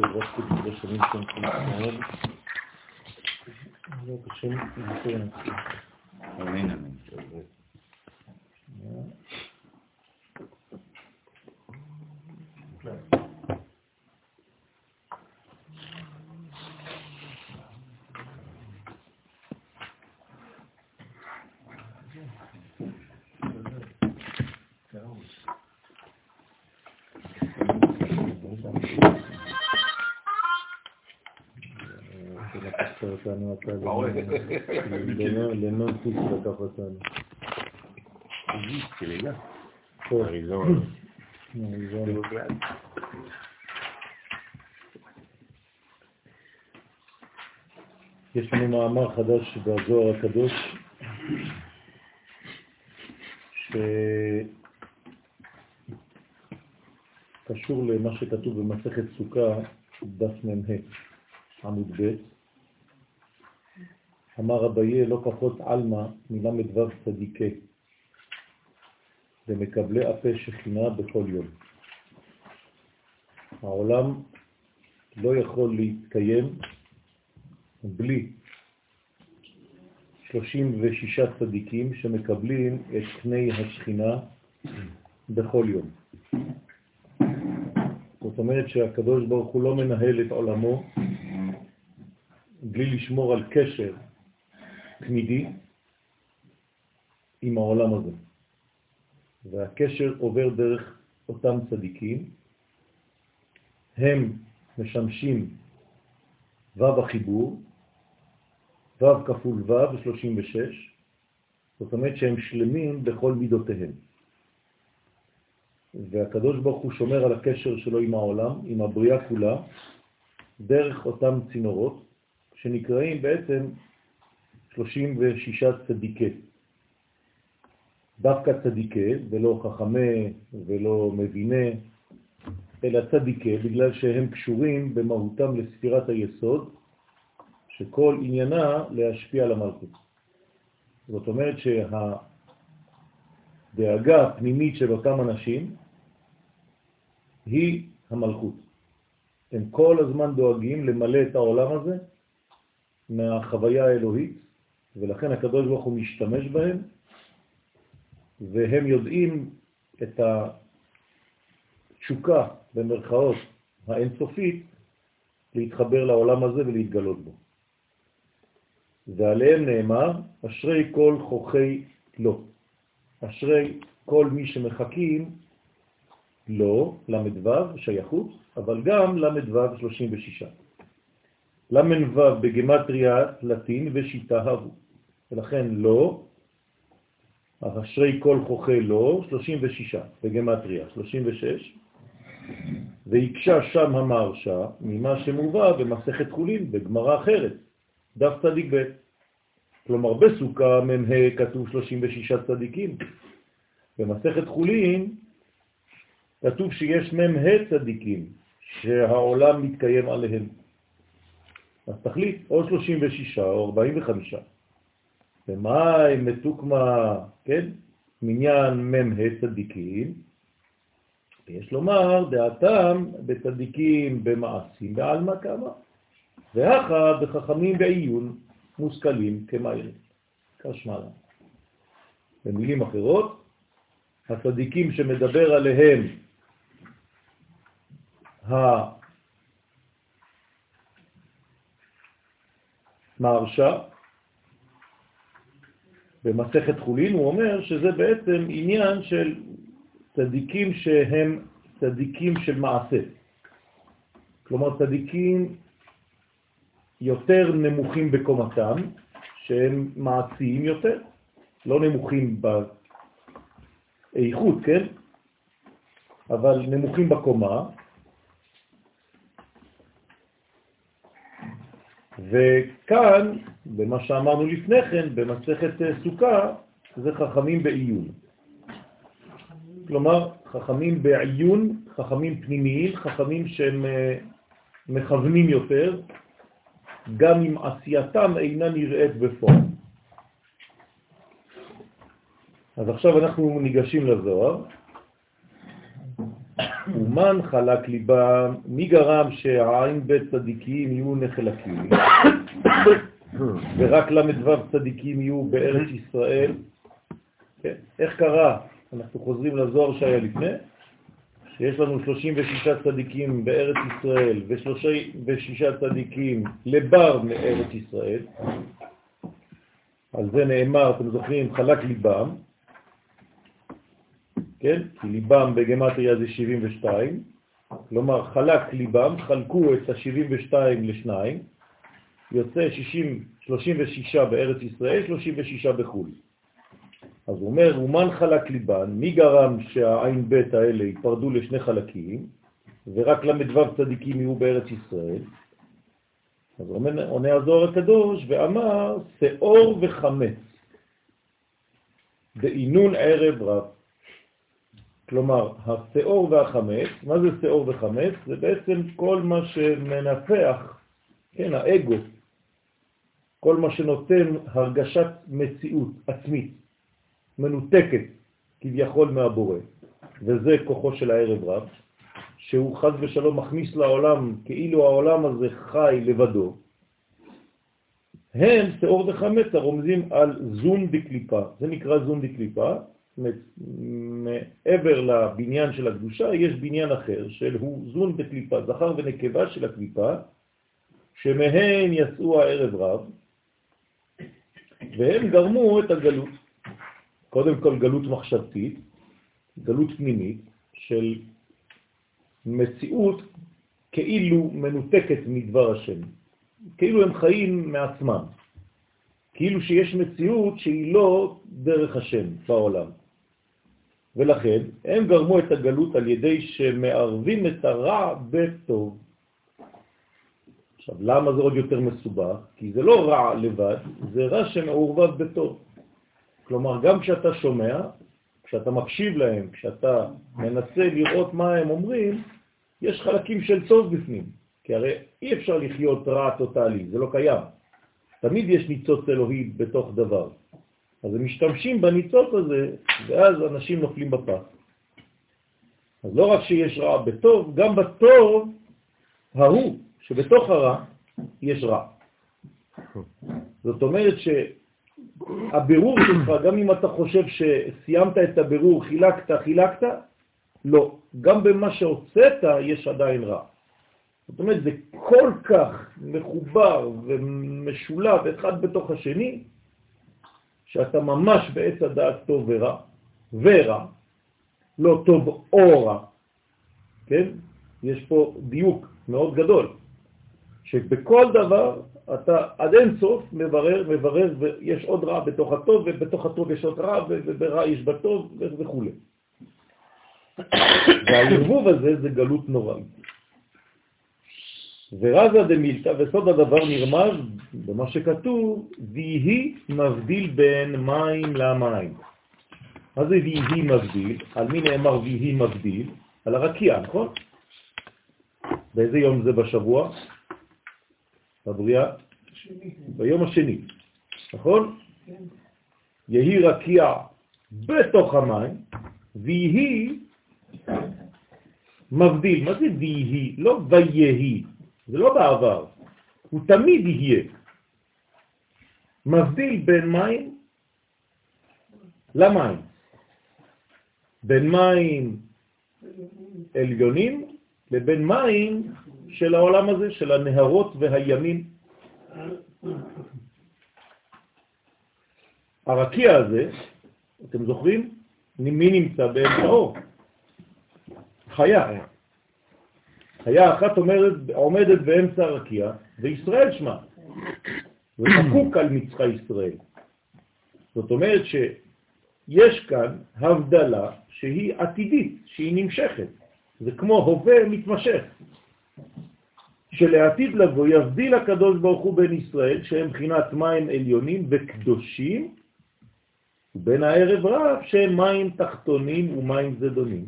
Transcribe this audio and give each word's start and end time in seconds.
בעזרת 0.00 0.24
קודש 0.36 0.60
בשנים 0.64 1.00
שם 1.12 1.22
ישראל. 1.22 2.00
נזכר 4.76 5.18
נצליח. 5.18 5.60
אמן 6.40 6.70
אמן. 6.70 6.98
אותנו 33.26 33.56
אתה 33.60 33.72
לנון 35.62 35.98
חוץ 35.98 36.14
לקח 36.14 36.60
אותנו. 36.60 36.98
אריזונה. 40.12 40.80
יש 48.34 48.52
לנו 48.52 48.68
מאמר 48.68 49.16
חדש 49.16 49.58
בזוהר 49.58 50.16
הקדוש, 50.16 50.52
שקשור 57.44 57.84
למה 57.86 58.16
שכתוב 58.16 58.60
במסכת 58.60 59.04
סוכה, 59.18 59.54
דף 60.02 60.44
מ"ה, 60.44 60.74
עמוד 61.64 61.92
ב', 62.00 62.37
אמר 64.40 64.66
אביי 64.66 65.06
לא 65.06 65.20
פחות 65.24 65.60
עלמא 65.60 66.06
מל"ו 66.30 66.88
צדיקי, 67.04 67.50
ומקבלי 69.48 70.06
הפה 70.06 70.28
שכינה 70.36 70.90
בכל 70.90 71.24
יום. 71.28 71.46
העולם 73.62 74.22
לא 75.16 75.36
יכול 75.36 75.76
להתקיים 75.76 76.58
בלי 77.84 78.28
36 80.30 81.20
צדיקים 81.38 81.94
שמקבלים 81.94 82.82
את 82.96 83.02
פני 83.22 83.52
השכינה 83.52 84.18
בכל 85.28 85.66
יום. 85.68 85.90
זאת 88.20 88.38
אומרת 88.38 88.68
שהקדוש 88.68 89.24
ברוך 89.24 89.48
הוא 89.52 89.62
לא 89.62 89.76
מנהל 89.76 90.20
את 90.20 90.30
עולמו 90.30 90.84
בלי 92.62 92.86
לשמור 92.86 93.32
על 93.32 93.44
קשר 93.50 93.94
תמידי 94.98 95.46
עם 97.42 97.58
העולם 97.58 97.94
הזה. 97.94 98.10
והקשר 99.44 100.14
עובר 100.18 100.48
דרך 100.48 100.98
אותם 101.28 101.58
צדיקים, 101.70 102.30
הם 103.96 104.32
משמשים 104.78 105.56
ו' 106.76 106.84
החיבור, 106.84 107.62
ו' 109.00 109.24
כפול 109.26 109.62
ו' 109.62 110.02
36, 110.02 110.94
זאת 111.80 111.92
אומרת 111.92 112.16
שהם 112.16 112.40
שלמים 112.40 113.04
בכל 113.04 113.32
מידותיהם. 113.32 113.92
והקדוש 115.94 116.56
ברוך 116.62 116.82
הוא 116.82 116.92
שומר 116.92 117.24
על 117.24 117.32
הקשר 117.32 117.76
שלו 117.76 117.98
עם 117.98 118.14
העולם, 118.14 118.60
עם 118.64 118.80
הבריאה 118.80 119.28
כולה, 119.28 119.62
דרך 120.60 121.06
אותם 121.06 121.40
צינורות, 121.52 122.04
שנקראים 122.54 123.22
בעצם 123.22 123.66
36 124.78 125.64
צדיקי. 125.86 126.30
דווקא 128.20 128.52
צדיקי, 128.62 129.14
ולא 129.30 129.60
חכמי 129.62 130.32
ולא 130.66 131.12
מביני, 131.16 131.70
אלא 132.84 133.00
צדיקי, 133.10 133.56
בגלל 133.56 133.92
שהם 133.92 134.26
קשורים 134.26 134.94
במהותם 134.94 135.56
לספירת 135.56 136.08
היסוד, 136.08 136.70
שכל 137.68 138.18
עניינה 138.22 138.84
להשפיע 138.90 139.44
על 139.44 139.52
המלכות. 139.52 139.90
זאת 141.08 141.28
אומרת 141.28 141.54
שהדאגה 143.74 144.26
הפנימית 144.26 144.76
של 144.76 144.92
אותם 144.92 145.20
אנשים 145.20 145.76
היא 147.46 147.88
המלכות. 148.10 148.54
הם 149.52 149.70
כל 149.70 149.98
הזמן 150.04 150.34
דואגים 150.34 150.86
למלא 150.88 151.22
את 151.22 151.34
העולם 151.34 151.72
הזה 151.72 151.98
מהחוויה 153.08 153.84
האלוהית, 153.84 154.47
ולכן 154.96 155.32
הקדוש 155.32 155.66
ברוך 155.66 155.84
הוא 155.84 155.92
משתמש 155.92 156.46
בהם, 156.46 156.78
והם 158.40 158.86
יודעים 158.86 159.50
את 160.02 160.20
התשוקה, 161.98 162.48
במרכאות, 162.74 163.36
האינסופית, 163.88 164.66
להתחבר 165.54 166.04
לעולם 166.04 166.44
הזה 166.44 166.66
ולהתגלות 166.66 167.24
בו. 167.24 167.32
ועליהם 169.08 169.64
נאמר, 169.64 170.12
אשרי 170.46 170.92
כל 170.94 171.16
חוכי 171.28 171.84
לא. 172.18 172.40
אשרי 173.20 173.80
כל 174.04 174.26
מי 174.30 174.46
שמחכים 174.46 175.30
לא, 176.48 176.96
למדוו, 177.08 177.78
שייכות, 177.78 178.26
אבל 178.56 178.82
גם 178.82 179.18
למדוו 179.18 179.78
36. 179.78 180.42
למנוו 181.70 182.40
בגמטריה 182.40 183.26
לטין 183.42 183.88
ושיטה 183.92 184.42
הבו. 184.42 184.70
ולכן 185.32 185.66
לא, 185.70 186.22
אשרי 187.60 188.20
כל 188.22 188.38
חוכי 188.46 188.80
לא, 188.80 189.24
36 189.28 189.94
בגמטריה, 190.22 190.88
36, 190.94 191.74
ויקשה 193.06 193.62
שם 193.72 193.96
המרשה 193.96 194.66
ממה 194.80 195.24
שמובא 195.24 195.72
במסכת 195.72 196.30
חולין 196.30 196.70
בגמרא 196.70 197.22
אחרת, 197.22 197.52
דף 198.16 198.32
צדיק 198.42 198.66
ב'. 198.74 198.82
כלומר, 199.86 200.12
בסוכה 200.14 200.80
מ"ה 200.80 201.36
כתוב 201.36 201.68
36 201.68 202.32
צדיקים. 202.46 202.96
במסכת 203.98 204.48
חולין 204.48 205.14
כתוב 206.42 206.72
שיש 206.72 207.12
מ"ה 207.12 207.68
צדיקים 207.70 208.26
שהעולם 208.60 209.62
מתקיים 209.62 210.08
עליהם. 210.08 210.48
אז 211.88 211.94
תחליט, 212.02 212.50
או 212.50 212.68
36 212.68 213.38
או 213.38 213.66
45. 213.66 214.34
ומאי 215.48 216.16
מתוקמה, 216.16 217.18
כן? 217.44 217.66
מניין 218.22 218.74
מ"ה 218.90 219.40
צדיקים, 219.40 220.14
ויש 221.46 221.72
לומר 221.72 222.28
דעתם 222.30 223.04
בצדיקים 223.26 224.24
במעשים 224.24 224.94
בעלמא 224.94 225.32
כמה, 225.42 225.68
ואחא 226.54 227.12
בחכמים 227.22 227.78
בעיון 227.78 228.36
מושכלים 228.78 229.44
כמיירים, 229.48 229.94
כשמלה. 230.58 231.08
במילים 232.44 232.82
אחרות, 232.82 233.44
הצדיקים 234.28 234.92
שמדבר 234.92 235.52
עליהם 235.52 236.06
המהרשה, 243.20 243.78
במסכת 246.24 246.78
חולין 246.78 247.12
הוא 247.12 247.26
אומר 247.26 247.62
שזה 247.62 247.92
בעצם 247.92 248.46
עניין 248.48 249.02
של 249.02 249.34
צדיקים 250.16 250.74
שהם 250.74 251.42
צדיקים 251.80 252.34
של 252.44 252.60
מעשה. 252.60 253.00
כלומר, 254.46 254.78
צדיקים 254.78 255.56
יותר 257.00 257.52
נמוכים 257.52 258.10
בקומתם, 258.10 258.76
שהם 259.44 259.90
מעשיים 259.96 260.64
יותר, 260.64 260.98
לא 261.66 261.80
נמוכים 261.80 262.40
באיכות, 264.12 264.54
כן? 264.64 264.86
אבל 266.30 266.66
נמוכים 266.66 267.08
בקומה. 267.08 267.68
וכאן, 272.18 273.36
במה 273.66 274.00
שאמרנו 274.00 274.46
לפני 274.46 274.82
כן, 274.90 275.08
במסכת 275.14 275.70
סוכה, 276.04 276.52
זה 276.96 277.14
חכמים 277.14 277.62
בעיון. 277.62 278.08
כלומר, 279.86 280.30
חכמים 280.52 281.02
בעיון, 281.02 281.80
חכמים 281.96 282.40
פנימיים, 282.40 282.96
חכמים 282.96 283.48
שהם 283.48 283.84
אה, 283.84 284.18
מכוונים 284.88 285.48
יותר, 285.48 286.00
גם 287.16 287.42
אם 287.42 287.58
עשייתם 287.58 288.38
אינה 288.38 288.68
נראית 288.68 289.16
בפועל. 289.16 289.56
אז 292.76 292.88
עכשיו 292.88 293.18
אנחנו 293.18 293.60
ניגשים 293.60 294.06
לזוהר, 294.06 294.62
אומן 297.18 297.42
חלק 297.42 297.88
ליבם, 297.88 298.54
מי 298.66 298.86
גרם 298.86 299.30
שהעין 299.30 300.06
בית 300.06 300.22
צדיקים 300.30 300.92
יהיו 300.92 301.14
נחלקים, 301.14 301.90
ורק 303.78 304.10
ל"ו 304.10 304.56
צדיקים 304.72 305.20
יהיו 305.20 305.42
בארץ 305.42 305.88
ישראל? 305.90 306.52
כן. 307.62 307.74
איך 307.98 308.16
קרה? 308.16 308.60
אנחנו 308.96 309.20
חוזרים 309.20 309.56
לזוהר 309.56 309.98
שהיה 309.98 310.18
לפני, 310.18 310.50
שיש 311.56 311.78
לנו 311.78 312.04
36 312.04 312.68
צדיקים 312.84 313.44
בארץ 313.44 313.76
ישראל 313.98 314.42
ו-36 314.48 315.80
צדיקים 315.80 316.44
לבר 316.66 317.22
מארץ 317.22 317.74
ישראל. 317.74 318.20
על 320.12 320.30
זה 320.32 320.44
נאמר, 320.44 320.90
אתם 320.90 321.10
זוכרים, 321.10 321.54
חלק 321.54 321.84
ליבם, 321.84 322.30
כן? 324.60 324.82
כי 325.00 325.06
ליבם 325.06 325.54
בגמטריה 325.54 326.16
זה 326.16 326.28
72, 326.28 327.22
כלומר 327.88 328.24
חלק 328.24 328.72
ליבם, 328.72 329.16
חלקו 329.18 329.74
את 329.74 329.90
ה-72 329.90 330.54
לשניים, 330.82 331.42
יוצא 332.32 332.70
60, 332.70 333.24
36 333.40 334.16
בארץ 334.16 334.62
ישראל, 334.62 335.06
36 335.06 335.66
בחו"ל. 335.66 336.10
אז 337.26 337.34
הוא 337.40 337.46
אומר, 337.46 337.76
אומן 337.76 338.10
חלק 338.10 338.50
ליבן, 338.50 338.90
מי 338.90 339.10
גרם 339.10 339.62
שהעין 339.62 340.28
בית 340.28 340.54
האלה 340.54 340.84
ייפרדו 340.84 341.30
לשני 341.30 341.60
חלקים, 341.60 342.26
ורק 342.94 343.24
למדבר 343.24 343.74
צדיקים 343.76 344.20
יהיו 344.20 344.34
בארץ 344.34 344.64
ישראל? 344.70 345.22
אז 346.58 346.70
עונה 347.08 347.34
הזוהר 347.34 347.68
הקדוש 347.70 348.24
ואמר, 348.28 348.96
שאור 349.20 349.78
וחמץ, 349.82 350.38
בעינון 352.36 352.94
ערב 352.96 353.42
רב. 353.42 353.77
כלומר, 355.08 355.52
השאור 355.66 356.30
והחמץ, 356.30 356.88
מה 357.02 357.18
זה 357.18 357.28
שאור 357.40 357.68
וחמץ? 357.68 358.14
זה 358.26 358.36
בעצם 358.36 358.82
כל 358.96 359.22
מה 359.22 359.46
שמנפח, 359.46 360.80
כן, 361.32 361.54
האגו, 361.54 361.94
כל 363.40 363.56
מה 363.56 363.70
שנותן 363.70 364.36
הרגשת 364.46 365.10
מציאות 365.28 365.88
עצמית, 366.06 366.52
מנותקת 367.38 368.04
כביכול 368.60 369.10
מהבורא, 369.10 369.58
וזה 370.22 370.56
כוחו 370.64 370.92
של 370.92 371.10
הערב 371.10 371.44
רב, 371.44 371.68
שהוא 372.36 372.76
חז 372.76 372.92
ושלום 373.00 373.38
מכניס 373.38 373.76
לעולם 373.76 374.34
כאילו 374.44 374.84
העולם 374.84 375.26
הזה 375.26 375.48
חי 375.50 376.00
לבדו, 376.04 376.56
הם, 378.34 378.70
שאור 378.80 379.08
וחמץ, 379.08 379.46
הרומזים 379.52 380.12
על 380.12 380.52
זון 380.52 380.90
בקליפה. 380.90 381.42
זה 381.60 381.66
נקרא 381.66 381.98
זון 381.98 382.20
בקליפה. 382.20 382.74
מעבר 383.18 385.00
לבניין 385.00 385.72
של 385.72 385.88
הקדושה 385.88 386.34
יש 386.34 386.54
בניין 386.54 386.92
אחר, 386.92 387.28
של 387.28 387.56
הוא 387.60 387.92
זון 387.92 388.16
בקליפה, 388.16 388.66
זכר 388.66 388.94
ונקבה 388.96 389.50
של 389.50 389.64
הקליפה, 389.64 390.14
שמהן 391.14 391.92
יצאו 391.92 392.42
הערב 392.42 392.74
רב, 392.74 393.00
והם 394.98 395.30
גרמו 395.30 395.80
את 395.80 395.90
הגלות. 395.90 396.28
קודם 397.30 397.60
כל 397.60 397.78
גלות 397.78 398.02
מחשבתית, 398.02 398.78
גלות 399.58 399.90
פנימית 399.96 400.40
של 400.74 401.14
מציאות 402.46 403.22
כאילו 403.92 404.50
מנותקת 404.52 405.18
מדבר 405.26 405.76
השם, 405.76 406.00
כאילו 406.78 407.02
הם 407.02 407.14
חיים 407.14 407.72
מעצמם, 407.72 408.24
כאילו 409.34 409.60
שיש 409.60 409.94
מציאות 409.94 410.58
שהיא 410.58 410.92
לא 410.92 411.40
דרך 411.46 411.96
השם 411.96 412.26
בעולם. 412.48 412.86
ולכן 414.16 414.62
הם 414.84 415.06
גרמו 415.06 415.38
את 415.38 415.52
הגלות 415.52 415.96
על 415.96 416.08
ידי 416.08 416.40
שמערבים 416.40 417.46
את 417.46 417.64
הרע 417.64 418.14
בטוב. 418.30 418.98
עכשיו, 420.76 420.94
למה 421.00 421.32
זה 421.32 421.42
עוד 421.42 421.56
יותר 421.56 421.80
מסובך? 421.80 422.36
כי 422.56 422.72
זה 422.72 422.82
לא 422.82 423.08
רע 423.08 423.34
לבד, 423.34 423.76
זה 424.12 424.26
רע 424.26 424.48
שמעורבב 424.48 425.24
בטוב. 425.24 425.58
כלומר, 426.44 426.80
גם 426.82 427.00
כשאתה 427.00 427.34
שומע, 427.34 427.80
כשאתה 428.44 428.70
מקשיב 428.70 429.16
להם, 429.16 429.50
כשאתה 429.52 430.06
מנסה 430.36 430.84
לראות 430.84 431.34
מה 431.34 431.54
הם 431.54 431.70
אומרים, 431.70 432.22
יש 432.82 433.00
חלקים 433.00 433.40
של 433.40 433.68
טוב 433.68 433.96
בפנים, 433.96 434.24
כי 434.64 434.74
הרי 434.74 434.92
אי 435.22 435.32
אפשר 435.32 435.58
לחיות 435.58 436.08
רע 436.08 436.30
טוטלי, 436.38 436.86
זה 436.90 436.98
לא 436.98 437.08
קיים. 437.12 437.42
תמיד 438.20 438.50
יש 438.50 438.68
ניצוץ 438.68 439.08
אלוהי 439.08 439.44
בתוך 439.56 439.92
דבר. 439.94 440.28
אז 441.04 441.14
הם 441.14 441.24
משתמשים 441.24 441.80
בניצוץ 441.80 442.34
הזה, 442.34 442.76
ואז 443.08 443.34
אנשים 443.50 443.80
נופלים 443.80 444.10
בפח. 444.10 444.42
אז 446.04 446.16
לא 446.16 446.26
רק 446.26 446.42
שיש 446.42 446.78
רע 446.78 447.02
בטוב, 447.02 447.54
גם 447.54 447.76
בטוב 447.76 448.48
ההוא 449.34 449.78
שבתוך 450.00 450.50
הרע 450.50 450.84
יש 451.42 451.64
רע. 451.64 451.86
זאת 453.64 453.82
אומרת 453.82 454.14
שהבירור 454.18 455.96
שלך, 456.06 456.42
גם 456.44 456.58
אם 456.58 456.72
אתה 456.72 456.88
חושב 456.88 457.22
שסיימת 457.26 458.18
את 458.18 458.38
הבירור, 458.38 458.84
חילקת, 458.84 459.42
חילקת, 459.44 459.86
לא. 460.64 460.98
גם 461.20 461.42
במה 461.42 461.72
שהוצאת 461.72 462.44
יש 462.60 462.88
עדיין 462.88 463.24
רע. 463.24 463.42
זאת 464.28 464.40
אומרת, 464.40 464.62
זה 464.62 464.70
כל 464.90 465.32
כך 465.44 465.90
מחובר 466.00 466.90
ומשולב 467.04 468.26
אחד 468.26 468.60
בתוך 468.60 468.90
השני, 468.90 469.42
שאתה 470.68 471.00
ממש 471.00 471.50
בעץ 471.54 471.82
הדעת 471.82 472.16
טוב 472.26 472.44
ורע, 472.46 472.76
ורע, 473.32 473.86
לא 474.78 475.02
טוב 475.06 475.44
או 475.52 475.86
רע, 475.86 475.98
כן? 477.06 477.28
יש 477.82 478.04
פה 478.08 478.34
דיוק 478.38 478.86
מאוד 479.08 479.34
גדול, 479.34 479.68
שבכל 480.64 481.24
דבר 481.32 481.80
אתה 482.14 482.46
עד 482.58 482.74
אין 482.74 482.96
סוף 483.00 483.24
מברר, 483.32 483.84
מברר, 483.88 484.34
ויש 484.38 484.84
עוד 484.84 485.04
רע 485.04 485.20
בתוך 485.20 485.52
הטוב, 485.52 485.82
ובתוך 485.86 486.26
הטוב 486.26 486.50
יש 486.50 486.64
עוד 486.64 486.80
רע, 486.80 487.04
וברע 487.08 487.66
יש 487.66 487.80
בטוב, 487.82 488.32
וכו'. 488.58 488.84
והערבוב 491.06 491.68
הזה 491.68 492.00
זה 492.00 492.08
גלות 492.08 492.48
נוראית. 492.48 493.07
ורזה 494.92 495.42
דמילתא, 495.42 495.92
וסוד 495.98 496.28
הדבר 496.28 496.64
נרמז 496.64 497.14
במה 497.54 497.90
שכתוב, 497.90 498.70
ויהי 498.92 499.54
מבדיל 499.68 500.30
בין 500.30 500.76
מים 500.76 501.36
למים. 501.36 501.94
מה 502.96 503.04
זה 503.04 503.14
ויהי 503.14 503.62
מבדיל? 503.62 504.22
על 504.34 504.48
מי 504.48 504.60
נאמר 504.60 505.00
ויהי 505.00 505.32
מבדיל? 505.32 505.90
על 506.24 506.34
הרקיע, 506.34 506.80
נכון? 506.80 507.08
באיזה 508.74 508.98
יום 508.98 509.22
זה 509.22 509.32
בשבוע? 509.32 509.90
בבריאה? 511.46 511.86
ביום 512.88 513.22
השני, 513.22 513.58
נכון? 514.34 514.78
יהי 516.08 516.38
רקיע 516.38 516.94
בתוך 517.52 518.14
המים, 518.14 518.56
ויהי 519.16 519.98
מבדיל. 521.92 522.44
מה 522.44 522.54
זה 522.60 522.66
ויהי? 522.78 523.34
לא 523.38 523.60
ויהי. 523.68 524.44
זה 524.88 524.98
לא 524.98 525.14
בעבר, 525.14 525.66
הוא 526.30 526.40
תמיד 526.48 526.86
יהיה. 526.86 527.22
מבדיל 529.06 529.62
בין 529.64 529.86
מים 529.92 530.38
למים. 532.14 532.60
בין 534.22 534.50
מים 534.50 535.16
עליונים 536.54 537.36
לבין 537.70 538.04
מים 538.06 538.72
של 539.08 539.34
העולם 539.34 539.68
הזה, 539.68 539.90
של 539.90 540.12
הנהרות 540.12 540.72
והימים. 540.78 541.44
הרקיע 545.66 546.16
הזה, 546.16 546.50
אתם 547.24 547.44
זוכרים? 547.44 547.94
מי 548.38 548.70
נמצא 548.80 549.06
באמצעו? 549.06 549.74
חיה. 551.30 551.84
חיה 553.24 553.54
אחת 553.54 553.78
אומרת, 553.78 554.12
עומדת 554.34 554.80
באמצע 554.80 555.24
הרקיע, 555.24 555.72
וישראל 555.98 556.52
שמה, 556.52 556.78
וחקוק 557.98 558.56
על 558.56 558.68
מצחה 558.68 559.04
ישראל. 559.06 559.52
זאת 560.74 560.90
אומרת 560.90 561.22
שיש 561.26 562.60
כאן 562.68 562.96
הבדלה 563.16 563.90
שהיא 564.08 564.54
עתידית, 564.58 565.22
שהיא 565.26 565.64
נמשכת. 565.64 566.08
זה 566.60 566.70
כמו 566.70 566.98
הווה 566.98 567.44
מתמשך. 567.48 568.04
שלעתיד 569.70 570.34
לבוא 570.34 570.68
יבדיל 570.68 571.14
הקדוש 571.14 571.58
ברוך 571.58 571.82
הוא 571.82 571.96
בין 571.96 572.12
ישראל, 572.12 572.62
שהם 572.62 572.88
בחינת 572.90 573.32
מים 573.32 573.68
עליונים 573.68 574.26
וקדושים, 574.30 575.34
ובין 576.54 576.82
הערב 576.82 577.26
רב 577.26 577.58
שהם 577.62 577.96
מים 577.96 578.30
תחתונים 578.30 579.18
ומים 579.18 579.56
זדונים. 579.60 580.06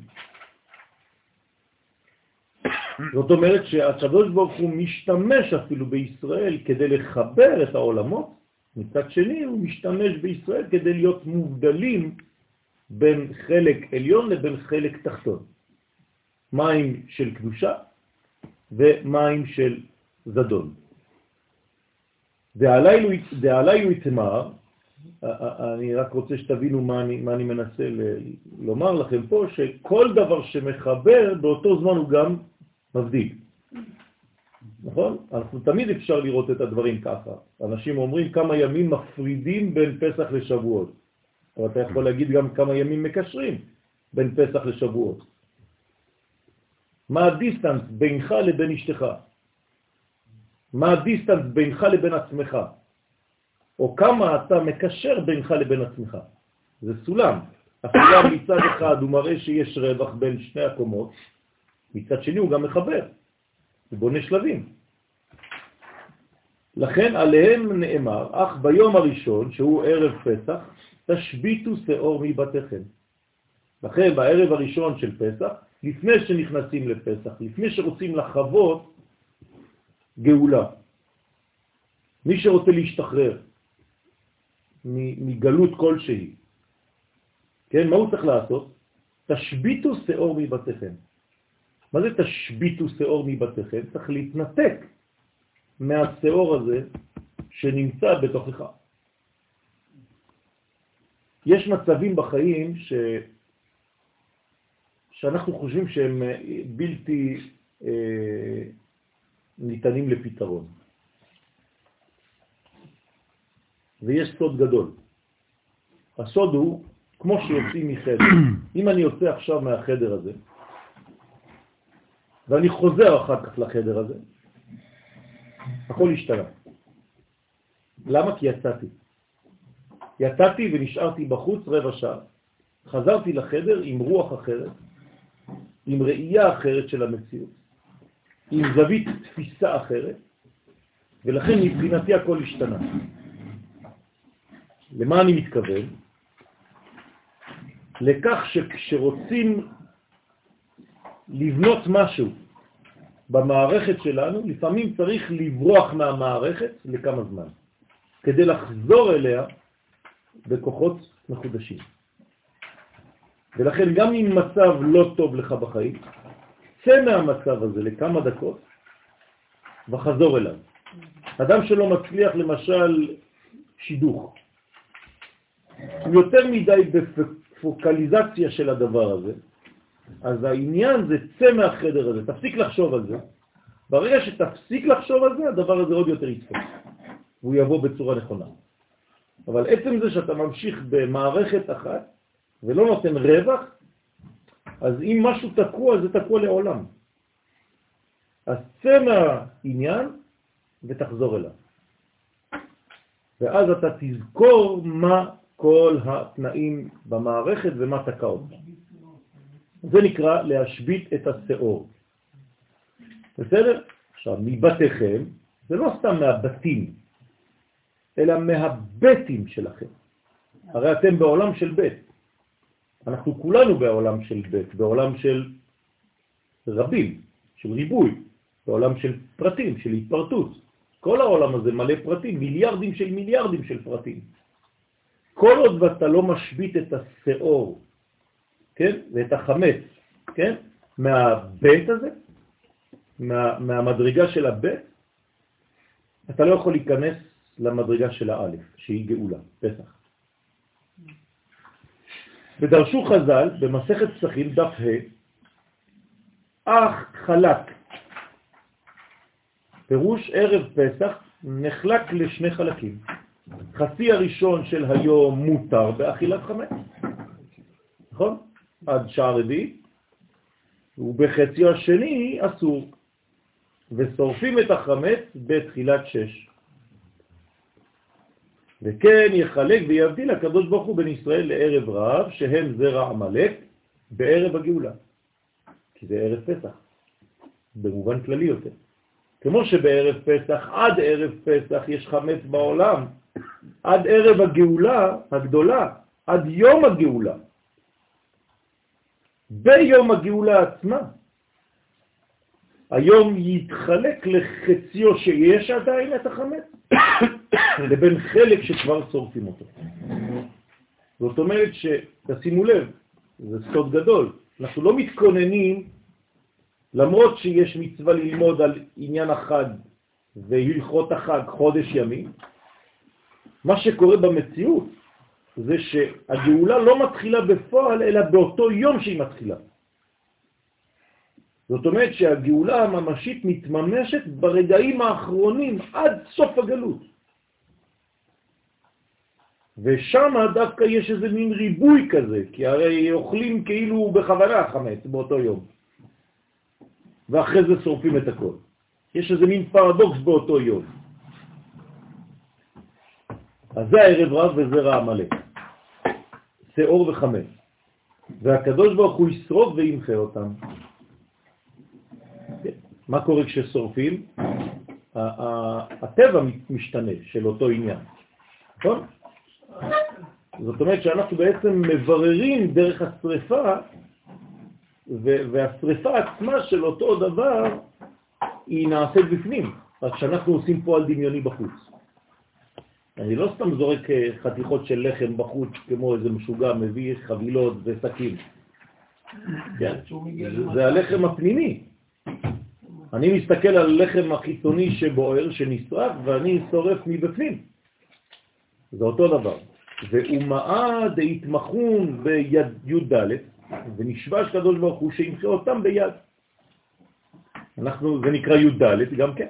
זאת 3.12 3.30
אומרת 3.30 3.66
שהקדוש 3.66 4.28
ברוך 4.28 4.52
הוא 4.58 4.70
משתמש 4.70 5.54
אפילו 5.54 5.86
בישראל 5.86 6.58
כדי 6.64 6.88
לחבר 6.88 7.62
את 7.62 7.74
העולמות, 7.74 8.30
מצד 8.76 9.10
שני 9.10 9.42
הוא 9.42 9.58
משתמש 9.58 10.16
בישראל 10.22 10.64
כדי 10.70 10.94
להיות 10.94 11.26
מובדלים 11.26 12.14
בין 12.90 13.32
חלק 13.46 13.94
עליון 13.94 14.30
לבין 14.30 14.56
חלק 14.56 15.02
תחתון. 15.02 15.42
מים 16.52 17.02
של 17.08 17.34
קדושה 17.34 17.74
ומים 18.72 19.46
של 19.46 19.80
זדון. 20.26 20.74
דעליו 22.56 23.92
יתמר, 23.92 24.50
אני 25.74 25.94
רק 25.94 26.12
רוצה 26.12 26.38
שתבינו 26.38 26.82
מה 26.82 27.00
אני, 27.00 27.16
מה 27.16 27.34
אני 27.34 27.44
מנסה 27.44 27.90
לומר 28.58 28.92
לכם 28.92 29.26
פה, 29.26 29.46
שכל 29.54 30.12
דבר 30.14 30.42
שמחבר 30.42 31.34
באותו 31.40 31.80
זמן 31.80 31.96
הוא 31.96 32.08
גם 32.08 32.36
מבדיל. 32.94 33.34
נכון? 34.84 35.16
אנחנו 35.32 35.60
תמיד 35.60 35.90
אפשר 35.90 36.20
לראות 36.20 36.50
את 36.50 36.60
הדברים 36.60 37.00
ככה. 37.00 37.30
אנשים 37.64 37.98
אומרים 37.98 38.32
כמה 38.32 38.56
ימים 38.56 38.90
מפרידים 38.90 39.74
בין 39.74 39.98
פסח 40.00 40.32
לשבועות. 40.32 40.92
אבל 41.56 41.66
אתה 41.66 41.80
יכול 41.80 42.04
להגיד 42.04 42.30
גם 42.30 42.54
כמה 42.54 42.74
ימים 42.76 43.02
מקשרים 43.02 43.54
בין 44.12 44.34
פסח 44.34 44.62
לשבועות. 44.66 45.24
מה 47.08 47.24
ה 47.24 47.31
distance 47.31 47.82
בינך 47.90 48.30
לבין 48.30 48.70
אשתך? 48.70 49.00
מה 50.72 50.92
ה 50.92 50.98
distance 50.98 51.44
בינך 51.52 51.82
לבין 51.82 52.14
עצמך? 52.14 52.58
או 53.78 53.96
כמה 53.96 54.36
אתה 54.36 54.60
מקשר 54.60 55.20
בינך 55.20 55.50
לבין 55.50 55.80
עצמך. 55.82 56.18
זה 56.82 56.92
סולם. 57.04 57.38
הסולם 57.84 58.34
מצד 58.34 58.58
אחד 58.76 58.96
הוא 59.02 59.10
מראה 59.10 59.40
שיש 59.40 59.78
רווח 59.78 60.14
בין 60.14 60.42
שני 60.42 60.64
הקומות, 60.64 61.10
מצד 61.94 62.22
שני 62.22 62.38
הוא 62.38 62.50
גם 62.50 62.62
מחבר, 62.62 63.06
הוא 63.90 63.98
בונה 63.98 64.22
שלבים. 64.22 64.68
לכן 66.76 67.16
עליהם 67.16 67.80
נאמר, 67.80 68.28
אך 68.32 68.56
ביום 68.62 68.96
הראשון, 68.96 69.52
שהוא 69.52 69.84
ערב 69.84 70.12
פסח, 70.24 70.60
תשביתו 71.06 71.70
שאור 71.86 72.20
מבתיכם. 72.22 72.82
לכן 73.82 74.14
בערב 74.14 74.52
הראשון 74.52 74.98
של 74.98 75.16
פסח, 75.18 75.52
לפני 75.82 76.12
שנכנסים 76.26 76.88
לפסח, 76.88 77.30
לפני 77.40 77.70
שרוצים 77.70 78.16
לחוות 78.16 78.94
גאולה, 80.18 80.66
מי 82.26 82.40
שרוצה 82.40 82.70
להשתחרר 82.70 83.38
מגלות 84.84 85.70
כלשהי, 85.76 86.34
כן, 87.70 87.88
מה 87.88 87.96
הוא 87.96 88.10
צריך 88.10 88.24
לעשות? 88.24 88.74
תשביתו 89.26 89.94
שאור 90.06 90.34
מבתיכם. 90.38 90.94
מה 91.92 92.00
זה 92.00 92.08
תשביתו 92.24 92.88
שאור 92.88 93.24
מבתיכם? 93.26 93.80
צריך 93.92 94.10
להתנתק 94.10 94.86
מהשאור 95.80 96.56
הזה 96.56 96.86
שנמצא 97.50 98.14
בתוכך. 98.22 98.64
יש 101.46 101.68
מצבים 101.68 102.16
בחיים 102.16 102.76
ש... 102.76 102.92
שאנחנו 105.10 105.58
חושבים 105.58 105.88
שהם 105.88 106.22
בלתי 106.76 107.36
אה, 107.84 108.62
ניתנים 109.58 110.10
לפתרון. 110.10 110.66
ויש 114.02 114.28
סוד 114.38 114.56
גדול. 114.56 114.90
הסוד 116.18 116.54
הוא, 116.54 116.84
כמו 117.18 117.38
שיוצאים 117.46 117.88
מחדר, 117.88 118.24
אם 118.76 118.88
אני 118.88 119.00
יוצא 119.00 119.28
עכשיו 119.28 119.60
מהחדר 119.60 120.12
הזה, 120.12 120.32
ואני 122.50 122.68
חוזר 122.68 123.24
אחר 123.24 123.44
כך 123.44 123.58
לחדר 123.58 123.98
הזה, 123.98 124.14
הכל 125.88 126.12
השתנה. 126.12 126.42
למה? 128.06 128.38
כי 128.38 128.46
יצאתי. 128.46 128.86
יצאתי 130.20 130.70
ונשארתי 130.72 131.24
בחוץ 131.24 131.68
רבע 131.68 131.92
שעה. 131.92 132.18
חזרתי 132.86 133.32
לחדר 133.32 133.80
עם 133.82 133.98
רוח 133.98 134.40
אחרת, 134.40 134.70
עם 135.86 136.02
ראייה 136.02 136.58
אחרת 136.58 136.88
של 136.88 137.02
המציאות, 137.02 137.50
עם 138.50 138.62
זווית 138.74 139.08
תפיסה 139.22 139.76
אחרת, 139.76 140.16
ולכן 141.24 141.58
מבחינתי 141.62 142.14
הכל 142.14 142.42
השתנה. 142.42 142.78
למה 144.98 145.20
אני 145.20 145.32
מתכוון? 145.32 145.86
לכך 148.00 148.38
שכשרוצים 148.52 149.68
לבנות 151.32 151.86
משהו 151.86 152.28
במערכת 153.30 153.96
שלנו, 154.02 154.42
לפעמים 154.46 154.94
צריך 154.96 155.30
לברוח 155.30 155.92
מהמערכת 155.92 156.72
לכמה 156.84 157.24
זמן, 157.24 157.48
כדי 158.22 158.44
לחזור 158.44 159.12
אליה 159.12 159.44
בכוחות 160.46 160.96
מחודשים. 161.28 161.78
ולכן 163.56 163.94
גם 163.94 164.14
אם 164.14 164.38
מצב 164.38 164.76
לא 164.80 165.14
טוב 165.16 165.34
לך 165.34 165.52
בחיים, 165.52 165.98
צא 166.84 167.02
מהמצב 167.04 167.62
הזה 167.62 167.82
לכמה 167.82 168.20
דקות 168.20 168.60
וחזור 169.88 170.38
אליו. 170.38 170.56
אדם 171.38 171.66
שלא 171.66 171.88
מצליח 171.88 172.34
למשל 172.34 173.16
שידוך, 173.78 174.34
הוא 176.04 176.14
יותר 176.14 176.46
מדי 176.46 176.80
בפוקליזציה 176.92 178.50
של 178.50 178.70
הדבר 178.70 179.12
הזה, 179.12 179.32
אז 180.22 180.44
העניין 180.44 181.06
זה 181.06 181.16
צא 181.38 181.52
מהחדר 181.52 182.08
הזה, 182.08 182.32
תפסיק 182.32 182.56
לחשוב 182.56 182.94
על 182.94 183.06
זה. 183.06 183.16
ברגע 183.90 184.20
שתפסיק 184.20 184.84
לחשוב 184.84 185.24
על 185.24 185.36
זה, 185.36 185.48
הדבר 185.48 185.80
הזה 185.80 185.94
עוד 185.94 186.08
יותר 186.08 186.28
יצפק, 186.28 186.56
והוא 187.42 187.54
יבוא 187.54 187.82
בצורה 187.82 188.14
נכונה. 188.14 188.46
אבל 189.48 189.66
עצם 189.66 189.98
זה 190.02 190.10
שאתה 190.10 190.34
ממשיך 190.34 190.78
במערכת 190.88 191.70
אחת 191.70 192.12
ולא 192.62 192.86
נותן 192.86 193.16
רווח, 193.16 193.60
אז 194.80 195.02
אם 195.02 195.20
משהו 195.22 195.50
תקוע, 195.56 196.00
זה 196.00 196.08
תקוע 196.20 196.40
לעולם. 196.40 196.84
אז 198.46 198.58
צא 198.82 198.98
מהעניין 199.04 200.08
ותחזור 200.84 201.36
אליו. 201.36 201.50
ואז 203.40 203.70
אתה 203.70 203.88
תזכור 204.00 204.82
מה 204.84 205.30
כל 205.56 205.98
התנאים 206.04 206.88
במערכת 207.06 207.72
ומה 207.76 208.02
תקע 208.02 208.26
אותה. 208.26 208.54
זה 209.82 210.02
נקרא 210.02 210.42
להשבית 210.42 211.12
את 211.12 211.26
השאור. 211.26 211.88
בסדר? 213.38 213.82
עכשיו, 214.14 214.36
מבתיכם, 214.40 215.24
זה 215.68 215.76
לא 215.76 215.92
סתם 215.98 216.20
מהבתים, 216.20 216.94
אלא 218.18 218.40
מהבתים 218.40 219.46
שלכם. 219.46 219.86
הרי 220.68 220.92
אתם 220.92 221.18
בעולם 221.18 221.54
של 221.54 221.70
בית. 221.70 221.98
אנחנו 223.06 223.42
כולנו 223.42 223.78
בעולם 223.78 224.24
של 224.24 224.42
בית, 224.50 224.74
בעולם 224.74 225.18
של 225.18 225.48
רבים, 226.68 227.20
של 227.56 227.72
ריבוי, 227.72 228.14
בעולם 228.66 228.98
של 228.98 229.18
פרטים, 229.36 229.78
של 229.78 229.92
התפרטות. 229.92 230.50
כל 231.00 231.20
העולם 231.20 231.54
הזה 231.54 231.72
מלא 231.72 231.94
פרטים, 232.04 232.40
מיליארדים 232.40 232.94
של 232.94 233.10
מיליארדים 233.10 233.64
של 233.64 233.84
פרטים. 233.84 234.20
כל 235.34 235.56
עוד 235.58 235.82
ואתה 235.82 236.06
לא 236.06 236.22
משבית 236.22 236.76
את 236.76 236.92
השאור, 236.92 237.80
כן, 238.74 238.96
ואת 239.14 239.32
החמץ, 239.32 239.76
כן, 240.34 240.54
מהבית 240.98 241.88
הזה, 241.88 242.08
מה, 243.18 243.58
מהמדרגה 243.58 244.28
של 244.28 244.46
הבית, 244.46 244.80
אתה 246.30 246.44
לא 246.44 246.54
יכול 246.54 246.72
להיכנס 246.72 247.16
למדרגה 247.58 248.10
של 248.10 248.30
האלף, 248.30 248.60
שהיא 248.76 249.08
גאולה, 249.08 249.38
פסח. 249.60 250.00
ודרשו 252.60 253.04
חז"ל 253.04 253.50
במסכת 253.60 254.08
פסחים 254.18 254.50
דף 254.54 254.74
ה' 254.78 255.20
אך 256.64 257.16
חלק. 257.26 257.58
פירוש 259.86 260.30
ערב 260.34 260.62
פסח 260.74 261.22
נחלק 261.44 262.12
לשני 262.12 262.50
חלקים. 262.50 262.98
חצי 263.74 264.12
הראשון 264.12 264.64
של 264.64 264.84
היום 264.84 265.38
מותר 265.38 265.90
באכילת 265.90 266.40
חמץ? 266.42 266.68
עד 268.90 269.08
שעה 269.08 269.30
רביעית, 269.30 269.86
ובחצי 270.98 271.64
השני 271.66 272.38
אסור, 272.40 272.90
ושורפים 273.92 274.58
את 274.58 274.70
החמץ 274.70 275.18
בתחילת 275.34 276.06
שש. 276.06 276.48
וכן 278.82 279.30
יחלק 279.32 279.82
ויבדיל 279.88 280.30
הקדוש 280.30 280.66
ברוך 280.68 280.86
הוא 280.86 280.96
בין 280.96 281.08
ישראל 281.08 281.46
לערב 281.48 281.90
רב, 281.90 282.30
שהם 282.30 282.74
זרע 282.76 283.10
עמלק, 283.10 283.52
בערב 284.10 284.56
הגאולה. 284.56 284.92
כי 285.94 286.06
זה 286.06 286.14
ערב 286.20 286.40
פסח, 286.40 286.74
במובן 287.76 288.20
כללי 288.20 288.44
יותר. 288.44 288.70
כמו 289.40 289.64
שבערב 289.64 290.16
פסח, 290.24 290.68
עד 290.72 291.00
ערב 291.02 291.30
פסח 291.44 291.82
יש 291.88 292.06
חמץ 292.08 292.40
בעולם, 292.50 293.06
עד 293.82 294.06
ערב 294.06 294.40
הגאולה 294.40 295.16
הגדולה, 295.32 295.92
עד 296.26 296.46
יום 296.46 296.84
הגאולה. 296.84 297.49
ביום 299.50 300.10
הגאולה 300.10 300.62
עצמה, 300.62 300.98
היום 302.90 303.34
יתחלק 303.38 304.26
לחציו 304.26 305.18
שיש 305.18 305.70
עדיין 305.70 306.14
את 306.14 306.26
החמץ, 306.26 306.64
לבין 307.90 308.18
חלק 308.18 308.62
שכבר 308.62 309.10
שורפים 309.10 309.46
אותו. 309.46 309.64
זאת 311.18 311.38
אומרת 311.38 311.70
שתשימו 311.72 312.64
לב, 312.64 312.90
זה 313.38 313.56
סוד 313.72 313.92
גדול, 313.92 314.32
אנחנו 314.60 314.82
לא 314.82 314.96
מתכוננים 314.96 315.88
למרות 316.94 317.38
שיש 317.38 317.76
מצווה 317.76 318.12
ללמוד 318.14 318.62
על 318.62 318.78
עניין 318.96 319.30
החג 319.30 319.64
והלכות 320.36 321.12
החג 321.12 321.40
חודש 321.48 321.86
ימים, 321.94 322.32
מה 323.64 323.76
שקורה 323.76 324.16
במציאות 324.16 324.99
זה 325.64 325.76
שהגאולה 325.78 326.78
לא 326.78 327.04
מתחילה 327.04 327.40
בפועל, 327.40 328.02
אלא 328.02 328.20
באותו 328.30 328.70
יום 328.70 329.00
שהיא 329.00 329.20
מתחילה. 329.20 329.56
זאת 331.68 331.86
אומרת 331.86 332.14
שהגאולה 332.14 332.84
הממשית 332.84 333.44
מתממשת 333.44 334.26
ברגעים 334.26 335.00
האחרונים 335.00 335.78
עד 335.92 336.12
סוף 336.34 336.58
הגלות. 336.58 337.02
ושם 339.82 340.34
דווקא 340.54 340.84
יש 340.84 341.10
איזה 341.10 341.28
מין 341.28 341.52
ריבוי 341.52 342.08
כזה, 342.10 342.42
כי 342.52 342.66
הרי 342.66 343.12
אוכלים 343.12 343.64
כאילו 343.64 344.10
בכוונה 344.10 344.64
חמץ 344.72 344.98
באותו 345.04 345.38
יום, 345.38 345.60
ואחרי 347.28 347.62
זה 347.64 347.82
שורפים 347.84 348.16
את 348.16 348.28
הכל. 348.28 348.54
יש 349.14 349.32
איזה 349.32 349.46
מין 349.46 349.68
פרדוקס 349.72 350.18
באותו 350.18 350.60
יום. 350.60 350.84
אז 353.76 353.86
זה 353.90 354.02
הערב 354.02 354.32
רב 354.32 354.58
וזה 354.58 354.80
רע 354.80 354.94
המלא, 354.96 355.24
שאור 356.76 357.08
וחמץ. 357.08 357.46
והקדוש 358.42 358.94
ברוך 358.94 359.16
הוא 359.16 359.28
ישרוף 359.28 359.74
וימחה 359.76 360.14
אותם. 360.14 360.48
מה 363.08 363.20
קורה 363.24 363.44
כששורפים? 363.44 364.26
הטבע 366.02 366.42
משתנה 366.70 367.12
של 367.22 367.46
אותו 367.46 367.68
עניין, 367.68 367.98
נכון? 368.78 369.06
זאת 370.64 370.80
אומרת 370.80 371.02
שאנחנו 371.02 371.36
בעצם 371.36 371.82
מבררים 371.82 372.74
דרך 372.74 373.02
השריפה, 373.02 373.74
והשריפה 375.52 376.18
עצמה 376.18 376.62
של 376.62 376.84
אותו 376.84 377.16
דבר 377.16 377.78
היא 378.66 378.88
נעשית 378.88 379.30
בפנים, 379.30 379.72
רק 380.02 380.16
שאנחנו 380.16 380.52
עושים 380.52 380.82
פועל 380.82 381.04
דמיוני 381.04 381.40
בחוץ. 381.40 381.89
אני 383.20 383.36
לא 383.36 383.52
סתם 383.54 383.74
זורק 383.74 384.10
אה, 384.10 384.28
חתיכות 384.42 384.86
של 384.86 385.08
לחם 385.08 385.36
בחוץ 385.36 385.68
כמו 385.88 386.14
איזה 386.14 386.30
משוגע 386.30 386.72
מביא 386.72 387.14
חבילות 387.26 387.76
וסקים. 387.84 388.36
כן, 389.78 389.94
זה 390.74 390.86
הלחם 390.86 391.24
הפנימי. 391.24 391.82
אני 393.12 393.38
מסתכל 393.38 393.68
על 393.68 394.00
הלחם 394.00 394.32
החיצוני 394.32 394.90
שבוער, 394.90 395.50
שנשרף, 395.50 396.12
ואני 396.24 396.60
שורף 396.70 396.98
מבפנים. 397.06 397.62
זה 398.92 399.04
אותו 399.04 399.38
דבר. 399.38 399.58
ואומאה 400.10 401.08
דהתמחון 401.16 402.24
ביד 402.24 402.66
י"ד, 402.86 403.12
ונשבע 403.96 404.48
שקדוש 404.48 404.78
ברוך 404.78 405.00
הוא 405.00 405.12
שימחה 405.12 405.46
אותם 405.46 405.82
ביד. 405.82 406.12
אנחנו, 407.78 408.20
זה 408.20 408.30
נקרא 408.30 408.56
י"ד 408.56 409.14
גם 409.16 409.34
כן, 409.34 409.48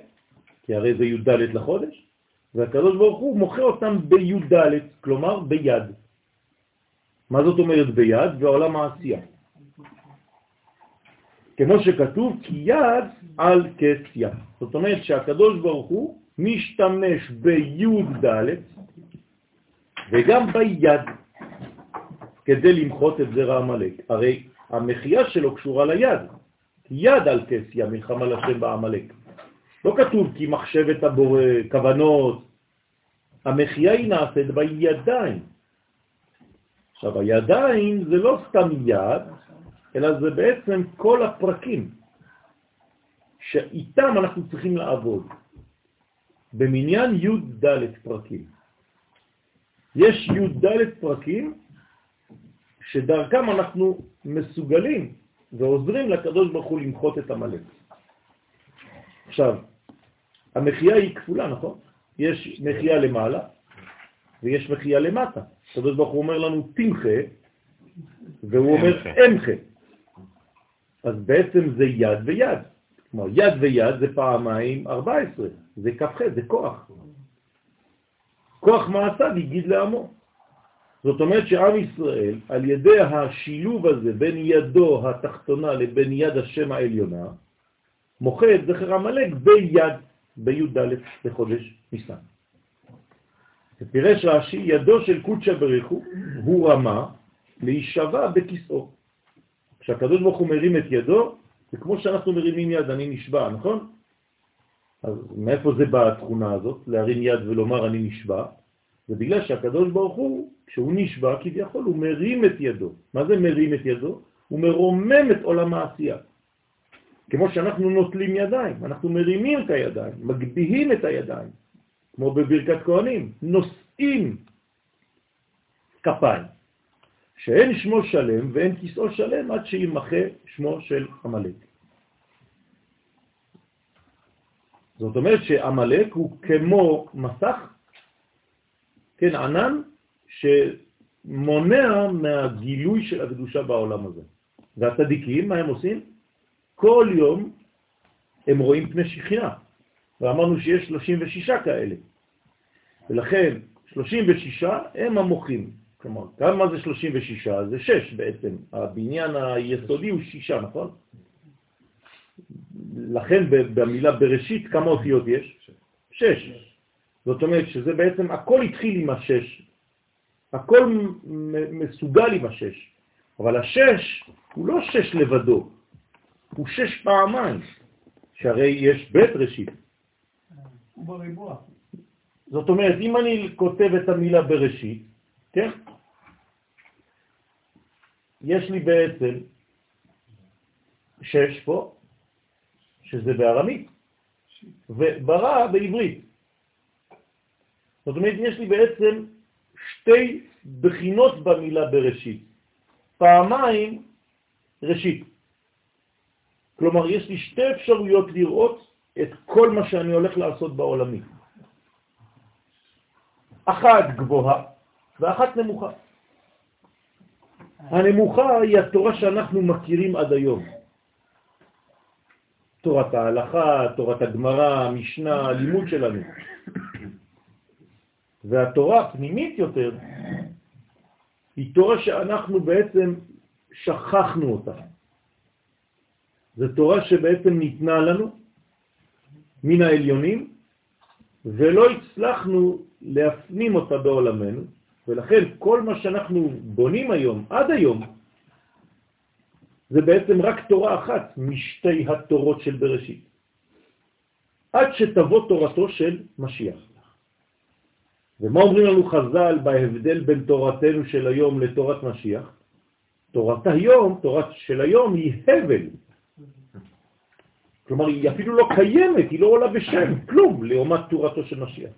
כי 0.63 0.75
הרי 0.75 0.95
זה 0.95 1.05
י"ד 1.05 1.29
לחודש, 1.29 2.10
והקדוש 2.55 2.97
ברוך 2.97 3.19
הוא 3.19 3.39
מוחה 3.39 3.63
אותם 3.63 3.97
בי"ד, 4.09 4.55
כלומר 5.01 5.41
ביד. 5.41 5.83
מה 7.31 7.45
זאת 7.45 7.59
אומרת 7.59 7.95
ביד? 7.95 8.39
בעולם 8.39 8.77
העשייה. 8.77 9.21
כמו 11.57 11.79
שכתוב, 11.79 12.37
כי 12.43 12.57
יד 12.57 13.05
על 13.39 13.69
כס 13.79 14.03
יד. 14.17 14.33
זאת 14.61 14.75
אומרת 14.75 15.05
שהקדוש 15.05 15.59
ברוך 15.61 15.89
הוא 15.89 16.19
משתמש 16.39 17.31
בי"ד 17.31 18.27
וגם 20.11 20.53
ביד 20.53 21.01
כדי 22.45 22.73
למחות 22.73 23.21
את 23.21 23.27
זרע 23.35 23.57
המלאק. 23.59 23.93
הרי 24.09 24.43
המחייה 24.71 25.31
שלו 25.31 25.55
קשורה 25.55 25.85
ליד, 25.85 26.21
יד 26.91 27.29
על 27.29 27.47
כסיה, 27.49 27.87
מלחמה 27.87 28.27
לשם 28.27 28.61
בעמלק. 28.61 29.13
לא 29.85 29.95
כתוב 29.97 30.33
כי 30.37 30.47
מחשבת 30.47 31.03
הבורא, 31.03 31.43
כוונות. 31.71 32.45
המחייה 33.45 33.93
היא 33.93 34.09
נעשית 34.09 34.47
בידיים. 34.47 35.43
עכשיו, 36.93 37.21
הידיים 37.21 38.05
זה 38.05 38.17
לא 38.17 38.43
סתם 38.49 38.69
יד, 38.87 39.23
אלא 39.97 40.21
זה 40.21 40.31
בעצם 40.31 40.83
כל 40.97 41.23
הפרקים 41.23 41.91
שאיתם 43.41 44.15
אנחנו 44.19 44.49
צריכים 44.49 44.77
לעבוד. 44.77 45.27
במניין 46.53 47.15
י' 47.15 47.65
ד' 47.65 47.95
פרקים. 48.03 48.45
יש 49.97 50.29
י' 50.29 50.49
ד' 50.67 51.01
פרקים 51.01 51.55
שדרכם 52.91 53.51
אנחנו 53.51 53.99
מסוגלים 54.25 55.15
ועוזרים 55.53 56.11
לקדוש 56.11 56.53
ברוך 56.53 56.67
הוא 56.67 56.81
למחות 56.81 57.19
את 57.19 57.31
המלך. 57.31 57.61
עכשיו, 59.27 59.59
המחייה 60.55 60.97
היא 60.97 61.17
כפולה, 61.17 61.49
נכון? 61.49 61.79
יש 62.19 62.61
מחייה 62.65 62.99
למעלה 62.99 63.41
ויש 64.43 64.71
מחייה 64.71 65.01
למטה. 65.01 65.41
הקדוש 65.71 65.97
ברוך 65.97 66.13
הוא 66.13 66.23
אומר 66.23 66.39
לנו 66.39 66.69
תמחה, 66.77 67.19
והוא 68.43 68.77
אומר 68.77 68.97
אמחה. 69.27 69.53
אז 71.05 71.15
בעצם 71.27 71.71
זה 71.77 71.85
יד 71.85 72.19
ויד. 72.25 72.59
כלומר, 73.11 73.27
יד 73.33 73.55
ויד 73.61 73.99
זה 74.01 74.15
פעמיים 74.15 74.89
14, 74.89 75.47
זה 75.77 75.91
כ"ח, 75.99 76.21
זה 76.35 76.43
כוח. 76.47 76.91
כוח 78.61 78.89
מעשה 78.89 79.25
והגיד 79.25 79.67
לעמו. 79.67 80.11
זאת 81.05 81.21
אומרת 81.21 81.47
שעם 81.47 81.77
ישראל, 81.77 82.35
על 82.49 82.71
ידי 82.71 83.01
השילוב 83.01 83.87
הזה 83.87 84.13
בין 84.13 84.37
ידו 84.37 85.09
התחתונה 85.09 85.73
לבין 85.73 86.13
יד 86.13 86.37
השם 86.37 86.73
העליונה, 86.73 87.27
מוחה 88.21 88.55
את 88.55 88.67
זכר 88.67 88.95
המלאק 88.95 89.33
ביד, 89.33 89.95
בי"ד 90.37 90.79
בחודש 91.25 91.75
ניסן. 91.93 92.15
ופירש 93.81 94.25
רש"י, 94.25 94.57
ידו 94.57 95.01
של 95.01 95.23
קודשא 95.23 95.55
בריחו 95.55 96.03
הוא 96.45 96.71
רמה 96.71 97.07
להישבע 97.63 98.27
בכיסאו. 98.27 98.89
כשהקדוש 99.81 100.21
ברוך 100.23 100.39
הוא 100.39 100.49
מרים 100.49 100.77
את 100.77 100.85
ידו, 100.91 101.35
זה 101.73 101.79
כמו 101.79 101.99
שאנחנו 101.99 102.33
מרימים 102.33 102.71
יד, 102.71 102.91
אני 102.91 103.09
נשבע, 103.09 103.51
נכון? 103.51 103.89
אז 105.03 105.15
מאיפה 105.37 105.73
זה 105.79 105.87
באה 105.87 106.13
התכונה 106.13 106.53
הזאת, 106.53 106.81
להרים 106.87 107.23
יד 107.23 107.49
ולומר 107.49 107.87
אני 107.87 107.99
נשבע? 107.99 108.45
זה 109.09 109.17
בגלל 109.17 109.47
שהקדוש 109.47 109.91
ברוך 109.91 110.17
הוא, 110.17 110.53
כשהוא 110.67 110.93
נשבע 110.95 111.37
כביכול, 111.43 111.85
הוא 111.85 111.97
מרים 111.97 112.45
את 112.45 112.57
ידו. 112.61 112.93
מה 113.15 113.25
זה 113.25 113.37
מרים 113.37 113.75
את 113.75 113.81
ידו? 113.85 114.21
הוא 114.49 114.61
מרומם 114.61 115.31
את 115.31 115.43
עולם 115.43 115.75
העשייה. 115.75 116.17
כמו 117.31 117.51
שאנחנו 117.51 117.91
נוטלים 117.91 118.37
ידיים, 118.37 118.85
אנחנו 118.85 119.09
מרימים 119.09 119.61
את 119.61 119.71
הידיים, 119.71 120.15
מגביהים 120.21 120.93
את 120.93 121.05
הידיים, 121.05 121.51
כמו 122.17 122.35
בברכת 122.35 122.83
כהנים, 122.85 123.33
נושאים 123.43 124.37
כפיים, 126.03 126.45
שאין 127.37 127.79
שמו 127.79 128.03
שלם 128.05 128.51
ואין 128.53 128.77
כיסאו 128.77 129.11
שלם 129.11 129.51
עד 129.51 129.67
שימחה 129.67 130.25
שמו 130.47 130.81
של 130.81 131.07
המלאק. 131.25 131.61
זאת 134.99 135.17
אומרת 135.17 135.43
שהמלאק 135.43 136.13
הוא 136.13 136.39
כמו 136.43 137.07
מסך 137.15 137.57
כן, 139.19 139.35
ענן 139.35 139.83
שמונע 140.29 142.11
מהגילוי 142.13 143.07
של 143.07 143.21
הקדושה 143.21 143.63
בעולם 143.63 144.07
הזה. 144.07 144.21
והצדיקים, 144.77 145.49
מה 145.49 145.57
הם 145.57 145.67
עושים? 145.67 146.10
כל 146.81 147.13
יום 147.19 147.53
הם 148.47 148.59
רואים 148.59 148.91
פני 148.91 149.09
שכינה, 149.09 149.51
ואמרנו 150.21 150.61
שיש 150.61 150.89
36 150.89 151.51
כאלה. 151.65 151.95
ולכן 153.11 153.57
36 153.87 154.65
הם 154.95 155.19
המוחים. 155.19 155.71
כלומר, 155.97 156.25
כמה 156.39 156.69
זה 156.71 156.81
36? 156.81 157.49
זה 157.71 157.79
6 157.81 158.15
בעצם. 158.15 158.57
הבניין 158.73 159.37
היסודי 159.37 160.09
הוא 160.09 160.21
6, 160.23 160.51
נכון? 160.51 160.91
לכן 162.97 163.45
במילה 163.51 164.13
בראשית 164.13 164.69
כמה 164.69 164.87
אותיות 164.87 165.29
יש? 165.29 165.71
6. 166.11 166.27
זאת 167.25 167.43
אומרת 167.43 167.69
שזה 167.69 167.93
בעצם, 167.93 168.31
הכל 168.31 168.63
התחיל 168.63 169.01
עם 169.01 169.11
השש, 169.11 169.63
הכל 170.53 171.13
מסוגל 171.73 172.33
עם 172.33 172.47
השש, 172.47 172.77
אבל 173.41 173.57
השש 173.57 174.25
הוא 174.55 174.67
לא 174.67 174.81
שש 174.81 175.15
לבדו, 175.15 175.69
הוא 176.55 176.67
שש 176.67 177.03
פעמיים, 177.05 177.61
שהרי 178.35 178.69
יש 178.69 179.11
בית 179.13 179.31
ראשית. 179.35 179.69
הוא 180.95 181.07
בריבוע. 181.07 181.57
זאת 182.47 182.69
אומרת, 182.69 182.97
אם 183.01 183.17
אני 183.17 183.49
כותב 183.57 183.91
את 184.03 184.09
המילה 184.09 184.43
בראשית, 184.43 185.03
כן? 185.53 185.71
יש 188.43 188.71
לי 188.71 188.81
בעצם 188.81 189.35
שש 191.23 191.61
פה, 191.65 191.95
שזה 193.03 193.33
בארמית, 193.33 193.89
וברא 194.91 195.67
בעברית. 195.67 196.25
זאת 198.07 198.17
אומרת, 198.17 198.35
יש 198.39 198.59
לי 198.59 198.67
בעצם 198.67 199.25
שתי 199.75 200.47
בחינות 200.81 201.45
במילה 201.45 201.91
בראשית. 201.91 202.43
פעמיים 203.19 204.03
ראשית. 204.83 205.30
כלומר, 206.81 207.11
יש 207.13 207.29
לי 207.29 207.37
שתי 207.37 207.71
אפשרויות 207.77 208.33
לראות 208.33 208.77
את 209.21 209.29
כל 209.45 209.71
מה 209.71 209.85
שאני 209.93 210.13
הולך 210.13 210.33
לעשות 210.39 210.77
בעולמי. 210.77 211.21
אחת 213.65 214.05
גבוהה 214.17 214.63
ואחת 215.21 215.57
נמוכה. 215.57 215.91
הנמוכה 217.79 218.61
היא 218.61 218.79
התורה 218.79 219.15
שאנחנו 219.21 219.63
מכירים 219.63 220.17
עד 220.17 220.33
היום. 220.33 220.65
תורת 222.81 223.15
ההלכה, 223.15 223.87
תורת 223.97 224.23
הגמרא, 224.23 224.89
המשנה, 224.89 225.35
הלימוד 225.37 225.89
שלנו. 225.89 226.21
והתורה 228.45 229.01
הפנימית 229.01 229.59
יותר 229.59 229.93
היא 231.57 231.75
תורה 231.75 231.99
שאנחנו 231.99 232.61
בעצם 232.61 233.15
שכחנו 233.73 234.53
אותה. 234.53 235.00
זו 236.57 236.69
תורה 236.69 237.05
שבעצם 237.05 237.59
ניתנה 237.59 237.99
לנו 237.99 238.31
מן 239.65 239.83
העליונים, 239.83 240.49
ולא 241.45 241.91
הצלחנו 241.91 242.79
להפנים 243.03 243.75
אותה 243.75 243.99
בעולמנו, 243.99 244.63
ולכן 245.09 245.45
כל 245.59 245.83
מה 245.83 245.99
שאנחנו 246.01 246.51
בונים 246.63 247.11
היום, 247.11 247.45
עד 247.51 247.71
היום, 247.71 248.03
זה 249.91 250.01
בעצם 250.01 250.43
רק 250.43 250.69
תורה 250.69 251.05
אחת 251.05 251.35
משתי 251.37 252.07
התורות 252.09 252.61
של 252.61 252.77
בראשית. 252.77 253.25
עד 254.73 254.89
שתבוא 254.95 255.49
תורתו 255.49 255.89
של 255.89 256.23
משיח. 256.39 256.79
ומה 258.41 258.61
אומרים 258.61 258.87
לנו 258.87 259.05
חז"ל 259.05 259.59
בהבדל 259.63 260.21
בין 260.21 260.45
תורתנו 260.45 261.05
של 261.05 261.27
היום 261.27 261.61
לתורת 261.61 262.03
משיח? 262.03 262.47
תורת 263.33 263.67
היום, 263.67 264.19
תורת 264.23 264.47
של 264.53 264.81
היום 264.81 265.15
היא 265.15 265.33
הבל. 265.47 265.87
כלומר, 267.91 268.07
היא 268.07 268.31
אפילו 268.31 268.57
לא 268.57 268.69
קיימת, 268.75 269.31
היא 269.31 269.41
לא 269.41 269.47
עולה 269.47 269.69
בשם, 269.69 270.27
כלום, 270.27 270.65
לעומת 270.65 271.01
תורתו 271.11 271.43
של 271.45 271.61
משיח. 271.61 271.91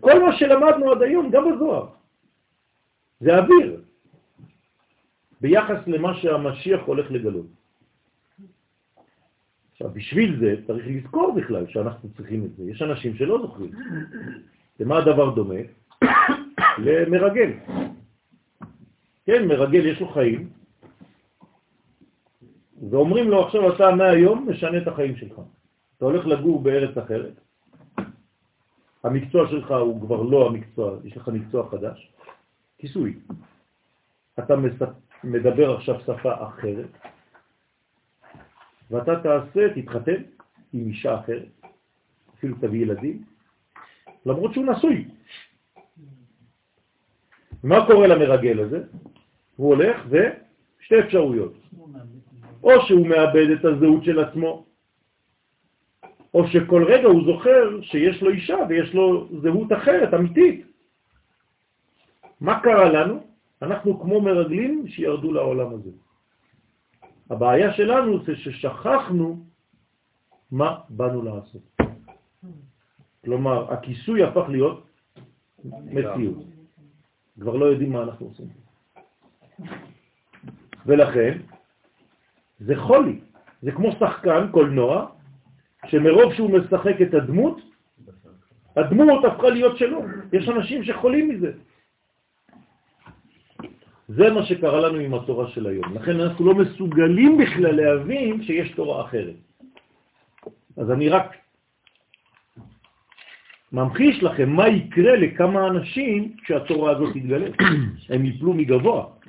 כל 0.00 0.22
מה 0.24 0.36
שלמדנו 0.36 0.92
עד 0.92 1.02
היום, 1.02 1.30
גם 1.30 1.42
בזוהר, 1.52 1.86
זה 3.20 3.38
אוויר, 3.38 3.80
ביחס 5.40 5.78
למה 5.86 6.14
שהמשיח 6.14 6.80
הולך 6.86 7.10
לגלות. 7.10 7.46
עכשיו, 9.72 9.90
בשביל 9.92 10.40
זה 10.40 10.54
צריך 10.66 10.86
לזכור 10.88 11.34
בכלל 11.36 11.66
שאנחנו 11.68 12.08
צריכים 12.16 12.44
את 12.44 12.56
זה. 12.56 12.70
יש 12.70 12.82
אנשים 12.82 13.16
שלא 13.16 13.38
זוכרים. 13.42 13.70
למה 14.80 14.98
הדבר 14.98 15.34
דומה? 15.34 15.60
למרגל. 16.84 17.50
כן, 19.26 19.48
מרגל 19.48 19.86
יש 19.86 20.00
לו 20.00 20.08
חיים, 20.08 20.59
ואומרים 22.90 23.28
לו 23.28 23.46
עכשיו 23.46 23.74
אתה 23.74 23.90
מהיום 23.94 24.50
משנה 24.50 24.78
את 24.78 24.88
החיים 24.88 25.16
שלך. 25.16 25.40
אתה 25.96 26.04
הולך 26.04 26.26
לגור 26.26 26.62
בארץ 26.62 26.96
אחרת, 26.96 27.40
המקצוע 29.04 29.48
שלך 29.48 29.70
הוא 29.70 30.00
כבר 30.00 30.22
לא 30.22 30.46
המקצוע, 30.46 30.96
יש 31.04 31.16
לך 31.16 31.28
מקצוע 31.28 31.70
חדש, 31.70 32.12
כיסוי. 32.78 33.18
אתה 34.38 34.54
מדבר 35.24 35.76
עכשיו 35.76 36.00
שפה 36.00 36.48
אחרת, 36.48 36.88
ואתה 38.90 39.12
תעשה, 39.22 39.74
תתחתן 39.74 40.22
עם 40.72 40.88
אישה 40.88 41.20
אחרת, 41.20 41.48
אפילו 42.34 42.56
תביא 42.60 42.82
ילדים, 42.82 43.24
למרות 44.26 44.54
שהוא 44.54 44.66
נשוי. 44.66 45.08
מה 47.62 47.86
קורה 47.86 48.06
למרגל 48.06 48.60
הזה? 48.60 48.84
הוא 49.56 49.74
הולך 49.74 50.06
ושתי 50.06 51.00
אפשרויות. 51.00 51.54
או 52.62 52.70
שהוא 52.86 53.06
מאבד 53.06 53.50
את 53.50 53.64
הזהות 53.64 54.04
של 54.04 54.20
עצמו, 54.20 54.64
או 56.34 56.48
שכל 56.48 56.84
רגע 56.84 57.08
הוא 57.08 57.22
זוכר 57.26 57.82
שיש 57.82 58.22
לו 58.22 58.30
אישה 58.30 58.56
ויש 58.68 58.94
לו 58.94 59.28
זהות 59.42 59.72
אחרת, 59.72 60.14
אמיתית. 60.14 60.66
מה 62.40 62.60
קרה 62.60 62.88
לנו? 62.88 63.20
אנחנו 63.62 64.00
כמו 64.00 64.20
מרגלים 64.20 64.88
שירדו 64.88 65.32
לעולם 65.32 65.74
הזה. 65.74 65.90
הבעיה 67.30 67.72
שלנו 67.72 68.24
זה 68.24 68.36
ששכחנו 68.36 69.44
מה 70.50 70.78
באנו 70.88 71.22
לעשות. 71.22 71.62
כלומר, 73.24 73.72
הכיסוי 73.72 74.22
הפך 74.24 74.48
להיות 74.48 74.86
מציאות. 75.64 76.44
כבר 77.40 77.56
לא 77.56 77.64
יודעים 77.64 77.92
מה 77.92 78.02
אנחנו 78.02 78.26
עושים. 78.26 78.46
ולכן, 80.86 81.38
זה 82.60 82.76
חולי. 82.76 83.20
זה 83.62 83.72
כמו 83.72 83.92
שחקן 83.92 84.46
קולנוע, 84.50 85.06
שמרוב 85.86 86.34
שהוא 86.34 86.50
משחק 86.50 87.02
את 87.02 87.14
הדמות, 87.14 87.60
הדמות 88.76 89.24
הפכה 89.24 89.48
להיות 89.48 89.78
שלו. 89.78 90.00
יש 90.32 90.48
אנשים 90.48 90.84
שחולים 90.84 91.28
מזה. 91.28 91.52
זה 94.08 94.30
מה 94.30 94.46
שקרה 94.46 94.80
לנו 94.80 94.98
עם 94.98 95.14
התורה 95.14 95.48
של 95.48 95.66
היום. 95.66 95.94
לכן 95.94 96.20
אנחנו 96.20 96.44
לא 96.44 96.54
מסוגלים 96.54 97.38
בכלל 97.38 97.76
להבין 97.76 98.42
שיש 98.42 98.70
תורה 98.70 99.04
אחרת. 99.04 99.34
אז 100.76 100.90
אני 100.90 101.08
רק 101.08 101.36
ממחיש 103.72 104.22
לכם 104.22 104.50
מה 104.50 104.68
יקרה 104.68 105.16
לכמה 105.16 105.66
אנשים 105.66 106.36
כשהתורה 106.42 106.90
הזאת 106.90 107.14
תתגלה. 107.14 107.48
הם 108.10 108.24
יפלו 108.24 108.54
מגבוה. 108.54 109.19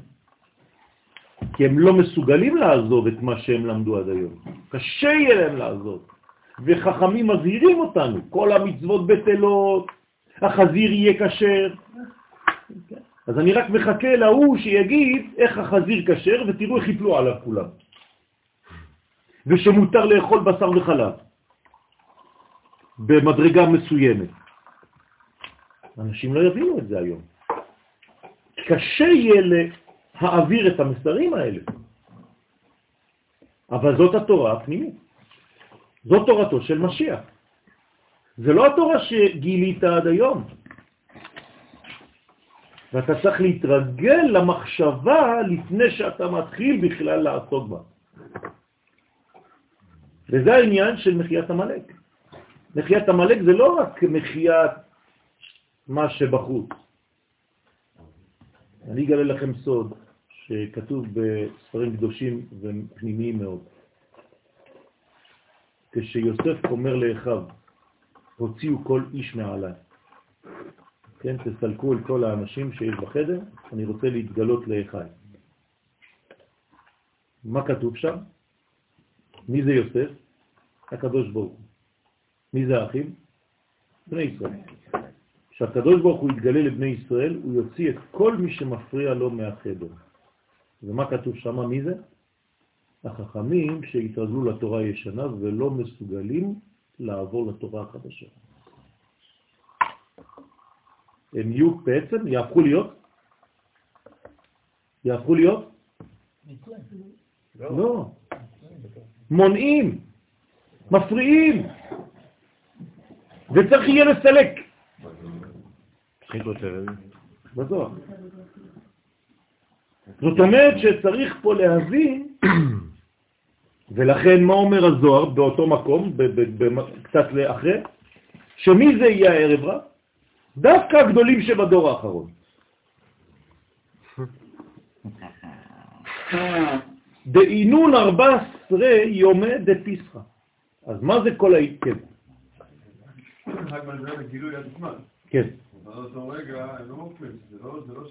כי 1.54 1.66
הם 1.66 1.80
לא 1.80 1.94
מסוגלים 1.94 2.58
לעזוב 2.58 3.08
את 3.08 3.22
מה 3.22 3.40
שהם 3.40 3.66
למדו 3.66 3.98
עד 3.98 4.10
היום. 4.10 4.34
קשה 4.70 5.10
יהיה 5.10 5.36
להם 5.36 5.58
לעזוב. 5.58 6.08
וחכמים 6.66 7.28
מזהירים 7.28 7.80
אותנו, 7.80 8.20
כל 8.30 8.52
המצוות 8.52 9.08
בטלות, 9.08 9.88
החזיר 10.42 10.92
יהיה 10.92 11.14
כשר. 11.20 11.74
אז 13.28 13.40
אני 13.40 13.54
רק 13.54 13.70
מחכה 13.70 14.16
להוא 14.16 14.58
שיגיד 14.58 15.34
איך 15.38 15.58
החזיר 15.58 16.00
כשר, 16.08 16.44
ותראו 16.48 16.78
איך 16.78 16.88
יפלו 16.88 17.18
עליו 17.18 17.34
כולם. 17.44 17.66
ושמותר 19.48 20.06
לאכול 20.06 20.40
בשר 20.40 20.70
וחלב 20.70 21.14
במדרגה 23.00 23.66
מסוימת. 23.66 24.30
אנשים 26.00 26.34
לא 26.34 26.40
יבינו 26.48 26.80
את 26.80 26.88
זה 26.88 27.00
היום. 27.00 27.22
קשה 28.68 29.04
יהיה 29.04 29.42
להעביר 30.22 30.74
את 30.74 30.80
המסרים 30.80 31.34
האלה. 31.34 31.62
אבל 33.72 33.98
זאת 33.98 34.16
התורה 34.16 34.52
הפנימית. 34.54 34.96
זאת 36.04 36.28
תורתו 36.28 36.62
של 36.62 36.78
משיח. 36.78 37.20
זה 38.38 38.54
לא 38.54 38.68
התורה 38.68 39.00
שגילית 39.00 39.84
עד 39.84 40.08
היום. 40.08 40.44
ואתה 42.94 43.14
צריך 43.22 43.42
להתרגל 43.42 44.24
למחשבה 44.36 45.42
לפני 45.42 45.92
שאתה 45.92 46.28
מתחיל 46.28 46.76
בכלל 46.88 47.20
לעסוק 47.22 47.68
בה. 47.70 47.80
וזה 50.30 50.54
העניין 50.54 50.98
של 50.98 51.16
מחיית 51.18 51.50
המלאק. 51.50 51.88
מחיית 52.76 53.10
המלאק 53.10 53.38
זה 53.46 53.54
לא 53.54 53.68
רק 53.80 54.04
מחיית 54.04 54.72
מה 55.88 56.10
שבחוץ. 56.10 56.70
אני 58.92 59.06
אגלה 59.06 59.24
לכם 59.24 59.54
סוד 59.54 60.01
שכתוב 60.52 61.06
בספרים 61.14 61.98
קדושים 61.98 62.46
ופנימיים 62.62 63.40
מאוד. 63.40 63.64
כשיוסף 65.92 66.66
אומר 66.70 66.96
לאחיו, 66.96 67.44
הוציאו 68.38 68.84
כל 68.84 69.04
איש 69.14 69.36
מעליי. 69.36 69.74
כן, 71.20 71.36
תסלקו 71.38 71.94
את 71.94 72.00
כל 72.08 72.24
האנשים 72.24 72.74
שיש 72.74 72.96
בחדר, 73.02 73.40
אני 73.74 73.86
רוצה 73.86 74.10
להתגלות 74.10 74.68
לאחי. 74.68 75.08
מה 77.44 77.68
כתוב 77.68 77.98
שם? 77.98 78.18
מי 79.50 79.64
זה 79.64 79.72
יוסף? 79.72 80.10
הקדוש 80.92 81.32
ברוך 81.32 81.52
הוא. 81.52 81.60
מי 82.54 82.66
זה 82.66 82.82
האחים? 82.82 83.16
בני 84.08 84.22
ישראל. 84.22 84.60
כשהקדוש 85.50 86.02
ברוך 86.02 86.22
הוא 86.22 86.32
יתגלה 86.32 86.62
לבני 86.62 86.88
ישראל, 86.88 87.40
הוא 87.44 87.54
יוציא 87.54 87.90
את 87.90 87.96
כל 88.12 88.38
מי 88.38 88.54
שמפריע 88.54 89.14
לו 89.14 89.30
מהחדר. 89.30 90.11
ומה 90.84 91.10
כתוב 91.10 91.36
שם? 91.36 91.60
מי 91.60 91.82
זה? 91.82 91.94
החכמים 93.04 93.84
שהתרגלו 93.84 94.46
לתורה 94.46 94.80
הישנה 94.80 95.26
ולא 95.36 95.70
מסוגלים 95.70 96.60
לעבור 97.00 97.52
לתורה 97.52 97.82
החדשה. 97.82 98.26
הם 101.34 101.52
יהיו 101.52 101.76
בעצם, 101.76 102.28
יהפכו 102.28 102.62
להיות? 102.62 102.96
יהפכו 105.06 105.36
להיות? 105.36 105.72
לא. 107.60 108.12
מונעים, 109.32 110.02
מפריעים, 110.92 111.66
וצריך 113.52 113.90
יהיה 113.90 114.06
לסלק. 114.06 114.50
בטוח. 117.56 117.92
זאת 120.08 120.40
אומרת 120.40 120.74
שצריך 120.78 121.38
פה 121.42 121.54
להבין 121.54 122.28
ולכן 123.96 124.44
מה 124.44 124.54
אומר 124.54 124.86
הזוהר 124.86 125.26
באותו 125.26 125.68
מקום, 125.68 126.18
קצת 127.04 127.32
לאחרי? 127.32 127.78
שמי 128.56 128.98
זה 129.00 129.06
יהיה 129.06 129.32
הערב 129.32 129.64
רב? 129.64 129.82
דווקא 130.58 130.98
הגדולים 130.98 131.42
שבדור 131.42 131.90
האחרון. 131.90 132.32
דאינון 137.28 137.94
ארבע 137.96 138.36
עשרה 138.36 138.94
יומי 139.06 139.58
דפיסחה. 139.58 140.20
אז 140.86 141.02
מה 141.02 141.24
זה 141.24 141.30
כל 141.38 141.56
העיקר? 141.56 141.94
כן. 145.28 145.48
באותו 145.84 146.28
רגע 146.28 146.66
הם 146.80 146.90
לא 146.90 146.96
מופיעים, 146.96 147.38
זה 147.52 147.58
לא 147.94 148.04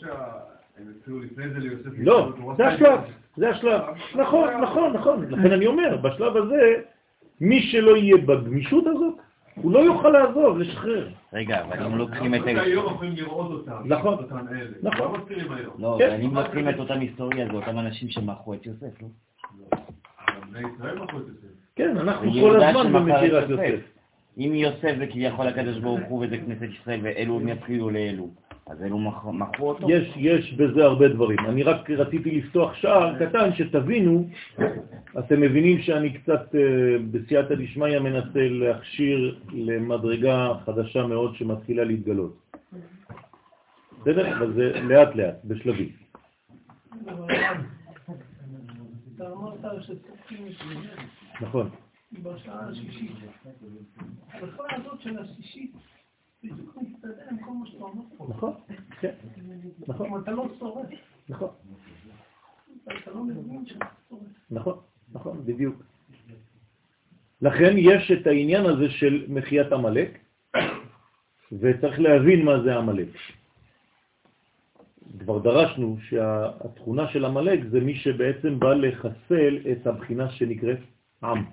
שהם 0.76 0.86
התחילו 0.96 1.20
לפני 1.20 1.48
זה 1.48 1.58
ליוסף... 1.58 1.90
לא, 1.98 2.32
זה 2.56 2.66
השלב, 2.66 3.00
זה 3.36 3.50
השלב. 3.50 3.80
נכון, 4.14 4.48
נכון, 4.62 4.92
נכון. 4.92 5.26
לכן 5.30 5.52
אני 5.52 5.66
אומר, 5.66 5.96
בשלב 5.96 6.36
הזה, 6.36 6.74
מי 7.40 7.62
שלא 7.62 7.96
יהיה 7.96 8.16
בגמישות 8.16 8.86
הזאת, 8.86 9.14
הוא 9.54 9.72
לא 9.72 9.78
יוכל 9.78 10.08
לעזוב, 10.08 10.58
לשחרר. 10.58 11.08
רגע, 11.32 11.62
אבל 11.64 11.82
אם 11.82 11.96
לוקחים 11.96 12.34
את... 12.34 12.40
היום 12.44 12.86
יכולים 12.86 13.16
לראות 13.16 13.50
אותם. 13.50 13.82
נכון. 13.84 14.24
נכון. 14.82 15.20
לא, 15.78 15.96
אבל 15.96 16.20
אם 16.24 16.34
לוקחים 16.34 16.68
את 16.68 16.78
אותם 16.78 17.00
היסטוריה, 17.00 17.46
זה 17.46 17.52
אותם 17.52 17.78
אנשים 17.78 18.08
שמכרו 18.08 18.54
את 18.54 18.66
יוסף, 18.66 19.02
לא? 19.02 19.08
כן, 21.76 21.96
אנחנו 21.96 22.32
כל 22.32 22.62
הזמן 22.62 22.92
במכירת 22.92 23.50
יוסף. 23.50 23.80
אם 24.38 24.52
יוסף 24.54 24.94
זה 24.98 25.06
כביכול 25.06 25.46
הקדוש 25.46 25.78
ברוך 25.78 26.00
הוא 26.08 26.24
וזה 26.24 26.38
כנסת 26.38 26.68
ישראל 26.80 27.00
ואלו 27.02 27.40
הם 27.40 27.48
יפחילו 27.48 27.90
לאלו, 27.90 28.28
אז 28.70 28.82
אלו 28.82 28.98
מכרו 28.98 29.68
אותו? 29.68 29.90
יש, 29.90 30.12
יש 30.16 30.54
בזה 30.54 30.84
הרבה 30.84 31.08
דברים. 31.08 31.38
אני 31.38 31.62
רק 31.62 31.90
רציתי 31.90 32.30
לפתוח 32.30 32.74
שער 32.74 33.18
קטן 33.18 33.54
שתבינו, 33.54 34.28
אתם 35.18 35.40
מבינים 35.40 35.82
שאני 35.82 36.18
קצת 36.18 36.54
אה, 36.54 36.60
בסייעתא 37.10 37.54
דשמיא 37.54 37.98
מנסה 37.98 38.48
להכשיר 38.48 39.40
למדרגה 39.52 40.52
חדשה 40.66 41.06
מאוד 41.06 41.36
שמתחילה 41.36 41.84
להתגלות. 41.84 42.36
בסדר? 44.00 44.36
אבל 44.36 44.52
זה 44.52 44.80
לאט 44.80 45.16
לאט, 45.16 45.34
בשלבים. 45.44 45.88
נכון. 51.40 51.70
בשעה 52.12 52.68
השישית. 52.68 53.12
בשעה 54.42 54.76
הזאת 54.76 55.00
של 55.00 55.18
השישית, 55.18 55.72
נכון, 58.28 58.52
כן. 59.00 59.14
נכון. 59.88 60.22
אתה 60.22 60.30
לא 60.30 60.48
שורד. 60.58 60.86
נכון. 61.28 61.48
לא. 62.96 64.24
נכון, 64.50 64.78
נכון, 65.12 65.44
בדיוק. 65.44 65.76
לכן 67.42 67.72
יש 67.76 68.10
את 68.10 68.26
העניין 68.26 68.66
הזה 68.66 68.90
של 68.90 69.24
מחיית 69.28 69.72
המלאק, 69.72 70.18
וצריך 71.52 72.00
להבין 72.00 72.44
מה 72.44 72.62
זה 72.62 72.76
המלאק. 72.76 73.08
כבר 75.18 75.38
דרשנו 75.38 75.96
שהתכונה 76.08 77.08
של 77.08 77.24
המלאק 77.24 77.60
זה 77.70 77.80
מי 77.80 77.94
שבעצם 77.94 78.60
בא 78.60 78.74
לחסל 78.74 79.58
את 79.72 79.86
הבחינה 79.86 80.30
שנקראת 80.30 80.78
עם. 81.22 81.44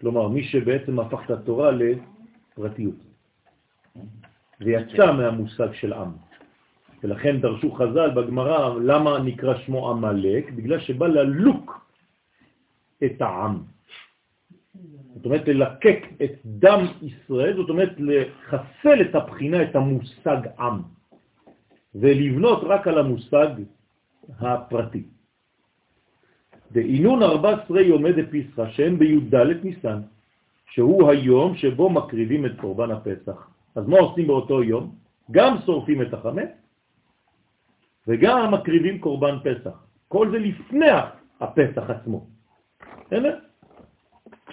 כלומר, 0.00 0.28
מי 0.28 0.44
שבעצם 0.44 1.00
הפך 1.00 1.20
את 1.24 1.30
התורה 1.30 1.70
לפרטיות, 2.56 2.94
ויצא 4.60 5.12
מהמושג 5.12 5.72
של 5.72 5.92
עם. 5.92 6.10
ולכן 7.02 7.40
דרשו 7.40 7.72
חז"ל 7.72 8.10
בגמרא, 8.10 8.74
למה 8.80 9.18
נקרא 9.18 9.54
שמו 9.58 9.90
עמלק? 9.90 10.50
בגלל 10.50 10.80
שבא 10.80 11.06
ללוק 11.06 11.90
את 13.04 13.20
העם. 13.20 13.62
זאת 15.14 15.24
אומרת, 15.24 15.48
ללקק 15.48 16.00
את 16.24 16.32
דם 16.44 16.80
ישראל, 17.02 17.56
זאת 17.56 17.68
אומרת, 17.68 17.92
לחסל 17.98 19.00
את 19.00 19.14
הבחינה, 19.14 19.62
את 19.62 19.76
המושג 19.76 20.40
עם, 20.58 20.82
ולבנות 21.94 22.60
רק 22.64 22.88
על 22.88 22.98
המושג 22.98 23.48
הפרטי. 24.40 25.04
דאינון 26.72 27.22
14 27.22 27.80
יומי 27.80 28.12
דפיסחה, 28.12 28.70
שהם 28.70 28.98
בי"ד 28.98 29.34
ניסן, 29.34 30.00
שהוא 30.76 31.10
היום 31.10 31.56
שבו 31.56 31.90
מקריבים 31.90 32.46
את 32.46 32.52
קורבן 32.60 32.90
הפסח. 32.90 33.48
אז 33.74 33.88
מה 33.88 33.98
עושים 33.98 34.26
באותו 34.26 34.62
יום? 34.62 34.94
גם 35.30 35.56
שורפים 35.66 36.02
את 36.02 36.14
החמץ 36.14 36.48
וגם 38.08 38.54
מקריבים 38.54 38.98
קורבן 38.98 39.36
פסח. 39.44 39.84
כל 40.08 40.30
זה 40.30 40.38
לפני 40.38 40.90
הפסח 41.40 41.90
עצמו. 41.90 42.26
בסדר? 43.06 43.38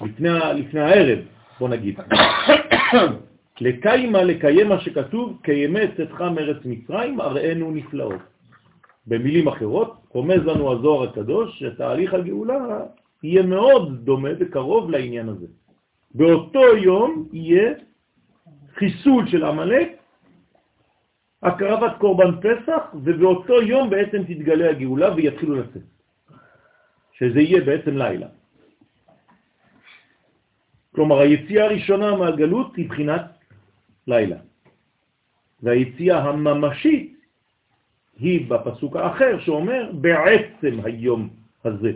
לפני, 0.02 0.30
לפני 0.56 0.80
הערב, 0.80 1.20
בוא 1.60 1.70
נגיד. 1.70 2.00
לקיימה 3.62 4.24
לקיים 4.24 4.70
מה 4.70 4.80
שכתוב, 4.80 5.40
קיימי 5.42 5.80
צאתך 5.98 6.22
מארץ 6.22 6.58
מצרים, 6.66 7.22
אראנו 7.22 7.72
נפלאות. 7.72 8.22
במילים 9.08 9.48
אחרות, 9.48 9.94
רומז 10.10 10.42
לנו 10.46 10.72
הזוהר 10.72 11.10
הקדוש 11.10 11.60
שתהליך 11.60 12.14
הגאולה 12.14 12.86
יהיה 13.24 13.44
מאוד 13.44 14.06
דומה 14.06 14.30
וקרוב 14.40 14.90
לעניין 14.90 15.30
הזה. 15.30 15.48
באותו 16.14 16.78
יום 16.78 17.28
יהיה 17.34 17.74
חיסול 18.76 19.28
של 19.28 19.44
עמלק, 19.46 19.90
הקרבת 21.44 21.98
קורבן 21.98 22.32
פסח, 22.42 22.82
ובאותו 22.94 23.62
יום 23.62 23.90
בעצם 23.90 24.24
תתגלה 24.24 24.70
הגאולה 24.70 25.14
ויתחילו 25.16 25.56
לצאת. 25.56 25.82
שזה 27.14 27.40
יהיה 27.40 27.62
בעצם 27.62 27.98
לילה. 27.98 28.28
כלומר, 30.96 31.20
היציאה 31.20 31.66
הראשונה 31.66 32.16
מהגלות 32.16 32.76
היא 32.76 32.90
בחינת 32.90 33.22
לילה. 34.08 34.38
והיציאה 35.64 36.20
הממשית 36.20 37.14
היא 38.20 38.50
בפסוק 38.50 38.96
האחר 38.96 39.40
שאומר 39.40 39.92
בעצם 39.94 40.80
היום 40.84 41.30
הזה. 41.66 41.92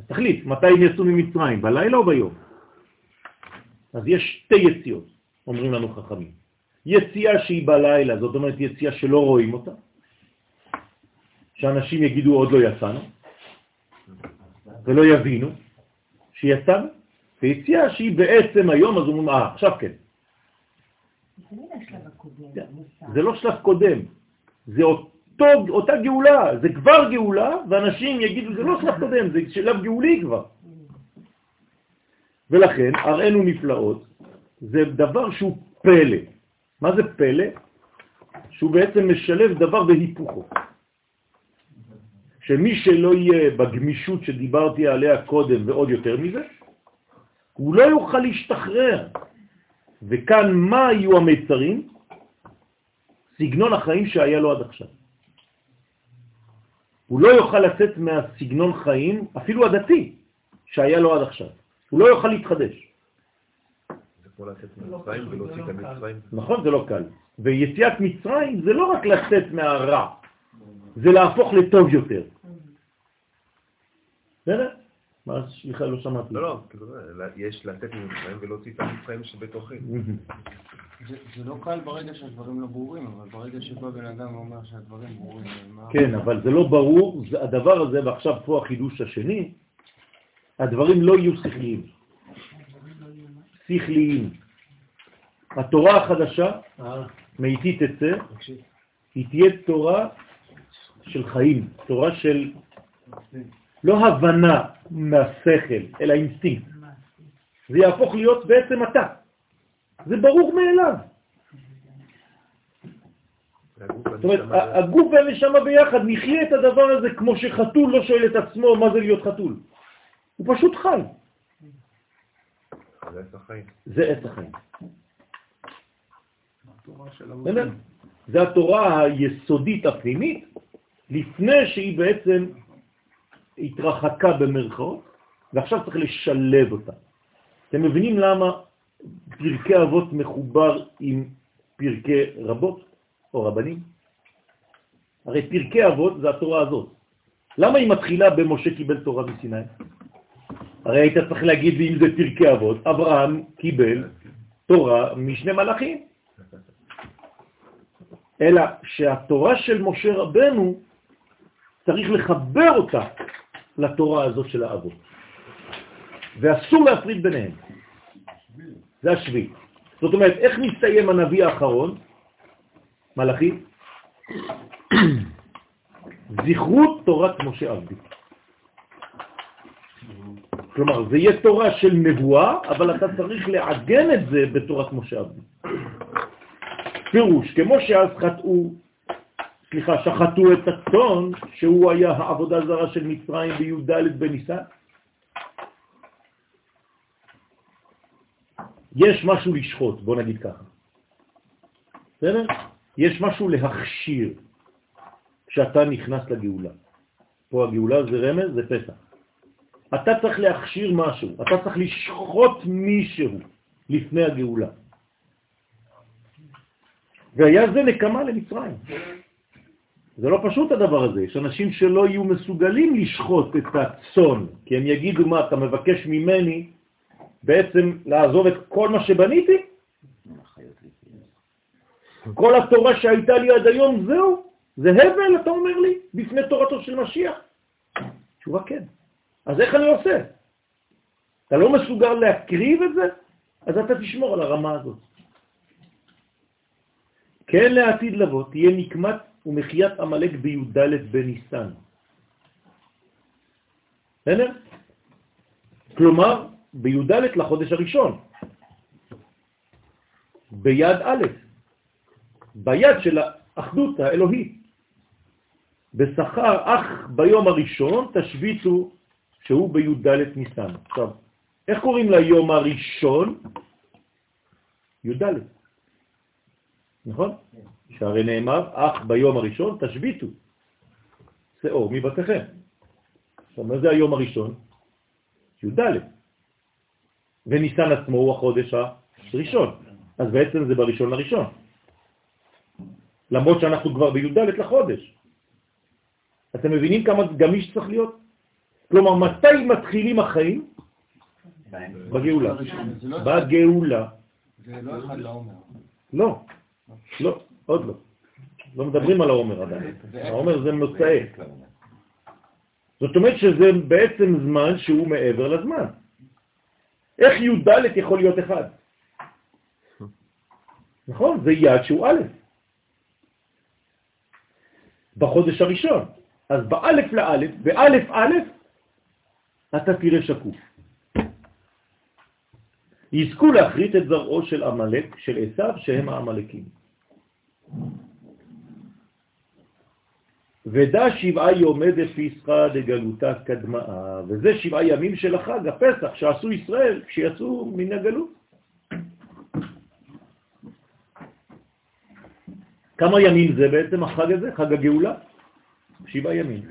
אז 0.00 0.06
תחליט, 0.06 0.46
מתי 0.46 0.66
הם 0.66 0.82
יצאו 0.82 1.04
ממצרים, 1.04 1.62
בלילה 1.62 1.96
או 1.96 2.04
ביום? 2.04 2.34
אז 3.92 4.02
יש 4.06 4.42
שתי 4.44 4.56
יציאות, 4.56 5.06
אומרים 5.46 5.72
לנו 5.72 5.88
חכמים. 5.88 6.32
יציאה 6.86 7.44
שהיא 7.44 7.66
בלילה, 7.66 8.16
זאת 8.16 8.34
אומרת 8.34 8.54
יציאה 8.58 8.92
שלא 8.92 9.18
רואים 9.24 9.54
אותה, 9.54 9.70
שאנשים 11.54 12.02
יגידו 12.02 12.34
עוד 12.34 12.52
לא 12.52 12.58
יצאנו, 12.68 13.00
ולא 14.84 15.04
יבינו 15.04 15.48
שיצאנו, 16.32 16.86
ויציאה 17.42 17.90
שהיא 17.90 18.16
בעצם 18.16 18.70
היום, 18.70 18.98
אז 18.98 19.04
אומרים, 19.04 19.28
אה, 19.28 19.52
עכשיו 19.52 19.72
כן. 19.80 19.92
זה 23.14 23.22
לא 23.22 23.36
שלב 23.36 23.54
קודם, 23.62 23.98
זה 24.66 24.82
אותו, 25.40 25.72
אותה 25.72 25.96
גאולה, 26.02 26.58
זה 26.62 26.68
כבר 26.68 27.10
גאולה, 27.10 27.56
ואנשים 27.68 28.20
יגידו, 28.20 28.54
זה 28.54 28.62
לא 28.62 28.80
שלב 28.80 28.98
קודם, 28.98 29.30
זה 29.30 29.40
שלב 29.48 29.82
גאולי 29.82 30.20
כבר. 30.20 30.44
ולכן, 32.50 32.92
הראינו 32.94 33.42
נפלאות, 33.42 34.04
זה 34.60 34.84
דבר 34.84 35.30
שהוא 35.30 35.58
פלא. 35.82 36.16
מה 36.80 36.96
זה 36.96 37.02
פלא? 37.16 37.44
שהוא 38.50 38.70
בעצם 38.70 39.10
משלב 39.10 39.58
דבר 39.58 39.84
בהיפוכו. 39.84 40.48
שמי 42.40 42.74
שלא 42.76 43.14
יהיה 43.14 43.50
בגמישות 43.50 44.24
שדיברתי 44.24 44.86
עליה 44.86 45.22
קודם 45.22 45.68
ועוד 45.68 45.90
יותר 45.90 46.16
מזה, 46.16 46.42
הוא 47.52 47.74
לא 47.74 47.82
יוכל 47.82 48.18
להשתחרר. 48.18 49.08
וכאן 50.02 50.52
מה 50.52 50.92
יהיו 50.92 51.16
המיצרים? 51.16 51.88
סגנון 53.38 53.72
החיים 53.72 54.06
שהיה 54.06 54.40
לו 54.40 54.50
עד 54.50 54.60
עכשיו. 54.60 54.99
הוא 57.10 57.20
לא 57.20 57.28
יוכל 57.28 57.58
לצאת 57.58 57.98
מהסגנון 57.98 58.72
חיים, 58.72 59.24
אפילו 59.36 59.66
הדתי, 59.66 60.14
שהיה 60.66 61.00
לו 61.00 61.14
עד 61.14 61.22
עכשיו. 61.22 61.46
הוא 61.90 62.00
לא 62.00 62.06
יוכל 62.06 62.28
להתחדש. 62.28 62.92
זה 64.22 64.28
כמו 64.36 64.46
לצאת 64.46 64.70
ממצרים 64.76 65.28
ולהוציא 65.30 65.62
את 65.64 65.68
המצרים. 65.68 66.16
נכון, 66.32 66.62
זה 66.62 66.70
לא 66.70 66.84
קל. 66.88 67.02
ויציאת 67.38 68.00
מצרים 68.00 68.62
זה 68.62 68.72
לא 68.72 68.86
רק 68.92 69.06
לצאת 69.06 69.52
מהרע, 69.52 70.06
זה 70.96 71.10
להפוך 71.12 71.52
לטוב 71.54 71.88
יותר. 71.88 72.22
בסדר? 74.42 74.70
מה, 75.30 75.46
סליחה, 75.62 75.86
לא 75.86 76.00
שמעתי. 76.00 76.34
לא, 76.34 76.60
לא, 77.14 77.24
יש 77.36 77.66
לצאת 77.66 77.94
ממצרים 77.94 78.36
ולהוציא 78.40 78.72
את 78.72 78.80
המצרים 78.80 79.24
שבתוכי. 79.24 79.74
זה 81.36 81.44
לא 81.44 81.56
קל 81.62 81.80
ברגע 81.80 82.14
שהדברים 82.14 82.60
לא 82.60 82.66
ברורים, 82.66 83.06
אבל 83.06 83.28
ברגע 83.28 83.60
שבא 83.60 83.90
בן 83.90 84.04
אדם 84.04 84.34
ואומר 84.34 84.64
שהדברים 84.64 85.16
ברורים... 85.18 85.46
כן, 85.90 86.14
אבל 86.14 86.42
זה 86.42 86.50
לא 86.50 86.68
ברור, 86.68 87.24
הדבר 87.42 87.82
הזה, 87.82 88.04
ועכשיו 88.04 88.34
פה 88.44 88.62
החידוש 88.62 89.00
השני, 89.00 89.52
הדברים 90.58 91.02
לא 91.02 91.18
יהיו 91.18 91.36
שכליים. 91.36 91.86
שכליים. 93.66 94.30
התורה 95.50 96.04
החדשה, 96.04 96.52
מאיתי 97.38 97.78
תצא, 97.78 98.12
היא 99.14 99.26
תהיה 99.30 99.50
תורה 99.66 100.08
של 101.02 101.26
חיים, 101.26 101.68
תורה 101.86 102.14
של 102.14 102.52
לא 103.84 104.06
הבנה 104.06 104.64
מהשכל, 104.90 105.82
אלא 106.00 106.12
אינסטינקט. 106.14 106.66
זה 107.68 107.78
יהפוך 107.78 108.14
להיות 108.14 108.46
בעצם 108.46 108.82
אתה. 108.82 109.06
זה 110.06 110.16
ברור 110.16 110.52
מאליו. 110.54 110.94
זאת 114.04 114.24
אומרת, 114.24 114.40
הגוף 114.52 115.12
והנשמה 115.12 115.60
ביחד, 115.60 115.98
נחיה 116.06 116.42
את 116.42 116.52
הדבר 116.52 116.82
הזה 116.82 117.08
כמו 117.16 117.36
שחתול 117.36 117.90
לא 117.90 118.02
שואל 118.02 118.26
את 118.26 118.36
עצמו 118.36 118.76
מה 118.76 118.92
זה 118.92 119.00
להיות 119.00 119.22
חתול. 119.22 119.56
הוא 120.36 120.56
פשוט 120.56 120.76
חי. 120.76 121.00
זה 123.12 123.20
עץ 123.20 123.34
החיים. 123.34 123.64
זה 123.86 124.02
עץ 124.02 124.24
החיים. 124.24 124.52
זה 128.28 128.42
התורה 128.42 129.02
היסודית 129.02 129.86
הפנימית, 129.86 130.44
לפני 131.10 131.66
שהיא 131.66 131.98
בעצם 131.98 132.46
התרחקה 133.60 134.32
במרכאות, 134.32 135.04
ועכשיו 135.52 135.78
צריך 135.84 135.96
לשלב 135.96 136.72
אותה. 136.72 136.92
אתם 137.68 137.82
מבינים 137.82 138.18
למה 138.18 138.60
פרקי 139.38 139.76
אבות 139.82 140.12
מחובר 140.12 140.84
עם 141.00 141.24
פרקי 141.76 142.22
רבות 142.36 142.84
או 143.34 143.44
רבנים? 143.44 143.78
הרי 145.26 145.42
פרקי 145.42 145.86
אבות 145.86 146.20
זה 146.20 146.30
התורה 146.30 146.60
הזאת. 146.62 146.88
למה 147.58 147.78
היא 147.78 147.90
מתחילה 147.90 148.30
במשה 148.30 148.70
קיבל 148.76 149.00
תורה 149.04 149.26
מסיני? 149.26 149.62
הרי 150.84 151.00
היית 151.00 151.18
צריך 151.28 151.42
להגיד 151.42 151.74
לי 151.74 151.88
אם 151.88 151.98
זה 151.98 152.06
פרקי 152.16 152.52
אבות, 152.52 152.86
אברהם 152.86 153.42
קיבל 153.58 154.08
תורה 154.66 155.14
משני 155.14 155.52
מלאכים. 155.52 155.98
אלא 158.40 158.62
שהתורה 158.82 159.56
של 159.56 159.82
משה 159.82 160.14
רבנו 160.14 160.80
צריך 161.86 162.10
לחבר 162.10 162.70
אותה 162.76 163.04
לתורה 163.80 164.24
הזאת 164.24 164.48
של 164.48 164.64
האבות. 164.64 164.92
ואסור 166.40 166.84
להפריד 166.84 167.22
ביניהם. 167.22 167.50
זה 169.02 169.12
השביעי. 169.12 169.48
זאת 170.00 170.14
אומרת, 170.14 170.36
איך 170.36 170.58
מסתיים 170.58 171.08
הנביא 171.08 171.44
האחרון? 171.44 171.98
מלאכי? 173.16 173.50
זכרות 176.46 177.04
תורת 177.04 177.40
משה 177.40 177.70
עבדי. 177.70 177.94
כלומר, 180.74 181.08
זה 181.10 181.18
יהיה 181.18 181.40
תורה 181.42 181.70
של 181.70 181.92
נבואה, 181.92 182.56
אבל 182.68 182.96
אתה 182.96 183.06
צריך 183.16 183.48
לעגן 183.48 184.14
את 184.14 184.20
זה 184.30 184.46
בתורת 184.52 184.92
משה 184.92 185.18
עבדי. 185.18 185.40
פירוש, 187.10 187.50
כמו 187.54 187.76
שאז 187.80 188.08
חטאו, 188.18 188.70
סליחה, 189.70 189.92
שחטו 190.04 190.52
את 190.52 190.68
הצון, 190.68 191.32
שהוא 191.54 191.90
היה 191.90 192.10
העבודה 192.10 192.66
זרה 192.66 192.92
של 192.92 193.06
מצרים 193.06 193.52
בי"ד 193.58 194.18
בניסן, 194.18 194.62
יש 198.96 199.24
משהו 199.24 199.54
לשחוט, 199.54 200.00
בוא 200.00 200.16
נגיד 200.16 200.38
ככה. 200.38 200.64
בסדר? 202.16 202.46
יש 202.98 203.20
משהו 203.20 203.48
להכשיר 203.48 204.34
כשאתה 205.46 205.84
נכנס 205.84 206.22
לגאולה. 206.30 206.70
פה 207.48 207.64
הגאולה 207.64 208.02
זה 208.02 208.16
רמז, 208.30 208.54
זה 208.54 208.62
פסח. 208.68 208.92
אתה 209.94 210.10
צריך 210.22 210.38
להכשיר 210.38 210.92
משהו, 210.94 211.34
אתה 211.34 211.64
צריך 211.64 211.76
לשחוט 211.76 212.64
מישהו 212.64 213.38
לפני 213.88 214.24
הגאולה. 214.24 214.68
והיה 217.36 217.72
זה 217.72 217.82
נקמה 217.82 218.22
למצרים. 218.22 218.76
זה 220.20 220.28
לא 220.28 220.40
פשוט 220.44 220.72
הדבר 220.72 221.04
הזה, 221.04 221.22
יש 221.22 221.36
אנשים 221.36 221.72
שלא 221.72 222.08
יהיו 222.08 222.24
מסוגלים 222.24 222.94
לשחוט 222.94 223.56
את 223.56 223.64
הצון, 223.74 224.46
כי 224.66 224.76
הם 224.76 224.86
יגידו 224.86 225.26
מה, 225.26 225.48
אתה 225.48 225.56
מבקש 225.56 226.06
ממני 226.06 226.66
בעצם 227.42 227.98
לעזוב 228.06 228.46
את 228.46 228.54
כל 228.68 228.88
מה 228.88 229.04
שבניתי? 229.04 229.56
כל 232.34 232.52
התורה 232.54 233.00
שהייתה 233.00 233.38
לי 233.38 233.50
עד 233.50 233.66
היום, 233.66 234.06
זהו? 234.06 234.44
זה 234.76 234.90
הבל, 234.90 235.40
אתה 235.40 235.50
אומר 235.50 235.76
לי, 235.78 235.98
בפני 236.14 236.40
תורתו 236.48 236.82
של 236.82 236.94
משיח? 236.94 237.36
תשובה 238.38 238.62
כן. 238.62 238.84
אז 239.46 239.60
איך 239.60 239.74
אני 239.74 239.88
עושה? 239.88 240.16
אתה 241.48 241.56
לא 241.56 241.72
מסוגל 241.72 242.12
להקריב 242.12 242.82
את 242.82 242.94
זה? 242.94 243.06
אז 243.66 243.78
אתה 243.78 243.94
תשמור 243.98 244.34
על 244.34 244.40
הרמה 244.42 244.72
הזאת. 244.72 244.98
כן 247.46 247.72
לעתיד 247.72 248.16
לבוא, 248.16 248.44
תהיה 248.50 248.70
נקמת 248.70 249.29
ומחיית 249.46 250.00
עמלק 250.00 250.32
בי"ד 250.40 250.78
בניסן. 251.10 251.70
בסדר? 254.22 254.52
כלומר, 255.96 256.48
בי"ד 256.72 257.12
לחודש 257.12 257.72
הראשון, 257.72 258.20
ביד 260.50 260.96
א', 261.04 261.22
ביד 262.54 262.96
של 263.00 263.18
האחדות 263.56 264.00
האלוהית. 264.00 264.60
בשכר 265.94 266.54
אך 266.64 267.10
ביום 267.10 267.48
הראשון 267.48 268.12
תשביצו 268.14 268.90
שהוא 269.44 269.74
בי"ד 269.74 270.08
ניסן. 270.36 270.74
עכשיו, 270.90 271.10
איך 271.68 271.80
קוראים 271.80 272.10
ליום 272.10 272.50
הראשון? 272.50 273.42
י"ד. 275.04 275.22
נכון? 277.06 277.34
שהרי 277.98 278.24
נאמר, 278.24 278.70
אך 278.72 279.04
ביום 279.06 279.36
הראשון 279.36 279.78
תשביתו 279.80 280.26
שאור 281.62 281.90
מבתיכם. 281.92 282.42
עכשיו, 283.50 283.64
מה 283.64 283.78
זה 283.78 283.90
היום 283.90 284.12
הראשון? 284.12 284.54
י"ד. 285.62 285.80
וניסן 287.46 287.92
עצמו 287.92 288.16
הוא 288.16 288.32
החודש 288.34 288.74
הראשון. 289.32 289.68
אז 290.18 290.26
בעצם 290.32 290.68
זה 290.68 290.74
בראשון 290.74 291.10
לראשון. 291.10 291.46
למרות 293.30 293.60
שאנחנו 293.60 293.94
כבר 293.94 294.10
בי"ד 294.10 294.38
לחודש. 294.38 295.14
אתם 296.54 296.70
מבינים 296.72 297.04
כמה 297.04 297.32
גמיש 297.36 297.74
צריך 297.74 297.88
להיות? 297.88 298.16
כלומר, 298.90 299.14
מתי 299.14 299.64
מתחילים 299.66 300.18
החיים? 300.18 300.66
בגאולה. 302.10 302.54
בגאולה. 303.24 304.08
זה 304.64 304.82
לא 304.82 304.98
אחד 305.06 305.18
לעומר. 305.18 305.52
לא, 306.12 306.42
לא, 307.20 307.42
עוד 307.70 307.84
לא. 307.86 307.94
לא 308.76 308.84
מדברים 308.84 309.20
על 309.20 309.30
העומר 309.30 309.62
עדיין. 309.62 309.94
העומר 310.14 310.62
זה 310.62 310.72
מוצאי. 310.72 311.26
זאת 313.00 313.16
אומרת 313.16 313.38
שזה 313.38 313.72
בעצם 313.88 314.38
זמן 314.42 314.78
שהוא 314.78 315.08
מעבר 315.08 315.48
לזמן. 315.48 315.86
איך 317.18 317.40
י"ד 317.40 317.68
יכול 317.96 318.18
להיות 318.18 318.38
אחד? 318.38 318.64
נכון, 321.08 321.40
זה 321.44 321.52
יד 321.52 321.82
שהוא 321.82 322.06
א', 322.06 322.20
בחודש 325.16 325.60
הראשון. 325.60 326.04
אז 326.48 326.66
באלף 326.66 327.12
לאלף, 327.12 327.50
באלף 327.62 328.10
א', 328.10 328.34
אתה 329.76 329.94
תראה 329.94 330.22
שקוף. 330.22 330.56
יזכו 333.12 333.52
להחריט 333.52 333.96
את 333.96 334.06
זרעו 334.08 334.42
של 334.42 334.62
עמלק, 334.62 335.18
של 335.18 335.38
עשיו, 335.38 335.74
שהם 335.76 336.08
העמלקים. 336.08 336.79
ודע 340.66 341.04
שבעה 341.16 341.52
יומי 341.52 341.92
דפיסחה 341.92 342.68
דגלותה 342.68 343.34
קדמאה, 343.44 344.22
וזה 344.28 344.58
שבעה 344.58 344.84
ימים 344.84 345.16
של 345.16 345.34
החג, 345.34 345.66
הפסח, 345.68 346.14
שעשו 346.14 346.52
ישראל 346.52 347.02
כשיצאו 347.06 347.72
מן 347.76 347.92
הגלות. 347.92 348.32
כמה 352.98 353.20
ימים 353.20 353.56
זה 353.56 353.68
בעצם 353.68 354.02
החג 354.02 354.32
הזה, 354.32 354.52
חג 354.52 354.72
הגאולה? 354.72 355.14
שבעה 356.06 356.34
ימים. 356.34 356.62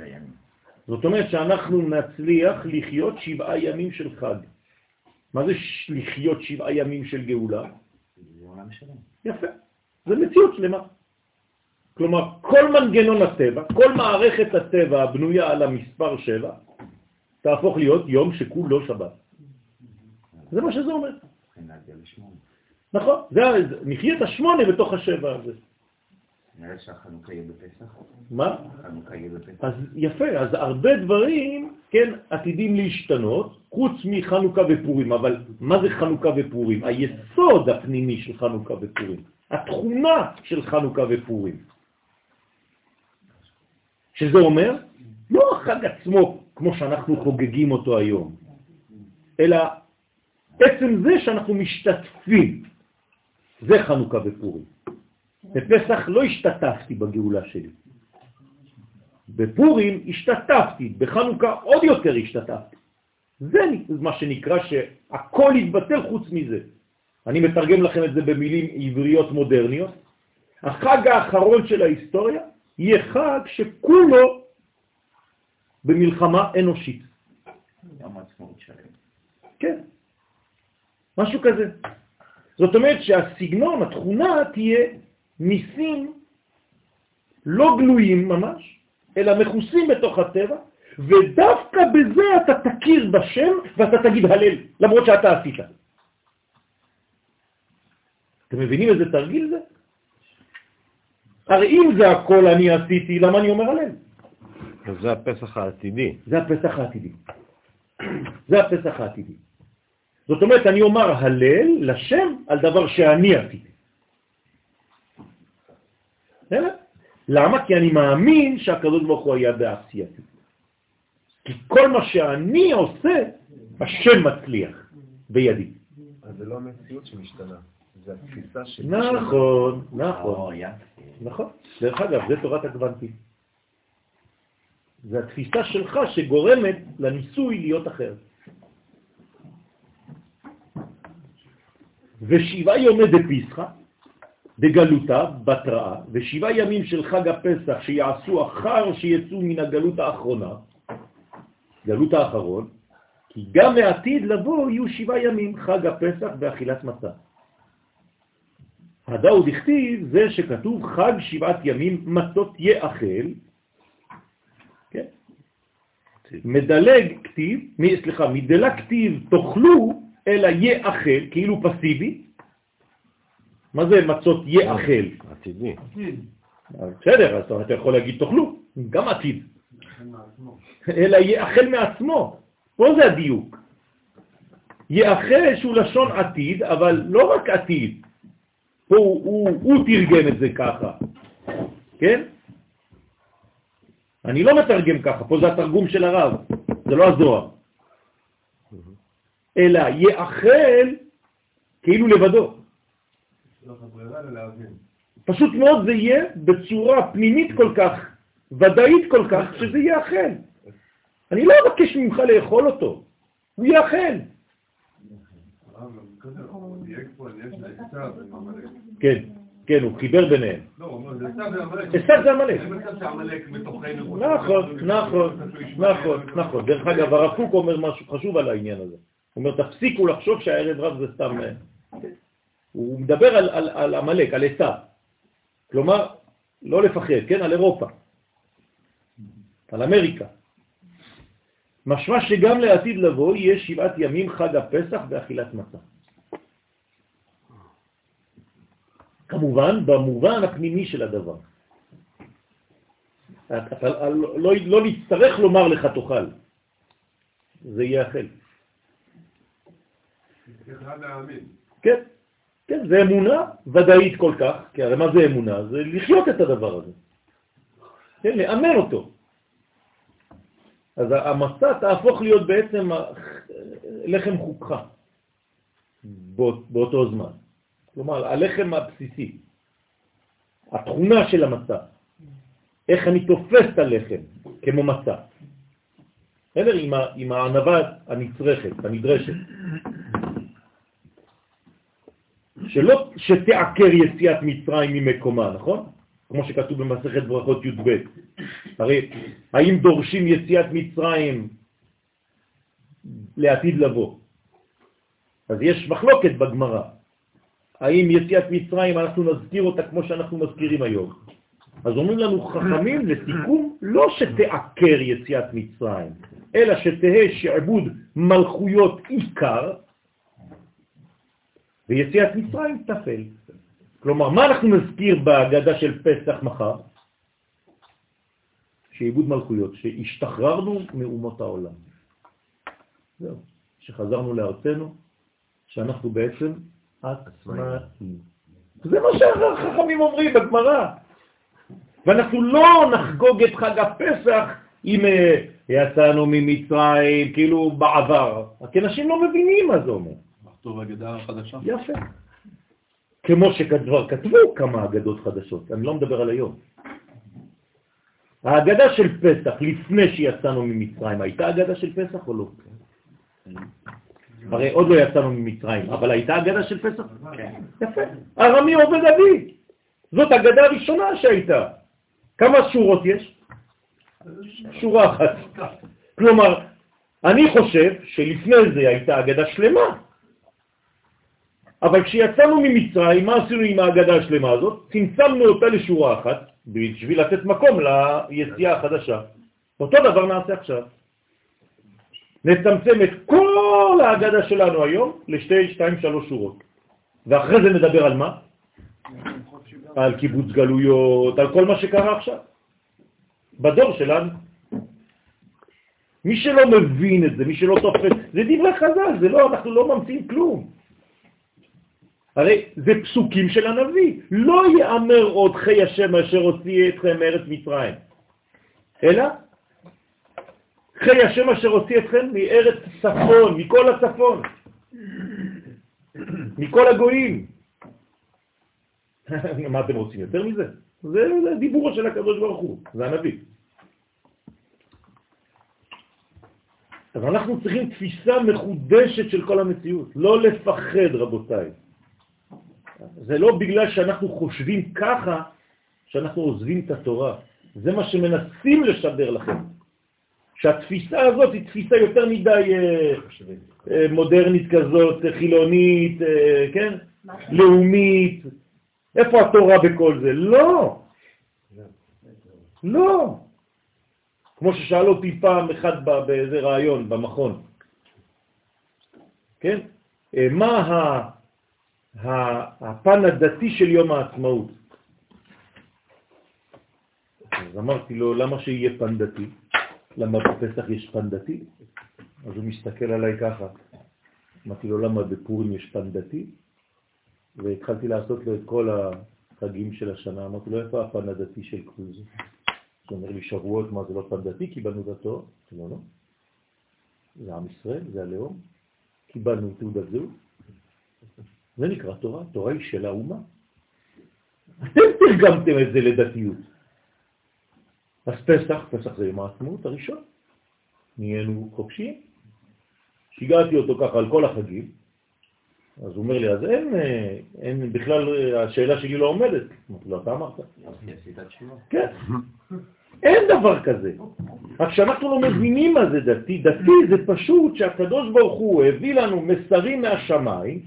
זאת 0.88 1.06
אומרת 1.06 1.30
שאנחנו 1.30 1.82
נצליח 1.82 2.66
לחיות 2.66 3.16
שבעה 3.20 3.58
ימים 3.60 3.92
של 3.92 4.16
חג. 4.16 4.36
מה 5.34 5.46
זה 5.46 5.54
לחיות 5.90 6.42
שבעה 6.42 6.74
ימים 6.74 7.06
של 7.06 7.26
גאולה? 7.26 7.64
יפה, 9.26 9.48
זה 10.06 10.16
מציאות 10.16 10.56
שלמה. 10.56 10.80
כלומר, 12.00 12.30
כל 12.42 12.72
מנגנון 12.72 13.22
הטבע, 13.22 13.64
כל 13.76 13.94
מערכת 13.94 14.56
הטבע 14.56 15.04
הבנויה 15.04 15.52
על 15.52 15.64
המספר 15.64 16.18
7, 16.18 16.52
תהפוך 17.42 17.78
להיות 17.78 18.04
יום 18.08 18.34
שכולו 18.34 18.88
שבת. 18.88 19.12
זה 20.52 20.62
מה 20.62 20.72
שזה 20.72 20.92
אומר. 20.92 21.10
נכון, 22.94 23.20
זה, 23.32 23.42
נחיה 23.86 24.18
את 24.18 24.22
השמונה 24.22 24.66
בתוך 24.66 24.94
השבע 24.94 25.36
הזה. 25.36 25.52
נראה 26.60 26.80
שהחנוכה 26.80 27.34
יהיה 27.34 27.44
בפסח. 27.44 27.86
מה? 28.32 28.56
החנוכה 28.80 29.16
יהיה 29.16 29.30
בפסח. 29.30 29.64
אז 29.64 29.74
יפה, 29.96 30.28
אז 30.28 30.54
הרבה 30.54 30.98
דברים, 30.98 31.74
כן, 31.90 32.14
עתידים 32.30 32.76
להשתנות, 32.76 33.58
חוץ 33.70 33.92
מחנוכה 34.06 34.62
ופורים, 34.70 35.12
אבל 35.12 35.38
מה 35.60 35.82
זה 35.82 35.90
חנוכה 35.90 36.30
ופורים? 36.38 36.84
היסוד 36.84 37.70
הפנימי 37.70 38.22
של 38.22 38.38
חנוכה 38.38 38.74
ופורים, 38.74 39.24
התכונה 39.52 40.32
של 40.44 40.62
חנוכה 40.62 41.02
ופורים. 41.10 41.79
שזה 44.20 44.38
אומר, 44.38 44.76
לא 45.32 45.52
החג 45.52 45.86
עצמו 45.86 46.44
כמו 46.56 46.76
שאנחנו 46.76 47.24
חוגגים 47.24 47.72
אותו 47.72 47.98
היום, 47.98 48.36
אלא 49.40 49.58
עצם 50.60 51.02
זה 51.04 51.14
שאנחנו 51.20 51.54
משתתפים, 51.54 52.64
זה 53.62 53.84
חנוכה 53.84 54.18
ופורים. 54.26 54.64
בפסח 55.44 56.00
לא 56.08 56.24
השתתפתי 56.24 56.96
בגאולה 56.96 57.46
שלי. 57.46 57.70
בפורים 59.30 60.04
השתתפתי, 60.08 60.90
בחנוכה 60.98 61.52
עוד 61.64 61.84
יותר 61.84 62.16
השתתפתי. 62.24 62.76
זה 63.40 63.60
מה 63.88 64.14
שנקרא 64.20 64.58
שהכל 64.64 65.54
יתבטל 65.56 66.10
חוץ 66.10 66.28
מזה. 66.32 66.60
אני 67.28 67.40
מתרגם 67.40 67.84
לכם 67.84 68.04
את 68.04 68.14
זה 68.14 68.22
במילים 68.22 68.66
עבריות 68.76 69.32
מודרניות. 69.32 69.92
החג 70.64 71.08
האחרון 71.08 71.68
של 71.68 71.82
ההיסטוריה 71.82 72.42
יהיה 72.80 73.04
חג 73.14 73.40
שכולו 73.46 74.44
במלחמה 75.84 76.52
אנושית. 76.60 77.02
כן, 79.60 79.80
משהו 81.18 81.40
כזה. 81.42 81.72
זאת 82.58 82.76
אומרת 82.76 83.04
שהסגנון, 83.04 83.84
התכונה 83.84 84.46
תהיה 84.54 84.80
ניסים 85.40 86.14
לא 87.46 87.78
גלויים 87.80 88.28
ממש, 88.28 88.80
אלא 89.18 89.40
מכוסים 89.40 89.88
בתוך 89.88 90.20
הטבע, 90.20 90.58
ודווקא 91.00 91.82
בזה 91.94 92.24
אתה 92.44 92.70
תכיר 92.70 93.12
בשם 93.12 93.54
ואתה 93.78 93.98
תגיד 94.04 94.26
הלל, 94.26 94.56
למרות 94.80 95.06
שאתה 95.06 95.40
עשית. 95.40 95.56
אתם 98.48 98.60
מבינים 98.60 98.90
איזה 98.90 99.12
תרגיל 99.12 99.50
זה? 99.50 99.79
הרי 101.50 101.68
אם 101.68 101.92
זה 101.98 102.12
הכל 102.12 102.48
אני 102.48 102.70
עשיתי, 102.70 103.20
למה 103.20 103.40
אני 103.40 103.50
אומר 103.50 103.70
הלל? 103.70 103.92
זה 105.02 105.12
הפסח 105.12 105.58
העתידי. 105.58 106.18
זה 106.28 106.38
הפסח 106.38 106.80
העתידי. 106.80 107.12
זה 108.48 108.60
הפסח 108.60 109.00
העתידי. 109.00 109.34
זאת 110.28 110.42
אומרת, 110.42 110.68
אני 110.68 110.82
אומר 110.82 111.12
הלל 111.12 111.68
לשם 111.82 112.36
על 112.48 112.60
דבר 112.60 112.88
שאני 112.88 113.36
עשיתי. 113.36 113.70
למה? 117.30 117.66
כי 117.66 117.76
אני 117.76 117.92
מאמין 117.92 118.60
שהקדוש 118.60 119.04
ברוך 119.04 119.26
הוא 119.26 119.36
היה 119.36 119.52
בעשייתי. 119.52 120.22
כי 121.46 121.54
כל 121.68 121.88
מה 121.88 122.06
שאני 122.06 122.72
עושה, 122.72 123.16
השם 123.82 124.28
מצליח 124.28 124.92
בידי. 125.30 125.70
אז 126.24 126.36
זה 126.38 126.46
לא 126.46 126.58
המציאות 126.58 127.06
שמשתנה, 127.06 127.56
זה 128.06 128.14
התפיסה 128.14 128.66
של... 128.66 128.84
נכון, 128.86 129.86
נכון. 129.92 130.54
נכון. 131.22 131.50
דרך 131.82 132.02
אגב, 132.02 132.22
זה 132.28 132.36
תורת 132.42 132.66
הקוונטים. 132.66 133.12
זה 135.04 135.20
התפיסה 135.20 135.64
שלך 135.64 136.00
שגורמת 136.16 136.78
לניסוי 137.00 137.60
להיות 137.60 137.88
אחר. 137.88 138.14
ושבעה 142.22 142.78
יומי 142.78 143.08
דפיסחה, 143.08 143.66
דגלותה, 144.60 145.26
בתראה, 145.44 145.96
ושבעה 146.12 146.58
ימים 146.58 146.84
של 146.86 147.04
חג 147.04 147.28
הפסח 147.28 147.78
שיעשו 147.82 148.48
אחר 148.48 148.94
שיצאו 148.94 149.42
מן 149.42 149.60
הגלות 149.60 150.00
האחרונה, 150.00 150.52
גלות 151.88 152.14
האחרון, 152.14 152.68
כי 153.30 153.46
גם 153.52 153.76
לעתיד 153.76 154.26
לבוא 154.26 154.70
יהיו 154.70 154.90
שבעה 154.90 155.24
ימים, 155.24 155.56
חג 155.58 155.86
הפסח 155.86 156.32
ואכילת 156.40 156.84
מצה. 156.84 157.10
הדאו 159.10 159.44
דכתיב 159.44 160.08
זה 160.12 160.30
שכתוב 160.30 160.86
חג 160.86 161.14
שבעת 161.20 161.60
ימים 161.64 162.04
מצות 162.06 162.54
יאכל, 162.60 163.28
כן? 164.92 165.06
מדלג 166.46 167.18
כתיב, 167.24 167.60
סליחה, 168.04 168.28
מדלג 168.28 168.72
כתיב 168.78 169.28
תאכלו 169.30 170.02
אלא 170.28 170.48
יאכל, 170.48 171.30
כאילו 171.32 171.62
פסיבי. 171.62 172.22
מה 173.74 173.86
זה 173.86 174.06
מצות 174.06 174.44
יאכל? 174.46 175.06
עתידי. 175.32 175.76
בסדר, 176.72 177.38
אז 177.38 177.62
אתה 177.62 177.74
יכול 177.74 177.94
להגיד 177.94 178.20
תאכלו, 178.20 178.60
גם 178.90 179.08
עתיד. 179.08 179.44
אלא 180.90 181.18
יאכל 181.18 181.68
מעצמו, 181.70 182.40
פה 182.76 182.86
זה 182.96 183.06
הדיוק. 183.06 183.58
יאכל 184.90 185.56
שהוא 185.56 185.76
לשון 185.76 186.12
עתיד, 186.12 186.64
אבל 186.64 187.04
לא 187.06 187.34
רק 187.34 187.50
עתיד, 187.50 188.06
פה 188.90 188.96
הוא, 188.96 189.26
הוא, 189.26 189.50
הוא 189.62 189.86
תרגם 189.86 190.28
את 190.28 190.40
זה 190.40 190.50
ככה, 190.56 190.92
כן? 192.00 192.24
אני 194.26 194.44
לא 194.44 194.60
מתרגם 194.60 195.02
ככה, 195.02 195.24
פה 195.24 195.38
זה 195.40 195.54
התרגום 195.54 195.88
של 195.88 196.04
הרב, 196.04 196.34
זה 196.86 196.96
לא 196.96 197.08
הזוהר. 197.08 197.50
אלא 199.58 199.80
יאכל 199.96 200.88
כאילו 201.84 202.08
לבדו. 202.08 202.54
פשוט 205.26 205.54
מאוד 205.54 205.86
זה 205.86 205.92
יהיה 205.92 206.24
בצורה 206.36 207.12
פנימית 207.12 207.52
כל 207.58 207.74
כך, 207.78 208.16
ודאית 208.52 209.12
כל 209.12 209.28
כך, 209.32 209.46
שזה 209.60 209.80
יאכל. 209.80 210.32
אני 211.32 211.46
לא 211.46 211.54
אבקש 211.66 211.96
ממך 211.96 212.20
לאכול 212.20 212.68
אותו, 212.68 213.04
הוא 213.56 213.66
יאכל. 213.66 214.16
כן, 219.00 219.24
כן, 219.68 219.84
הוא 219.84 220.00
חיבר 220.00 220.30
ביניהם. 220.30 220.60
עשיו 221.94 222.24
זה 222.24 222.32
עמלק. 222.32 222.62
נכון, 224.20 224.78
נכון, 224.86 225.38
נכון, 225.78 226.26
נכון. 226.36 226.66
דרך 226.66 226.88
אגב, 226.88 227.14
הרב 227.14 227.36
קוק 227.36 227.54
אומר 227.54 227.78
משהו 227.78 228.06
חשוב 228.08 228.38
על 228.38 228.50
העניין 228.50 228.82
הזה. 228.82 228.96
הוא 229.34 229.46
אומר, 229.46 229.64
תפסיקו 229.64 230.08
לחשוב 230.08 230.42
שהערב 230.42 230.80
רב 230.80 231.00
זה 231.00 231.14
סתם... 231.14 231.38
הוא 232.72 233.00
מדבר 233.00 233.38
על 233.74 233.96
עמלק, 233.96 234.34
על 234.34 234.44
עשיו. 234.44 234.74
כלומר, 235.72 236.08
לא 236.62 236.84
לפחד, 236.84 237.28
כן? 237.28 237.42
על 237.42 237.52
אירופה, 237.52 237.88
על 239.72 239.84
אמריקה. 239.84 240.26
משמע 241.90 242.22
שגם 242.22 242.60
לעתיד 242.60 242.98
לבוא 242.98 243.36
יהיה 243.36 243.60
שבעת 243.60 243.94
ימים 243.98 244.30
חג 244.30 244.56
הפסח 244.56 245.02
ואכילת 245.10 245.54
מצה. 245.54 245.78
כמובן, 249.28 249.86
במובן 249.86 250.44
הפנימי 250.44 250.86
של 250.86 251.02
הדבר. 251.02 251.38
אתה 253.50 254.10
לא, 254.38 254.54
לא 254.66 254.80
נצטרך 254.86 255.40
לומר 255.40 255.68
לך 255.68 255.86
תאכל, 255.86 256.26
זה 257.62 257.84
יהיה 257.84 258.08
אכל. 258.10 258.26
כן, 261.82 262.00
כן, 262.68 262.88
זה 262.88 263.02
אמונה 263.02 263.66
ודאית 263.68 264.16
כל 264.18 264.34
כך, 264.40 264.56
כי 264.74 264.84
הרי 264.84 264.96
מה 264.96 265.06
זה 265.14 265.26
אמונה? 265.26 265.66
זה 265.74 265.78
לחיות 265.78 266.30
את 266.30 266.42
הדבר 266.42 266.78
הזה. 266.78 266.92
כן, 268.22 268.38
לאמן 268.38 268.76
אותו. 268.76 269.19
אז 271.00 271.08
המסע 271.12 271.74
תהפוך 271.80 272.22
להיות 272.22 272.48
בעצם 272.48 272.90
לחם 274.06 274.38
חוקך 274.38 274.76
באותו 276.70 277.10
זמן. 277.10 277.32
כלומר, 277.94 278.28
הלחם 278.28 278.74
הבסיסי, 278.74 279.38
התכונה 280.72 281.30
של 281.30 281.44
המצה, 281.44 281.78
איך 282.90 283.08
אני 283.08 283.26
תופס 283.26 283.66
את 283.74 283.80
הלחם 283.80 284.22
כמו 284.62 284.84
מצה. 284.84 285.16
בסדר? 286.52 286.76
עם, 286.76 286.94
עם 287.16 287.32
הענבה 287.32 287.92
הנצרכת, 288.08 288.86
הנדרשת. 288.86 289.34
שלא 292.68 293.12
שתעקר 293.18 293.86
יציאת 293.86 294.38
מצרים 294.42 294.94
ממקומה, 294.94 295.52
נכון? 295.56 295.86
כמו 296.30 296.46
שכתוב 296.46 296.84
במסכת 296.84 297.24
ברכות 297.24 297.66
י"ב. 297.66 297.90
הרי 298.80 299.10
האם 299.54 299.78
דורשים 299.78 300.28
יציאת 300.28 300.66
מצרים 300.72 301.48
לעתיד 303.38 303.78
לבוא? 303.78 304.16
אז 305.50 305.58
יש 305.62 305.90
מחלוקת 305.90 306.32
בגמרא. 306.38 306.84
האם 307.80 308.08
יציאת 308.12 308.44
מצרים 308.52 308.98
אנחנו 308.98 309.34
נזכיר 309.34 309.64
אותה 309.64 309.84
כמו 309.84 310.04
שאנחנו 310.04 310.38
מזכירים 310.38 310.82
היום? 310.82 311.14
אז 311.84 311.94
אומרים 311.98 312.20
לנו 312.20 312.42
חכמים 312.42 313.08
לסיכום, 313.08 313.78
לא 313.82 314.08
שתעקר 314.18 315.02
יציאת 315.02 315.46
מצרים, 315.54 316.12
אלא 316.56 316.76
שתהא 316.76 317.28
שעבוד 317.42 317.84
מלכויות 318.16 319.02
עיקר, 319.08 319.74
ויציאת 321.90 322.36
מצרים 322.36 322.84
תפל. 322.88 323.24
כלומר, 324.00 324.30
מה 324.30 324.46
אנחנו 324.46 324.68
נזכיר 324.68 325.20
בהגדה 325.24 325.80
של 325.80 326.04
פסח 326.04 326.44
מחר? 326.44 326.76
שעיבוד 329.00 329.28
מלכויות, 329.28 329.72
שהשתחררנו 329.76 330.80
מאומות 330.94 331.42
העולם. 331.42 331.72
זהו, 333.20 333.36
שחזרנו 333.80 334.34
לארצנו, 334.34 334.96
שאנחנו 335.68 336.10
בעצם 336.10 336.54
עצמאים. 337.02 338.18
זה 338.84 339.00
מה 339.00 339.10
שהחכמים 339.20 340.02
אומרים 340.02 340.34
בגמרא. 340.34 340.86
ואנחנו 342.06 342.42
לא 342.42 342.92
נחגוג 342.94 343.44
את 343.44 343.56
חג 343.56 343.80
הפסח 343.80 344.50
אם 344.86 345.06
אה, 345.06 345.46
יצאנו 345.70 346.26
ממצרים, 346.26 347.34
כאילו 347.34 347.72
בעבר, 347.72 348.46
כי 348.72 348.80
אנשים 348.80 349.10
לא 349.10 349.30
מבינים 349.30 349.68
מה 349.68 349.80
זה 349.86 349.92
אומר. 349.92 350.12
טוב, 350.62 350.80
הגדה 350.80 351.16
החדשה. 351.16 351.58
יפה. 351.64 351.94
כמו 353.24 353.54
שכבר 353.54 354.08
כתבו 354.08 354.56
כמה 354.56 354.86
אגדות 354.86 355.20
חדשות, 355.20 355.72
אני 355.72 355.84
לא 355.84 355.94
מדבר 355.94 356.22
על 356.22 356.30
היום. 356.30 356.56
האגדה 358.44 358.94
של 358.94 359.18
פסח, 359.22 359.54
לפני 359.62 360.16
שיצאנו 360.16 360.64
ממצרים, 360.64 361.22
הייתה 361.22 361.50
אגדה 361.50 361.76
של 361.76 361.94
פסח 361.94 362.28
או 362.28 362.34
לא? 362.34 362.48
הרי 364.52 364.72
עוד 364.72 364.90
לא 364.90 364.96
יצאנו 364.96 365.32
ממצרים, 365.32 365.90
אבל 365.90 366.12
הייתה 366.12 366.38
אגדה 366.38 366.64
של 366.64 366.80
פסח? 366.80 367.04
כן. 367.38 367.54
יפה. 367.82 368.02
ארמי 368.40 368.74
עובד 368.74 369.00
אבי. 369.06 369.54
זאת 370.12 370.32
אגדה 370.32 370.66
הראשונה 370.66 371.16
שהייתה. 371.16 371.68
כמה 372.38 372.58
שורות 372.72 373.02
יש? 373.06 373.36
שורה 374.72 375.16
אחת. 375.16 375.36
כלומר, 376.18 376.60
אני 377.24 377.52
חושב 377.52 377.94
שלפני 378.04 378.56
זה 378.74 378.80
הייתה 378.80 379.20
אגדה 379.20 379.46
שלמה. 379.46 379.98
אבל 381.84 382.04
כשיצאנו 382.04 382.62
ממצרים, 382.62 383.26
מה 383.26 383.36
עשינו 383.36 383.62
עם 383.62 383.80
האגדה 383.80 384.16
השלמה 384.16 384.52
הזאת? 384.52 384.90
צמצמנו 384.92 385.46
אותה 385.46 385.66
לשורה 385.66 386.20
אחת, 386.20 386.52
בשביל 386.74 387.22
לתת 387.22 387.46
מקום 387.46 387.80
ליציאה 387.80 388.78
החדשה. 388.78 389.22
אותו 389.80 389.98
דבר 390.04 390.26
נעשה 390.26 390.54
עכשיו. 390.54 390.84
נצמצם 392.46 393.02
את 393.04 393.10
כל 393.26 394.00
ההגדה 394.04 394.50
שלנו 394.50 394.84
היום 394.84 395.20
לשתי, 395.28 395.74
שתיים, 395.74 396.00
שלוש 396.02 396.30
שורות. 396.30 396.64
ואחרי 397.28 397.62
זה 397.64 397.70
נדבר 397.70 398.06
על 398.06 398.14
מה? 398.14 398.38
על 399.96 400.18
קיבוץ 400.18 400.46
גלויות, 400.52 401.40
על 401.40 401.54
כל 401.54 401.66
מה 401.66 401.80
שקרה 401.80 402.18
עכשיו. 402.18 402.38
בדור 403.60 403.94
שלנו. 403.98 404.32
מי 406.26 406.36
שלא 406.38 406.68
מבין 406.68 407.26
את 407.26 407.38
זה, 407.38 407.46
מי 407.46 407.56
שלא 407.56 407.76
תופס, 407.82 408.16
זה 408.34 408.42
דברי 408.44 408.74
חז"ל, 408.78 409.20
זה 409.20 409.30
לא, 409.30 409.48
אנחנו 409.48 409.72
לא 409.72 409.98
ממציאים 409.98 410.28
כלום. 410.28 410.79
הרי 412.40 412.66
זה 412.76 412.92
פסוקים 413.04 413.50
של 413.50 413.68
הנביא. 413.68 414.22
לא 414.32 414.64
יאמר 414.80 415.24
עוד 415.24 415.56
חי 415.56 415.84
השם 415.84 416.16
אשר 416.16 416.38
הוציא 416.38 416.90
אתכם 416.90 417.20
מארץ 417.20 417.42
מצרים, 417.48 417.96
אלא 419.04 419.24
חי 420.96 421.22
השם 421.24 421.50
אשר 421.50 421.68
הוציא 421.68 421.98
אתכם 421.98 422.30
מארץ 422.34 422.78
צפון, 423.02 423.58
מכל 423.58 423.86
הצפון, 423.94 424.42
מכל 426.58 426.88
הגויים. 426.88 427.46
מה 429.70 429.80
אתם 429.80 429.96
רוצים 429.96 430.20
יותר 430.20 430.44
מזה? 430.44 430.64
זה, 431.04 431.28
דיבורו 431.60 431.94
של 431.94 432.08
הקדוש 432.08 432.40
ברוך 432.40 432.60
הוא, 432.60 432.78
זה 432.94 433.06
הנביא. 433.06 433.38
אז 437.14 437.24
אנחנו 437.24 437.62
צריכים 437.62 437.90
תפיסה 437.90 438.44
מחודשת 438.44 439.30
של 439.30 439.46
כל 439.46 439.60
המציאות, 439.60 440.10
לא 440.16 440.42
לפחד 440.42 441.12
רבותיי. 441.14 441.72
זה 443.16 443.38
לא 443.38 443.58
בגלל 443.58 443.92
שאנחנו 443.92 444.30
חושבים 444.30 444.92
ככה 444.94 445.42
שאנחנו 446.06 446.42
עוזבים 446.42 446.82
את 446.86 446.92
התורה. 446.92 447.36
זה 447.76 447.92
מה 447.92 448.04
שמנסים 448.04 448.84
לשדר 448.84 449.30
לכם. 449.30 449.58
שהתפיסה 450.56 451.22
הזאת 451.22 451.54
היא 451.54 451.68
תפיסה 451.68 451.96
יותר 451.96 452.26
מדי 452.30 452.74
אה, 452.76 453.14
אה, 453.92 454.06
מודרנית 454.12 454.72
כזאת, 454.72 455.24
חילונית, 455.40 456.22
אה, 456.22 456.66
כן? 456.74 456.98
לאומית. 457.52 458.44
איפה 459.16 459.42
התורה 459.42 459.78
בכל 459.80 460.20
זה? 460.22 460.34
לא. 460.34 461.02
לא. 462.84 463.36
כמו 464.58 464.74
ששאל 464.74 465.08
אותי 465.08 465.40
פעם 465.42 465.72
אחד 465.72 466.06
באיזה 466.06 466.60
רעיון 466.60 467.10
במכון, 467.10 467.62
כן? 469.60 469.80
מה 470.52 471.30
הפן 472.24 473.26
הדתי 473.26 473.70
של 473.70 473.90
יום 473.90 474.12
העצמאות. 474.12 474.72
אז 477.52 477.78
אמרתי 477.78 478.16
לו, 478.16 478.34
למה 478.34 478.60
שיהיה 478.60 479.00
פן 479.00 479.18
דתי? 479.18 479.46
למה 480.18 480.40
בפסח 480.40 480.90
יש 480.90 481.10
פן 481.10 481.30
דתי? 481.30 481.64
אז 482.46 482.56
הוא 482.56 482.64
מסתכל 482.64 483.12
עליי 483.12 483.38
ככה. 483.40 483.68
אמרתי 484.68 484.88
לו, 484.88 484.98
למה 484.98 485.24
בפורים 485.24 485.72
יש 485.72 485.90
פן 485.94 486.12
דתי? 486.12 486.52
והתחלתי 487.56 488.08
לעשות 488.08 488.46
לו 488.46 488.56
את 488.56 488.62
כל 488.66 488.90
החגים 488.90 489.94
של 489.94 490.12
השנה. 490.12 490.46
אמרתי 490.46 490.70
לו, 490.70 490.82
איפה 490.86 491.06
הפן 491.06 491.30
הדתי 491.30 491.64
של 491.64 491.82
כל 491.86 492.04
זה? 492.04 492.24
הוא 493.10 493.18
אומר 493.18 493.32
לי, 493.32 493.42
שבועות, 493.42 493.92
מה 493.92 494.04
זה 494.04 494.14
לא 494.14 494.28
פן 494.30 494.42
דתי? 494.42 494.68
קיבלנו 494.68 495.04
דתו? 495.04 495.46
לא, 495.72 495.90
לא. 495.90 495.98
זה 497.36 497.56
עם 497.56 497.66
ישראל, 497.66 498.04
זה 498.12 498.22
הלאום. 498.22 498.60
קיבלנו 499.28 499.74
תעודת 499.80 500.10
זהות. 500.12 500.49
זה 501.80 501.88
נקרא 501.88 502.14
תורה, 502.14 502.44
תורה 502.52 502.72
היא 502.72 502.84
של 502.92 503.06
האומה. 503.06 503.36
אתם 504.84 505.02
תרגמתם 505.20 505.80
את 505.80 505.94
זה 505.94 506.00
לדתיות. 506.00 506.58
אז 508.26 508.34
פסח, 508.46 508.86
פסח 508.92 509.18
זה 509.18 509.28
יום 509.28 509.40
העצמאות 509.40 509.86
הראשון. 509.86 510.24
נהיינו 511.18 511.70
חופשיים. 511.76 512.22
שיגעתי 513.32 513.76
אותו 513.76 513.98
ככה 513.98 514.18
על 514.18 514.32
כל 514.32 514.46
החגים, 514.46 514.92
אז 516.06 516.16
הוא 516.16 516.24
אומר 516.24 516.38
לי, 516.38 516.50
אז 516.50 516.64
אין, 516.64 516.94
אין 517.62 517.94
בכלל, 517.94 518.56
השאלה 518.56 519.02
שלי 519.02 519.18
לא 519.18 519.26
עומדת. 519.28 519.64
אמרתי 519.92 520.10
לו, 520.10 520.22
אתה 520.22 520.32
אמרת. 520.32 520.54
כן, 521.90 522.08
אין 523.24 523.44
דבר 523.48 523.84
כזה. 523.84 524.14
רק 524.80 524.90
שאנחנו 524.94 525.30
לא 525.30 525.40
מבינים 525.50 525.94
מה 525.94 526.10
זה 526.10 526.20
דתי, 526.20 526.58
דתי 526.58 526.92
זה 527.10 527.16
פשוט 527.26 527.76
שהקדוש 527.76 528.30
ברוך 528.34 528.60
הוא 528.60 528.84
הביא 528.84 529.14
לנו 529.14 529.42
מסרים 529.42 530.02
מהשמיים, 530.02 530.82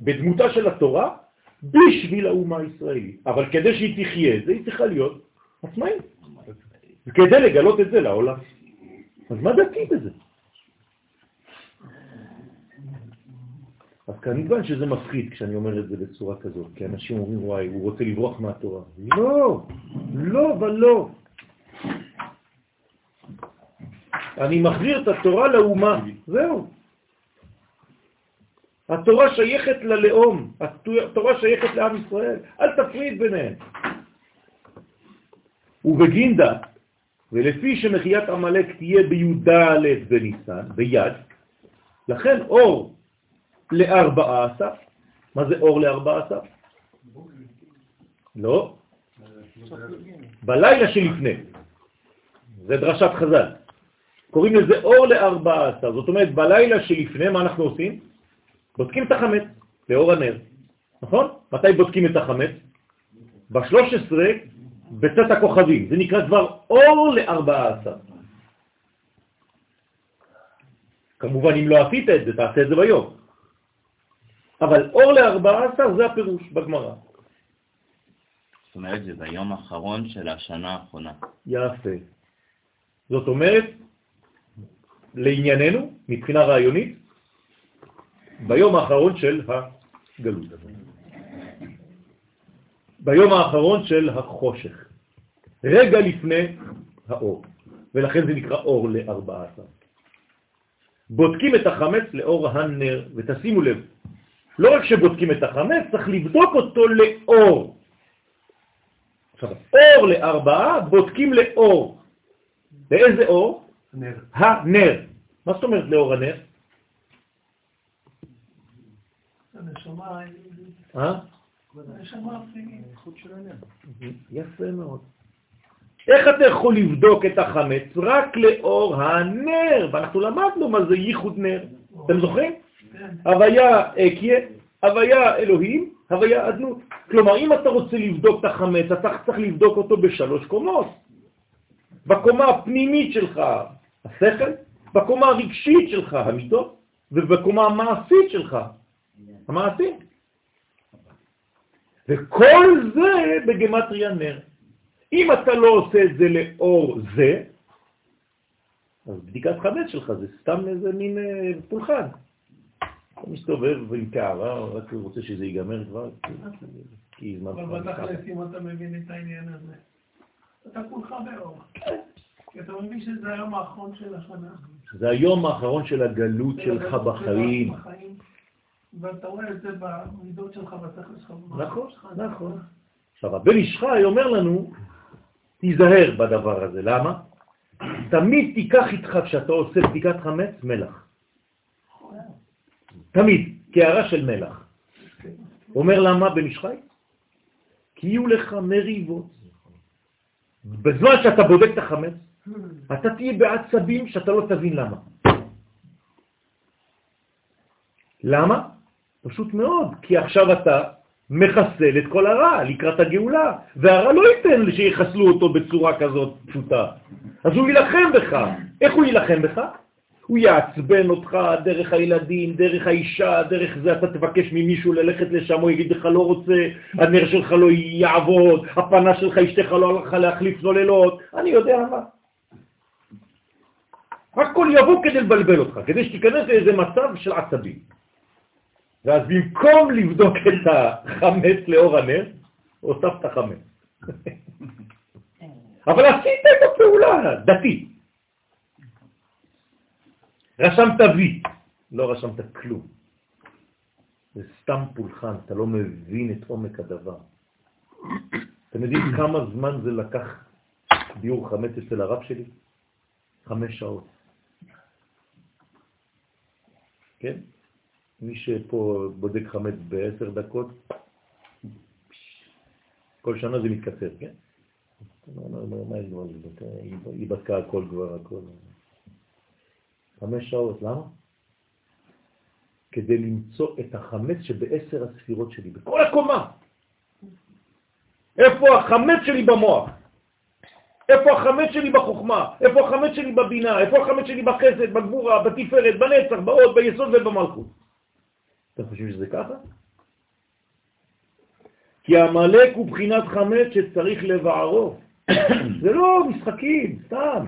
בדמותה 0.00 0.50
של 0.50 0.68
התורה 0.68 1.16
בשביל 1.62 2.26
האומה 2.26 2.58
הישראלית. 2.58 3.20
אבל 3.26 3.46
כדי 3.52 3.74
שהיא 3.74 4.04
תחיה 4.04 4.36
את 4.36 4.44
זה, 4.44 4.52
היא 4.52 4.64
צריכה 4.64 4.86
להיות 4.86 5.22
עצמאית. 5.62 6.02
וכדי 7.06 7.40
לגלות 7.40 7.80
את 7.80 7.90
זה 7.90 8.00
לעולם. 8.00 8.36
אז 9.30 9.36
מה 9.42 9.52
דתי 9.52 9.86
בזה? 9.90 10.10
אז 14.10 14.20
כמובן 14.22 14.64
שזה 14.64 14.86
מפחיד 14.86 15.30
כשאני 15.30 15.54
אומר 15.54 15.78
את 15.80 15.88
זה 15.88 15.96
בצורה 15.96 16.36
כזאת, 16.40 16.66
כי 16.74 16.84
אנשים 16.84 17.18
אומרים, 17.18 17.44
וואי, 17.44 17.66
הוא 17.66 17.82
רוצה 17.82 18.04
לברוח 18.04 18.40
מהתורה. 18.40 18.82
לא, 19.08 19.66
לא 20.14 20.56
ולא. 20.60 21.08
אני 24.38 24.60
מחזיר 24.60 25.02
את 25.02 25.08
התורה 25.08 25.48
לאומה, 25.48 26.00
זהו. 26.26 26.66
התורה 28.88 29.34
שייכת 29.34 29.76
ללאום, 29.82 30.52
התורה 30.60 31.40
שייכת 31.40 31.74
לעם 31.74 31.96
ישראל, 31.96 32.36
אל 32.60 32.70
תפריד 32.76 33.18
ביניהם. 33.18 33.54
ובגינדה, 35.84 36.58
ולפי 37.32 37.76
שמחיית 37.76 38.28
עמלק 38.28 38.76
תהיה 38.76 39.02
בי"ד 39.02 39.48
בניסן, 40.08 40.66
ביד, 40.74 41.12
לכן 42.08 42.40
אור 42.48 42.99
לארבעה 43.72 44.44
עשר, 44.44 44.70
מה 45.34 45.44
זה 45.48 45.54
אור 45.60 45.80
לארבעה 45.80 46.26
עשר? 46.26 46.40
לא, 48.36 48.74
בלילה 50.42 50.92
שלפני, 50.92 51.34
זה 52.66 52.76
דרשת 52.76 53.10
חז"ל. 53.14 53.46
קוראים 54.30 54.54
לזה 54.54 54.82
אור 54.82 55.06
לארבעה 55.06 55.68
עשר, 55.68 55.92
זאת 55.92 56.08
אומרת 56.08 56.34
בלילה 56.34 56.82
שלפני 56.82 57.28
מה 57.28 57.40
אנחנו 57.40 57.64
עושים? 57.64 58.00
בודקים 58.78 59.02
את 59.06 59.12
החמץ 59.12 59.42
לאור 59.88 60.12
הנר, 60.12 60.36
נכון? 61.02 61.28
מתי 61.52 61.72
בודקים 61.72 62.06
את 62.06 62.16
החמץ? 62.16 62.50
ב-13 63.50 64.14
בצאת 64.90 65.30
הכוכבים, 65.30 65.88
זה 65.88 65.96
נקרא 65.96 66.26
כבר 66.26 66.56
אור 66.70 67.14
ל-14. 67.14 67.88
כמובן, 71.18 71.54
אם 71.54 71.68
לא 71.68 71.86
עשית 71.86 72.08
את 72.08 72.24
זה, 72.24 72.32
תעשה 72.32 72.62
את 72.62 72.68
זה 72.68 72.76
ביום. 72.76 73.19
אבל 74.60 74.90
אור 74.90 75.12
ל-14 75.12 75.96
זה 75.96 76.06
הפירוש 76.06 76.42
בגמרא. 76.52 76.94
זאת 78.66 78.76
אומרת, 78.76 79.04
זה 79.04 79.12
ביום 79.14 79.52
האחרון 79.52 80.08
של 80.08 80.28
השנה 80.28 80.70
האחרונה. 80.70 81.12
יפה. 81.46 81.96
זאת 83.08 83.28
אומרת, 83.28 83.64
לענייננו, 85.14 85.92
מבחינה 86.08 86.44
רעיונית, 86.44 86.98
ביום 88.46 88.76
האחרון 88.76 89.16
של 89.16 89.42
הגלות. 90.18 90.44
ביום 93.00 93.32
האחרון 93.32 93.86
של 93.86 94.08
החושך, 94.08 94.88
רגע 95.64 96.00
לפני 96.00 96.56
האור, 97.08 97.42
ולכן 97.94 98.26
זה 98.26 98.34
נקרא 98.34 98.56
אור 98.56 98.88
לארבעה 98.88 99.44
עשר. 99.44 99.62
בודקים 101.10 101.54
את 101.54 101.66
החמץ 101.66 102.04
לאור 102.12 102.48
הנר, 102.48 103.08
ותשימו 103.16 103.60
לב, 103.60 103.78
לא 104.60 104.76
רק 104.76 104.84
שבודקים 104.84 105.30
את 105.30 105.42
החמץ, 105.42 105.84
צריך 105.90 106.08
לבדוק 106.08 106.54
אותו 106.54 106.88
לאור. 106.88 107.76
עכשיו, 109.34 109.48
אור 109.72 110.06
לארבעה, 110.06 110.80
בודקים 110.80 111.32
לאור. 111.32 111.98
לאיזה 112.90 113.26
אור? 113.26 113.64
נר. 113.94 114.14
הנר. 114.34 115.00
מה 115.46 115.52
זאת 115.52 115.64
אומרת 115.64 115.84
לאור 115.88 116.12
הנר? 116.12 116.36
הנשמה, 119.54 120.20
אה? 120.96 121.14
הנר. 123.32 123.56
יפה 124.30 124.70
מאוד. 124.70 125.00
איך 126.08 126.28
אתה 126.36 126.46
יכול 126.46 126.76
לבדוק 126.76 127.24
את 127.26 127.38
החמץ? 127.38 127.82
רק 127.96 128.36
לאור 128.36 129.02
הנר, 129.02 129.88
ואנחנו 129.92 130.20
למדנו 130.20 130.68
מה 130.68 130.78
זה 130.88 130.96
ייחוד 130.96 131.38
נר. 131.38 131.64
אתם 132.04 132.20
זוכרים? 132.20 132.52
הוויה 133.24 133.90
אקיה, 133.92 134.38
הוויה 134.82 135.36
אלוהים, 135.36 135.92
הוויה 136.10 136.48
אדנות. 136.48 136.78
כלומר, 137.10 137.36
אם 137.36 137.52
אתה 137.52 137.68
רוצה 137.68 137.96
לבדוק 137.96 138.40
את 138.40 138.44
החמץ, 138.44 138.90
אתה 138.92 139.10
צריך 139.26 139.38
לבדוק 139.38 139.76
אותו 139.76 139.96
בשלוש 139.96 140.46
קומות. 140.46 140.86
בקומה 142.06 142.44
הפנימית 142.44 143.12
שלך, 143.12 143.40
השכל, 144.04 144.52
בקומה 144.94 145.26
הרגשית 145.26 145.90
שלך, 145.90 146.14
המיטות, 146.14 146.76
ובקומה 147.12 147.64
המעשית 147.64 148.30
שלך, 148.30 148.56
המעשים. 149.48 149.98
וכל 152.08 152.90
זה 152.94 153.36
בגמטריה 153.46 154.14
נר. 154.14 154.38
אם 155.12 155.32
אתה 155.32 155.54
לא 155.54 155.68
עושה 155.68 156.04
את 156.04 156.16
זה 156.18 156.28
לאור 156.28 156.98
זה, 157.16 157.42
אז 159.06 159.20
בדיקת 159.24 159.58
חמץ 159.58 159.86
שלך 159.88 160.12
זה 160.12 160.26
סתם 160.40 160.68
איזה 160.68 160.92
מין 160.92 161.18
אה, 161.18 161.50
פולחן. 161.68 162.06
אתה 163.20 163.30
מסתובב 163.30 163.94
עם 163.94 164.10
קערה, 164.10 164.64
רק 164.64 164.92
רוצה 164.92 165.22
שזה 165.22 165.44
ייגמר 165.44 165.84
כבר, 165.84 166.10
כי 167.12 167.38
זמן 167.38 167.50
אבל 167.50 167.64
כבר. 167.64 167.92
בתכלס, 167.92 168.20
אם 168.26 168.42
אתה 168.42 168.60
מבין 168.60 169.02
את 169.02 169.10
העניין 169.10 169.48
הזה, 169.48 169.72
אתה 170.66 170.80
כולך 170.90 171.14
באור. 171.24 171.58
כי 172.52 172.60
אתה 172.60 172.72
מבין 172.72 173.00
שזה 173.00 173.32
היום 173.32 173.54
האחרון 173.54 173.94
של 173.94 174.14
השנה. 174.14 174.50
זה 174.92 175.08
היום 175.08 175.46
האחרון 175.46 175.86
של 175.86 176.02
הגלות 176.02 176.56
שלך 176.64 176.94
בחיים. 176.94 177.72
ואתה 179.00 179.26
רואה 179.26 179.50
את 179.50 179.62
זה 179.62 179.68
במידות 179.78 180.54
שלך, 180.54 180.74
בשכל 180.74 181.12
שלך. 181.18 181.32
נכון, 181.58 181.90
נכון. 182.16 182.58
עכשיו, 183.14 183.36
הבן 183.36 183.56
איש 183.56 183.76
חי 183.76 184.04
אומר 184.04 184.26
לנו, 184.26 184.72
תיזהר 185.58 186.16
בדבר 186.18 186.64
הזה. 186.64 186.82
למה? 186.82 187.20
תמיד 188.10 188.54
תיקח 188.54 188.86
איתך 188.92 189.18
כשאתה 189.24 189.52
עושה 189.52 189.80
בדיקת 189.80 190.16
חמץ 190.22 190.54
מלח. 190.62 191.09
תמיד, 193.12 193.58
קערה 193.72 194.08
של 194.08 194.24
מלח. 194.24 194.64
אומר 195.74 196.00
למה 196.00 196.30
בן 196.30 196.44
איש 196.44 196.58
חי? 196.58 196.76
כי 197.94 198.06
יהיו 198.06 198.26
לך 198.26 198.52
מריבות. 198.52 199.26
בזמן 200.64 201.10
שאתה 201.22 201.42
בודק 201.42 201.68
את 201.72 201.78
החמץ, 201.78 202.14
אתה 202.92 203.14
תהיה 203.16 203.32
בעצבים 203.32 204.08
שאתה 204.08 204.32
לא 204.32 204.46
תבין 204.48 204.76
למה. 204.76 204.96
למה? 208.24 208.68
פשוט 209.22 209.54
מאוד, 209.54 209.88
כי 210.02 210.16
עכשיו 210.16 210.52
אתה 210.52 210.82
מחסל 211.30 211.98
את 211.98 212.04
כל 212.12 212.26
הרע 212.26 212.64
לקראת 212.64 213.00
הגאולה, 213.00 213.58
והרע 213.76 214.12
לא 214.12 214.22
ייתן 214.28 214.72
שיחסלו 214.72 215.28
אותו 215.28 215.48
בצורה 215.52 215.98
כזאת 215.98 216.34
פשוטה. 216.46 216.86
אז 217.44 217.52
הוא 217.52 217.68
יילחם 217.68 218.12
בך. 218.14 218.32
איך 218.80 218.94
הוא 218.94 219.04
יילחם 219.04 219.42
בך? 219.42 219.60
הוא 220.30 220.38
יעצבן 220.38 221.10
אותך 221.10 221.38
דרך 221.64 221.92
הילדים, 221.92 222.54
דרך 222.54 222.86
האישה, 222.86 223.42
דרך 223.42 223.78
זה 223.82 223.92
אתה 223.92 224.06
תבקש 224.06 224.52
ממישהו 224.52 224.92
ללכת 224.92 225.26
לשם, 225.30 225.60
הוא 225.60 225.70
יגיד 225.70 225.90
לך 225.90 226.04
לא 226.04 226.26
רוצה, 226.26 226.68
הנר 226.94 227.26
שלך 227.26 227.52
לא 227.52 227.66
יעבוד, 227.70 228.66
הפנה 228.76 229.14
שלך, 229.14 229.38
אשתך 229.38 229.72
לא 229.72 229.90
הלכה 229.90 230.18
להחליף 230.18 230.60
סוללות, 230.60 231.20
אני 231.34 231.50
יודע 231.50 231.78
מה. 231.90 232.02
הכל 234.42 234.68
יבוא 234.78 235.02
כדי 235.02 235.20
לבלבל 235.20 235.58
אותך, 235.58 235.80
כדי 235.86 236.04
שתיכנס 236.04 236.48
לאיזה 236.48 236.72
מצב 236.72 237.08
של 237.14 237.32
עצבים. 237.32 237.78
ואז 239.04 239.22
במקום 239.28 239.90
לבדוק 239.90 240.36
את 240.36 240.66
החמץ 240.66 241.58
לאור 241.68 241.98
הנר, 241.98 242.26
הוספת 242.80 243.26
חמץ. 243.34 243.58
אבל 245.90 246.04
עשית 246.04 246.42
את 246.52 246.68
הפעולה, 246.72 247.34
דתי. 247.44 247.89
רשמת 250.60 251.00
וי, 251.16 251.42
לא 251.92 252.12
רשמת 252.12 252.54
כלום. 252.54 252.86
זה 254.34 254.42
סתם 254.62 254.82
פולחן, 254.94 255.34
אתה 255.44 255.54
לא 255.54 255.66
מבין 255.66 256.32
את 256.32 256.48
עומק 256.48 256.80
הדבר. 256.80 257.18
אתם 258.70 258.82
יודעים 258.82 259.02
כמה 259.16 259.38
זמן 259.52 259.80
זה 259.84 259.90
לקח 259.90 260.44
ביור 261.20 261.48
חמץ 261.48 261.70
אצל 261.86 262.00
הרב 262.00 262.22
שלי? 262.22 262.44
חמש 263.44 263.78
שעות. 263.78 264.06
כן? 267.18 267.36
מי 268.20 268.36
שפה 268.36 269.08
בודק 269.16 269.46
חמץ 269.46 269.74
בעשר 269.88 270.30
דקות, 270.30 270.92
כל 273.20 273.38
שנה 273.38 273.60
זה 273.60 273.68
מתקצר, 273.68 274.10
כן? 274.18 274.32
היא 277.06 277.28
בדקה 277.28 277.58
הכל 277.58 277.84
כבר, 277.90 278.14
הכל. 278.14 278.40
חמש 280.20 280.50
שעות, 280.50 280.82
למה? 280.82 281.02
כדי 282.92 283.18
למצוא 283.18 283.76
את 283.80 283.94
החמץ 283.94 284.36
שבעשר 284.42 285.04
הספירות 285.04 285.52
שלי, 285.52 285.70
בכל 285.70 286.00
הקומה. 286.00 286.50
איפה 288.38 288.78
החמץ 288.78 289.20
שלי 289.24 289.42
במוח? 289.42 289.90
איפה 291.08 291.32
החמץ 291.32 291.70
שלי 291.72 291.90
בחוכמה? 291.90 292.48
איפה 292.60 292.88
החמץ 292.88 293.12
שלי 293.14 293.32
בבינה? 293.32 293.80
איפה 293.80 294.02
החמץ 294.02 294.26
שלי 294.26 294.42
בחסד, 294.42 294.92
בגבורה, 294.92 295.42
בתפארת, 295.42 295.98
בנצח, 295.98 296.38
באות, 296.44 296.74
ביסוד 296.74 297.14
ובמלכות? 297.14 297.66
אתם 298.74 298.88
חושבים 298.88 299.12
שזה 299.12 299.26
ככה? 299.26 299.54
כי 302.04 302.16
המלאק 302.16 302.70
הוא 302.74 302.86
בחינת 302.90 303.24
חמץ 303.24 303.68
שצריך 303.74 304.24
לבערו. 304.24 304.96
זה 305.82 305.92
לא 305.92 306.24
משחקים, 306.28 306.98
סתם. 307.06 307.46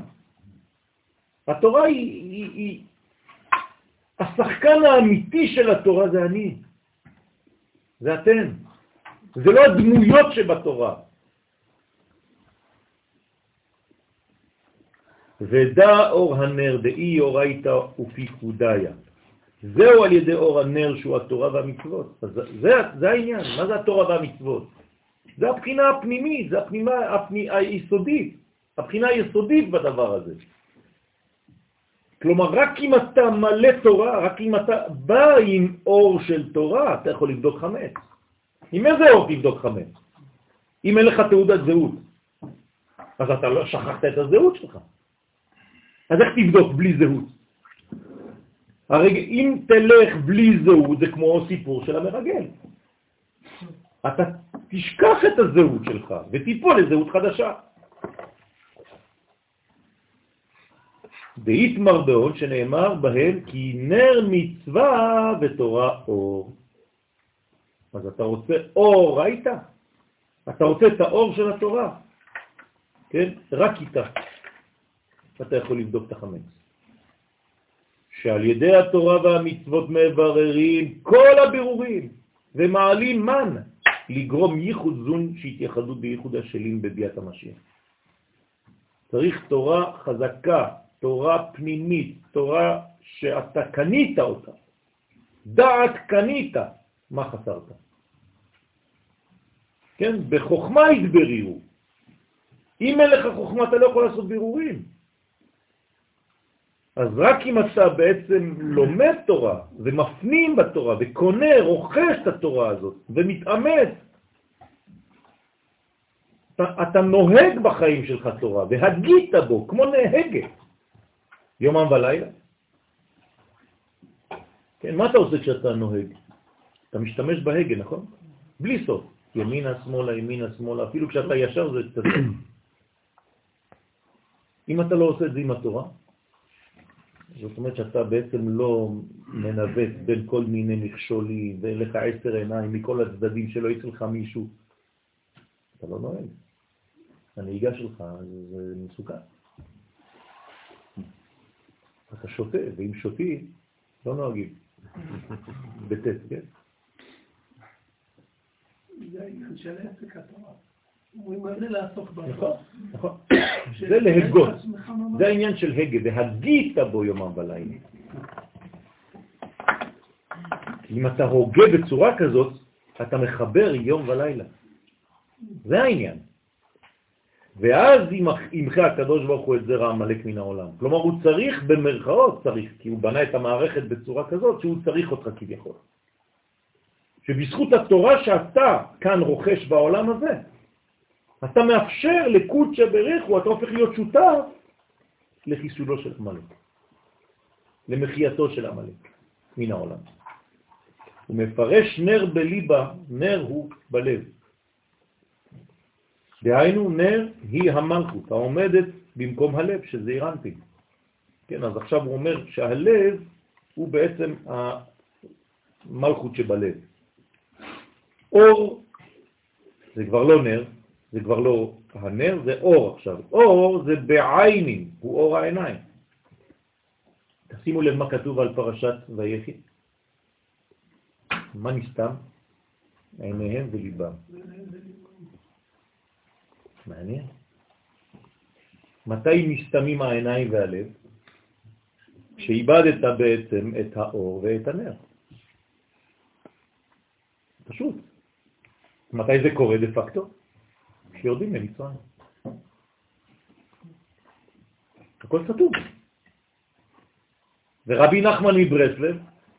התורה 1.53 1.84
היא, 1.84 2.22
היא, 2.30 2.50
היא... 2.55 2.74
השחקן 4.18 4.84
האמיתי 4.84 5.48
של 5.48 5.70
התורה 5.70 6.09
זה 6.09 6.24
אני. 6.24 6.57
זה 8.00 8.14
אתם. 8.14 8.44
זה 9.34 9.50
לא 9.53 9.61
הדמויות 9.64 10.32
שבתורה. 10.32 10.94
ודע 15.40 16.11
אור 16.11 16.36
הנר 16.36 16.76
דאי 16.82 17.20
אורייתא 17.20 17.76
ופיקודיה. 17.98 18.92
זהו 19.62 20.05
על 20.05 20.12
ידי 20.12 20.34
אור 20.34 20.61
הנר 20.61 20.96
שהוא 20.96 21.16
התורה 21.16 21.55
והמצוות. 21.55 22.18
אז 22.22 22.30
זה, 22.61 22.70
זה 22.98 23.11
העניין, 23.11 23.42
מה 23.57 23.66
זה 23.66 23.74
התורה 23.74 24.09
והמצוות? 24.09 24.68
זה 25.38 25.50
הבחינה 25.50 25.88
הפנימית, 25.88 26.50
זה 26.50 26.59
הבחינה 26.59 27.14
הפני, 27.14 27.50
היסודית, 27.50 28.36
הבחינה 28.78 29.09
היסודית 29.09 29.70
בדבר 29.70 30.14
הזה. 30.14 30.34
כלומר, 32.23 32.51
רק 32.53 32.79
אם 32.79 32.95
אתה 32.95 33.31
מלא 33.31 33.68
תורה, 33.83 34.18
רק 34.18 34.41
אם 34.41 34.57
אתה 34.57 34.77
בא 34.89 35.37
עם 35.37 35.77
אור 35.87 36.20
של 36.20 36.53
תורה, 36.53 36.95
אתה 36.95 37.11
יכול 37.11 37.31
לבדוק 37.31 37.59
חמץ. 37.59 37.93
עם 38.73 38.87
איזה 38.87 39.11
אור 39.11 39.29
תבדוק 39.29 39.59
חמץ? 39.59 39.89
אם 40.85 40.99
אין 40.99 41.07
לך 41.07 41.23
תעודת 41.31 41.61
זהות, 41.66 41.95
אז 43.18 43.31
אתה 43.31 43.49
לא 43.49 43.66
שכחת 43.66 44.05
את 44.05 44.18
הזהות 44.18 44.57
שלך. 44.57 44.79
אז 46.11 46.20
איך 46.20 46.29
תבדוק 46.37 46.73
בלי 46.73 46.99
זהות? 46.99 47.25
הרי 48.89 49.11
אם 49.11 49.59
תלך 49.68 50.16
בלי 50.25 50.59
זהות, 50.64 50.99
זה 50.99 51.07
כמו 51.07 51.45
סיפור 51.49 51.85
של 51.85 51.97
המרגל. 51.97 52.45
אתה 54.07 54.23
תשכח 54.68 55.18
את 55.27 55.39
הזהות 55.39 55.85
שלך 55.85 56.14
ותיפול 56.31 56.81
לזהות 56.81 57.11
חדשה. 57.11 57.53
דאית 61.39 61.78
מרדון 61.78 62.37
שנאמר 62.37 62.95
בהם 62.95 63.41
כי 63.47 63.72
נר 63.76 64.28
מצווה 64.28 65.33
ותורה 65.41 66.01
אור. 66.09 66.57
אז 67.93 68.07
אתה 68.07 68.22
רוצה 68.22 68.55
אור, 68.76 69.20
ראית? 69.20 69.47
אתה 70.49 70.64
רוצה 70.64 70.87
את 70.87 71.01
האור 71.01 71.35
של 71.35 71.53
התורה, 71.53 71.97
כן? 73.11 73.28
רק 73.53 73.80
איתה 73.80 74.03
אתה 75.43 75.57
יכול 75.57 75.80
לבדוק 75.80 76.05
את 76.07 76.12
החמץ. 76.12 76.43
שעל 78.22 78.45
ידי 78.45 78.76
התורה 78.76 79.22
והמצוות 79.22 79.91
מבררים 79.91 80.99
כל 81.03 81.39
הבירורים 81.39 82.09
ומעלים 82.55 83.26
מן 83.26 83.57
לגרום 84.09 84.59
ייחוד 84.61 84.97
זון 85.07 85.37
שהתייחדו 85.37 85.95
בייחוד 85.95 86.37
השלים 86.37 86.83
בביאת 86.83 87.18
המשיח. 87.18 87.57
צריך 89.11 89.45
תורה 89.49 89.99
חזקה, 89.99 90.68
תורה 91.03 91.50
פנימית, 91.53 92.18
תורה 92.30 92.80
שאתה 93.00 93.62
קנית 93.74 94.18
אותה. 94.18 94.53
דעת 95.46 95.96
קנית, 96.07 96.55
מה 97.11 97.30
חסרת? 97.30 97.62
כן, 99.98 100.16
בחוכמה 100.28 100.86
התברירו. 100.86 101.59
אם 102.80 103.00
אין 103.00 103.11
לך 103.11 103.26
חוכמה 103.34 103.68
אתה 103.68 103.76
לא 103.76 103.86
יכול 103.86 104.07
לעשות 104.07 104.28
בירורים. 104.28 104.82
אז 106.96 107.09
רק 107.16 107.46
אם 107.46 107.59
אתה 107.59 107.88
בעצם 107.88 108.55
לומד 108.59 109.14
תורה 109.26 109.61
ומפנים 109.78 110.57
בתורה 110.57 110.96
וקונה, 111.00 111.61
רוכש 111.61 112.16
את 112.22 112.26
התורה 112.26 112.68
הזאת 112.68 112.94
ומתאמץ, 113.11 113.90
אתה, 116.55 116.64
אתה 116.82 117.00
נוהג 117.00 117.59
בחיים 117.62 118.07
שלך 118.07 118.28
תורה 118.40 118.64
והגית 118.70 119.34
בו 119.48 119.66
כמו 119.66 119.84
נהגת 119.84 120.61
יומם 121.62 121.86
ולילה. 121.92 122.26
כן, 124.80 124.96
מה 124.96 125.10
אתה 125.10 125.18
עושה 125.18 125.38
כשאתה 125.38 125.74
נוהג? 125.74 126.06
אתה 126.90 126.98
משתמש 126.98 127.38
בהגה, 127.38 127.76
נכון? 127.76 128.06
בלי 128.60 128.86
סוף. 128.86 129.04
ימינה, 129.34 129.84
שמאלה, 129.84 130.18
ימינה, 130.18 130.46
שמאלה, 130.58 130.88
אפילו 130.88 131.08
כשאתה 131.08 131.36
ישר 131.36 131.72
זה 131.72 131.78
קצת... 131.92 132.02
אם 134.68 134.80
אתה 134.80 134.94
לא 134.94 135.04
עושה 135.04 135.26
את 135.26 135.32
זה 135.32 135.38
עם 135.38 135.50
התורה, 135.50 135.84
זאת 137.40 137.58
אומרת 137.58 137.76
שאתה 137.76 138.04
בעצם 138.04 138.48
לא 138.48 138.90
מנווט 139.28 139.92
בין 140.06 140.26
כל 140.26 140.44
מיני 140.44 140.76
מכשולים, 140.76 141.58
ואין 141.60 141.78
לך 141.78 141.96
עשר 141.96 142.34
עיניים 142.34 142.72
מכל 142.72 143.02
הצדדים 143.02 143.48
שלא 143.48 143.68
יצא 143.68 143.88
לך 143.88 144.02
מישהו. 144.02 144.48
אתה 145.78 145.86
לא 145.86 145.98
נוהג. 145.98 146.26
הנהיגה 147.36 147.74
שלך 147.74 148.04
זה 148.50 148.74
מסוכן. 148.76 149.32
אתה 152.12 152.28
שותה, 152.28 152.58
ואם 152.76 152.94
שותים, 152.94 153.46
לא 154.06 154.14
נוהגים. 154.14 154.54
בטט, 155.88 156.16
כן? 156.28 156.40
זה 159.12 159.22
העניין 159.22 159.56
של 159.56 159.76
עסק 159.78 160.16
התורה. 160.16 160.52
נכון. 162.28 162.56
נכון. 162.92 163.16
זה 163.88 164.00
להגות. 164.00 164.54
זה 165.18 165.26
העניין 165.26 165.56
של 165.56 165.72
הגה, 165.72 165.98
והגית 166.04 166.76
בו 166.92 167.04
יומם 167.04 167.38
ולילה. 167.38 167.76
אם 170.90 171.06
אתה 171.06 171.24
הוגה 171.24 171.62
בצורה 171.72 172.18
כזאת, 172.18 172.52
אתה 173.02 173.18
מחבר 173.18 173.74
יום 173.74 174.08
ולילה. 174.08 174.44
זה 175.64 175.82
העניין. 175.82 176.18
ואז 177.57 178.00
ימחה 178.53 178.86
הקדוש 178.86 179.26
ברוך 179.26 179.46
הוא 179.46 179.57
את 179.57 179.64
זרע 179.66 179.88
המלאק 179.88 180.24
מן 180.24 180.38
העולם. 180.38 180.68
כלומר, 180.78 180.96
הוא 180.96 181.12
צריך 181.22 181.62
במרכאות, 181.62 182.42
צריך, 182.42 182.70
כי 182.78 182.88
הוא 182.88 182.98
בנה 182.98 183.22
את 183.22 183.34
המערכת 183.34 183.82
בצורה 183.82 184.28
כזאת 184.28 184.61
שהוא 184.61 184.76
צריך 184.84 185.11
אותך 185.11 185.28
כביכול. 185.36 185.72
שבזכות 187.22 187.72
התורה 187.72 188.24
שאתה 188.24 188.84
כאן 189.00 189.20
רוכש 189.20 189.66
בעולם 189.66 190.11
הזה, 190.11 190.38
אתה 191.44 191.64
מאפשר 191.64 192.28
לקודשא 192.28 192.84
בריחו, 192.86 193.38
אתה 193.38 193.48
הופך 193.48 193.68
להיות 193.68 193.96
שותף 193.96 194.44
לחיסולו 195.46 195.98
של 195.98 196.12
המלאק, 196.18 196.55
למחייתו 197.88 198.50
של 198.50 198.66
המלאק 198.66 199.09
מן 199.57 199.72
העולם. 199.72 200.03
הוא 201.26 201.36
מפרש 201.36 201.98
נר 201.98 202.26
בליבה, 202.26 202.90
נר 203.11 203.44
הוא 203.48 203.70
בלב. 203.90 204.24
דהיינו, 206.43 206.90
נר 206.90 207.28
היא 207.49 207.70
המלכות 207.72 208.30
העומדת 208.30 208.84
במקום 209.16 209.57
הלב, 209.57 209.80
שזה 209.84 210.11
אירנטי. 210.11 210.55
כן, 211.49 211.64
אז 211.64 211.76
עכשיו 211.76 212.03
הוא 212.03 212.14
אומר 212.14 212.47
שהלב 212.51 213.22
הוא 213.74 213.88
בעצם 213.88 214.34
המלכות 214.47 216.36
שבלב. 216.36 216.74
אור 218.32 218.84
זה 219.95 220.05
כבר 220.07 220.22
לא 220.22 220.43
נר, 220.43 220.64
זה 221.12 221.20
כבר 221.20 221.40
לא 221.40 221.74
הנר, 221.95 222.43
זה 222.45 222.61
אור 222.61 222.97
עכשיו. 222.97 223.20
אור 223.32 223.84
זה 223.84 223.97
בעיינים, 223.97 224.90
הוא 225.01 225.20
אור 225.20 225.36
העיניים. 225.36 225.76
תשימו 227.49 227.82
לב 227.82 227.95
מה 227.95 228.11
כתוב 228.11 228.38
על 228.38 228.55
פרשת 228.55 228.95
ויחי. 229.16 229.57
מה 231.55 231.72
נסתם? 231.72 232.14
עיניהם 233.18 233.68
וליבם. 233.70 234.12
מעניין. 236.87 237.26
מתי 239.07 239.47
נסתמים 239.47 240.03
העיניים 240.03 240.53
והלב? 240.53 240.87
כשאיבדת 242.37 243.18
בעצם 243.18 243.72
את 243.80 243.97
האור 243.97 244.45
ואת 244.45 244.68
הנר. 244.68 244.93
פשוט. 247.64 247.95
מתי 249.12 249.43
זה 249.43 249.49
קורה 249.55 249.76
דה 249.78 249.87
פקטו? 249.95 250.30
כשיורדים 251.12 251.55
למצרים. 251.55 251.97
הכל 255.20 255.45
סתום. 255.45 255.72
ורבי 257.87 258.20
נחמן 258.20 258.55
מברסלב 258.57 259.18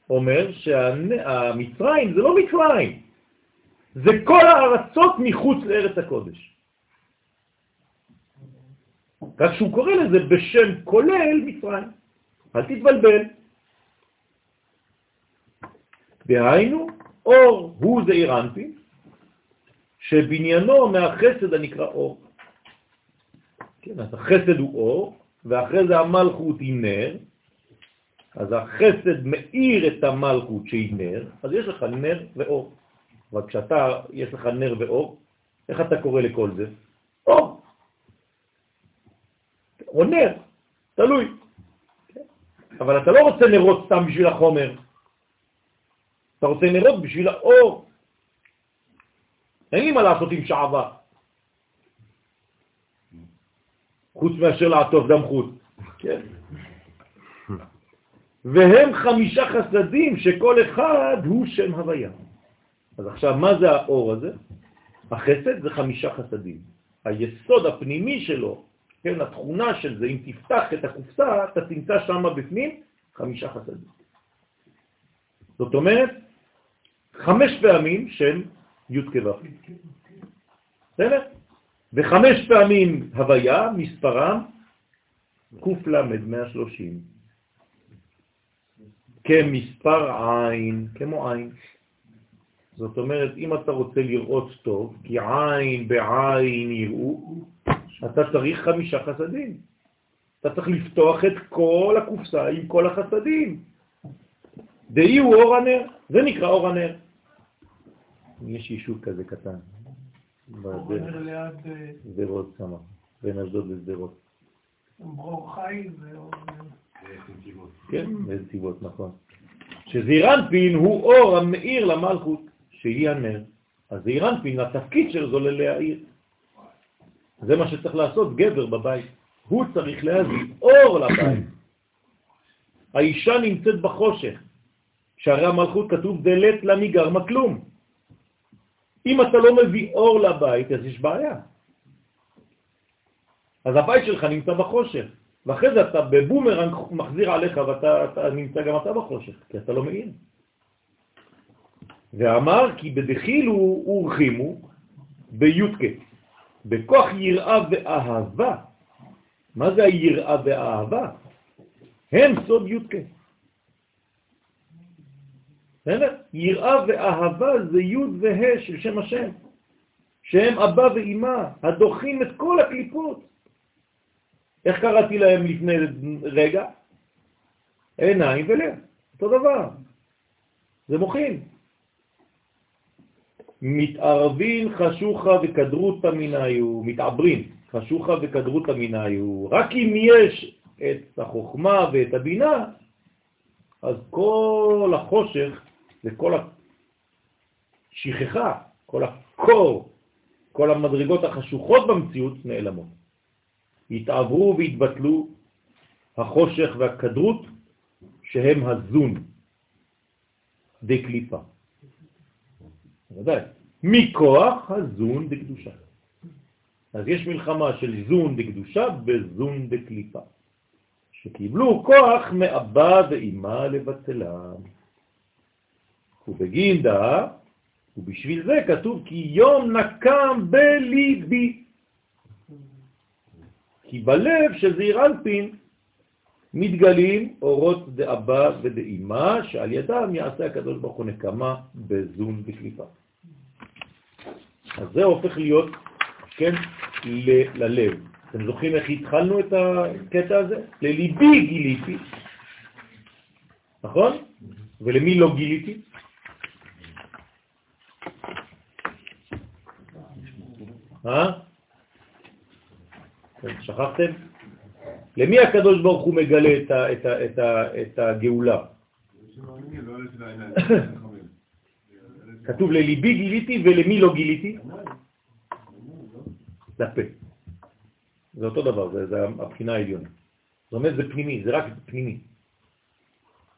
אומר 0.10 0.52
שהמצרים 0.52 2.14
זה 2.14 2.20
לא 2.20 2.36
מצרים, 2.36 3.02
זה 3.96 4.12
כל 4.24 4.46
הארצות 4.48 5.16
מחוץ 5.20 5.64
לארץ 5.66 5.98
הקודש. 5.98 6.56
רק 9.40 9.54
שהוא 9.54 9.74
קורא 9.74 9.92
לזה 9.92 10.20
בשם 10.20 10.84
כולל 10.84 11.42
מצרים. 11.46 11.90
אל 12.56 12.64
תתבלבל. 12.64 13.24
דהיינו, 16.26 16.88
אור 17.26 17.76
הוא 17.80 18.02
זעיר 18.08 18.40
אנפין, 18.40 18.74
שבניינו 20.00 20.88
מהחסד 20.88 21.54
הנקרא 21.54 21.86
אור. 21.86 22.22
כן, 23.82 24.00
אז 24.00 24.14
החסד 24.14 24.60
הוא 24.60 24.80
אור, 24.80 25.18
ואחרי 25.46 25.88
זה 25.88 26.00
המלכות 26.00 26.60
היא 26.60 26.74
נר, 26.74 27.18
אז 28.36 28.48
החסד 28.52 29.26
מאיר 29.26 29.88
את 29.88 30.04
המלכות 30.04 30.68
שהיא 30.68 30.96
נר, 30.96 31.24
אז 31.44 31.52
יש 31.52 31.68
לך 31.68 31.84
נר 31.84 32.20
ואור. 32.36 32.76
אבל 33.34 33.42
כשאתה, 33.48 34.02
יש 34.14 34.34
לך 34.34 34.46
נר 34.46 34.76
ואור, 34.80 35.20
איך 35.70 35.82
אתה 35.82 36.02
קורא 36.02 36.22
לכל 36.22 36.50
זה? 36.56 36.66
אור. 37.28 37.64
או 39.94 40.04
נר, 40.04 40.34
תלוי. 40.96 41.32
אבל 42.80 43.02
אתה 43.02 43.12
לא 43.12 43.20
רוצה 43.20 43.48
נרות 43.48 43.86
סתם 43.86 44.06
בשביל 44.08 44.28
החומר, 44.28 44.76
אתה 46.40 46.48
רוצה 46.48 46.66
נרות 46.66 47.02
בשביל 47.02 47.28
האור. 47.28 47.90
אין 49.72 49.86
לי 49.86 49.92
מה 49.92 50.02
לעשות 50.02 50.32
עם 50.32 50.46
שעבה, 50.46 50.92
חוץ 54.14 54.34
מאשר 54.40 54.68
לעטוף 54.68 55.08
דם 55.08 55.22
חוץ. 55.28 55.50
כן. 55.98 56.22
והם 58.46 58.94
חמישה 58.94 59.44
חסדים 59.50 60.18
שכל 60.18 60.56
אחד 60.62 61.18
הוא 61.26 61.46
שם 61.46 61.74
הוויה. 61.74 62.12
אז 62.98 63.08
עכשיו, 63.08 63.38
מה 63.38 63.60
זה 63.60 63.72
האור 63.72 64.12
הזה? 64.12 64.32
החסד 65.12 65.62
זה 65.62 65.70
חמישה 65.70 66.14
חסדים. 66.14 66.58
היסוד 67.06 67.66
הפנימי 67.66 68.26
שלו 68.26 68.64
כן, 69.04 69.22
התכונה 69.22 69.82
של 69.82 70.00
זה, 70.00 70.06
אם 70.06 70.18
תפתח 70.26 70.64
את 70.74 70.84
הקופסה, 70.86 71.44
אתה 71.44 71.66
תמצא 71.66 71.94
שם 72.08 72.24
בפנים 72.36 72.82
חמישה 73.14 73.50
חסדים. 73.54 73.92
זאת 75.58 75.74
אומרת, 75.74 76.10
חמש 77.14 77.52
פעמים 77.62 78.10
של 78.10 78.44
י' 78.90 79.02
כו'. 79.02 79.40
בסדר? 80.94 81.22
וחמש 81.94 82.48
פעמים 82.48 83.10
הוויה, 83.16 83.70
מספרם 83.78 84.44
קל 85.64 86.04
130. 86.26 87.00
כמספר 89.24 90.12
עין, 90.12 90.88
כמו 90.96 91.30
עין. 91.32 91.52
זאת 92.76 92.98
אומרת, 92.98 93.38
אם 93.38 93.54
אתה 93.54 93.72
רוצה 93.72 94.02
לראות 94.02 94.52
טוב, 94.62 94.98
כי 95.04 95.20
עין 95.20 95.88
בעין 95.88 96.72
יראו, 96.72 97.46
אתה 98.06 98.22
צריך 98.32 98.60
חמישה 98.60 99.04
חסדים. 99.04 99.58
אתה 100.40 100.56
צריך 100.56 100.68
לפתוח 100.68 101.26
את 101.26 101.34
כל 101.50 101.96
הקופסה 101.98 102.48
עם 102.48 102.68
כל 102.68 102.88
החסדים. 102.88 103.64
דהי 104.92 105.18
הוא 105.18 105.36
אור 105.36 105.56
הנר, 105.56 105.82
זה 106.10 106.22
נקרא 106.22 106.48
אור 106.48 106.68
הנר. 106.68 106.96
יש 108.48 108.72
יישוב 108.72 109.00
כזה 109.02 109.24
קטן. 109.24 109.56
שדרות 112.04 112.50
אה, 112.54 112.58
שמה, 112.58 112.78
בין 113.22 113.40
אשדוד 113.40 113.68
לשדרות. 113.72 114.20
ברור 115.00 115.56
חי. 115.56 115.90
כן, 117.92 118.26
בנתיבות, 118.26 118.84
נכון. 118.84 119.12
שזעירנפין 119.86 120.76
הוא 120.76 121.04
אור 121.04 121.38
המאיר 121.38 121.86
למלכות, 121.86 122.42
שהיא 122.70 123.10
הנר. 123.10 123.44
אז 123.90 124.04
זעירנפין, 124.04 124.60
התפקיד 124.60 125.12
שלו 125.12 125.32
זה 125.32 125.52
להאיר. 125.52 126.00
זה 127.46 127.56
מה 127.56 127.68
שצריך 127.68 127.96
לעשות 127.96 128.36
גבר 128.36 128.66
בבית. 128.66 129.06
הוא 129.48 129.66
צריך 129.74 130.04
להביא 130.04 130.44
אור 130.62 131.00
לבית. 131.00 131.46
האישה 132.94 133.38
נמצאת 133.38 133.82
בחושך. 133.82 134.40
שהרי 135.18 135.46
המלכות 135.46 135.90
כתוב 135.90 136.24
דלת 136.24 136.64
לה 136.64 136.76
מגרמה 136.76 137.28
כלום. 137.28 137.64
אם 139.06 139.22
אתה 139.22 139.38
לא 139.38 139.56
מביא 139.56 139.94
אור 139.94 140.20
לבית, 140.20 140.72
אז 140.72 140.86
יש 140.86 141.00
בעיה. 141.00 141.36
אז 143.66 143.76
הבית 143.76 144.06
שלך 144.06 144.24
נמצא 144.24 144.54
בחושך. 144.54 145.06
ואחרי 145.46 145.74
זה 145.74 145.82
אתה 145.90 146.02
בבומרנג 146.02 146.76
מחזיר 146.92 147.32
עליך 147.32 147.58
ואתה 147.58 148.06
אתה 148.06 148.30
נמצא 148.30 148.62
גם 148.62 148.76
אתה 148.78 148.94
בחושך, 148.94 149.36
כי 149.50 149.58
אתה 149.58 149.74
לא 149.74 149.84
מעין. 149.84 150.12
ואמר 152.14 152.76
כי 152.78 152.90
בדחילו 152.90 153.54
הורחימו 153.86 154.56
בי"ק, 155.32 155.80
בכוח 156.66 157.06
יראה 157.18 157.60
ואהבה. 157.72 158.56
מה 159.56 159.76
זה 159.76 159.84
היראה 159.84 160.38
ואהבה? 160.46 161.12
הם 162.12 162.36
סוד 162.48 162.68
י"ק. 162.68 162.96
בסדר? 165.82 166.18
יראה 166.34 166.86
ואהבה 166.88 167.66
זה 167.72 167.82
י' 167.82 167.98
וה' 167.98 168.62
של 168.62 168.80
שם 168.80 169.00
השם, 169.00 169.30
שהם 170.24 170.60
אבא 170.60 170.82
ואימא, 170.96 171.44
הדוחים 171.64 172.22
את 172.22 172.28
כל 172.38 172.60
הקליפות. 172.60 173.24
איך 174.66 174.80
קראתי 174.82 175.18
להם 175.18 175.46
לפני 175.46 175.76
רגע? 176.24 176.66
עיניים 177.98 178.46
ולב, 178.50 178.74
אותו 179.14 179.40
דבר. 179.40 179.70
זה 180.88 180.98
מוכין. 180.98 181.53
מתערבין 183.66 184.76
חשוכה 184.76 185.32
וכדרותא 185.44 186.08
מניו, 186.08 186.84
מתעברים 186.84 187.52
חשוכה 187.72 188.14
וכדרותא 188.22 188.72
מניו. 188.72 189.48
רק 189.52 189.72
אם 189.72 189.94
יש 189.96 190.60
את 190.78 191.20
החוכמה 191.20 191.90
ואת 191.94 192.14
הבינה, 192.14 192.66
אז 193.82 193.96
כל 194.10 194.94
החושך 194.96 195.62
וכל 196.04 196.34
השכחה, 197.92 198.62
כל 198.86 199.04
הקור, 199.04 199.90
כל 200.52 200.72
המדרגות 200.72 201.24
החשוכות 201.24 201.88
במציאות 201.88 202.46
נעלמות. 202.46 202.88
התעברו 203.92 204.56
והתבטלו 204.58 205.28
החושך 206.18 206.70
והכדרות 206.78 207.46
שהם 208.24 208.66
הזון 208.66 209.24
דקליפה. 210.84 211.53
ודאי. 213.18 213.42
מכוח 213.84 214.72
הזון 214.72 215.30
דקדושה. 215.30 215.72
אז 216.94 217.08
יש 217.08 217.28
מלחמה 217.28 217.78
של 217.78 218.04
זון 218.10 218.36
דקדושה 218.36 218.88
וזון 219.06 219.70
דקליפה, 219.70 220.20
שקיבלו 221.12 221.84
כוח 221.84 222.32
מאבא 222.32 223.08
ואימא 223.10 223.66
לבטלם. 223.72 224.62
ובגינדה, 226.28 227.28
ובשביל 227.98 228.46
זה 228.46 228.64
כתוב 228.68 229.02
כי 229.06 229.16
יום 229.16 229.78
נקם 229.78 230.46
בליבי. 230.50 231.64
כי 233.84 234.00
בלב 234.00 234.58
של 234.58 234.76
זעיר 234.78 235.06
אנפין 235.06 235.56
מתגלים 236.54 237.36
אורות 237.42 237.96
דאבא 237.96 238.52
ודאמא, 238.62 239.44
שעל 239.44 239.72
ידם 239.72 240.16
יעשה 240.16 240.46
הקדוש 240.46 240.78
ברוך 240.78 240.96
הוא 240.96 241.06
נקמה 241.06 241.56
בזון 241.76 242.44
וקליפה. 242.46 242.86
אז 244.84 244.90
זה 244.94 245.04
הופך 245.04 245.38
להיות, 245.38 245.72
כן, 246.38 246.56
ללב. 247.56 247.94
אתם 248.30 248.46
זוכרים 248.46 248.76
איך 248.76 248.90
התחלנו 248.90 249.40
את 249.40 249.54
הקטע 249.54 250.38
הזה? 250.38 250.56
לליבי 250.82 251.46
גיליתי, 251.46 251.98
נכון? 253.84 254.18
ולמי 254.82 255.20
לא 255.20 255.36
גיליתי? 255.36 255.82
אה? 261.06 261.32
שכחתם? 263.62 264.12
למי 265.18 265.40
הקדוש 265.40 265.82
ברוך 265.82 266.04
הוא 266.04 266.14
מגלה 266.14 266.50
את 267.82 268.00
הגאולה? 268.00 268.58
כתוב 272.44 272.72
לליבי 272.72 273.14
גיליתי 273.14 273.62
ולמי 273.66 274.02
לא 274.02 274.14
גיליתי? 274.14 274.58
לפה. 276.80 277.02
זה 278.34 278.46
אותו 278.46 278.62
דבר, 278.62 278.90
זה, 278.90 279.08
זה 279.08 279.24
הבחינה 279.24 279.74
העליונה. 279.74 280.10
זאת 280.66 280.74
אומרת, 280.74 280.96
זה 280.96 281.04
פנימי, 281.12 281.44
זה 281.44 281.52
רק 281.52 281.66
פנימי. 281.86 282.18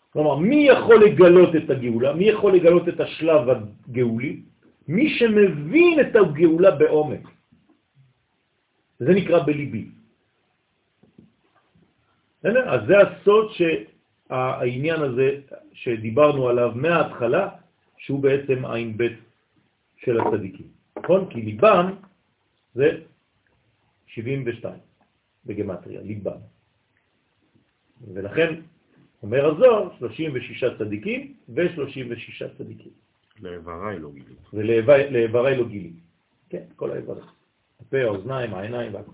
כלומר, 0.09 0.35
מי 0.35 0.67
יכול 0.67 1.05
לגלות 1.05 1.55
את 1.55 1.69
הגאולה? 1.69 2.13
מי 2.13 2.25
יכול 2.25 2.55
לגלות 2.55 2.87
את 2.89 2.99
השלב 2.99 3.41
הגאולי? 3.49 4.41
מי 4.87 5.09
שמבין 5.09 5.99
את 5.99 6.15
הגאולה 6.15 6.71
בעומק. 6.71 7.23
זה 8.99 9.11
נקרא 9.13 9.43
בליבי. 9.43 9.85
אז 12.43 12.81
זה 12.87 12.95
הסוד 12.99 13.51
שהעניין 13.51 15.01
הזה 15.01 15.27
שדיברנו 15.73 16.49
עליו 16.49 16.71
מההתחלה, 16.75 17.49
שהוא 18.05 18.19
בעצם 18.19 18.65
עין 18.65 18.97
בית 18.97 19.17
של 19.97 20.19
הצדיקים. 20.19 20.67
נכון? 21.03 21.29
כי 21.29 21.41
ליבם 21.41 21.93
זה 22.75 23.01
72 24.07 24.73
בגמטריה, 25.45 26.01
ליבם. 26.01 26.37
ולכן 28.13 28.61
אומר 29.23 29.45
הזוהר 29.45 29.89
36 29.99 30.63
צדיקים 30.77 31.33
ו-36 31.49 32.57
צדיקים. 32.57 32.91
לאיברי 33.41 33.99
לא 33.99 34.11
גילי. 34.13 34.35
ולאיברי 34.53 35.57
לא 35.57 35.67
גילי. 35.67 35.93
כן, 36.49 36.63
כל 36.75 36.91
האיברים. 36.91 37.23
הפה, 37.79 37.97
האוזניים, 37.97 38.53
העיניים 38.53 38.93
והכל. 38.93 39.11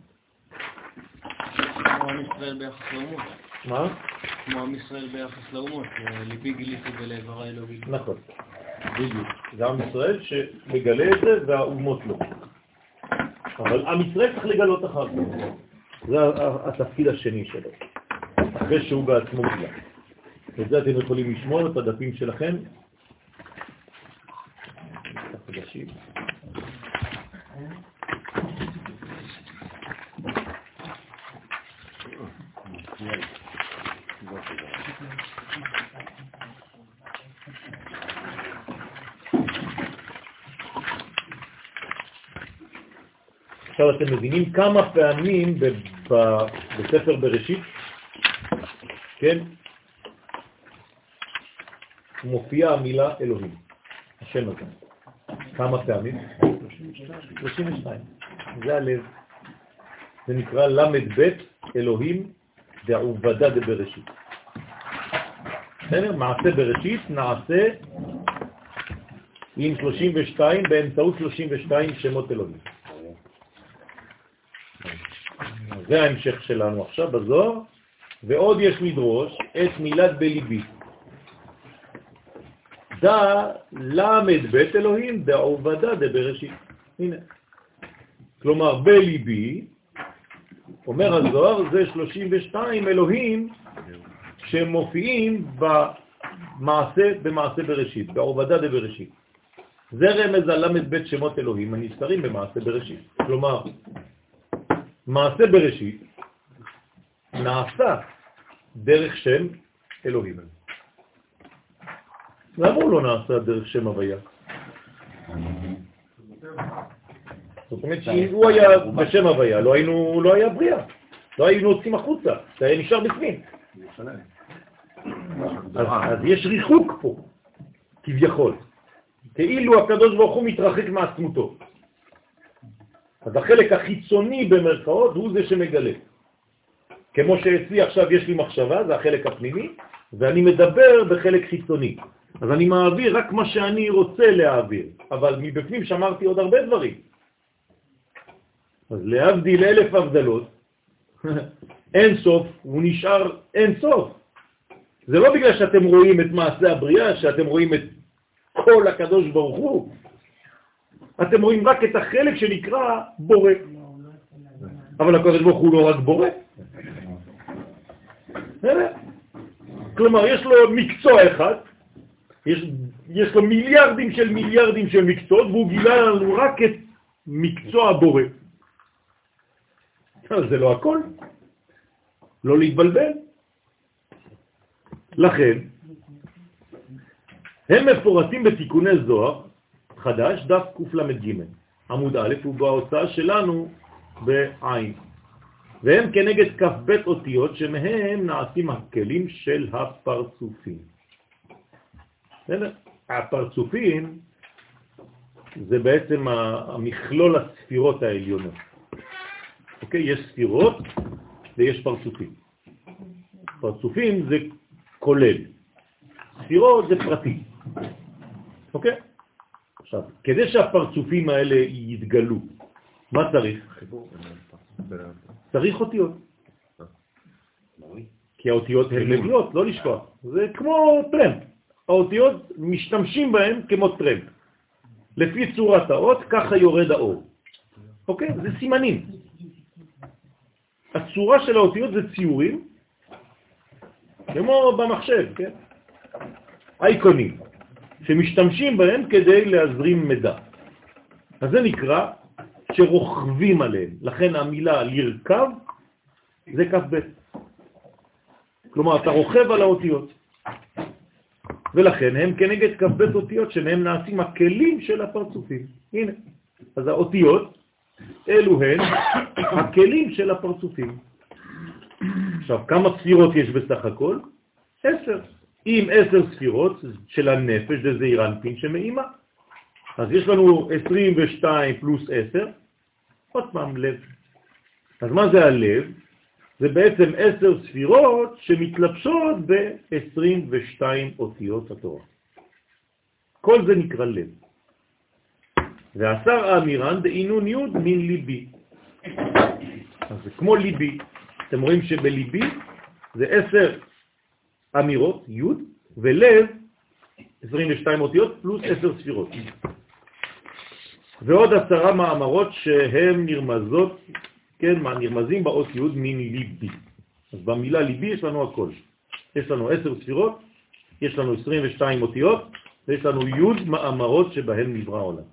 כמו 1.83 2.09
עם 2.09 2.25
ישראל 2.25 2.59
ביחס 2.59 2.93
לאומות. 2.93 3.21
מה? 3.65 3.95
כמו 4.45 4.61
עם 4.61 4.75
ישראל 4.75 5.07
ביחס 5.07 5.53
לאומות, 5.53 5.87
ליבי 6.25 6.53
גיליתי 6.53 6.89
ולאיברי 6.99 7.53
לא 7.53 7.65
גיליתי. 7.65 7.91
נכון, 7.91 8.17
בדיוק. 8.93 9.27
זה 9.57 9.65
עם 9.65 9.89
ישראל 9.89 10.19
שמגלה 10.21 11.05
את 11.11 11.21
זה 11.21 11.37
והאומות 11.47 11.99
לא. 12.05 12.17
אבל 13.59 13.85
עם 13.85 14.01
ישראל 14.01 14.33
צריך 14.33 14.45
לגלות 14.45 14.85
אחר 14.85 15.07
כך. 15.07 15.13
זה 16.07 16.17
התפקיד 16.65 17.07
השני 17.07 17.45
שלו, 17.45 17.69
אחרי 18.55 18.85
שהוא 18.85 19.03
בעצמו 19.03 19.41
גילה. 19.41 19.69
את 20.61 20.69
זה 20.69 20.77
אתם 20.77 20.99
יכולים 20.99 21.33
לשמור 21.33 21.67
את 21.67 21.77
הדפים 21.77 22.13
שלכם. 22.13 22.55
אתם 43.95 44.13
מבינים 44.13 44.51
כמה 44.51 44.91
פעמים 44.91 45.59
בספר 46.79 47.15
בראשית, 47.15 47.59
כן, 49.17 49.37
מופיעה 52.23 52.73
המילה 52.73 53.13
אלוהים, 53.21 53.55
השם 54.21 54.49
הזה. 54.49 54.65
כמה 55.57 55.85
פעמים? 55.85 56.17
32. 57.39 57.99
זה 58.65 58.75
הלב. 58.75 59.01
זה 60.27 60.33
נקרא 60.33 60.67
למד 60.67 61.19
ב' 61.19 61.29
אלוהים 61.75 62.31
דעובדה 62.85 63.49
דבראשית. 63.49 64.05
בסדר? 65.87 66.15
מעשה 66.15 66.51
בראשית 66.51 67.01
נעשה 67.09 67.67
עם 69.57 69.75
32 69.79 70.63
באמצעות 70.69 71.17
32 71.17 71.95
שמות 71.95 72.31
אלוהים. 72.31 72.57
זה 75.91 76.01
ההמשך 76.01 76.43
שלנו 76.43 76.83
עכשיו 76.83 77.11
בזוהר, 77.11 77.59
ועוד 78.23 78.57
יש 78.59 78.81
מדרוש 78.81 79.37
את 79.63 79.79
מילת 79.79 80.19
בליבי. 80.19 80.61
דא 83.01 83.51
למד 83.71 84.51
בית 84.51 84.75
אלוהים 84.75 85.23
דעובדה 85.23 85.95
דבראשית. 85.95 86.51
הנה. 86.99 87.15
כלומר, 88.41 88.75
בליבי, 88.75 89.65
אומר 90.87 91.13
הזוהר, 91.13 91.63
זה 91.71 91.85
32 91.85 92.87
אלוהים 92.87 93.49
שמופיעים 94.45 95.47
במעשה, 95.59 97.19
במעשה 97.21 97.63
בראשית, 97.63 98.13
בעובדה 98.13 98.57
דבראשית. 98.57 99.09
זה 99.91 100.07
רמז 100.09 100.49
על 100.49 100.79
בית 100.79 101.07
שמות 101.07 101.39
אלוהים 101.39 101.73
הנזכרים 101.73 102.21
במעשה 102.21 102.59
בראשית. 102.59 102.99
כלומר, 103.27 103.63
מעשה 105.07 105.47
בראשית 105.47 106.03
נעשה 107.33 107.95
דרך 108.75 109.17
שם 109.17 109.47
אלוהים. 110.05 110.37
למה 112.57 112.75
הוא 112.75 112.91
לא 112.91 113.01
נעשה 113.01 113.39
דרך 113.39 113.67
שם 113.67 113.87
הוויה? 113.87 114.17
זאת 117.69 117.83
אומרת 117.83 118.03
שאם 118.03 118.27
הוא 118.31 118.49
היה 118.49 118.69
בשם 118.79 119.27
הוויה, 119.27 119.61
לא, 119.61 119.73
היינו, 119.73 120.21
לא 120.23 120.35
היה 120.35 120.49
בריאה, 120.49 120.83
לא 121.39 121.47
היינו 121.47 121.71
יוצאים 121.71 121.95
החוצה, 121.95 122.33
זה 122.59 122.65
היה 122.65 122.79
נשאר 122.79 122.99
בפנים. 122.99 123.41
אז, 125.75 126.17
יש 126.23 126.45
ריחוק 126.45 126.91
פה, 127.01 127.15
כביכול. 128.03 128.55
כאילו 129.35 129.83
הקדוש 129.83 130.15
ברוך 130.15 130.35
הוא 130.35 130.43
מתרחק 130.43 130.89
מעצמותו. 130.89 131.55
אז 133.21 133.35
החלק 133.35 133.71
החיצוני 133.71 134.45
במרכאות 134.45 135.15
הוא 135.15 135.33
זה 135.33 135.43
שמגלה. 135.43 135.91
כמו 137.13 137.37
שאצלי 137.37 137.81
עכשיו 137.81 138.13
יש 138.13 138.27
לי 138.27 138.33
מחשבה, 138.33 138.83
זה 138.83 138.95
החלק 138.95 139.25
הפנימי, 139.25 139.75
ואני 140.13 140.41
מדבר 140.41 141.03
בחלק 141.03 141.49
חיצוני. 141.49 141.95
אז 142.41 142.51
אני 142.51 142.65
מעביר 142.65 143.17
רק 143.17 143.31
מה 143.31 143.45
שאני 143.45 143.89
רוצה 143.89 144.31
להעביר, 144.31 144.85
אבל 145.11 145.35
מבפנים 145.41 145.83
שמרתי 145.83 146.25
עוד 146.25 146.39
הרבה 146.39 146.65
דברים. 146.65 146.95
אז 148.89 148.99
להבדיל 149.05 149.63
אלף 149.63 149.93
הבדלות, 149.93 150.47
אין 151.97 152.17
סוף, 152.17 152.47
הוא 152.63 152.81
נשאר 152.83 153.37
אין 153.53 153.75
סוף. 153.81 154.11
זה 155.07 155.19
לא 155.19 155.33
בגלל 155.33 155.53
שאתם 155.59 155.83
רואים 155.83 156.21
את 156.21 156.31
מעשה 156.31 156.71
הבריאה, 156.71 157.15
שאתם 157.15 157.45
רואים 157.45 157.73
את 157.73 157.83
כל 158.53 158.87
הקדוש 158.87 159.27
ברוך 159.27 159.57
הוא, 159.57 159.93
אתם 161.21 161.41
רואים 161.41 161.67
רק 161.67 161.83
את 161.83 161.95
החלק 161.95 162.35
שנקרא 162.35 163.01
בורא. 163.19 163.51
אבל 164.99 165.15
הקדוש 165.15 165.41
ברוך 165.41 165.57
הוא 165.57 165.73
לא 165.73 165.89
רק 165.89 165.95
בורא. 165.95 166.27
כלומר, 169.97 170.27
יש 170.27 170.43
לו 170.43 170.71
מקצוע 170.71 171.31
אחד, 171.31 171.55
יש, 172.45 172.59
יש 173.09 173.35
לו 173.35 173.41
מיליארדים 173.41 174.11
של 174.11 174.29
מיליארדים 174.29 174.89
של 174.89 175.03
מקצועות, 175.03 175.47
והוא 175.47 175.69
גילה 175.69 176.01
לנו 176.01 176.33
רק 176.33 176.61
את 176.61 176.75
מקצוע 177.27 177.89
הבורא. 177.89 178.23
זה 180.49 180.57
לא 180.57 180.71
הכל, 180.71 180.99
לא 182.43 182.59
להתבלבל. 182.59 183.11
לכן, 185.17 185.57
הם 187.69 187.85
מפורטים 187.89 188.43
בתיקוני 188.43 188.97
זוהר 189.05 189.50
חדש, 190.03 190.41
דף 190.47 190.63
קל"ג, 190.91 191.33
עמוד 191.91 192.15
א', 192.15 192.33
ובהוצאה 192.45 193.07
שלנו 193.07 193.71
בעין. 194.21 194.93
והם 195.83 196.11
כנגד 196.11 196.57
כ"ב 196.57 196.91
אותיות 197.05 197.57
שמהם 197.57 198.25
נעשים 198.25 198.69
הכלים 198.69 199.29
של 199.29 199.69
הפרצופים. 199.73 200.77
הפרצופים 203.09 204.19
זה 205.67 205.79
בעצם 205.79 206.27
המכלול 206.27 207.35
הספירות 207.35 208.03
העליונות. 208.03 208.53
אוקיי? 209.81 210.01
יש 210.01 210.19
ספירות 210.31 210.77
ויש 211.57 211.83
פרצופים. 211.83 212.33
פרצופים 213.61 214.29
זה 214.29 214.37
כולל, 214.99 215.37
ספירות 216.43 216.85
זה 216.89 216.95
פרטי. 216.95 217.43
אוקיי? 218.73 219.10
עכשיו, 219.91 220.03
כדי 220.23 220.47
שהפרצופים 220.51 221.29
האלה 221.29 221.55
יתגלו, 221.67 222.39
מה 223.11 223.31
צריך? 223.31 223.83
צריך 225.51 225.79
אותיות. 225.79 226.11
כי 228.37 228.49
האותיות 228.49 228.91
הן 228.91 229.07
לביאות, 229.11 229.53
לא 229.53 229.65
לשכוח. 229.65 230.01
זה 230.23 230.47
כמו 230.53 231.01
טרמפ. 231.11 231.43
האותיות 231.89 232.51
משתמשים 232.57 233.31
בהן 233.31 233.61
כמו 233.67 233.87
טרמפ. 233.87 234.23
לפי 235.17 235.53
צורת 235.55 235.91
האות, 235.91 236.17
ככה 236.29 236.57
יורד 236.57 236.91
האור. 236.91 237.23
אוקיי? 238.07 238.29
זה 238.43 238.49
סימנים. 238.59 239.05
הצורה 240.95 241.45
של 241.45 241.55
האותיות 241.55 241.93
זה 241.93 242.15
ציורים, 242.15 242.67
כמו 244.33 244.77
במחשב, 244.77 245.33
כן? 245.35 245.51
אייקונים. 246.81 247.50
שמשתמשים 248.03 248.77
בהם 248.77 249.01
כדי 249.09 249.45
להזרים 249.45 250.07
מידע. 250.07 250.37
אז 251.41 251.51
זה 251.51 251.61
נקרא 251.61 252.11
שרוכבים 252.73 253.61
עליהם. 253.61 253.89
לכן 254.01 254.35
המילה 254.35 254.83
לרכב 254.83 255.47
זה 256.53 256.65
כ"ב. 256.65 256.99
כלומר, 258.69 259.01
אתה 259.01 259.09
רוכב 259.09 259.51
על 259.51 259.61
האותיות. 259.61 260.13
ולכן 261.75 262.15
הם 262.15 262.33
כנגד 262.33 262.77
כ"ב 262.77 263.15
אותיות 263.15 263.51
שמהם 263.51 263.83
נעשים 263.83 264.19
הכלים 264.19 264.81
של 264.81 265.01
הפרצופים. 265.01 265.65
הנה, 265.93 266.11
אז 266.75 266.87
האותיות, 266.87 267.57
אלו 268.29 268.63
הן 268.63 268.79
הכלים 269.35 270.11
של 270.11 270.31
הפרצופים. 270.31 270.97
עכשיו, 272.39 272.67
כמה 272.67 272.89
ספירות 272.99 273.35
יש 273.35 273.49
בסך 273.49 273.85
הכל? 273.85 274.19
עשר. 274.83 275.19
עם 275.65 275.89
עשר 275.91 276.31
ספירות 276.35 276.81
של 277.07 277.29
הנפש, 277.29 277.79
זה 277.83 277.97
זעיר 277.97 278.25
אנפין 278.25 278.57
שמאימה. 278.57 279.03
אז 279.97 280.11
יש 280.11 280.27
לנו 280.27 280.69
22 280.85 281.75
פלוס 281.79 282.01
10, 282.09 282.47
עוד 283.31 283.43
פעם 283.53 283.77
לב. 283.77 283.95
אז 285.01 285.11
מה 285.11 285.29
זה 285.31 285.45
הלב? 285.45 285.91
זה 286.59 286.67
בעצם 286.69 287.11
עשר 287.17 287.63
ספירות 287.63 288.37
שמתלבשות 288.41 289.35
ב-22 289.45 290.83
אותיות 291.19 291.71
התורה. 291.71 292.03
כל 293.41 293.65
זה 293.65 293.75
נקרא 293.75 294.05
לב. 294.05 294.29
ועשר 295.95 296.45
האמירן 296.45 297.01
דאינון 297.01 297.47
יוד 297.47 297.77
מן 297.77 297.99
ליבי. 298.07 298.45
אז 300.01 300.17
זה 300.23 300.29
כמו 300.37 300.55
ליבי. 300.55 300.97
אתם 301.47 301.61
רואים 301.61 301.81
שבליבי 301.81 302.41
זה 303.15 303.25
עשר 303.25 303.79
אמירות, 304.79 305.25
י', 305.29 305.41
ולב, 305.97 306.45
22 307.43 308.01
אותיות, 308.01 308.37
פלוס 308.41 308.61
10 308.63 308.97
ספירות. 308.99 309.29
ועוד 311.21 311.53
עשרה 311.53 311.93
מאמרות 311.93 312.47
שהן 312.53 313.25
נרמזות, 313.25 313.99
כן, 314.59 314.79
מה 314.79 314.99
נרמזים 314.99 315.43
באות 315.43 315.67
י' 315.75 315.79
מן 315.79 316.17
ליבי. 316.17 316.69
אז 317.33 317.39
במילה 317.39 317.81
ליבי 317.81 318.07
יש 318.07 318.23
לנו 318.23 318.43
הכל. 318.43 318.69
יש 319.35 319.51
לנו 319.51 319.69
10 319.69 319.95
ספירות, 320.01 320.39
יש 321.01 321.17
לנו 321.17 321.33
22 321.33 322.01
אותיות, 322.01 322.51
ויש 322.87 323.05
לנו 323.05 323.27
י' 323.27 323.65
מאמרות 323.65 324.33
שבהן 324.33 324.73
נברא 324.73 324.97
העולם. 324.97 325.23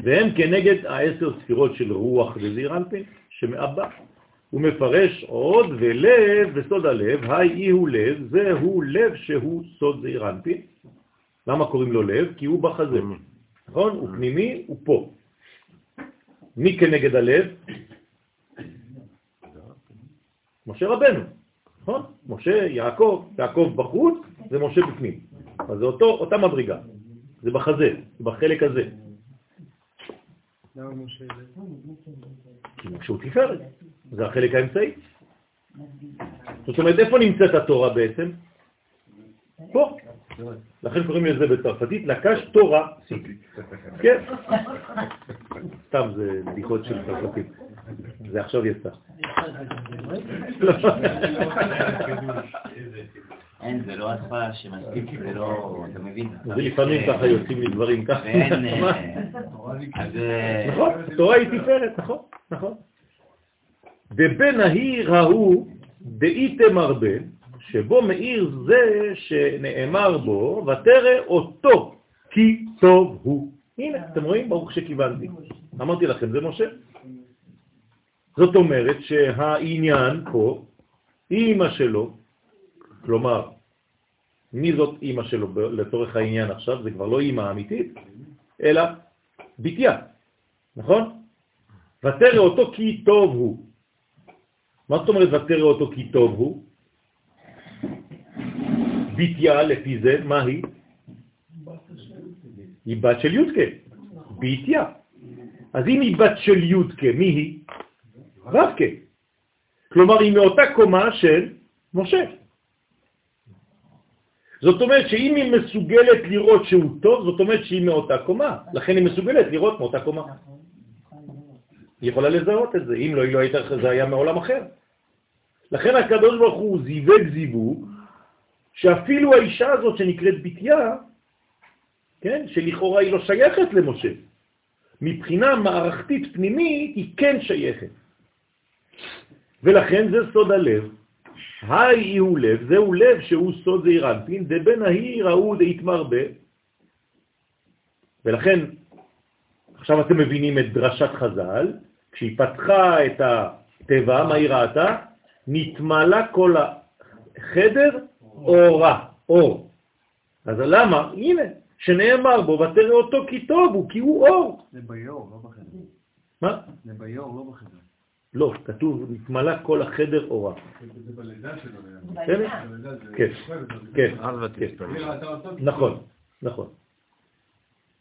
והם 0.00 0.30
כנגד 0.36 0.86
העשר 0.86 1.32
ספירות 1.42 1.74
של 1.74 1.92
רוח 1.92 2.36
וזעיר 2.36 2.72
שמאבא. 3.30 3.88
הוא 4.50 4.60
מפרש 4.60 5.24
עוד 5.24 5.66
ולב 5.70 6.48
וסוד 6.54 6.86
הלב, 6.86 7.30
היי 7.30 7.68
הוא 7.68 7.88
לב, 7.88 8.28
זהו 8.30 8.82
לב 8.82 9.16
שהוא 9.16 9.64
סוד 9.78 10.02
זעיר 10.02 10.30
אנפין. 10.30 10.60
למה 11.46 11.66
קוראים 11.66 11.92
לו 11.92 12.02
לב? 12.02 12.34
כי 12.36 12.46
הוא 12.46 12.62
בחזה, 12.62 13.00
נכון? 13.68 13.96
הוא 13.96 14.08
פנימי, 14.16 14.64
הוא 14.66 14.76
פה. 14.84 15.10
מי 16.56 16.78
כנגד 16.78 17.14
הלב? 17.14 17.46
משה 20.66 20.88
רבנו, 20.88 21.20
נכון? 21.82 22.02
משה, 22.28 22.66
יעקב, 22.66 23.28
יעקב 23.38 23.72
בחוץ 23.76 24.18
ומשה 24.50 24.80
בפנים. 24.86 25.20
אז 25.58 25.78
זה 25.78 25.84
אותו, 25.84 26.04
אותה 26.04 26.36
מדרגה, 26.38 26.78
זה 27.42 27.50
בחזה, 27.50 27.90
זה 28.18 28.24
בחלק 28.24 28.62
הזה. 28.62 28.88
למה 30.76 30.94
משה? 30.94 31.24
כי 32.76 32.88
משה 32.88 33.12
הוא 33.12 33.18
תפארת. 33.22 33.60
זה 34.10 34.26
החלק 34.26 34.54
האמצעי. 34.54 34.92
זאת 36.66 36.78
אומרת, 36.78 36.98
איפה 36.98 37.18
נמצאת 37.18 37.54
התורה 37.54 37.94
בעצם? 37.94 38.30
פה. 39.72 39.96
לכן 40.82 41.06
קוראים 41.06 41.24
לזה 41.24 41.46
בצרפתית 41.46 42.06
לקש 42.06 42.40
תורה. 42.52 42.88
כן. 44.00 44.22
סתם 45.88 46.10
זה 46.16 46.40
בדיחות 46.44 46.84
של 46.84 47.06
צרפתית. 47.06 47.46
זה 48.30 48.40
עכשיו 48.40 48.66
יצא. 48.66 48.88
אין, 53.62 53.84
זה 53.84 53.96
לא 53.96 54.12
התחלה 54.12 54.52
שמספיק, 54.54 55.20
זה 55.20 55.34
לא, 55.34 55.84
אתה 55.90 55.98
מבין? 55.98 56.28
זה 56.44 56.54
לפעמים 56.54 57.06
ככה 57.06 57.26
יוצאים 57.26 57.60
לי 57.60 57.66
דברים 57.66 58.04
ככה. 58.04 58.24
ואין... 58.24 58.66
נכון, 60.68 60.92
תורה 61.16 61.36
היא 61.36 61.60
תפארת, 61.60 61.98
נכון, 61.98 62.18
נכון. 62.50 62.74
ובין 64.10 64.60
ההיר 64.60 65.14
ההוא 65.14 65.66
דאיתם 66.00 66.78
הרבה, 66.78 67.14
שבו 67.60 68.02
מאיר 68.02 68.50
זה 68.66 69.12
שנאמר 69.14 70.18
בו, 70.18 70.66
ותרא 70.66 71.18
אותו, 71.26 72.00
כי 72.30 72.64
טוב 72.80 73.20
הוא. 73.22 73.52
הנה, 73.78 73.98
אתם 74.12 74.24
רואים? 74.24 74.48
ברוך 74.48 74.72
שכיוונתי. 74.72 75.28
אמרתי 75.80 76.06
לכם, 76.06 76.30
זה 76.30 76.40
משה. 76.40 76.64
זאת 78.36 78.56
אומרת 78.56 78.96
שהעניין 79.00 80.24
פה, 80.32 80.64
אימא 81.30 81.70
שלו, 81.70 82.16
כלומר, 83.04 83.48
מי 84.52 84.72
זאת 84.72 85.02
אימא 85.02 85.24
שלו 85.24 85.70
לצורך 85.70 86.16
העניין 86.16 86.50
עכשיו? 86.50 86.82
זה 86.82 86.90
כבר 86.90 87.06
לא 87.06 87.20
אימא 87.20 87.50
אמיתית, 87.50 87.94
אלא 88.62 88.82
ביתיה, 89.58 89.98
נכון? 90.76 91.02
ותרא 92.04 92.38
אותו 92.38 92.72
כי 92.72 93.02
טוב 93.04 93.34
הוא. 93.34 93.67
מה 94.88 94.98
זאת 94.98 95.08
אומרת 95.08 95.32
ותראה 95.32 95.62
אותו 95.62 95.90
כי 95.94 96.08
טוב 96.08 96.34
הוא? 96.34 96.64
ביתיה 99.16 99.62
לפי 99.62 99.98
זה, 100.00 100.20
מה 100.24 100.42
היא? 100.42 100.62
היא 102.86 102.96
בת 103.02 103.20
של 103.20 103.34
יודקה, 103.34 103.66
ביתיה. 104.38 104.84
אז 105.72 105.84
אם 105.88 106.00
היא 106.00 106.16
בת 106.16 106.38
של 106.38 106.64
יודקה, 106.64 107.06
מי 107.14 107.24
היא? 107.24 107.58
רבקה. 108.46 108.84
כלומר, 109.92 110.20
היא 110.20 110.32
מאותה 110.32 110.62
קומה 110.74 111.12
של 111.12 111.52
משה. 111.94 112.24
זאת 114.60 114.80
אומרת 114.80 115.08
שאם 115.08 115.34
היא 115.34 115.52
מסוגלת 115.52 116.22
לראות 116.24 116.64
שהוא 116.64 117.02
טוב, 117.02 117.24
זאת 117.24 117.40
אומרת 117.40 117.64
שהיא 117.64 117.86
מאותה 117.86 118.18
קומה. 118.18 118.58
לכן 118.74 118.96
היא 118.96 119.04
מסוגלת 119.04 119.46
לראות 119.50 119.78
מאותה 119.78 120.00
קומה. 120.00 120.22
היא 122.00 122.10
יכולה 122.10 122.28
לזהות 122.28 122.76
את 122.76 122.86
זה, 122.86 122.94
אם 122.96 123.14
לא, 123.14 123.22
היא 123.22 123.32
לא 123.32 123.38
הייתה, 123.38 123.76
זה 123.82 123.88
היה 123.90 124.06
מעולם 124.06 124.36
אחר. 124.36 124.62
לכן 125.72 125.96
הקדוש 125.96 126.38
ברוך 126.38 126.58
הוא 126.58 126.82
זיווג 126.84 127.28
זיווג, 127.32 127.88
שאפילו 128.72 129.34
האישה 129.34 129.72
הזאת 129.72 129.98
שנקראת 129.98 130.42
בתיה, 130.42 130.96
כן, 132.20 132.46
שלכאורה 132.48 133.00
היא 133.00 133.12
לא 133.12 133.18
שייכת 133.24 133.72
למשה, 133.72 134.08
מבחינה 135.00 135.56
מערכתית 135.56 136.34
פנימית 136.34 136.96
היא 136.96 137.12
כן 137.16 137.40
שייכת. 137.40 137.90
ולכן 139.62 140.10
זה 140.10 140.18
סוד 140.32 140.50
הלב. 140.50 140.90
היי 141.62 142.16
הוא 142.16 142.38
לב, 142.38 142.68
זהו 142.68 142.92
לב 142.92 143.20
שהוא 143.20 143.52
סוד 143.64 143.84
זעיר 143.84 144.10
אנפין, 144.10 144.44
דבן 144.44 144.82
ההיא 144.82 145.24
ראו 145.24 145.56
דהתמרבה. 145.56 146.22
ולכן, 148.24 148.60
עכשיו 149.74 150.00
אתם 150.00 150.16
מבינים 150.16 150.58
את 150.58 150.72
דרשת 150.72 151.10
חז"ל, 151.14 151.72
כשהיא 152.12 152.38
פתחה 152.38 153.06
את 153.06 153.20
הטבע, 153.20 154.26
מה 154.26 154.34
היא 154.34 154.48
ראתה? 154.48 154.96
נתמלה 155.48 156.26
כל 156.32 156.54
החדר 156.56 157.98
אורה, 158.34 159.08
אור. 159.28 159.70
אז 160.44 160.56
למה? 160.58 161.12
הנה, 161.16 161.42
שנאמר 161.78 162.40
בו, 162.40 162.52
ותראה 162.52 162.90
אותו 162.90 163.26
כי 163.28 163.46
טוב 163.46 163.74
הוא, 163.74 163.90
כי 163.90 163.98
הוא 163.98 164.28
אור. 164.28 164.66
זה 164.72 164.80
ביור, 164.86 165.30
לא 165.32 165.50
בחדר. 165.50 165.78
מה? 166.42 166.60
זה 166.84 166.92
ביור, 166.94 167.36
לא 167.36 167.52
בחדר. 167.52 167.78
לא, 168.34 168.52
כתוב, 168.64 169.10
נתמלה 169.10 169.58
כל 169.62 169.82
החדר 169.82 170.26
אורה. 170.30 170.54
זה 171.06 171.12
בלידה 171.14 171.58
שלו. 171.58 171.80
כן, 172.26 172.42
כן, 173.16 173.32
כן. 173.94 174.14
נכון, 175.58 176.00
נכון. 176.42 176.68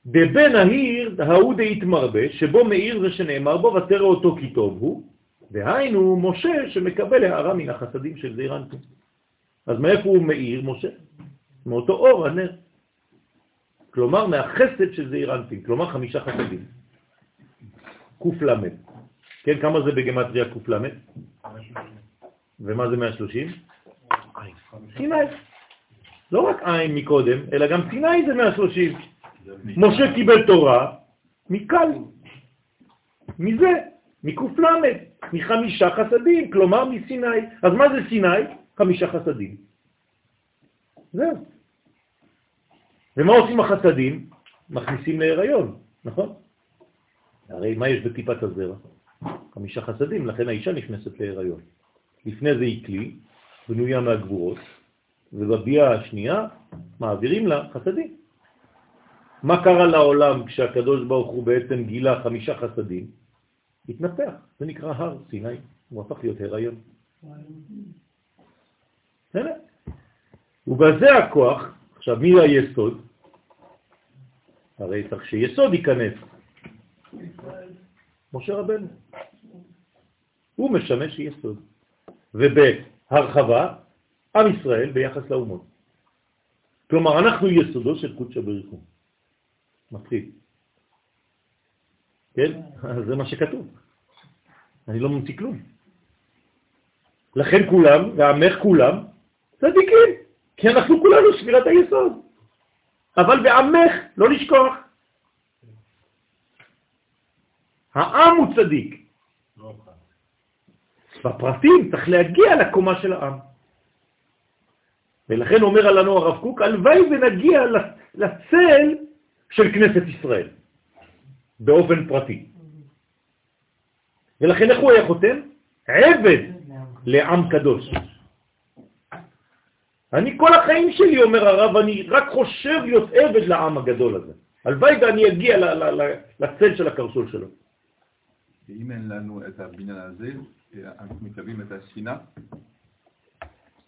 דבן 0.06 0.56
ההיר, 0.56 1.16
ההוא 1.24 1.54
דהתמרבה, 1.54 2.30
שבו 2.32 2.66
מאיר 2.66 3.02
זה 3.02 3.12
שנאמר 3.12 3.58
בו, 3.58 3.74
ותראה 3.74 4.06
אותו 4.06 4.36
כי 4.40 4.54
טוב 4.54 4.78
הוא, 4.80 5.04
והיינו 5.52 6.20
משה 6.20 6.70
שמקבל 6.70 7.24
הערה 7.24 7.54
מן 7.54 7.70
החסדים 7.70 8.18
של 8.18 8.36
זעיר 8.36 8.58
אנפין. 8.58 8.80
אז 9.68 9.80
מאיפה 9.80 10.10
הוא 10.10 10.24
מאיר, 10.24 10.62
משה? 10.62 10.88
מאותו 11.66 11.94
אור, 11.94 12.28
הנר. 12.28 12.52
כלומר, 13.90 14.28
מהחסד 14.28 14.94
של 14.94 15.10
זעיר 15.10 15.36
אנפין, 15.36 15.64
כלומר 15.64 15.86
חמישה 15.86 16.20
חסדים. 16.20 16.66
קל"ד. 18.20 18.64
כן, 19.44 19.60
כמה 19.60 19.82
זה 19.82 19.92
בגמטריה 19.92 20.46
קל"ד? 20.54 20.82
ומה 22.60 22.90
זה 22.90 22.98
130? 22.98 23.48
סיני. 24.98 25.16
לא 26.32 26.42
רק 26.42 26.64
עין 26.64 26.96
מקודם, 26.96 27.40
אלא 27.54 27.68
גם 27.68 27.82
סיני 27.90 28.26
זה 28.28 28.34
130. 28.34 28.98
משה 29.78 30.14
קיבל 30.16 30.48
תורה 30.48 30.96
מקל. 31.50 31.90
מזה, 33.40 33.72
מקל"ד, 34.24 34.84
מחמישה 35.34 35.90
חסדים, 35.90 36.52
כלומר 36.52 36.86
מסיני. 36.86 37.38
אז 37.64 37.74
מה 37.74 37.86
זה 37.90 38.10
סיני? 38.10 38.44
חמישה 38.78 39.08
חסדים. 39.08 39.56
זהו. 41.14 41.46
ומה 43.18 43.34
עושים 43.34 43.60
החסדים? 43.60 44.30
מכניסים 44.70 45.20
להיריון, 45.20 45.76
נכון? 46.06 46.34
הרי 47.50 47.76
מה 47.76 47.90
יש 47.90 48.04
בטיפת 48.04 48.44
הזרע? 48.44 48.76
חמישה 49.54 49.82
חסדים, 49.82 50.28
לכן 50.28 50.48
האישה 50.48 50.72
נכנסת 50.72 51.20
להיריון. 51.20 51.62
לפני 52.26 52.58
זה 52.58 52.64
היא 52.64 52.86
כלי, 52.86 53.12
בנויה 53.70 54.00
מהגבורות, 54.02 54.58
ובביאה 55.34 55.94
השנייה 55.94 56.48
מעבירים 57.00 57.48
לה 57.48 57.68
חסדים. 57.74 58.18
מה 59.44 59.64
קרה 59.64 59.86
לעולם 59.86 60.46
כשהקדוש 60.46 61.08
ברוך 61.08 61.32
הוא 61.32 61.44
בעצם 61.44 61.84
גילה 61.84 62.24
חמישה 62.24 62.58
חסדים? 62.58 63.08
התנפח, 63.90 64.34
זה 64.60 64.66
נקרא 64.66 64.94
הר 64.94 65.18
סיני, 65.30 65.56
הוא 65.90 66.02
הפך 66.02 66.24
להיות 66.24 66.42
הריון. 66.42 66.76
ובזה 70.68 71.18
הכוח, 71.18 71.64
עכשיו 71.96 72.16
מי 72.16 72.42
היסוד? 72.42 73.02
הרי 74.78 75.10
צריך 75.10 75.26
שיסוד 75.26 75.74
ייכנס. 75.74 76.14
משה 78.34 78.54
רבנו. 78.56 78.88
הוא 80.56 80.72
משמש 80.72 81.20
יסוד. 81.20 81.62
ובהרחבה, 82.34 83.76
עם 84.36 84.56
ישראל 84.56 84.92
ביחס 84.92 85.30
לאומות. 85.30 85.66
כלומר, 86.90 87.20
אנחנו 87.20 87.48
יסודו 87.48 87.96
של 87.96 88.18
קודשא 88.18 88.42
בריחו. 88.42 88.80
מפחיד. 89.92 90.32
כן? 92.38 92.52
זה 93.08 93.16
מה 93.16 93.26
שכתוב. 93.26 93.68
אני 94.88 95.00
לא 95.00 95.10
ממציא 95.10 95.38
כלום. 95.38 95.60
לכן 97.36 97.70
כולם, 97.70 98.02
ועמך 98.18 98.54
כולם, 98.62 98.94
צדיקים, 99.58 100.10
כי 100.58 100.70
אנחנו 100.70 101.02
כולנו 101.02 101.28
ספירת 101.42 101.68
היסוד. 101.68 102.14
אבל 103.18 103.44
בעמך, 103.44 103.92
לא 104.18 104.30
לשכוח. 104.30 104.74
העם 107.94 108.38
הוא 108.38 108.56
צדיק. 108.56 109.08
בפרטים 111.26 111.92
צריך 111.92 112.10
להגיע 112.10 112.56
לקומה 112.56 113.02
של 113.02 113.14
העם. 113.14 113.34
ולכן 115.30 115.62
אומר 115.62 115.92
לנו 115.92 116.18
הרב 116.18 116.42
קוק, 116.42 116.62
הלוואי 116.62 117.02
ונגיע 117.02 117.62
לצל 118.16 118.96
של 119.50 119.72
כנסת 119.74 120.08
ישראל, 120.08 120.50
באופן 121.60 122.08
פרטי. 122.08 122.46
ולכן 124.42 124.72
איך 124.72 124.80
הוא 124.80 124.92
היה 124.92 125.08
חותם? 125.08 125.42
עבד 125.88 126.38
לעם 127.06 127.50
קדוש. 127.50 127.92
אני 130.14 130.38
כל 130.38 130.54
החיים 130.54 130.92
שלי, 130.92 131.24
אומר 131.24 131.48
הרב, 131.48 131.78
אני 131.78 132.08
רק 132.10 132.32
חושב 132.34 132.82
להיות 132.86 133.10
עבד 133.14 133.44
לעם 133.48 133.78
הגדול 133.78 134.16
הזה. 134.16 134.34
הלוואי 134.66 134.96
ואני 135.02 135.28
אגיע 135.28 135.58
לצל 136.40 136.76
של 136.76 136.88
הקרסול 136.88 137.32
שלו. 137.32 137.48
אם 138.70 138.92
אין 138.92 139.10
לנו 139.10 139.48
את 139.48 139.60
הבניין 139.60 139.98
הזה, 139.98 140.32
אנחנו 140.86 141.18
מקבלים 141.22 141.62
את 141.62 141.72
השינה. 141.72 142.18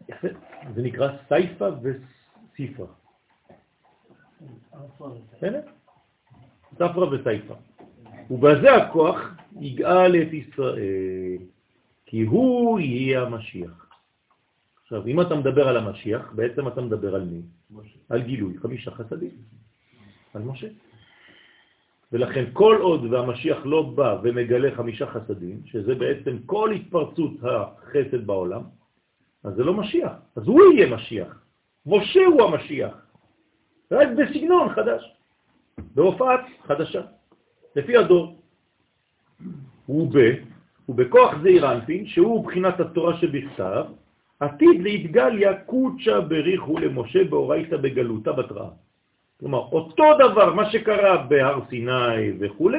יפה, 0.10 0.28
זה 0.76 0.82
נקרא 0.82 1.12
סייפה 1.28 1.70
וסיפרה. 1.82 2.88
ספרה 6.74 7.10
וסייפה. 7.14 7.54
ובזה 8.32 8.76
הכוח 8.76 9.36
יגאל 9.60 10.16
את 10.22 10.34
ישראל, 10.34 11.38
כי 12.06 12.22
הוא 12.22 12.80
יהיה 12.80 13.22
המשיח. 13.22 13.90
עכשיו, 14.82 15.08
אם 15.08 15.22
אתה 15.22 15.36
מדבר 15.36 15.68
על 15.68 15.78
המשיח, 15.78 16.32
בעצם 16.36 16.68
אתה 16.68 16.82
מדבר 16.82 17.16
על 17.16 17.24
מי? 17.24 17.42
משה. 17.72 17.98
על 18.10 18.22
גילוי, 18.22 18.58
חמישה 18.58 18.92
חסדים. 18.92 19.32
על 20.34 20.42
משה. 20.42 20.68
ולכן 22.12 22.46
כל 22.54 22.78
עוד 22.82 23.06
והמשיח 23.06 23.58
לא 23.66 23.82
בא 23.82 24.18
ומגלה 24.24 24.76
חמישה 24.76 25.06
חסדים, 25.08 25.62
שזה 25.66 25.96
בעצם 25.96 26.38
כל 26.46 26.72
התפרצות 26.72 27.32
החסד 27.44 28.28
בעולם, 28.28 28.62
אז 29.44 29.54
זה 29.54 29.64
לא 29.64 29.74
משיח, 29.74 30.12
אז 30.36 30.48
הוא 30.48 30.62
יהיה 30.74 30.96
משיח. 30.96 31.42
משה 31.86 32.26
הוא 32.26 32.42
המשיח, 32.42 32.94
רק 33.92 34.08
בסגנון 34.18 34.70
חדש, 34.70 35.19
בהופעת 35.96 36.40
חדשה, 36.68 37.02
לפי 37.76 37.98
הדור. 37.98 38.36
הוא 39.86 40.12
ב, 40.14 40.18
הוא 40.86 40.96
בכוח 40.96 41.38
זעיר 41.42 41.72
אנפין, 41.72 42.08
שהוא 42.08 42.46
בחינת 42.46 42.80
התורה 42.80 43.18
שבכתב, 43.18 43.86
עתיד 44.40 44.82
להתגליה 44.82 45.54
קודשה 45.54 46.22
בריחו 46.22 46.80
למשה 46.80 47.24
באורייתא 47.24 47.78
בגלותה 47.78 48.32
בתראה. 48.32 48.70
כלומר, 49.40 49.64
אותו 49.72 50.04
דבר, 50.20 50.54
מה 50.54 50.72
שקרה 50.72 51.18
בהר 51.30 51.60
סיני 51.70 52.32
וכו', 52.40 52.72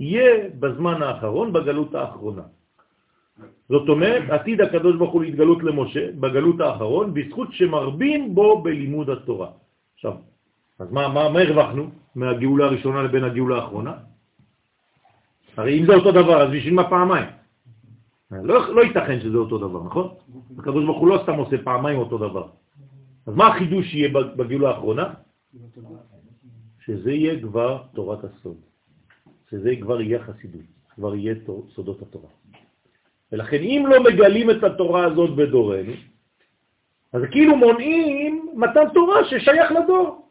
יהיה 0.00 0.48
בזמן 0.58 1.02
האחרון, 1.02 1.52
בגלות 1.52 1.94
האחרונה. 1.94 2.42
זאת 3.68 3.88
אומרת, 3.88 4.30
עתיד 4.30 4.60
הקדוש 4.60 4.96
ברוך 4.96 5.12
הוא 5.12 5.22
להתגלות 5.22 5.62
למשה 5.62 6.12
בגלות 6.20 6.60
האחרון, 6.60 7.14
בזכות 7.14 7.48
שמרבים 7.52 8.34
בו 8.34 8.62
בלימוד 8.62 9.10
התורה. 9.10 9.50
עכשיו, 9.94 10.14
אז 10.78 10.92
מה, 10.92 11.08
מה, 11.08 11.28
מה 11.28 11.40
הרווחנו 11.40 11.90
מהגאולה 12.14 12.64
הראשונה 12.64 13.02
לבין 13.02 13.24
הגאולה 13.24 13.56
האחרונה? 13.56 13.92
הרי 15.56 15.80
אם 15.80 15.86
זה 15.86 15.94
אותו 15.94 16.12
דבר, 16.12 16.42
אז 16.42 16.50
בשביל 16.50 16.74
מה 16.74 16.90
פעמיים? 16.90 17.26
לא, 18.30 18.74
לא 18.74 18.80
ייתכן 18.82 19.20
שזה 19.20 19.38
אותו 19.38 19.58
דבר, 19.58 19.82
נכון? 19.82 20.14
הקדוש 20.58 20.84
ברוך 20.84 20.98
הוא 20.98 21.08
לא 21.08 21.20
סתם 21.22 21.34
עושה 21.34 21.56
פעמיים 21.64 21.98
אותו 21.98 22.18
דבר. 22.18 22.46
אז 23.26 23.34
מה 23.34 23.46
החידוש 23.46 23.86
שיהיה 23.86 24.08
בגאולה 24.36 24.68
האחרונה? 24.70 25.14
שזה 26.84 27.12
יהיה 27.12 27.40
כבר 27.40 27.82
תורת 27.94 28.24
הסוד, 28.24 28.56
שזה 29.50 29.74
כבר 29.80 30.00
יהיה 30.00 30.22
חסידות, 30.22 30.60
כבר 30.94 31.14
יהיה 31.14 31.34
סודות 31.74 32.02
התורה. 32.02 32.28
ולכן 33.32 33.56
אם 33.56 33.84
לא 33.88 34.02
מגלים 34.02 34.50
את 34.50 34.64
התורה 34.64 35.04
הזאת 35.04 35.36
בדורנו, 35.36 35.92
אז 37.12 37.22
כאילו 37.30 37.56
מונעים 37.56 38.52
מתן 38.54 38.88
תורה 38.94 39.24
ששייך 39.24 39.72
לדור. 39.72 40.23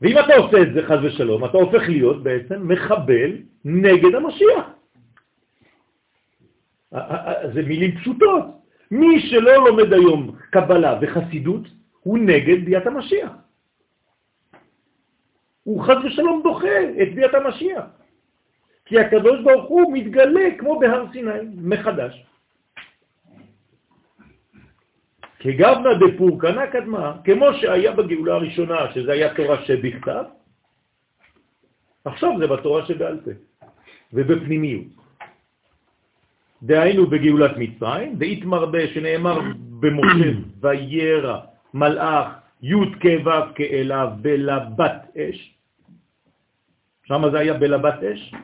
ואם 0.00 0.18
אתה 0.18 0.34
עושה 0.36 0.62
את 0.62 0.74
זה, 0.74 0.82
חז 0.86 0.98
ושלום, 1.04 1.44
אתה 1.44 1.58
הופך 1.58 1.88
להיות 1.88 2.22
בעצם 2.22 2.68
מחבל 2.68 3.32
נגד 3.64 4.14
המשיח. 4.14 4.66
זה 7.54 7.62
מילים 7.62 7.96
פשוטות. 7.96 8.44
מי 8.90 9.20
שלא 9.20 9.68
לומד 9.68 9.92
היום 9.92 10.36
קבלה 10.50 10.98
וחסידות, 11.02 11.62
הוא 12.00 12.18
נגד 12.18 12.64
ביאת 12.64 12.86
המשיח. 12.86 13.32
הוא 15.62 15.84
חז 15.84 15.96
ושלום 16.04 16.40
דוחה 16.44 16.80
את 17.02 17.14
ביאת 17.14 17.34
המשיח. 17.34 17.84
כי 18.84 19.00
הקדוש 19.00 19.40
ברוך 19.44 19.68
הוא 19.68 19.92
מתגלה 19.92 20.48
כמו 20.58 20.78
בהר 20.78 21.04
סיני, 21.12 21.30
מחדש. 21.56 22.26
כגבנה 25.38 25.90
דפורקנה 25.94 26.66
קדמה, 26.66 27.16
כמו 27.24 27.46
שהיה 27.60 27.92
בגאולה 27.92 28.34
הראשונה, 28.34 28.92
שזה 28.94 29.12
היה 29.12 29.34
תורה 29.34 29.62
שבכתב, 29.64 30.24
עכשיו 32.04 32.30
זה 32.38 32.46
בתורה 32.46 32.86
שבעל 32.86 33.20
פה, 33.24 33.30
ובפנימיות. 34.12 34.96
דהיינו 36.62 37.06
בגאולת 37.06 37.54
מצרים, 37.56 38.16
והתמרבה 38.18 38.86
שנאמר 38.94 39.38
במשה, 39.80 40.30
וירא 40.60 41.38
מלאך 41.74 42.26
י' 42.62 42.74
כו' 43.02 43.54
כאליו 43.54 44.08
בלבת 44.20 45.16
אש, 45.16 45.38
שם 47.04 47.22
זה 47.30 47.38
היה 47.38 47.54
בלבת 47.54 48.02
אש, 48.02 48.34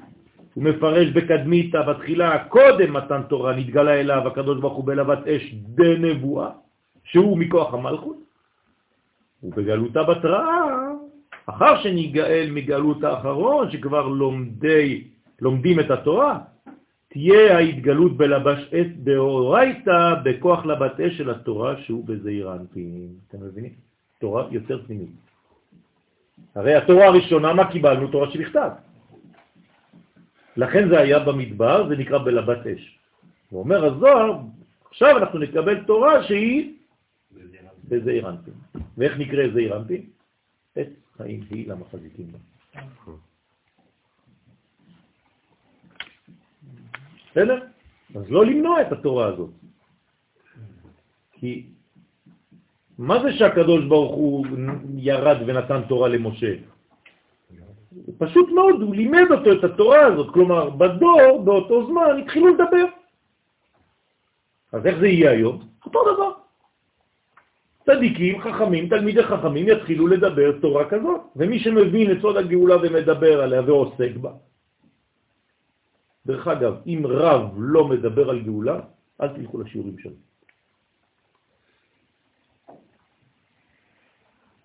הוא 0.55 0.65
מפרש 0.65 1.09
בקדמיתה, 1.09 1.83
בתחילה, 1.83 2.45
קודם 2.49 2.93
מתן 2.93 3.23
תורה, 3.29 3.57
נתגלה 3.57 3.95
אליו 4.01 4.29
הקדוש 4.29 4.61
ברוך 4.61 4.77
הוא 4.77 4.85
בלבת 4.85 5.27
אש 5.27 5.55
דנבואה, 5.55 6.51
שהוא 7.05 7.39
מכוח 7.39 7.75
המלכות, 7.75 8.17
ובגלותה 9.43 10.03
בתראה, 10.03 10.93
אחר 11.47 11.83
שניגאל 11.83 12.49
מגלות 12.53 13.05
האחרון, 13.05 13.71
שכבר 13.71 14.09
לומדי, 14.09 15.05
לומדים 15.41 15.81
את 15.81 15.91
התורה, 15.91 16.39
תהיה 17.09 17.57
ההתגלות 17.57 18.17
בלבש 18.17 18.69
עת 18.73 18.97
דאורייתא 19.05 20.15
בכוח 20.25 20.67
לבת 20.67 21.01
אש 21.01 21.19
של 21.19 21.31
התורה 21.31 21.77
שהוא 21.83 22.05
בזעיר 22.05 22.53
אנפין. 22.53 23.09
אתם 23.29 23.39
מבינים? 23.41 23.73
תורה 24.21 24.47
יותר 24.51 24.83
פנימית. 24.87 25.11
הרי 26.55 26.75
התורה 26.75 27.07
הראשונה, 27.07 27.53
מה 27.53 27.71
קיבלנו? 27.73 28.09
תורה 28.09 28.31
שבכתב. 28.31 28.71
לכן 30.57 30.89
זה 30.89 31.01
היה 31.01 31.19
במדבר, 31.19 31.89
זה 31.89 31.97
נקרא 31.97 32.19
בלבת 32.19 32.67
אש. 32.67 32.99
הוא 33.51 33.61
אומר 33.61 33.85
הזוהר, 33.85 34.39
עכשיו 34.91 35.19
אנחנו 35.19 35.39
נקבל 35.39 35.85
תורה 35.85 36.23
שהיא 36.23 36.73
בזעיר 37.89 38.29
אנפין. 38.29 38.55
ואיך 38.99 39.19
נקרא 39.19 39.49
זעיר 39.55 39.77
אנפין? 39.77 40.03
עת 40.77 40.89
חיים 41.17 41.41
היא 41.51 41.69
למחזיקים 41.69 42.27
בה. 42.33 42.39
בסדר? 47.31 47.59
אז 48.15 48.31
לא 48.31 48.47
למנוע 48.47 48.83
את 48.83 48.93
התורה 48.93 49.27
הזאת. 49.27 49.51
כי 51.33 51.67
מה 52.99 53.23
זה 53.23 53.33
שהקדוש 53.33 53.85
ברוך 53.85 54.15
הוא 54.15 54.47
ירד 54.97 55.37
ונתן 55.47 55.81
תורה 55.89 56.09
למשה? 56.09 56.55
פשוט 58.19 58.49
מאוד, 58.49 58.83
הוא 58.83 58.95
לימד 58.95 59.31
אותו 59.31 59.53
את 59.53 59.65
התורה 59.65 60.07
הזאת, 60.07 60.35
כלומר, 60.35 60.71
בדור, 60.71 61.43
באותו 61.45 61.87
זמן, 61.87 62.23
התחילו 62.23 62.49
לדבר. 62.49 62.85
אז 64.73 64.87
איך 64.87 64.99
זה 64.99 65.07
יהיה 65.07 65.31
היום? 65.31 65.69
אותו 65.87 66.01
דבר. 66.15 66.42
צדיקים, 67.87 68.41
חכמים, 68.41 68.89
תלמידי 68.89 69.23
חכמים 69.23 69.69
יתחילו 69.69 70.07
לדבר 70.07 70.59
תורה 70.61 70.85
כזאת, 70.89 71.21
ומי 71.37 71.59
שמבין 71.59 72.13
את 72.13 72.19
סוד 72.21 72.37
הגאולה 72.37 72.77
ומדבר 72.77 73.43
עליה 73.43 73.63
ועוסק 73.63 74.17
בה. 74.21 74.33
דרך 76.27 76.49
אגב, 76.49 76.75
אם 76.87 77.03
רב 77.05 77.55
לא 77.57 77.89
מדבר 77.89 78.31
על 78.31 78.39
גאולה, 78.43 78.81
אל 79.21 79.29
תלכו 79.29 79.59
לשיעורים 79.59 79.99
שלו. 79.99 80.19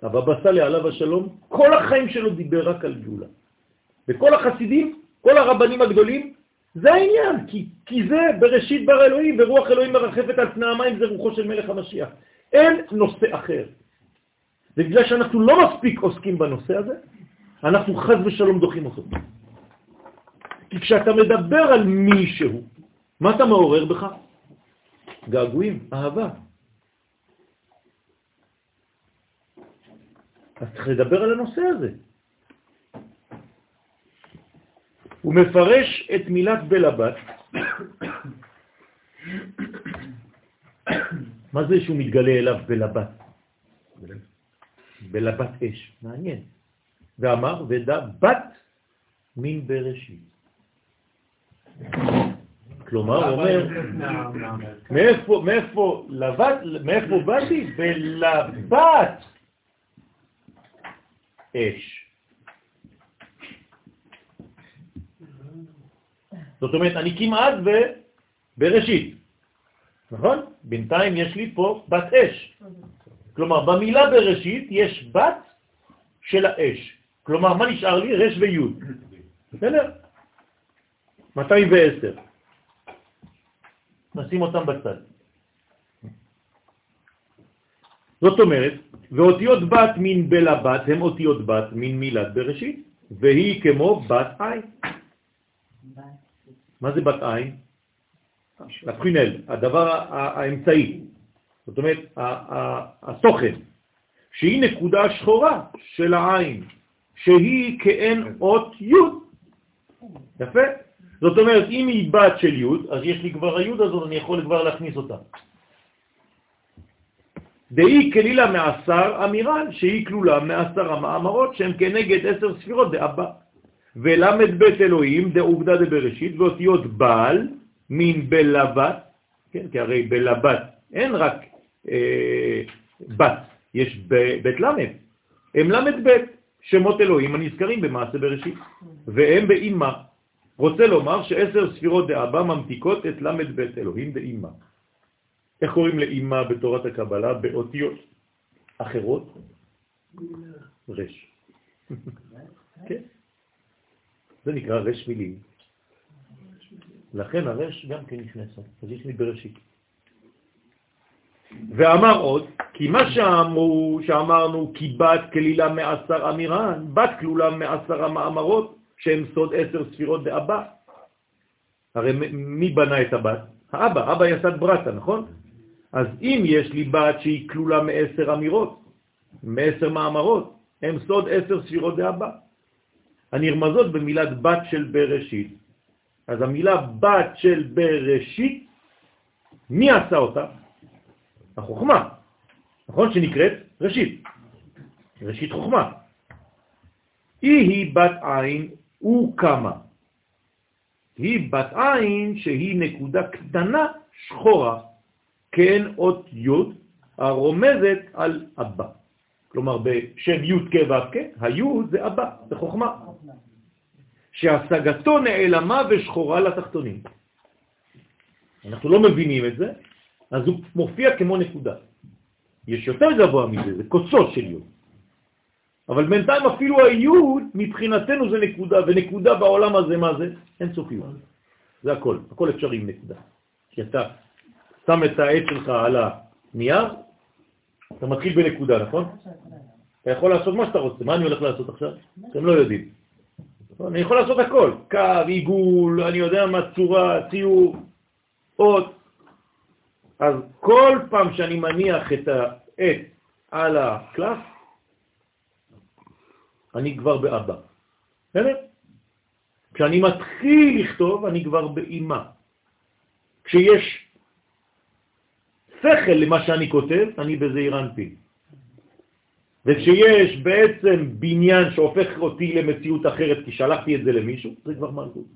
הבבא 0.02 0.34
סאלי 0.44 0.62
עליו 0.62 0.88
השלום, 0.88 1.24
כל 1.50 1.74
החיים 1.74 2.10
שלו 2.10 2.30
דיבר 2.30 2.70
רק 2.70 2.86
על 2.86 2.94
גאולה. 3.02 3.28
וכל 4.08 4.34
החסידים, 4.34 5.02
כל 5.22 5.38
הרבנים 5.38 5.82
הגדולים, 5.82 6.34
זה 6.76 6.94
העניין, 6.94 7.48
כי, 7.48 7.66
כי 7.86 8.08
זה 8.08 8.22
בראשית 8.40 8.86
בר 8.86 9.06
אלוהים, 9.06 9.36
ורוח 9.40 9.72
אלוהים 9.72 9.94
מרחפת 9.94 10.38
על 10.38 10.48
פני 10.54 10.66
המים, 10.66 11.00
זה 11.00 11.06
רוחו 11.06 11.36
של 11.36 11.48
מלך 11.48 11.70
המשיח. 11.70 12.10
אין 12.54 12.82
נושא 12.92 13.36
אחר. 13.36 13.66
ובגלל 14.78 15.04
שאנחנו 15.06 15.42
לא 15.42 15.54
מספיק 15.68 16.00
עוסקים 16.00 16.38
בנושא 16.38 16.78
הזה, 16.78 16.96
אנחנו 17.64 17.96
חז 17.96 18.18
ושלום 18.26 18.60
דוחים 18.60 18.86
אותו. 18.86 19.04
כי 20.70 20.80
כשאתה 20.80 21.14
מדבר 21.14 21.64
על 21.74 21.84
מישהו, 21.84 22.62
מה 23.20 23.36
אתה 23.36 23.46
מעורר 23.46 23.86
בך? 23.86 24.06
געגועים, 25.30 25.90
אהבה. 25.94 26.30
אז 30.56 30.68
צריך 30.74 30.88
לדבר 30.88 31.24
על 31.24 31.32
הנושא 31.34 31.62
הזה. 31.62 31.90
הוא 35.22 35.34
מפרש 35.34 36.10
את 36.16 36.22
מילת 36.30 36.64
בלבת. 36.68 37.16
מה 41.58 41.64
זה 41.68 41.82
שהוא 41.82 41.98
מתגלה 41.98 42.32
אליו 42.32 42.58
בלבת? 42.68 43.10
בלבת 45.12 45.50
אש, 45.64 45.92
מעניין. 46.02 46.42
ואמר, 47.20 47.66
ודע 47.70 48.00
בת 48.20 48.46
מן 49.38 49.68
בראשית. 49.68 50.20
כלומר, 52.88 53.30
אומר, 53.30 53.68
מאיפה, 54.92 55.42
מאיפה, 55.46 56.06
לבת, 56.10 56.58
מאיפה 56.84 57.20
באתי? 57.26 57.74
בלבת 57.78 59.26
אש. 61.58 62.06
זאת 66.62 66.74
אומרת, 66.74 66.96
אני 66.96 67.18
כמעט 67.18 67.54
בראשית, 68.58 69.17
נכון? 70.12 70.38
בינתיים 70.64 71.18
יש 71.18 71.36
לי 71.36 71.52
פה 71.56 71.86
בת 71.90 72.14
אש. 72.14 72.58
כלומר, 73.34 73.66
במילה 73.66 74.10
בראשית 74.10 74.68
יש 74.72 75.10
בת 75.12 75.42
של 76.22 76.46
האש. 76.46 76.98
כלומר, 77.24 77.54
מה 77.54 77.66
נשאר 77.72 77.96
לי? 78.00 78.16
רש 78.16 78.38
ויוד. 78.40 78.84
בסדר? 79.54 79.92
210. 81.36 82.14
נשים 84.16 84.42
אותם 84.42 84.66
בצד. 84.66 84.98
זאת 88.22 88.40
אומרת, 88.40 88.74
ואותיות 89.12 89.70
בת 89.70 89.94
מן 89.98 90.30
בלבת 90.30 90.82
הם 90.88 91.02
אותיות 91.02 91.46
בת 91.46 91.70
מן 91.72 91.92
מילת 91.92 92.34
בראשית, 92.34 92.88
והיא 93.12 93.62
כמו 93.62 94.02
בת 94.10 94.32
עין. 94.40 94.62
מה 96.82 96.92
זה 96.92 97.02
בת 97.02 97.22
עין? 97.22 97.67
לפרינל, 98.84 99.38
הדבר 99.48 99.92
האמצעי, 100.10 101.02
זאת 101.68 101.78
אומרת, 101.78 101.98
התוכן, 103.04 103.56
שהיא 104.32 104.62
נקודה 104.62 105.10
שחורה 105.10 105.62
של 105.96 106.14
העין, 106.14 106.64
שהיא 107.16 107.80
כאין 107.80 108.36
אות 108.42 108.82
י'. 108.82 108.94
יפה? 110.40 110.60
זאת 111.22 111.38
אומרת, 111.38 111.70
אם 111.70 111.88
היא 111.88 112.14
בת 112.14 112.40
של 112.40 112.54
י', 112.54 112.66
אז 112.92 113.02
יש 113.04 113.18
לי 113.24 113.34
כבר 113.34 113.58
הי' 113.58 113.74
הזאת, 113.74 114.08
אני 114.08 114.16
יכול 114.16 114.42
כבר 114.42 114.64
להכניס 114.64 114.96
אותה. 114.96 115.16
דהי 117.72 118.12
כלילה 118.14 118.52
מעשר 118.52 119.26
אמירן, 119.26 119.72
שהיא 119.72 120.06
כלולה 120.06 120.40
מעשר 120.40 120.94
המאמרות, 120.94 121.56
שהן 121.56 121.74
כנגד 121.80 122.26
עשר 122.26 122.60
ספירות 122.60 122.92
דאבא. 122.92 123.32
ולמד 123.96 124.60
בית 124.60 124.82
אלוהים 124.82 125.30
דעובדה 125.30 125.78
דבראשית, 125.78 126.40
ואותיות 126.40 126.86
בעל, 126.86 127.48
מין 127.90 128.30
בלבת, 128.30 129.04
כן, 129.52 129.68
כי 129.72 129.80
הרי 129.80 130.02
בלבת 130.04 130.62
אין 130.94 131.16
רק 131.16 131.36
אה, 131.90 132.62
בת, 133.18 133.40
יש 133.74 133.98
בית 134.42 134.60
למד, 134.60 134.90
הם 135.56 135.72
למד 135.72 136.04
בית, 136.04 136.26
שמות 136.62 137.02
אלוהים 137.02 137.36
הנזכרים 137.36 137.82
במעשה 137.82 138.18
בראשית, 138.18 138.56
והם 139.08 139.48
באימה, 139.48 140.04
רוצה 140.58 140.88
לומר 140.88 141.24
שעשר 141.24 141.76
ספירות 141.76 142.08
דאבא 142.08 142.44
ממתיקות 142.44 143.06
את 143.06 143.22
למד 143.22 143.56
בית 143.56 143.78
אלוהים 143.78 144.14
באימה. 144.14 144.50
איך 145.62 145.74
קוראים 145.74 146.00
לאימה 146.00 146.44
בתורת 146.44 146.86
הקבלה? 146.86 147.34
באותיות 147.34 148.00
אחרות? 148.78 149.38
רש. 150.90 151.28
כן. 152.88 153.02
זה 154.46 154.52
נקרא 154.52 154.80
רש 154.80 155.08
מילים. 155.08 155.47
לכן 157.14 157.48
הרש 157.48 157.86
גם 157.90 158.06
כן 158.06 158.16
נכנסת, 158.20 158.64
אז 158.84 158.92
יש 158.92 159.06
לי 159.06 159.14
בראשית. 159.14 159.56
ואמר 161.76 162.20
עוד, 162.20 162.46
כי 162.74 162.88
מה 162.88 163.12
שאמרו, 163.12 164.00
שאמרנו, 164.08 164.72
כי 164.76 164.96
בת 164.98 165.22
כלילה 165.34 165.70
מעשר 165.70 166.30
אמירן, 166.30 166.86
בת 166.94 167.10
כלולה 167.20 167.50
מעשר 167.50 168.06
המאמרות, 168.06 168.78
שהם 168.98 169.26
סוד 169.34 169.54
עשר 169.56 169.84
ספירות 169.92 170.24
באבא. 170.24 170.64
הרי 171.96 172.12
מי 172.32 172.70
בנה 172.70 173.02
את 173.02 173.14
הבת? 173.14 173.40
האבא, 173.72 174.12
אבא 174.12 174.28
יסד 174.28 174.60
ברטה, 174.60 174.92
נכון? 174.92 175.26
אז 175.92 176.08
אם 176.22 176.42
יש 176.46 176.72
לי 176.72 176.84
בת 176.84 177.22
שהיא 177.22 177.50
כלולה 177.50 177.84
מעשר 177.84 178.34
אמירות, 178.34 178.80
מעשר 179.44 179.90
מאמרות, 179.90 180.54
הם 180.82 181.00
סוד 181.08 181.30
עשר 181.30 181.64
ספירות 181.64 181.96
באבא. 181.96 182.30
הנרמזות 183.32 183.92
במילת 183.92 184.42
בת 184.42 184.60
של 184.70 184.84
בראשית. 184.92 185.67
אז 186.28 186.42
המילה 186.42 186.82
בת 186.82 187.32
של 187.36 187.72
בראשית, 187.74 188.68
מי 189.70 189.92
עשה 189.92 190.18
אותה? 190.18 190.46
החוכמה, 191.58 192.10
נכון? 192.90 193.14
שנקראת 193.14 193.54
ראשית, 193.82 194.24
ראשית 195.22 195.52
חוכמה. 195.52 195.92
היא 197.42 197.70
היא 197.70 197.96
בת 197.96 198.12
עין 198.22 198.70
וקמה. 199.02 199.72
היא 201.18 201.52
בת 201.52 201.74
עין 201.74 202.38
שהיא 202.38 202.80
נקודה 202.80 203.28
קטנה 203.28 203.88
שחורה, 204.12 204.82
כן 205.52 205.86
אות 205.98 206.26
י' 206.34 206.50
הרומזת 207.18 208.00
על 208.14 208.46
אבא. 208.58 208.88
כלומר 209.48 209.78
בשם 209.78 210.44
י' 210.44 210.70
כ' 210.72 210.90
ו' 210.90 211.12
כ', 211.12 211.18
הי' 211.42 211.64
זה 211.92 212.08
אבא, 212.08 212.36
זה 212.50 212.56
חוכמה. 212.56 213.07
שהשגתו 214.38 215.20
נעלמה 215.20 215.82
ושחורה 215.90 216.40
לתחתונים. 216.40 217.02
אנחנו 218.66 218.90
לא 218.90 219.00
מבינים 219.00 219.46
את 219.46 219.58
זה, 219.58 219.68
אז 220.32 220.48
הוא 220.48 220.56
מופיע 220.76 221.18
כמו 221.18 221.38
נקודה. 221.38 221.76
יש 222.68 222.88
יותר 222.88 223.08
גבוה 223.18 223.48
מזה, 223.48 223.78
זה 223.78 223.84
קוצו 223.88 224.32
של 224.32 224.46
יוד. 224.46 224.64
אבל 225.90 226.06
בינתיים 226.06 226.46
אפילו 226.46 226.86
היוד 226.86 227.44
מבחינתנו 227.56 228.30
זה 228.30 228.38
נקודה, 228.38 228.78
ונקודה 228.88 229.36
בעולם 229.36 229.76
הזה, 229.76 229.98
מה 229.98 230.12
זה? 230.18 230.34
אין 230.60 230.74
סופיות. 230.74 231.16
זה 231.84 231.94
הכל, 231.94 232.20
הכל 232.32 232.50
אפשרי 232.50 232.78
עם 232.78 232.88
נקודה. 232.88 233.16
כי 233.70 233.82
אתה 233.82 234.02
שם 234.86 235.04
את 235.04 235.20
העץ 235.20 235.44
שלך 235.50 235.70
על 235.70 235.96
הנייר, 235.96 236.86
אתה 237.98 238.06
מתחיל 238.06 238.34
בנקודה, 238.36 238.84
נכון? 238.84 239.06
אתה 240.02 240.12
יכול 240.12 240.30
לעשות 240.30 240.56
מה 240.56 240.66
שאתה 240.66 240.80
רוצה. 240.80 241.06
מה 241.06 241.16
אני 241.16 241.24
הולך 241.24 241.42
לעשות 241.42 241.70
עכשיו? 241.70 241.92
אתם 242.32 242.46
לא 242.46 242.52
יודעים. 242.52 242.97
אני 243.86 244.00
יכול 244.00 244.18
לעשות 244.22 244.40
הכל, 244.40 244.72
קו, 244.92 245.28
עיגול, 245.28 246.04
אני 246.04 246.18
יודע 246.18 246.46
מה 246.46 246.72
צורה, 246.76 247.30
ציור, 247.30 247.76
אות. 248.60 248.94
אז 250.20 250.36
כל 250.60 251.00
פעם 251.10 251.34
שאני 251.34 251.60
מניח 251.60 252.14
את 252.14 252.28
העט 252.28 253.02
על 253.52 253.78
הקלף, 253.78 254.38
אני 256.76 256.98
כבר 256.98 257.18
באבא. 257.18 257.56
בסדר? 258.30 258.56
כשאני 259.74 260.02
מתחיל 260.02 260.82
לכתוב, 260.82 261.26
אני 261.26 261.44
כבר 261.44 261.68
באימה. 261.68 262.24
כשיש 263.44 264.08
שכל 265.80 266.12
למה 266.12 266.46
שאני 266.46 266.70
כותב, 266.70 267.08
אני 267.18 267.36
בזעיר 267.36 267.80
אנפין. 267.80 268.16
וכשיש 269.68 270.38
בעצם 270.48 271.20
בניין 271.20 271.72
שהופך 271.76 272.08
אותי 272.18 272.54
למציאות 272.56 273.06
אחרת 273.06 273.46
כי 273.46 273.52
שלחתי 273.52 273.96
את 273.96 274.04
זה 274.04 274.12
למישהו, 274.12 274.52
זה 274.66 274.76
כבר 274.76 274.92
מלכות. 274.92 275.28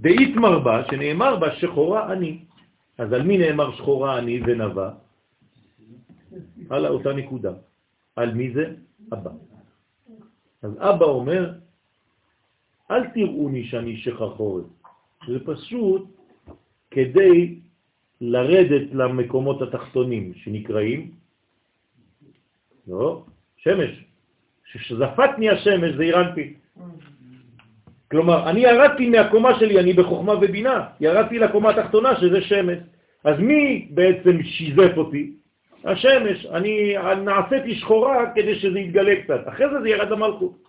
דאית 0.00 0.36
מרבה, 0.36 0.82
שנאמר 0.90 1.36
בה 1.36 1.56
שחורה 1.56 2.12
אני. 2.12 2.38
אז 2.98 3.12
על 3.12 3.22
מי 3.22 3.38
נאמר 3.38 3.76
שחורה 3.76 4.18
אני 4.18 4.40
ונבא? 4.46 4.90
על 6.70 6.86
אותה 6.86 7.12
נקודה. 7.12 7.52
על 8.16 8.34
מי 8.34 8.52
זה? 8.52 8.64
אבא. 9.12 9.30
אז 10.62 10.72
אבא 10.78 11.06
אומר, 11.06 11.52
אל 12.90 13.02
תראוני 13.06 13.64
שאני 13.64 13.96
שחחורת. 13.96 14.64
זה 15.28 15.38
פשוט 15.44 16.02
כדי 16.90 17.60
לרדת 18.20 18.92
למקומות 18.92 19.62
התחתונים 19.62 20.32
שנקראים 20.34 21.10
לא, 22.88 23.22
שמש. 23.56 24.04
כשזפתני 24.72 25.50
השמש 25.50 25.94
זה 25.96 26.02
אירנתי. 26.02 26.54
כלומר, 28.10 28.50
אני 28.50 28.60
ירדתי 28.60 29.08
מהקומה 29.08 29.58
שלי, 29.58 29.80
אני 29.80 29.92
בחוכמה 29.92 30.32
ובינה, 30.34 30.86
ירדתי 31.00 31.38
לקומה 31.38 31.70
התחתונה 31.70 32.20
שזה 32.20 32.40
שמש. 32.40 32.78
אז 33.24 33.38
מי 33.38 33.88
בעצם 33.90 34.42
שיזף 34.42 34.92
אותי? 34.96 35.32
השמש. 35.84 36.46
אני 36.46 36.94
נעשיתי 37.24 37.74
שחורה 37.74 38.32
כדי 38.34 38.54
שזה 38.54 38.78
יתגלה 38.78 39.22
קצת. 39.22 39.48
אחרי 39.48 39.66
זה 39.70 39.80
זה 39.80 39.88
ירד 39.88 40.10
למלכות. 40.10 40.64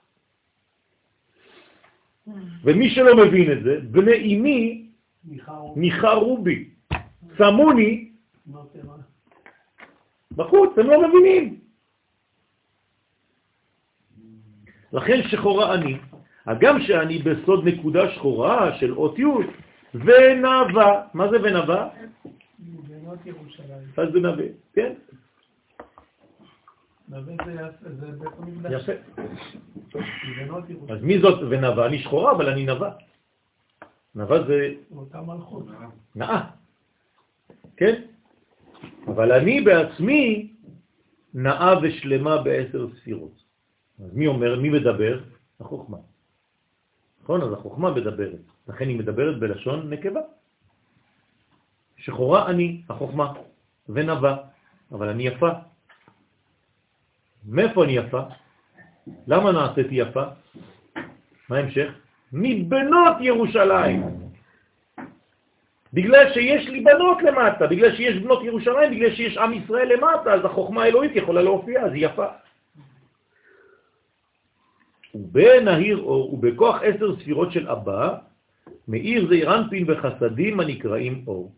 ומי 2.64 2.90
שלא 2.90 3.16
מבין 3.16 3.52
את 3.52 3.64
זה, 3.64 3.80
בני 3.82 4.36
אמי 4.36 4.86
ניחרו 5.76 6.38
בי, 6.38 6.70
שמוני 7.38 8.10
בחוץ, 10.36 10.78
הם 10.78 10.90
לא 10.90 11.08
מבינים. 11.08 11.65
לכן 14.94 15.22
שחורה 15.24 15.74
אני, 15.74 15.98
הגם 16.46 16.82
שאני 16.82 17.18
בסוד 17.18 17.68
נקודה 17.68 18.12
שחורה 18.12 18.78
של 18.78 18.94
אות 18.94 19.20
י' 19.20 19.26
ונבה. 19.94 21.02
מה 21.14 21.30
זה 21.30 21.38
ונבה? 21.44 21.90
אז 23.98 24.12
זה 24.14 24.20
נווה, 24.20 24.46
כן. 24.74 24.94
יפה. 28.70 28.92
אז 30.90 31.02
מי 31.02 31.20
זאת 31.20 31.40
ונבה? 31.50 31.86
אני 31.86 32.00
שחורה, 32.00 32.32
אבל 32.32 32.50
אני 32.50 32.66
נבה. 32.66 32.92
נבה 34.16 34.44
זה... 34.44 34.74
אותה 34.96 35.22
מלכות. 35.22 35.66
נאה. 36.16 36.42
כן? 37.78 38.02
אבל 39.08 39.32
אני 39.32 39.62
בעצמי 39.62 40.54
נאה 41.34 41.74
ושלמה 41.82 42.42
בעשר 42.42 42.88
ספירות. 42.96 43.45
אז 44.04 44.14
מי 44.14 44.28
אומר, 44.28 44.60
מי 44.60 44.70
מדבר? 44.70 45.20
החוכמה. 45.60 45.98
נכון? 47.24 47.42
אז 47.42 47.54
החוכמה 47.54 47.92
מדברת. 47.92 48.40
לכן 48.68 48.88
היא 48.88 49.00
מדברת 49.00 49.40
בלשון 49.40 49.90
נקבה. 49.90 50.22
שחורה 51.98 52.50
אני, 52.50 52.82
החוכמה, 52.90 53.34
ונבה, 53.90 54.38
אבל 54.92 55.10
אני 55.10 55.28
יפה. 55.28 55.50
מאיפה 57.46 57.84
אני 57.84 57.94
יפה? 57.94 58.22
למה 59.28 59.52
נעשיתי 59.52 59.96
יפה? 59.96 60.24
מה 61.50 61.58
ההמשך? 61.58 61.90
מבנות 62.34 63.18
ירושלים. 63.20 64.04
בגלל 65.94 66.34
שיש 66.34 66.68
לי 66.68 66.82
בנות 66.82 67.18
למטה, 67.22 67.68
בגלל 67.68 67.96
שיש 67.96 68.18
בנות 68.18 68.44
ירושלים, 68.44 68.92
בגלל 68.92 69.16
שיש 69.16 69.38
עם 69.38 69.54
ישראל 69.54 69.94
למטה, 69.94 70.34
אז 70.34 70.46
החוכמה 70.46 70.84
האלוהית 70.84 71.16
יכולה 71.16 71.42
להופיע, 71.42 71.82
אז 71.86 71.94
היא 71.94 72.06
יפה. 72.06 72.28
ובנהיר 75.16 75.98
אור 75.98 76.34
ובכוח 76.34 76.76
עשר 76.84 77.20
ספירות 77.20 77.52
של 77.52 77.70
אבא, 77.70 78.18
מאיר 78.88 79.28
זעיר 79.28 79.56
אנפין 79.56 79.84
וחסדים 79.88 80.60
הנקראים 80.60 81.24
אור. 81.28 81.56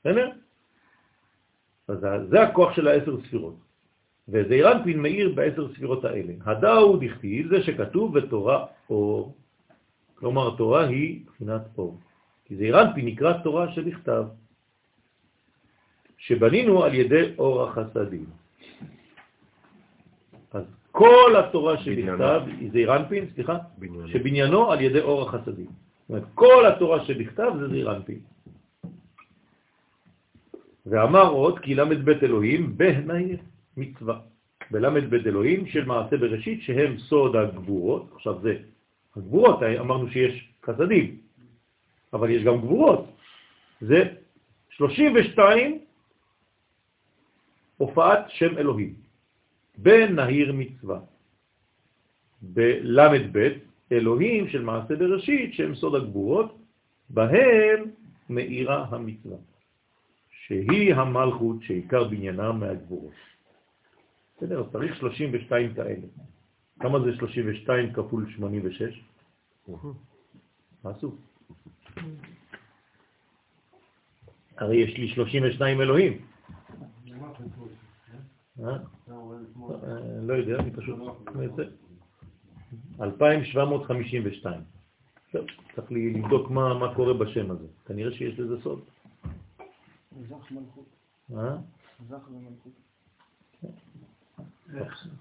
בסדר? 0.00 0.30
אז 1.88 1.98
זה 2.30 2.42
הכוח 2.42 2.76
של 2.76 2.88
העשר 2.88 3.20
ספירות. 3.20 3.56
וזעיר 4.28 4.72
אנפין 4.72 5.02
מאיר 5.02 5.32
בעשר 5.34 5.74
ספירות 5.74 6.04
האלה. 6.04 6.32
הדאו 6.44 6.96
דכתיב 6.96 7.48
זה 7.48 7.62
שכתוב 7.62 8.18
בתורה 8.18 8.66
אור. 8.90 9.34
כלומר, 10.14 10.56
תורה 10.56 10.84
היא 10.86 11.20
מבחינת 11.22 11.62
אור. 11.78 11.98
כי 12.44 12.56
זעיר 12.56 12.82
אנפין 12.82 13.06
נקרא 13.06 13.32
תורה 13.42 13.72
שבכתב, 13.72 14.24
שבנינו 16.18 16.84
על 16.84 16.94
ידי 16.94 17.34
אור 17.38 17.62
החסדים. 17.62 18.26
כל 20.90 21.36
התורה 21.36 21.78
שבכתב, 21.78 22.42
זה 22.72 22.78
אירנפין, 22.78 23.24
סליחה, 23.34 23.56
בניינו. 23.78 24.08
שבניינו 24.08 24.72
על 24.72 24.80
ידי 24.80 25.00
אור 25.00 25.28
החסדים. 25.28 25.66
זאת 25.66 26.08
אומרת, 26.08 26.24
כל 26.34 26.66
התורה 26.66 27.04
שבכתב 27.04 27.52
זה 27.60 27.74
אירנפין. 27.74 28.18
ואמר 30.86 31.28
עוד 31.28 31.58
כי 31.58 31.74
למד 31.74 32.04
בית 32.04 32.22
אלוהים 32.22 32.76
בהנאי 32.76 33.36
מצווה. 33.76 34.18
בלמד 34.70 35.10
בית 35.10 35.26
אלוהים 35.26 35.66
של 35.66 35.84
מעשה 35.84 36.16
בראשית 36.16 36.62
שהם 36.62 36.98
סוד 36.98 37.36
הגבורות, 37.36 38.12
עכשיו 38.14 38.40
זה 38.40 38.56
גבורות, 39.16 39.62
אמרנו 39.62 40.10
שיש 40.10 40.48
חסדים, 40.64 41.16
אבל 42.12 42.30
יש 42.30 42.42
גם 42.44 42.56
גבורות. 42.58 43.06
זה 43.80 44.02
32 44.70 45.78
הופעת 47.76 48.24
שם 48.28 48.58
אלוהים 48.58 49.07
בנהיר 49.78 50.52
מצווה. 50.52 51.00
בל"ב 52.42 53.38
אלוהים 53.92 54.48
של 54.48 54.62
מעשה 54.62 54.96
בראשית, 54.96 55.54
שהם 55.54 55.74
סוד 55.74 55.94
הגבורות, 55.94 56.58
בהם 57.10 57.90
מאירה 58.30 58.86
המצווה, 58.90 59.36
שהיא 60.30 60.94
המלכות 60.94 61.56
שעיקר 61.62 62.04
בניינה 62.04 62.52
מהגבורות. 62.52 63.12
בסדר, 64.36 64.66
צריך 64.72 64.96
32 64.96 65.74
כאלה. 65.74 66.06
כמה 66.80 67.00
זה 67.00 67.14
32 67.16 67.92
כפול 67.92 68.26
86? 68.36 69.02
מה 70.84 70.90
עשו? 70.90 71.14
הרי 74.56 74.76
יש 74.76 74.98
לי 74.98 75.08
32 75.08 75.80
אלוהים. 75.80 76.24
אה? 78.64 78.76
לא 80.22 80.34
יודע, 80.34 80.58
אני 80.58 80.70
פשוט 80.70 80.98
מנסה. 81.34 81.62
2752. 83.00 84.60
צריך 85.74 85.92
לי 85.92 86.12
לבדוק 86.12 86.50
מה 86.50 86.94
קורה 86.94 87.14
בשם 87.14 87.50
הזה. 87.50 87.66
כנראה 87.86 88.12
שיש 88.12 88.38
לזה 88.38 88.62
סוד. 88.62 88.80
זך 90.28 90.50
מלכות. 90.50 90.86
אה? 91.36 91.56
זך 92.08 92.28
ומלכות. 92.30 92.72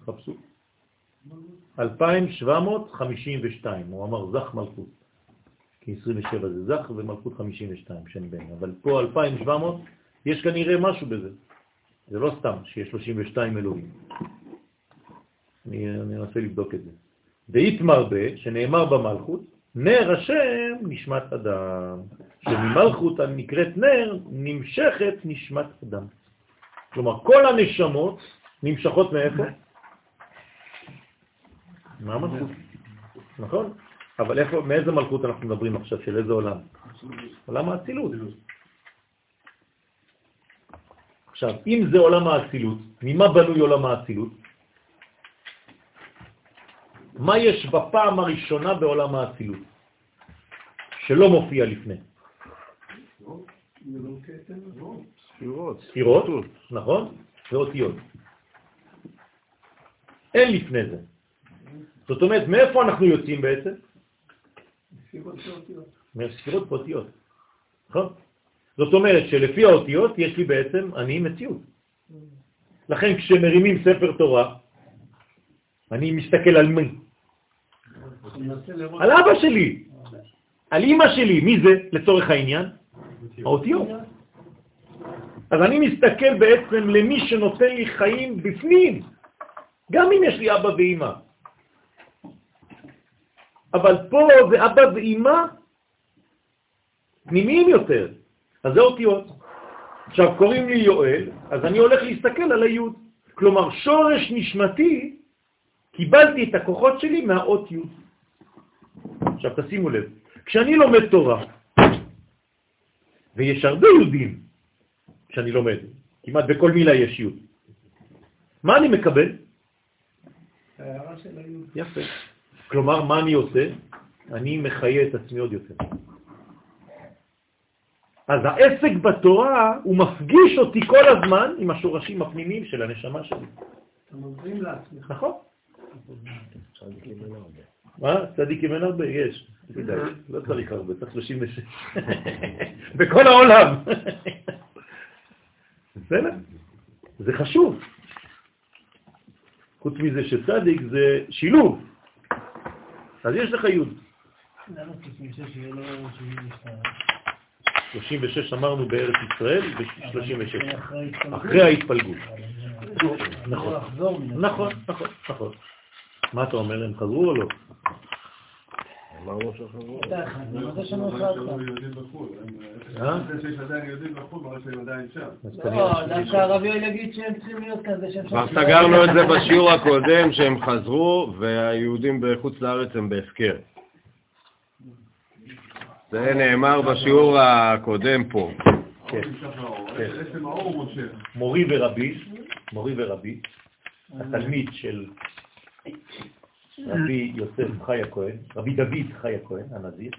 חפשו. 0.05 0.35
2752, 1.79 3.87
הוא 3.87 4.05
אמר 4.05 4.31
זך 4.31 4.53
מלכות. 4.53 4.89
כי 5.81 5.95
27 6.01 6.49
זה 6.49 6.65
זך 6.65 6.89
ומלכות 6.89 7.33
52, 7.33 8.07
שם 8.07 8.31
בן. 8.31 8.51
אבל 8.59 8.75
פה 8.81 9.01
2700, 9.01 9.81
יש 10.25 10.41
כנראה 10.41 10.79
משהו 10.79 11.07
בזה. 11.07 11.29
זה 12.07 12.19
לא 12.19 12.35
סתם 12.39 12.55
שיש 12.65 12.89
32 12.89 13.57
אלוהים. 13.57 13.89
אני 15.67 15.89
אנסה 15.89 16.39
לבדוק 16.39 16.73
את 16.73 16.83
זה. 16.83 16.91
דאית 17.49 17.81
מרבה, 17.81 18.37
שנאמר 18.37 18.85
במלכות, 18.85 19.41
נר 19.75 20.11
השם 20.11 20.73
נשמת 20.81 21.33
אדם, 21.33 21.97
שממלכות 22.39 23.19
הנקראת 23.19 23.77
נר 23.77 24.19
נמשכת 24.31 25.15
נשמת 25.25 25.65
אדם. 25.83 26.03
כלומר, 26.93 27.19
כל 27.23 27.45
הנשמות 27.45 28.19
נמשכות 28.63 29.13
מאיפה? 29.13 29.43
מהמלכות. 31.99 32.49
נכון? 33.39 33.73
אבל 34.19 34.39
איפה, 34.39 34.61
מאיזה 34.61 34.91
מלכות 34.91 35.25
אנחנו 35.25 35.47
מדברים 35.47 35.75
עכשיו? 35.75 36.01
של 36.01 36.17
איזה 36.17 36.33
עולם? 36.33 36.57
עולם 37.45 37.69
האצילות. 37.69 38.11
עכשיו, 41.37 41.53
אם 41.67 41.79
זה 41.91 41.97
עולם 41.99 42.27
האצילות, 42.27 42.77
ממה 43.01 43.27
בנוי 43.33 43.59
עולם 43.59 43.85
האצילות? 43.85 44.33
מה 47.13 47.37
יש 47.37 47.65
בפעם 47.65 48.19
הראשונה 48.19 48.73
בעולם 48.73 49.15
האצילות, 49.15 49.61
שלא 51.05 51.29
מופיע 51.29 51.65
לפני? 51.65 51.97
ספירות, 55.89 56.25
נכון? 56.71 57.15
ואותיות. 57.51 57.95
אין 60.33 60.47
לפני 60.53 60.89
זה. 60.89 60.99
זאת 62.07 62.21
אומרת, 62.21 62.47
מאיפה 62.47 62.83
אנחנו 62.83 63.05
יוצאים 63.05 63.41
בעצם? 63.41 63.73
מספירות 66.15 66.71
ואותיות. 66.71 67.07
נכון? 67.89 68.26
זאת 68.77 68.93
אומרת 68.93 69.29
שלפי 69.29 69.65
האותיות 69.65 70.13
יש 70.17 70.37
לי 70.37 70.43
בעצם 70.43 70.95
אני 70.95 71.19
מציאות. 71.19 71.61
לכן 72.89 73.17
כשמרימים 73.17 73.83
ספר 73.83 74.11
תורה, 74.17 74.55
אני 75.91 76.11
מסתכל 76.11 76.55
על 76.57 76.67
מי? 76.67 76.89
על 78.99 79.11
אבא 79.11 79.39
שלי, 79.41 79.83
על 80.69 80.83
אמא 80.83 81.05
שלי. 81.15 81.41
מי 81.41 81.59
זה 81.63 81.71
לצורך 81.91 82.29
העניין? 82.29 82.65
האותיות. 83.45 83.87
אז 85.51 85.59
אני 85.61 85.79
מסתכל 85.79 86.37
בעצם 86.39 86.89
למי 86.89 87.19
שנותן 87.27 87.71
לי 87.75 87.85
חיים 87.85 88.43
בפנים, 88.43 89.01
גם 89.91 90.11
אם 90.11 90.21
יש 90.23 90.35
לי 90.39 90.51
אבא 90.55 90.69
ואמא. 90.77 91.11
אבל 93.73 93.95
פה 94.09 94.27
זה 94.49 94.65
אבא 94.65 94.81
ואמא 94.95 95.37
פנימיים 97.27 97.69
יותר, 97.69 98.07
אז 98.63 98.73
זה 98.73 98.79
אותיות. 98.79 99.25
עכשיו 100.07 100.35
קוראים 100.37 100.69
לי 100.69 100.77
יואל, 100.77 101.29
אז 101.51 101.65
אני 101.65 101.77
הולך 101.77 102.03
להסתכל 102.03 102.51
על 102.51 102.63
היוד. 102.63 102.93
כלומר, 103.33 103.71
שורש 103.71 104.31
נשמתי, 104.31 105.17
קיבלתי 105.91 106.43
את 106.43 106.55
הכוחות 106.55 106.99
שלי 106.99 107.21
מהאות 107.25 107.71
יוד. 107.71 107.89
עכשיו 109.21 109.51
תשימו 109.55 109.89
לב, 109.89 110.05
כשאני 110.45 110.75
לומד 110.75 111.09
תורה, 111.09 111.45
ויש 113.35 113.65
הרבה 113.65 113.87
יהודים 113.87 114.39
כשאני 115.29 115.51
לומד, 115.51 115.77
כמעט 116.23 116.45
בכל 116.45 116.71
מילה 116.71 116.93
יש 116.95 117.19
יוד, 117.19 117.37
מה 118.63 118.77
אני 118.77 118.87
מקבל? 118.87 119.29
ההערה 120.79 121.17
של 121.17 121.37
היוד. 121.37 121.69
יפה. 121.75 122.01
כלומר, 122.67 123.03
מה 123.03 123.19
אני 123.19 123.33
עושה? 123.33 123.69
אני 124.31 124.57
מחיה 124.57 125.07
את 125.07 125.15
עצמי 125.15 125.39
עוד 125.39 125.53
יותר. 125.53 125.75
אז 128.27 128.41
העסק 128.43 128.91
בתורה 129.01 129.77
הוא 129.83 129.97
מפגיש 129.97 130.57
אותי 130.57 130.79
כל 130.87 131.07
הזמן 131.07 131.53
עם 131.57 131.71
השורשים 131.71 132.21
הפנימיים 132.21 132.65
של 132.65 132.81
הנשמה 132.81 133.23
שלי. 133.23 133.45
אתה 134.07 134.17
מזרים 134.17 134.61
לעצמך. 134.61 135.11
נכון. 135.11 135.31
מה? 137.97 138.15
צדיק 138.35 138.63
עם 138.63 138.73
אין 138.73 138.83
הרבה? 138.83 139.05
יש. 139.05 139.47
לא 140.29 140.39
צריך 140.47 140.71
הרבה, 140.71 140.93
צריך 140.99 141.13
36. 141.13 141.59
בכל 142.99 143.27
העולם. 143.27 143.75
בסדר? 145.95 146.31
זה 147.19 147.33
חשוב. 147.33 147.79
חוץ 149.79 149.93
מזה 149.99 150.23
שצדיק 150.23 150.81
זה 150.91 151.25
שילוב. 151.29 151.83
אז 153.23 153.35
יש 153.35 153.51
לך 153.51 153.63
י'. 153.63 153.79
למה 157.95 158.03
36 158.03 158.37
יהיה 158.37 158.47
לא 158.51 158.51
72? 158.51 158.51
36 158.51 158.53
אמרנו 158.53 158.87
בארץ 158.87 159.15
ישראל 159.35 159.61
ו-36. 159.61 161.35
אחרי 161.35 161.61
ההתפלגות. 161.61 162.17
לא 163.03 163.15
נכון. 163.47 163.73
מן 164.29 164.45
נכון, 164.45 164.73
נכון, 164.87 165.07
נכון. 165.29 165.51
מה 166.33 166.43
אתה 166.43 166.57
אומר, 166.57 166.83
הם 166.83 166.93
חזרו 166.95 167.25
או 167.25 167.35
לא? 167.35 167.47
אמרנו 169.23 169.53
שחזרו. 169.53 170.01
וזה 170.53 170.85
שם 170.85 171.03
אחד. 171.03 171.31
אה? 173.01 173.19
זה 173.27 173.41
שיש 173.41 173.59
עדיין 173.59 173.85
יהודים 173.85 174.13
בחו"ל, 174.15 174.43
מראה 174.43 174.59
שהם 174.63 174.79
עדיין 174.79 175.07
שם. 175.13 175.27
אז 175.45 175.59
לא, 175.65 176.05
דווקא 176.07 176.37
הרב 176.37 176.65
יואל 176.65 176.83
יגיד 176.83 177.13
שהם 177.13 177.33
צריכים 177.33 177.57
להיות 177.61 177.79
כזה 177.85 178.11
שהם 178.11 178.27
כבר 178.27 178.47
סגרנו 178.47 179.03
את 179.03 179.09
זה 179.13 179.25
בשיעור 179.25 179.71
הקודם, 179.71 180.31
שהם 180.31 180.61
חזרו, 180.61 181.33
והיהודים 181.39 182.21
בחוץ 182.21 182.61
לארץ 182.61 182.95
הם 182.95 183.09
בהפקר. 183.09 183.55
זה 186.11 186.33
נאמר 186.33 186.81
בשיעור 186.81 187.39
הקודם 187.39 188.29
פה. 188.29 188.51
כן. 189.07 189.21
כן. 189.97 190.11
מורי 191.35 191.65
ורבי, 191.69 192.23
מורי 192.73 192.93
ורבי, 192.97 193.41
התלמיד 194.19 194.69
של 194.71 195.09
רבי 196.87 197.31
יוסף 197.35 197.83
חי 197.85 198.01
הכהן, 198.01 198.37
רבי 198.55 198.73
דוד 198.73 199.13
חי 199.21 199.35
הכהן, 199.35 199.65
הנזיר, 199.71 200.11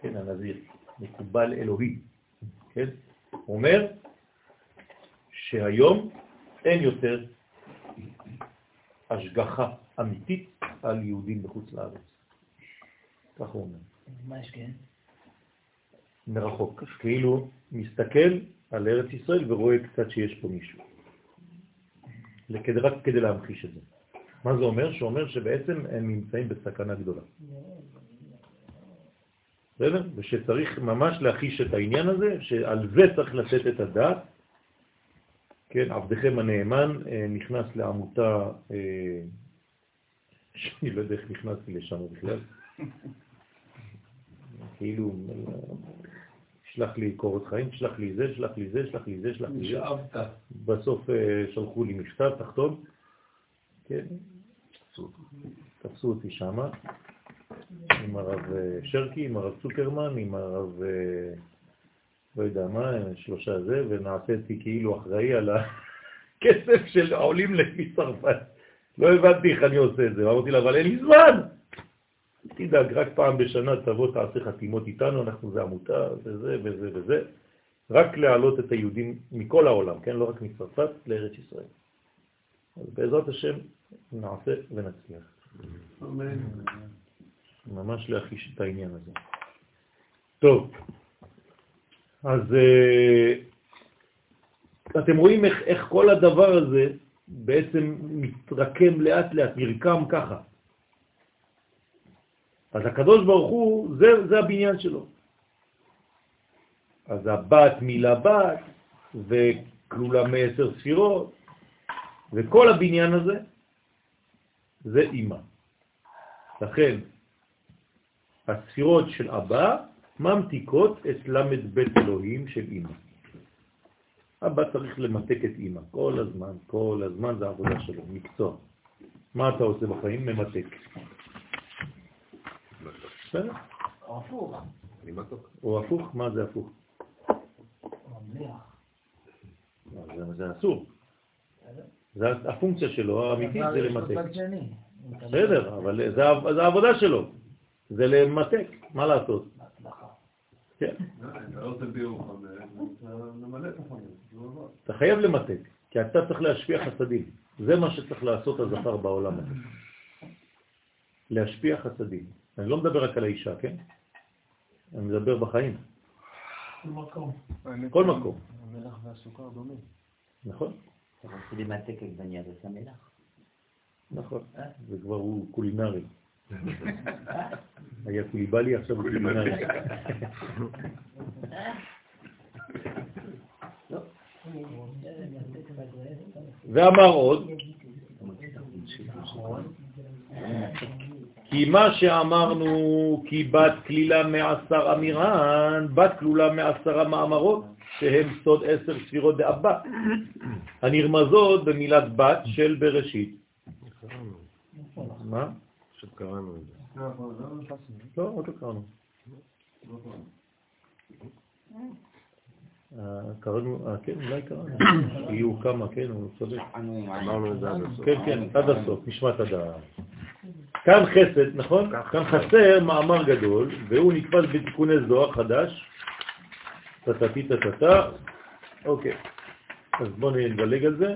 כן, 0.00 0.16
הנזיר, 0.16 0.56
מקובל 0.98 1.52
אלוהי, 1.52 1.98
כן, 2.74 2.86
הוא 3.30 3.56
אומר 3.56 3.86
שהיום 5.30 6.10
אין 6.64 6.82
יותר 6.82 7.24
השגחה 9.10 9.70
אמיתית 10.00 10.60
על 10.82 11.02
יהודים 11.04 11.42
בחוץ 11.42 11.72
לארץ. 11.72 12.00
כך 13.38 13.48
הוא 13.48 13.62
אומר. 13.62 13.91
מה 14.28 14.36
כן? 14.52 14.70
מרחוק, 16.26 16.84
כאילו 16.98 17.50
מסתכל 17.72 18.38
על 18.70 18.88
ארץ 18.88 19.12
ישראל 19.12 19.52
ורואה 19.52 19.76
קצת 19.78 20.10
שיש 20.10 20.34
פה 20.34 20.48
מישהו. 20.48 20.78
רק 22.82 22.92
כדי 23.04 23.20
להמחיש 23.20 23.64
את 23.64 23.74
זה. 23.74 23.80
מה 24.44 24.56
זה 24.56 24.62
אומר? 24.62 24.92
שאומר 24.92 25.28
שבעצם 25.28 25.86
הם 25.90 26.08
נמצאים 26.08 26.48
בסכנה 26.48 26.94
גדולה. 26.94 27.22
בסדר? 29.74 30.08
ושצריך 30.14 30.78
ממש 30.78 31.16
להחיש 31.20 31.60
את 31.60 31.74
העניין 31.74 32.08
הזה, 32.08 32.36
שעל 32.40 32.88
זה 32.88 33.02
צריך 33.16 33.34
לתת 33.34 33.66
את 33.66 33.80
הדעת. 33.80 34.18
כן, 35.68 35.90
עבדכם 35.90 36.38
הנאמן 36.38 36.98
אה, 37.06 37.26
נכנס 37.28 37.66
לעמותה 37.76 38.50
אה, 38.70 38.76
שאני 40.54 40.90
לא 40.90 41.00
יודע 41.00 41.14
איך 41.14 41.30
נכנסתי 41.30 41.72
לשם 41.72 41.96
בכלל. 42.12 42.40
כאילו, 44.82 45.14
שלח 46.64 46.98
לי 46.98 47.12
קורות 47.12 47.46
חיים, 47.46 47.72
שלח 47.72 47.98
לי 47.98 48.14
זה, 48.14 48.34
שלח 48.34 48.50
לי 48.56 48.68
זה, 48.68 48.86
שלח 48.86 49.06
לי 49.06 49.20
זה, 49.20 49.34
שלח 49.34 49.50
לי 49.50 49.72
זה. 49.72 49.78
נשאבת. 49.78 50.16
בסוף 50.66 51.10
אה, 51.10 51.44
שלחו 51.54 51.84
לי 51.84 51.92
מכתב 51.92 52.30
תחתון, 52.38 52.80
כן, 53.88 54.04
תפסו 55.82 56.08
אותי 56.08 56.30
שם, 56.30 56.58
עם 58.04 58.16
הרב 58.16 58.52
אה, 58.52 58.78
שרקי, 58.82 59.24
עם 59.24 59.36
הרב 59.36 59.54
צוקרמן, 59.62 60.18
עם 60.18 60.34
הרב, 60.34 60.82
אה, 60.82 61.34
לא 62.36 62.42
יודע 62.42 62.66
מה, 62.66 62.92
שלושה 63.16 63.60
זה, 63.62 63.84
ונעשיתי 63.88 64.58
כאילו 64.60 64.98
אחראי 64.98 65.34
על 65.34 65.50
הכסף 65.50 66.86
של 66.94 67.14
העולים 67.14 67.54
לפי 67.54 67.92
צרפת. 67.92 68.36
לא 68.98 69.12
הבנתי 69.14 69.52
איך 69.52 69.62
אני 69.62 69.76
עושה 69.76 70.06
את 70.06 70.14
זה, 70.14 70.22
אמרתי 70.22 70.50
לה, 70.50 70.58
אבל 70.58 70.76
אין 70.76 70.86
לי 70.86 70.98
זמן. 70.98 71.40
תדאג, 72.68 72.92
רק 72.92 73.08
פעם 73.14 73.38
בשנה 73.38 73.76
תבוא, 73.84 74.12
תעשה 74.14 74.44
חתימות 74.44 74.86
איתנו, 74.86 75.22
אנחנו 75.22 75.50
זה 75.50 75.62
עמותה, 75.62 76.08
וזה 76.24 76.56
וזה 76.64 76.90
וזה. 76.94 77.22
רק 77.90 78.16
להעלות 78.16 78.60
את 78.60 78.72
היהודים 78.72 79.18
מכל 79.32 79.66
העולם, 79.66 80.00
כן? 80.00 80.16
לא 80.16 80.28
רק 80.28 80.42
מצרפת, 80.42 80.90
לארץ 81.06 81.32
ישראל. 81.32 81.70
אז 82.76 82.86
בעזרת 82.94 83.28
השם 83.28 83.54
נעשה 84.12 84.54
ונצליח. 84.70 85.24
אמן. 86.02 86.38
ממש 87.66 88.10
להחיש 88.10 88.52
את 88.54 88.60
העניין 88.60 88.90
הזה. 88.94 89.12
טוב, 90.38 90.70
אז 92.24 92.54
אה, 92.54 93.34
אתם 94.98 95.16
רואים 95.16 95.44
איך, 95.44 95.62
איך 95.62 95.86
כל 95.88 96.10
הדבר 96.10 96.56
הזה 96.56 96.92
בעצם 97.28 97.96
מתרקם 98.00 99.00
לאט 99.00 99.34
לאט, 99.34 99.56
נרקם 99.56 100.04
ככה. 100.08 100.40
אז 102.72 102.82
הקדוש 102.86 103.24
ברוך 103.26 103.50
הוא, 103.50 103.96
זה, 103.96 104.26
זה 104.28 104.38
הבניין 104.38 104.78
שלו. 104.78 105.06
אז 107.06 107.26
הבת 107.26 107.82
מילה 107.82 108.14
בת, 108.14 108.60
וכלולה 109.14 110.24
מעשר 110.24 110.74
ספירות, 110.78 111.34
וכל 112.32 112.68
הבניין 112.68 113.12
הזה 113.12 113.36
זה 114.84 115.00
אימא. 115.00 115.36
לכן, 116.60 117.00
הספירות 118.48 119.10
של 119.10 119.30
אבא 119.30 119.76
ממתיקות 120.20 121.06
את 121.06 121.28
למד 121.28 121.74
בית 121.74 121.96
אלוהים 121.96 122.48
של 122.48 122.64
אימא. 122.70 122.92
אבא 124.42 124.62
צריך 124.72 125.00
למתק 125.00 125.38
את 125.44 125.54
אימא, 125.58 125.80
כל 125.90 126.18
הזמן, 126.18 126.56
כל 126.66 127.02
הזמן 127.06 127.38
זה 127.38 127.46
העבודה 127.46 127.80
שלו, 127.80 128.02
מקצוע. 128.08 128.56
מה 129.34 129.48
אתה 129.48 129.64
עושה 129.64 129.86
בחיים? 129.86 130.26
ממתק. 130.26 130.66
בסדר? 133.32 133.52
או 134.08 134.18
הפוך. 134.18 134.54
או 135.62 135.80
הפוך? 135.80 136.14
מה 136.14 136.30
זה 136.30 136.44
הפוך? 136.44 136.70
לא, 139.92 140.24
זה, 140.36 140.50
אסור. 140.58 140.86
זה 142.14 142.30
הפונקציה 142.44 142.88
שלו 142.88 143.24
האמיתית 143.24 143.62
זה 143.72 143.80
למתק. 143.80 144.14
בסדר, 145.16 145.78
אבל 145.78 146.14
זה, 146.14 146.62
העבודה 146.62 146.98
שלו, 147.00 147.30
זה 147.90 148.06
למתק, 148.06 148.66
מה 148.94 149.06
לעשות? 149.06 149.44
כן, 150.78 150.94
לא 154.32 154.40
עבר. 154.40 154.68
אתה 154.84 154.92
חייב 154.92 155.18
למתק, 155.18 155.58
כי 155.90 156.00
אתה 156.00 156.26
צריך 156.28 156.40
להשפיע 156.40 156.84
חסדים. 156.84 157.30
זה 157.58 157.76
מה 157.76 157.90
שצריך 157.90 158.24
לעשות 158.24 158.60
הזכר 158.60 158.96
בעולם 158.96 159.38
הזה. 159.38 159.54
להשפיע 161.30 161.76
חסדים. 161.76 162.41
אני 162.58 162.68
לא 162.68 162.76
מדבר 162.76 163.10
רק 163.10 163.16
על 163.16 163.24
האישה, 163.24 163.56
כן? 163.56 163.76
אני 164.94 165.04
מדבר 165.04 165.38
בחיים, 165.38 165.76
במקום. 166.84 167.32
כל 167.90 168.04
מקום, 168.04 168.38
המלח 168.62 168.98
והסוכר 169.04 169.48
דומים. 169.48 169.76
נכון? 170.44 170.72
אתה 171.20 171.28
רוצה 171.28 171.62
למתק 171.62 172.02
עגבניה 172.02 172.42
זה 172.42 172.68
מלח. 172.68 173.10
נכון, 174.10 174.42
זה 174.88 174.96
כבר 175.02 175.14
הוא 175.14 175.46
קולינרי. 175.52 176.02
היה 178.06 178.22
קוליבלי, 178.30 178.76
עכשיו 178.76 178.96
הוא 178.96 179.02
קולינרי. 179.04 179.52
ואמר 186.72 187.08
עוד, 187.08 187.48
כי 191.52 191.64
מה 191.64 191.94
שאמרנו, 191.94 192.72
כי 193.28 193.44
בת 193.44 193.72
כלילה 193.86 194.26
מעשר 194.26 194.92
אמירן, 194.96 195.86
בת 195.94 196.18
כלולה 196.18 196.52
מעשרה 196.52 197.08
מאמרות, 197.08 197.64
שהם 197.98 198.28
סוד 198.44 198.64
עשר 198.64 198.96
ספירות 199.06 199.36
דאבא, 199.36 199.78
הנרמזות 200.82 201.64
במילת 201.64 202.16
בת 202.16 202.38
של 202.44 202.76
בראשית. 202.80 203.36
מה? 205.24 205.48
פשוט 205.96 206.10
קראנו 206.14 206.56
את 206.56 206.66
זה. 206.66 207.00
לא, 208.16 208.22
עוד 208.34 208.48
לא 208.48 208.52
קראנו. 208.60 208.82
אה, 212.98 213.04
קראנו, 213.40 213.88
אה, 213.88 213.96
כן, 214.02 214.14
אולי 214.24 214.42
קראנו. 214.42 214.68
יהיו 215.30 215.60
כמה, 215.60 215.88
כן, 215.88 216.10
הוא 216.10 216.28
צודק. 216.38 216.58
אמרנו 216.74 217.52
את 217.52 217.60
זה 217.60 217.70
עד 217.70 217.80
הסוף. 217.82 218.04
כן, 218.04 218.14
כן, 218.26 218.38
עד 218.54 218.70
הסוף, 218.70 219.00
נשמע 219.06 219.30
את 219.30 219.40
הדעה. 219.40 219.72
כאן 220.84 221.04
חסד, 221.06 221.56
נכון? 221.56 221.92
כאן 222.10 222.24
חסר 222.24 222.80
מאמר 222.84 223.22
גדול, 223.22 223.70
והוא 223.88 224.12
נתפס 224.12 224.44
בתיקוני 224.52 224.94
זוהר 225.08 225.32
חדש. 225.32 225.86
טטטי 227.04 227.42
טטטה. 227.42 228.08
אוקיי. 228.84 229.12
אז 230.00 230.08
בואו 230.18 230.36
נדלג 230.36 230.84
על 230.84 230.96
זה. 230.96 231.14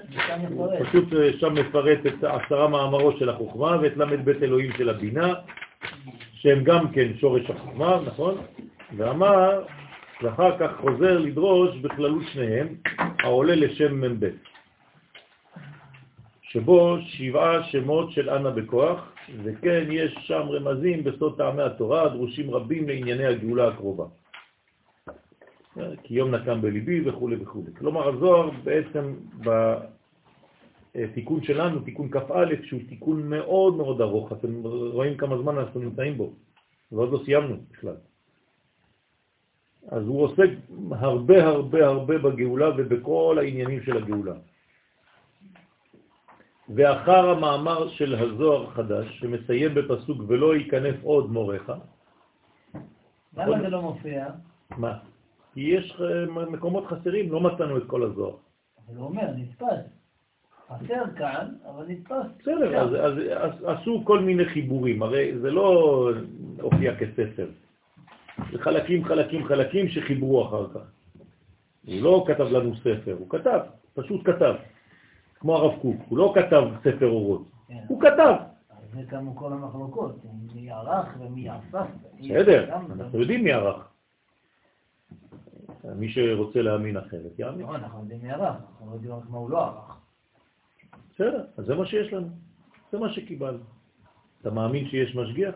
פשוט 0.84 1.12
אה, 1.12 1.30
שם 1.38 1.54
מפרט 1.54 1.98
את 2.06 2.24
עשרה 2.24 2.68
מאמרות 2.68 3.18
של 3.18 3.28
החוכמה 3.28 3.76
ואת 3.82 3.96
למד 3.96 4.24
בית 4.24 4.42
אלוהים 4.42 4.72
של 4.78 4.88
הבינה, 4.88 5.34
שהם 6.32 6.64
גם 6.64 6.92
כן 6.92 7.08
שורש 7.20 7.50
החוכמה, 7.50 8.00
נכון? 8.06 8.38
ואמר, 8.96 9.62
ואחר 10.22 10.58
כך 10.58 10.76
חוזר 10.80 11.18
לדרוש 11.18 11.76
בכללות 11.76 12.22
שניהם, 12.32 12.68
העולה 12.98 13.54
לשם 13.54 14.00
מ"ב, 14.00 14.28
שבו 16.42 16.98
שבעה 17.06 17.62
שמות 17.62 18.12
של 18.12 18.30
אנה 18.30 18.50
בכוח, 18.50 19.12
וכן 19.44 19.84
יש 19.90 20.18
שם 20.20 20.42
רמזים 20.48 21.04
בסוד 21.04 21.36
טעמי 21.36 21.62
התורה, 21.62 22.08
דרושים 22.08 22.50
רבים 22.50 22.88
לענייני 22.88 23.26
הגאולה 23.26 23.68
הקרובה. 23.68 24.04
כי 26.02 26.14
יום 26.14 26.34
נקם 26.34 26.60
בליבי 26.62 27.08
וכו' 27.08 27.30
וכו'. 27.40 27.62
כלומר, 27.78 28.08
הזוהר 28.08 28.50
בעצם 28.64 29.14
בתיקון 30.94 31.42
שלנו, 31.42 31.80
תיקון 31.80 32.08
כ"א, 32.10 32.44
שהוא 32.62 32.80
תיקון 32.88 33.28
מאוד 33.28 33.76
מאוד 33.76 34.00
ארוך, 34.00 34.32
אתם 34.32 34.62
רואים 34.64 35.16
כמה 35.16 35.38
זמן 35.38 35.58
אנחנו 35.58 35.80
נמצאים 35.80 36.16
בו, 36.16 36.32
ועוד 36.92 37.12
לא 37.12 37.20
סיימנו 37.24 37.56
בכלל. 37.72 37.96
אז 39.88 40.06
הוא 40.06 40.22
עוסק 40.22 40.48
הרבה 40.90 41.46
הרבה 41.46 41.86
הרבה 41.86 42.18
בגאולה 42.18 42.70
ובכל 42.76 43.36
העניינים 43.40 43.82
של 43.82 43.96
הגאולה. 43.96 44.34
ואחר 46.74 47.30
המאמר 47.30 47.88
של 47.88 48.14
הזוהר 48.14 48.64
החדש, 48.64 49.06
שמסיים 49.20 49.74
בפסוק 49.74 50.18
ולא 50.28 50.56
ייכנס 50.56 50.94
עוד 51.02 51.30
מורך, 51.30 51.70
למה 53.36 53.60
זה 53.60 53.68
לא 53.68 53.82
מופיע? 53.82 54.26
מה? 54.76 54.98
כי 55.54 55.60
יש 55.60 56.00
אה, 56.00 56.46
מקומות 56.46 56.86
חסרים, 56.86 57.32
לא 57.32 57.40
מצאנו 57.40 57.76
את 57.76 57.82
כל 57.86 58.02
הזוהר. 58.02 58.34
אבל 58.88 58.96
הוא 58.96 59.06
אומר, 59.06 59.30
נתפס. 59.36 59.86
חסר 60.68 61.02
כאן, 61.16 61.46
אבל 61.68 61.84
נתפס. 61.88 62.26
בסדר, 62.38 62.80
אז, 62.80 62.90
אז, 62.94 63.12
אז 63.36 63.52
עשו 63.64 64.02
כל 64.04 64.18
מיני 64.18 64.44
חיבורים, 64.44 65.02
הרי 65.02 65.38
זה 65.38 65.50
לא 65.50 66.10
הופיע 66.60 66.96
כספר. 66.96 67.48
זה 68.52 68.58
חלקים, 68.58 69.04
חלקים, 69.04 69.44
חלקים 69.44 69.88
שחיברו 69.88 70.48
אחר 70.48 70.66
כך. 70.74 70.86
הוא 71.86 72.02
לא 72.02 72.24
כתב 72.26 72.46
לנו 72.50 72.76
ספר, 72.76 73.16
הוא 73.18 73.30
כתב, 73.30 73.60
פשוט 73.94 74.20
כתב. 74.24 74.54
כמו 75.40 75.56
הרב 75.56 75.78
קוק, 75.82 75.96
הוא 76.08 76.18
לא 76.18 76.34
כתב 76.34 76.62
ספר 76.80 77.08
אורות, 77.08 77.44
כן. 77.68 77.74
הוא 77.88 78.00
כתב. 78.00 78.34
זה 78.94 79.02
קמו 79.08 79.36
כל 79.36 79.52
המחלוקות, 79.52 80.16
מי 80.54 80.70
ערך 80.70 81.06
ומי 81.20 81.48
אסף. 81.50 81.86
בסדר, 82.20 82.74
אנחנו 82.74 83.20
יודעים 83.20 83.44
מי 83.44 83.52
ערך. 83.52 83.88
מי 85.96 86.08
שרוצה 86.08 86.62
להאמין 86.62 86.96
אחרת, 86.96 87.38
יאמין. 87.38 87.66
לא, 87.66 87.76
אנחנו 87.76 88.00
יודעים 88.00 88.20
מי 88.22 88.30
ערך, 88.30 88.56
אנחנו 88.70 88.86
לא 88.90 88.94
יודעים 88.94 89.12
רק 89.12 89.30
מה 89.30 89.38
הוא 89.38 89.50
לא 89.50 89.64
ערך. 89.64 89.96
בסדר, 91.14 91.44
אז 91.56 91.64
זה 91.64 91.74
מה 91.74 91.86
שיש 91.86 92.12
לנו, 92.12 92.28
זה 92.92 92.98
מה 92.98 93.12
שקיבלנו. 93.12 93.58
אתה 94.40 94.50
מאמין 94.50 94.88
שיש 94.88 95.16
משגיח? 95.16 95.54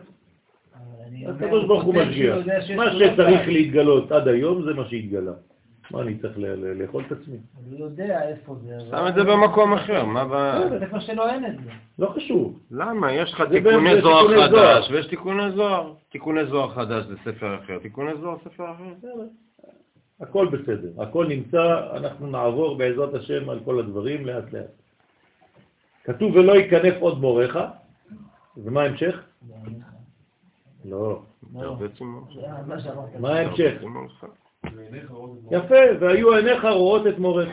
הקדוש 1.27 1.65
ברוך 1.65 1.83
הוא 1.83 1.93
כותב 1.93 2.05
משגיח. 2.09 2.37
מה 2.75 2.85
שצריך. 2.93 3.47
להתגלות 3.47 4.11
עד 4.11 4.27
היום 4.27 4.63
זה 4.63 4.73
מה 4.73 4.85
שהתגלה. 4.89 5.31
מה, 5.91 6.01
אני 6.01 6.17
צריך 6.17 6.33
לאכול 6.75 7.03
את 7.07 7.11
עצמי? 7.11 7.37
אני 7.67 7.79
יודע 7.79 8.29
איפה 8.29 8.55
זה. 8.55 8.79
שם 8.89 9.07
את 9.07 9.13
זה 9.13 9.23
במקום 9.23 9.73
אחר, 9.73 10.05
מה 10.05 10.25
ב... 10.25 10.79
זה 10.79 10.85
כבר 10.85 10.99
שלא 10.99 11.29
אין 11.29 11.45
את 11.45 11.63
זה. 11.63 11.71
לא 11.99 12.07
חשוב. 12.15 12.59
למה? 12.71 13.13
יש 13.13 13.33
לך 13.33 13.41
תיקוני 13.51 14.01
זוהר. 14.01 14.49
חדש, 14.49 14.91
ויש 14.91 15.05
תיקוני 15.07 15.51
זוהר. 15.51 15.93
תיקוני 16.09 16.45
זוהר 16.45 16.69
חדש 16.69 17.05
זה 17.05 17.15
ספר 17.25 17.55
אחר, 17.55 17.79
תיקוני 17.79 18.11
זוהר 18.21 18.37
ספר 18.43 18.71
אחר. 18.71 19.07
הכל 20.21 20.47
בסדר, 20.47 21.01
הכל 21.03 21.27
נמצא, 21.27 21.87
אנחנו 21.95 22.27
נעבור 22.27 22.77
בעזרת 22.77 23.13
השם 23.13 23.49
על 23.49 23.59
כל 23.65 23.79
הדברים 23.79 24.25
לאט 24.25 24.53
לאט. 24.53 24.71
כתוב 26.03 26.35
ולא 26.35 26.53
ייכנף 26.53 26.93
עוד 26.99 27.21
מורך, 27.21 27.57
ומה 28.57 28.81
ההמשך? 28.81 29.23
לא. 30.85 31.21
לא. 31.55 31.77
שאמרת. 32.79 33.19
מה 33.19 33.29
ההמשך? 33.29 33.83
יפה, 35.51 35.75
והיו 35.99 36.33
עיניך 36.33 36.65
רואות 36.65 37.07
את 37.07 37.19
מורך. 37.19 37.49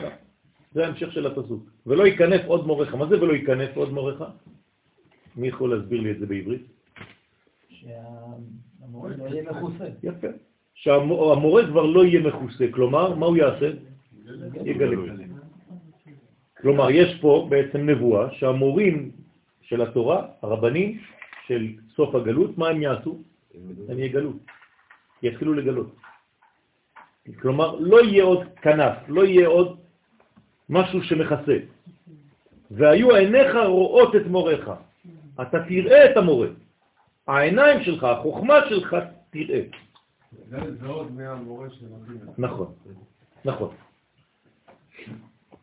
זה 0.72 0.84
ההמשך 0.86 1.12
של 1.12 1.26
הפסוק. 1.26 1.70
ולא 1.86 2.06
ייכנף 2.06 2.40
עוד 2.46 2.66
מורך. 2.66 2.94
מה 2.94 3.06
זה 3.06 3.22
ולא 3.22 3.32
ייכנף 3.32 3.76
עוד 3.76 3.92
מורך? 3.92 4.22
מי 5.36 5.48
יכול 5.48 5.76
להסביר 5.76 6.00
לי 6.00 6.10
את 6.10 6.18
זה 6.18 6.26
בעברית? 6.26 6.62
שהמורה 7.68 9.10
לא 9.18 9.24
יהיה 9.24 9.42
מכוסה. 9.50 9.84
יפה. 10.02 10.26
שהמורה 10.74 11.66
כבר 11.66 11.86
לא 11.86 12.04
יהיה 12.04 12.20
מכוסה, 12.20 12.64
כלומר, 12.70 13.14
מה 13.14 13.26
הוא 13.26 13.36
יעשה? 13.36 13.70
יגלה. 14.64 14.96
כלומר, 16.60 16.90
יש 16.90 17.18
פה 17.20 17.46
בעצם 17.50 17.90
נבואה 17.90 18.30
שהמורים 18.30 19.10
של 19.62 19.82
התורה, 19.82 20.26
הרבנים 20.42 20.98
של 21.46 21.66
סוף 21.96 22.14
הגלות, 22.14 22.58
מה 22.58 22.68
הם 22.68 22.82
יעשו? 22.82 23.18
הם 23.88 23.98
יגלו, 23.98 24.32
יתחילו 25.22 25.54
לגלות. 25.54 25.94
כלומר, 27.40 27.76
לא 27.80 28.04
יהיה 28.04 28.24
עוד 28.24 28.46
כנף, 28.62 28.96
לא 29.08 29.24
יהיה 29.24 29.48
עוד 29.48 29.76
משהו 30.68 31.02
שמכסה. 31.02 31.56
והיו 32.70 33.14
עיניך 33.14 33.54
רואות 33.66 34.16
את 34.16 34.26
מורך. 34.26 34.68
אתה 35.42 35.58
תראה 35.68 36.10
את 36.10 36.16
המורה. 36.16 36.48
העיניים 37.28 37.82
שלך, 37.82 38.04
החוכמה 38.04 38.54
שלך 38.68 38.96
תראה. 39.30 39.60
זה 40.48 40.56
לזהות 40.56 41.10
מהמורה 41.10 41.70
שמתאים. 41.70 42.20
נכון, 42.38 42.72
נכון. 43.44 43.70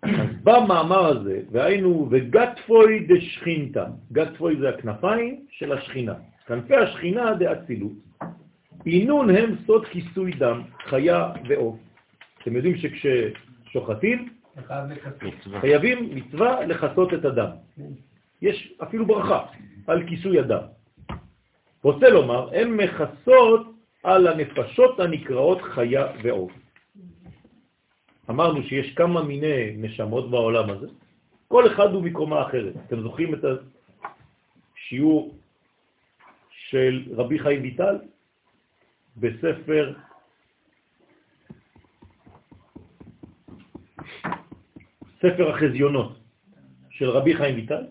אז 0.04 0.30
במאמר 0.44 1.06
הזה, 1.06 1.42
והיינו 1.52 2.08
וגטפוי 2.12 3.08
דשכינתא, 3.08 3.86
גטפוי 4.12 4.56
זה 4.60 4.70
הכנפיים 4.70 5.46
של 5.50 5.72
השכינה, 5.72 6.14
כנפי 6.48 6.76
השכינה 6.76 7.34
דאצילות, 7.34 7.92
עינון 8.86 9.30
הם 9.30 9.56
סוד 9.66 9.86
כיסוי 9.86 10.32
דם, 10.32 10.62
חיה 10.86 11.32
ועוף. 11.50 11.80
אתם 12.42 12.56
יודעים 12.56 12.76
שכששוחטים. 12.78 14.30
חייבים 15.62 16.16
מצווה 16.16 16.66
לחסות 16.66 17.14
את 17.14 17.26
הדם. 17.26 17.50
יש 18.42 18.74
אפילו 18.84 19.06
ברכה 19.06 19.46
על 19.88 20.08
כיסוי 20.08 20.40
הדם. 20.40 20.62
רוצה 21.84 22.10
לומר, 22.10 22.50
הן 22.56 22.70
מכסות 22.70 23.68
על 24.04 24.28
הנפשות 24.28 25.00
הנקראות 25.00 25.62
חיה 25.62 26.08
ועוף. 26.24 26.52
אמרנו 28.30 28.64
שיש 28.64 28.94
כמה 28.94 29.24
מיני 29.24 29.74
נשמות 29.78 30.32
בעולם 30.32 30.70
הזה, 30.70 30.88
כל 31.48 31.68
אחד 31.68 31.94
הוא 31.94 32.04
מקומה 32.04 32.42
אחרת. 32.42 32.74
אתם 32.88 33.02
זוכרים 33.02 33.34
את 33.34 33.46
השיעור 34.76 35.36
של 36.70 37.04
רבי 37.18 37.40
חיים 37.40 37.62
ויטל 37.62 37.98
בספר 39.18 39.94
ספר 45.18 45.50
החזיונות 45.50 46.20
של 46.90 47.10
רבי 47.10 47.36
חיים 47.36 47.56
ויטל? 47.56 47.84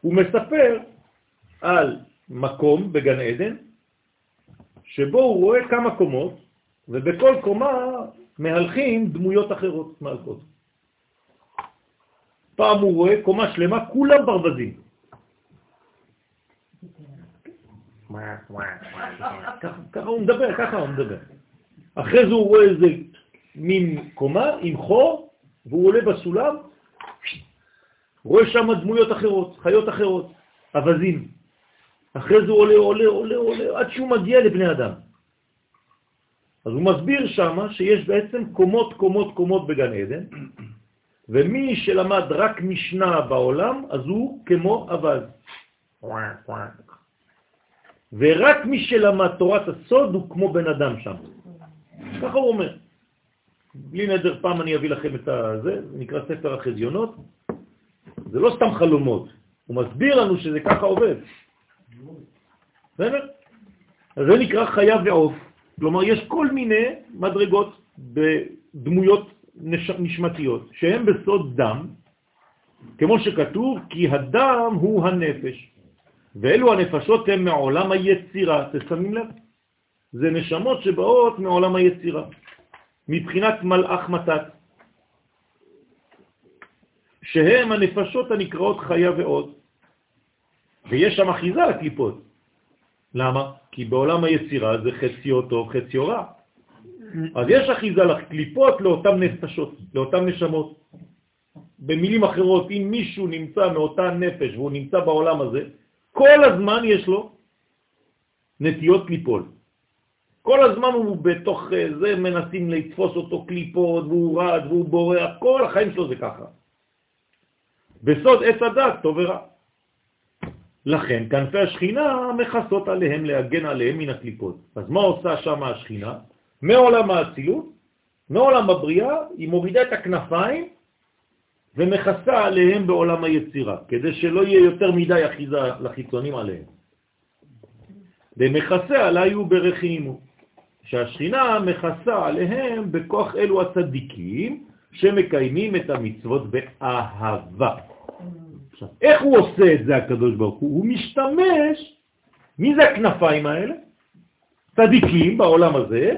הוא 0.00 0.14
מספר 0.14 0.78
על 1.60 1.98
מקום 2.28 2.92
בגן 2.92 3.20
עדן 3.20 3.56
שבו 4.84 5.22
הוא 5.22 5.40
רואה 5.40 5.68
כמה 5.68 5.96
קומות, 5.96 6.34
ובכל 6.88 7.36
קומה 7.42 7.70
מהלכים 8.38 9.12
דמויות 9.12 9.52
אחרות 9.52 10.02
מהלכות. 10.02 10.40
פעם 12.56 12.78
הוא 12.78 12.94
רואה 12.94 13.22
קומה 13.22 13.52
שלמה, 13.54 13.86
כולם 13.92 14.26
ברווזים. 14.26 14.80
ככה- 19.92 20.06
הוא 20.06 20.20
מדבר, 20.20 20.54
ככה 20.58 20.76
הוא 20.76 20.88
מדבר. 20.88 21.16
אחרי 21.94 22.26
זה 22.26 22.32
הוא 22.32 22.46
רואה 22.46 22.62
איזה 22.62 22.86
מין 23.54 24.10
קומה 24.14 24.50
עם 24.60 24.76
חור, 24.76 25.30
והוא 25.66 25.86
עולה 25.86 26.00
בסולם, 26.00 26.56
רואה 28.24 28.46
שם 28.46 28.68
דמויות 28.80 29.12
אחרות, 29.12 29.58
חיות 29.58 29.88
אחרות, 29.88 30.32
אבזים. 30.74 31.28
אחרי 32.14 32.46
זה 32.46 32.52
הוא 32.52 32.58
עולה, 32.60 32.74
עולה, 32.76 33.06
עולה, 33.06 33.36
עולה, 33.36 33.78
עד 33.78 33.90
שהוא 33.90 34.08
מגיע 34.08 34.40
לבני 34.40 34.70
אדם. 34.70 34.92
אז 36.66 36.72
הוא 36.72 36.82
מסביר 36.82 37.26
שם 37.28 37.58
שיש 37.70 38.06
בעצם 38.06 38.52
קומות, 38.52 38.94
קומות, 38.94 39.34
קומות 39.34 39.66
בגן 39.66 39.92
עדן, 39.92 40.24
ומי 41.28 41.76
שלמד 41.76 42.22
רק 42.30 42.60
משנה 42.60 43.20
בעולם, 43.20 43.84
אז 43.90 44.00
הוא 44.00 44.44
כמו 44.46 44.88
אבז. 44.94 45.22
ורק 48.12 48.64
מי 48.64 48.78
שלמד 48.78 49.30
תורת 49.38 49.68
הסוד 49.68 50.14
הוא 50.14 50.30
כמו 50.30 50.52
בן 50.52 50.66
אדם 50.66 51.00
שם. 51.00 51.14
ככה 52.22 52.38
הוא 52.38 52.48
אומר. 52.48 52.76
בלי 53.74 54.06
נדר, 54.06 54.38
פעם 54.40 54.60
אני 54.60 54.76
אביא 54.76 54.90
לכם 54.90 55.14
את 55.14 55.24
זה, 55.24 55.62
זה 55.62 55.98
נקרא 55.98 56.20
ספר 56.28 56.54
החזיונות. 56.54 57.16
זה 58.30 58.40
לא 58.40 58.52
סתם 58.56 58.74
חלומות, 58.74 59.28
הוא 59.66 59.76
מסביר 59.76 60.14
לנו 60.20 60.38
שזה 60.38 60.60
ככה 60.60 60.86
עובד. 60.86 61.14
בסדר? 62.94 63.26
אז 64.16 64.26
זה 64.26 64.38
נקרא 64.38 64.64
חיה 64.64 64.96
ועוף. 65.04 65.32
כלומר, 65.80 66.02
יש 66.02 66.24
כל 66.28 66.50
מיני 66.50 66.84
מדרגות 67.14 67.80
בדמויות 67.98 69.30
נש... 69.54 69.90
נשמתיות, 69.90 70.68
שהן 70.72 71.06
בסוד 71.06 71.56
דם, 71.56 71.86
כמו 72.98 73.18
שכתוב, 73.18 73.78
כי 73.90 74.08
הדם 74.08 74.76
הוא 74.80 75.06
הנפש. 75.06 75.70
ואלו 76.36 76.72
הנפשות 76.72 77.28
הן 77.28 77.44
מעולם 77.44 77.92
היצירה, 77.92 78.68
תשמים 78.72 79.14
לב? 79.14 79.26
זה 80.12 80.30
נשמות 80.30 80.82
שבאות 80.82 81.38
מעולם 81.38 81.76
היצירה, 81.76 82.24
מבחינת 83.08 83.62
מלאך 83.62 84.08
מתת, 84.08 84.42
שהם 87.22 87.72
הנפשות 87.72 88.30
הנקראות 88.30 88.78
חיה 88.80 89.10
ועוד. 89.10 89.54
ויש 90.90 91.16
שם 91.16 91.28
אחיזה 91.28 91.60
לקליפות. 91.60 92.22
למה? 93.14 93.52
כי 93.72 93.84
בעולם 93.84 94.24
היצירה 94.24 94.82
זה 94.82 94.90
חציו 94.92 95.42
טוב, 95.42 95.68
חציו 95.72 96.06
רע. 96.06 96.24
אז 97.34 97.46
יש 97.48 97.68
אחיזה 97.68 98.04
לקליפות 98.04 98.80
לאותן 98.80 99.22
נפשות, 99.22 99.74
לאותן 99.94 100.26
נשמות. 100.26 100.80
במילים 101.78 102.24
אחרות, 102.24 102.70
אם 102.70 102.88
מישהו 102.90 103.26
נמצא 103.26 103.72
מאותה 103.72 104.10
נפש 104.10 104.54
והוא 104.54 104.70
נמצא 104.70 105.00
בעולם 105.00 105.40
הזה, 105.40 105.62
כל 106.12 106.44
הזמן 106.44 106.82
יש 106.84 107.06
לו 107.06 107.32
נטיות 108.60 109.10
ליפול. 109.10 109.44
כל 110.42 110.70
הזמן 110.70 110.92
הוא 110.92 111.16
בתוך 111.16 111.72
אה, 111.72 111.88
זה, 112.00 112.16
מנסים 112.16 112.70
לתפוס 112.70 113.16
אותו 113.16 113.46
קליפות, 113.46 114.04
והוא 114.04 114.42
רד 114.42 114.62
והוא 114.66 114.88
בורח, 114.88 115.30
כל 115.38 115.64
החיים 115.64 115.92
שלו 115.92 116.08
זה 116.08 116.16
ככה. 116.16 116.44
בסוד 118.02 118.42
עץ 118.42 118.62
הדת, 118.62 118.94
טוב 119.02 119.16
ורע. 119.16 119.38
לכן 120.86 121.22
כנפי 121.30 121.58
השכינה 121.58 122.32
מכסות 122.32 122.88
עליהם 122.88 123.24
להגן 123.24 123.66
עליהם 123.66 123.98
מן 123.98 124.08
הקליפות. 124.08 124.56
אז 124.76 124.84
מה 124.88 125.00
עושה 125.00 125.36
שם 125.36 125.62
השכינה? 125.62 126.18
מעולם 126.62 127.10
האצילות, 127.10 127.66
מעולם 128.30 128.70
הבריאה, 128.70 129.16
היא 129.36 129.48
מורידה 129.48 129.82
את 129.82 129.92
הכנפיים 129.92 130.68
ומכסה 131.76 132.44
עליהם 132.44 132.86
בעולם 132.86 133.24
היצירה, 133.24 133.76
כדי 133.88 134.12
שלא 134.14 134.44
יהיה 134.44 134.60
יותר 134.60 134.92
מדי 134.92 135.26
אחיזה 135.26 135.58
לחיצונים 135.80 136.34
עליהם. 136.34 136.64
ומכסה 138.36 139.08
עליי 139.08 139.34
וברחימו, 139.34 140.20
שהשכינה 140.82 141.58
מכסה 141.58 142.26
עליהם 142.26 142.92
בכוח 142.92 143.36
אלו 143.36 143.60
הצדיקים 143.62 144.64
שמקיימים 144.92 145.76
את 145.76 145.90
המצוות 145.90 146.50
באהבה. 146.50 147.74
עכשיו, 148.72 148.88
איך 149.02 149.22
הוא 149.22 149.38
עושה 149.38 149.74
את 149.74 149.84
זה, 149.86 149.96
הקדוש 149.96 150.34
ברוך 150.34 150.58
הוא? 150.58 150.76
הוא 150.76 150.86
משתמש, 150.86 151.96
מי 152.58 152.74
זה 152.74 152.90
הכנפיים 152.90 153.46
האלה? 153.46 153.74
צדיקים 154.76 155.38
בעולם 155.38 155.76
הזה, 155.76 156.14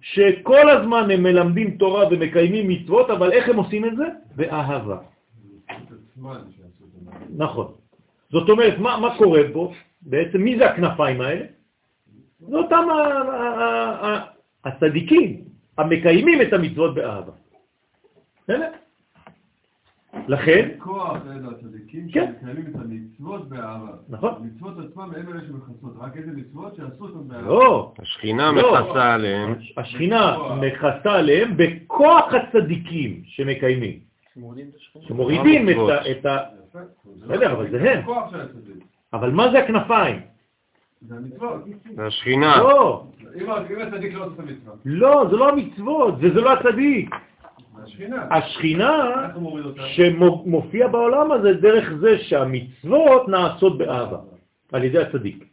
שכל 0.00 0.70
הזמן 0.70 1.10
הם 1.10 1.22
מלמדים 1.22 1.76
תורה 1.76 2.08
ומקיימים 2.10 2.68
מצוות, 2.68 3.10
אבל 3.10 3.32
איך 3.32 3.48
הם 3.48 3.56
עושים 3.56 3.84
את 3.84 3.96
זה? 3.96 4.04
באהבה. 4.36 4.98
נכון. 7.36 7.72
זאת 8.30 8.48
אומרת, 8.48 8.78
מה, 8.78 9.00
מה 9.00 9.18
קורה 9.18 9.40
פה? 9.52 9.72
בעצם 10.02 10.38
מי 10.40 10.58
זה 10.58 10.70
הכנפיים 10.70 11.20
האלה? 11.20 11.44
זה 12.40 12.56
אותם 12.56 12.84
הצדיקים, 14.64 15.44
המקיימים 15.78 16.42
את 16.42 16.52
המצוות 16.52 16.94
באהבה. 16.94 17.32
בסדר? 18.44 18.70
לכן... 20.28 20.68
כוח 20.78 21.16
לידע 21.28 21.48
הצדיקים 21.48 22.06
כן. 22.12 22.32
שמקיימים 22.40 22.66
את 22.70 22.80
המצוות 22.80 23.48
באהבה. 23.48 23.92
נכון. 24.08 24.34
המצוות 24.40 24.74
עצמם 24.90 25.02
הם 25.16 25.32
אלה 25.32 25.40
שמכסות, 25.46 25.94
רק 26.00 26.16
איזה 26.16 26.30
מצוות 26.34 26.76
שעשו 26.76 27.04
אותם 27.04 27.28
באהבה. 27.28 27.48
לא, 27.48 27.92
השכינה 27.98 28.52
לא. 28.52 28.84
מכסה 28.88 29.14
עליהם. 29.14 29.54
השכינה 29.76 30.36
מכסה 30.60 31.12
עליהם 31.12 31.52
בכוח 31.56 32.34
הצדיקים 32.34 33.22
שמקיימים, 33.24 33.98
שמורידים 35.00 35.68
את 35.68 35.74
המצוות. 35.76 36.26
ה- 36.26 36.38
בסדר, 37.24 37.52
אבל 37.52 37.70
זה 37.70 37.90
הם. 37.92 38.04
אבל 39.12 39.30
מה 39.30 39.50
זה 39.52 39.58
הכנפיים? 39.58 40.20
זה 41.02 41.14
המצוות. 41.16 41.62
זה 41.96 42.06
השכינה. 42.06 42.56
לא, 42.58 43.04
אם 43.40 43.50
הצדיק 43.50 44.14
לא 44.14 44.24
עושה 44.24 44.34
את 44.34 44.38
המצווה, 44.38 44.74
לא, 44.84 45.24
זה 45.30 45.36
לא 45.36 45.48
המצוות, 45.48 46.14
וזה 46.18 46.40
לא 46.40 46.52
הצדיק. 46.52 47.14
השכינה. 47.84 48.26
השכינה? 48.30 49.28
שמופיע 49.76 50.88
בעולם 50.88 51.32
הזה 51.32 51.52
דרך 51.52 51.92
זה 52.00 52.18
שהמצוות 52.18 53.28
נעשות 53.28 53.78
באהבה, 53.78 54.18
על 54.72 54.84
ידי 54.84 54.98
הצדיק. 54.98 55.44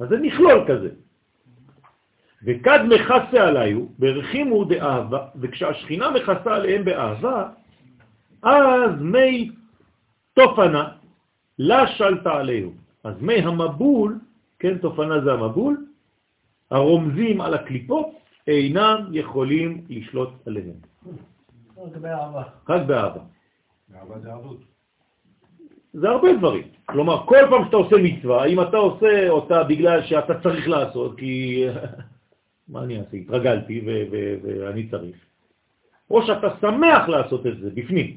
אז 0.00 0.08
זה 0.08 0.16
מכלול 0.18 0.64
כזה. 0.68 0.90
וכד 2.44 2.80
מכסה 2.88 3.48
עליו, 3.48 3.86
ברחימו 3.98 4.64
דאהבה, 4.64 5.26
וכשהשכינה 5.40 6.10
מכסה 6.10 6.54
עליהם 6.54 6.84
באהבה, 6.84 7.48
אז 8.42 8.90
מי 9.00 9.50
תופנה, 10.34 10.88
לה 11.58 11.86
שלטה 11.86 12.32
עליהו. 12.32 12.72
אז 13.04 13.14
מי 13.20 13.34
המבול, 13.34 14.18
כן, 14.58 14.78
תופנה 14.78 15.20
זה 15.20 15.32
המבול, 15.32 15.86
הרומזים 16.70 17.40
על 17.40 17.54
הקליפות, 17.54 18.06
אינם 18.46 18.96
יכולים 19.12 19.84
לשלוט 19.88 20.30
עליהם. 20.46 20.76
לגבי 21.86 22.08
אהבה. 22.08 22.42
רק 22.68 22.82
באהבה. 22.86 23.20
אהבה 23.94 24.18
זה 24.18 24.32
ערבות. 24.32 24.60
זה 25.92 26.08
הרבה 26.08 26.32
דברים. 26.32 26.68
כלומר, 26.86 27.26
כל 27.26 27.36
פעם 27.50 27.64
שאתה 27.64 27.76
עושה 27.76 27.96
מצווה, 28.02 28.44
אם 28.44 28.60
אתה 28.60 28.76
עושה 28.76 29.28
אותה 29.28 29.64
בגלל 29.64 30.02
שאתה 30.02 30.40
צריך 30.42 30.68
לעשות, 30.68 31.18
כי 31.18 31.64
מה 32.68 32.82
אני 32.82 32.98
אעשה? 32.98 33.16
התרגלתי 33.16 33.80
ואני 34.42 34.88
צריך. 34.88 35.16
או 36.10 36.26
שאתה 36.26 36.48
שמח 36.60 37.08
לעשות 37.08 37.46
את 37.46 37.58
זה 37.60 37.70
בפנים. 37.74 38.16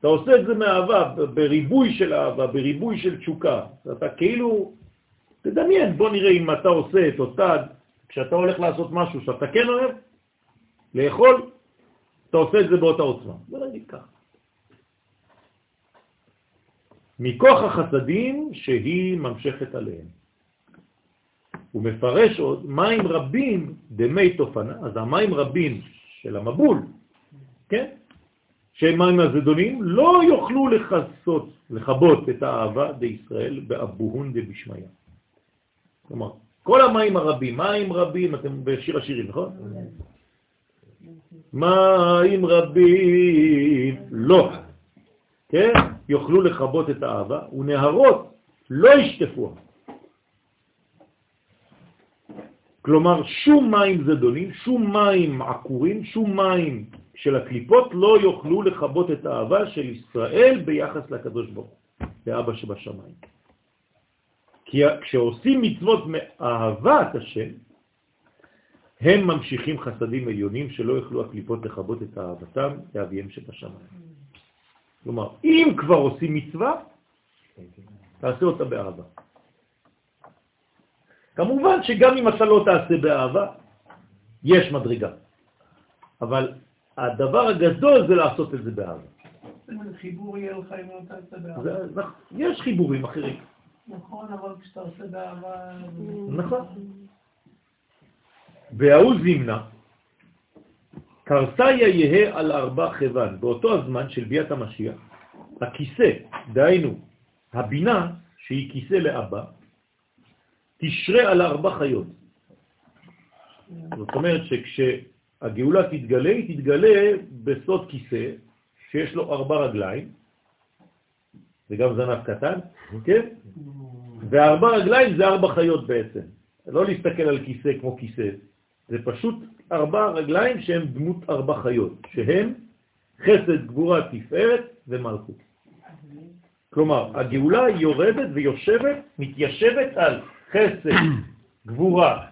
אתה 0.00 0.08
עושה 0.08 0.36
את 0.40 0.46
זה 0.46 0.54
מאהבה, 0.54 1.14
בריבוי 1.34 1.94
של 1.94 2.14
אהבה, 2.14 2.46
בריבוי 2.46 2.98
של 2.98 3.18
תשוקה. 3.18 3.66
אתה 3.92 4.08
כאילו, 4.08 4.72
תדמיין, 5.42 5.96
בוא 5.96 6.10
נראה 6.10 6.30
אם 6.30 6.50
אתה 6.50 6.68
עושה 6.68 7.08
את 7.08 7.18
אותה, 7.18 7.56
כשאתה 8.08 8.34
הולך 8.36 8.60
לעשות 8.60 8.88
משהו 8.92 9.20
שאתה 9.20 9.46
כן 9.46 9.68
אוהב, 9.68 9.90
לאכול, 10.94 11.50
אתה 12.34 12.42
עושה 12.42 12.60
את 12.60 12.68
זה 12.68 12.76
באותה 12.76 13.02
עוצמה. 13.02 13.32
בוא 13.48 13.66
נגיד 13.66 13.82
ככה. 13.88 14.06
מכוח 17.18 17.62
החסדים 17.62 18.50
שהיא 18.54 19.18
ממשכת 19.18 19.74
עליהם. 19.74 20.06
הוא 21.72 21.82
מפרש 21.82 22.40
עוד 22.40 22.66
מים 22.66 23.06
רבים 23.06 23.74
דמי 23.90 24.36
תופנה, 24.36 24.74
אז 24.82 24.96
המים 24.96 25.34
רבים 25.34 25.80
של 26.22 26.36
המבול, 26.36 26.78
כן? 27.68 27.86
שהם 28.72 28.98
מים 28.98 29.20
הזדונים, 29.20 29.82
לא 29.82 30.20
יוכלו 30.28 30.68
לחסות, 30.68 31.48
לכבות 31.70 32.28
את 32.28 32.42
האהבה 32.42 32.92
בישראל 32.92 33.60
באבוהון 33.66 34.32
דבשמיא. 34.32 34.86
כלומר, 36.08 36.30
כל 36.62 36.80
המים 36.80 37.16
הרבים, 37.16 37.56
מים 37.56 37.92
רבים, 37.92 38.34
אתם 38.34 38.64
בשיר 38.64 38.98
השירים, 38.98 39.26
נכון? 39.28 39.50
מים 41.54 42.46
רבים, 42.46 43.96
לא. 44.10 44.50
כן? 45.48 45.72
יוכלו 46.08 46.42
לכבות 46.42 46.90
את 46.90 47.02
האהבה, 47.02 47.40
ונהרות 47.52 48.34
לא 48.70 48.90
ישטפוה. 49.00 49.50
כלומר, 52.82 53.22
שום 53.24 53.70
מים 53.70 54.04
זדונים, 54.04 54.52
שום 54.52 54.96
מים 54.96 55.42
עקורים, 55.42 56.04
שום 56.04 56.36
מים 56.36 56.84
של 57.14 57.36
הקליפות 57.36 57.88
לא 57.92 58.18
יוכלו 58.20 58.62
לכבות 58.62 59.10
את 59.10 59.26
האהבה 59.26 59.70
של 59.70 59.86
ישראל 59.88 60.62
ביחס 60.64 61.10
לקדוש 61.10 61.50
ברוך 61.50 61.70
הוא, 61.98 62.08
לאבא 62.26 62.54
שבשמיים. 62.54 63.14
כי 64.64 64.82
כשעושים 65.00 65.62
מצוות 65.62 66.04
מאהבת 66.06 67.14
השם, 67.14 67.50
הם 69.04 69.26
ממשיכים 69.26 69.80
חסדים 69.80 70.28
עליונים 70.28 70.70
שלא 70.70 70.92
יוכלו 70.92 71.24
הקליפות 71.24 71.64
לכבות 71.64 72.02
את 72.02 72.18
אהבתם 72.18 72.70
לאביהם 72.94 73.30
שבשמיים. 73.30 73.86
כלומר, 75.02 75.28
אם 75.44 75.74
כבר 75.76 75.96
עושים 75.96 76.34
מצווה, 76.34 76.72
תעשה 78.20 78.44
אותה 78.44 78.64
באהבה. 78.64 79.02
כמובן 81.36 81.82
שגם 81.82 82.16
אם 82.16 82.28
אתה 82.28 82.44
לא 82.44 82.64
תעשה 82.64 82.96
באהבה, 82.96 83.46
יש 84.44 84.72
מדרגה. 84.72 85.10
אבל 86.22 86.52
הדבר 86.96 87.48
הגדול 87.48 88.06
זה 88.08 88.14
לעשות 88.14 88.54
את 88.54 88.64
זה 88.64 88.70
באהבה. 88.70 89.08
חיבור 90.00 90.38
יהיה 90.38 90.58
לך 90.58 90.72
אם 90.72 90.88
לא 90.88 91.00
תעשה 91.08 91.36
באהבה. 91.36 92.02
יש 92.32 92.60
חיבורים 92.60 93.04
אחרים. 93.04 93.36
נכון, 93.88 94.32
אבל 94.32 94.54
כשאתה 94.62 94.80
עושה 94.80 95.06
באהבה... 95.06 95.54
נכון. 96.28 96.66
וההוא 98.76 99.14
זימנה, 99.22 99.64
קרסיה 101.24 101.88
יהא 101.88 102.38
על 102.38 102.52
ארבע 102.52 102.90
חבן. 102.90 103.36
באותו 103.40 103.78
הזמן 103.78 104.10
של 104.10 104.24
ביאת 104.24 104.50
המשיח, 104.50 104.96
הכיסא, 105.60 106.10
דהיינו, 106.52 106.98
הבינה, 107.52 108.10
שהיא 108.36 108.70
כיסא 108.72 108.94
לאבא, 108.94 109.44
תשרה 110.78 111.30
על 111.30 111.42
ארבע 111.42 111.70
חיות. 111.78 112.06
זאת 113.96 114.14
אומרת 114.14 114.40
שכשהגאולה 114.44 115.82
תתגלה, 115.90 116.30
היא 116.30 116.56
תתגלה 116.56 117.16
בסוד 117.44 117.90
כיסא, 117.90 118.30
שיש 118.90 119.14
לו 119.14 119.32
ארבע 119.32 119.56
רגליים, 119.56 120.08
וגם 121.70 121.94
זנב 121.94 122.22
קטן, 122.24 122.58
כן? 123.04 123.28
וארבע 124.30 124.68
רגליים 124.68 125.16
זה 125.16 125.26
ארבע 125.26 125.48
חיות 125.54 125.86
בעצם. 125.86 126.20
לא 126.66 126.84
להסתכל 126.84 127.22
על 127.22 127.44
כיסא 127.44 127.70
כמו 127.80 127.96
כיסא, 127.96 128.28
זה 128.88 128.98
פשוט 129.04 129.34
ארבע 129.72 130.06
רגליים 130.06 130.60
שהן 130.60 130.86
דמות 130.86 131.30
ארבע 131.30 131.62
חיות, 131.62 132.06
שהן 132.12 132.54
חסד, 133.20 133.66
גבורה, 133.66 134.08
תפארת 134.12 134.64
ומלכות. 134.88 135.36
כלומר, 136.70 137.20
הגאולה 137.20 137.68
יורדת 137.68 138.28
ויושבת, 138.34 138.96
מתיישבת 139.18 139.96
על 139.96 140.20
חסד, 140.50 140.90
גבורה, 141.66 142.26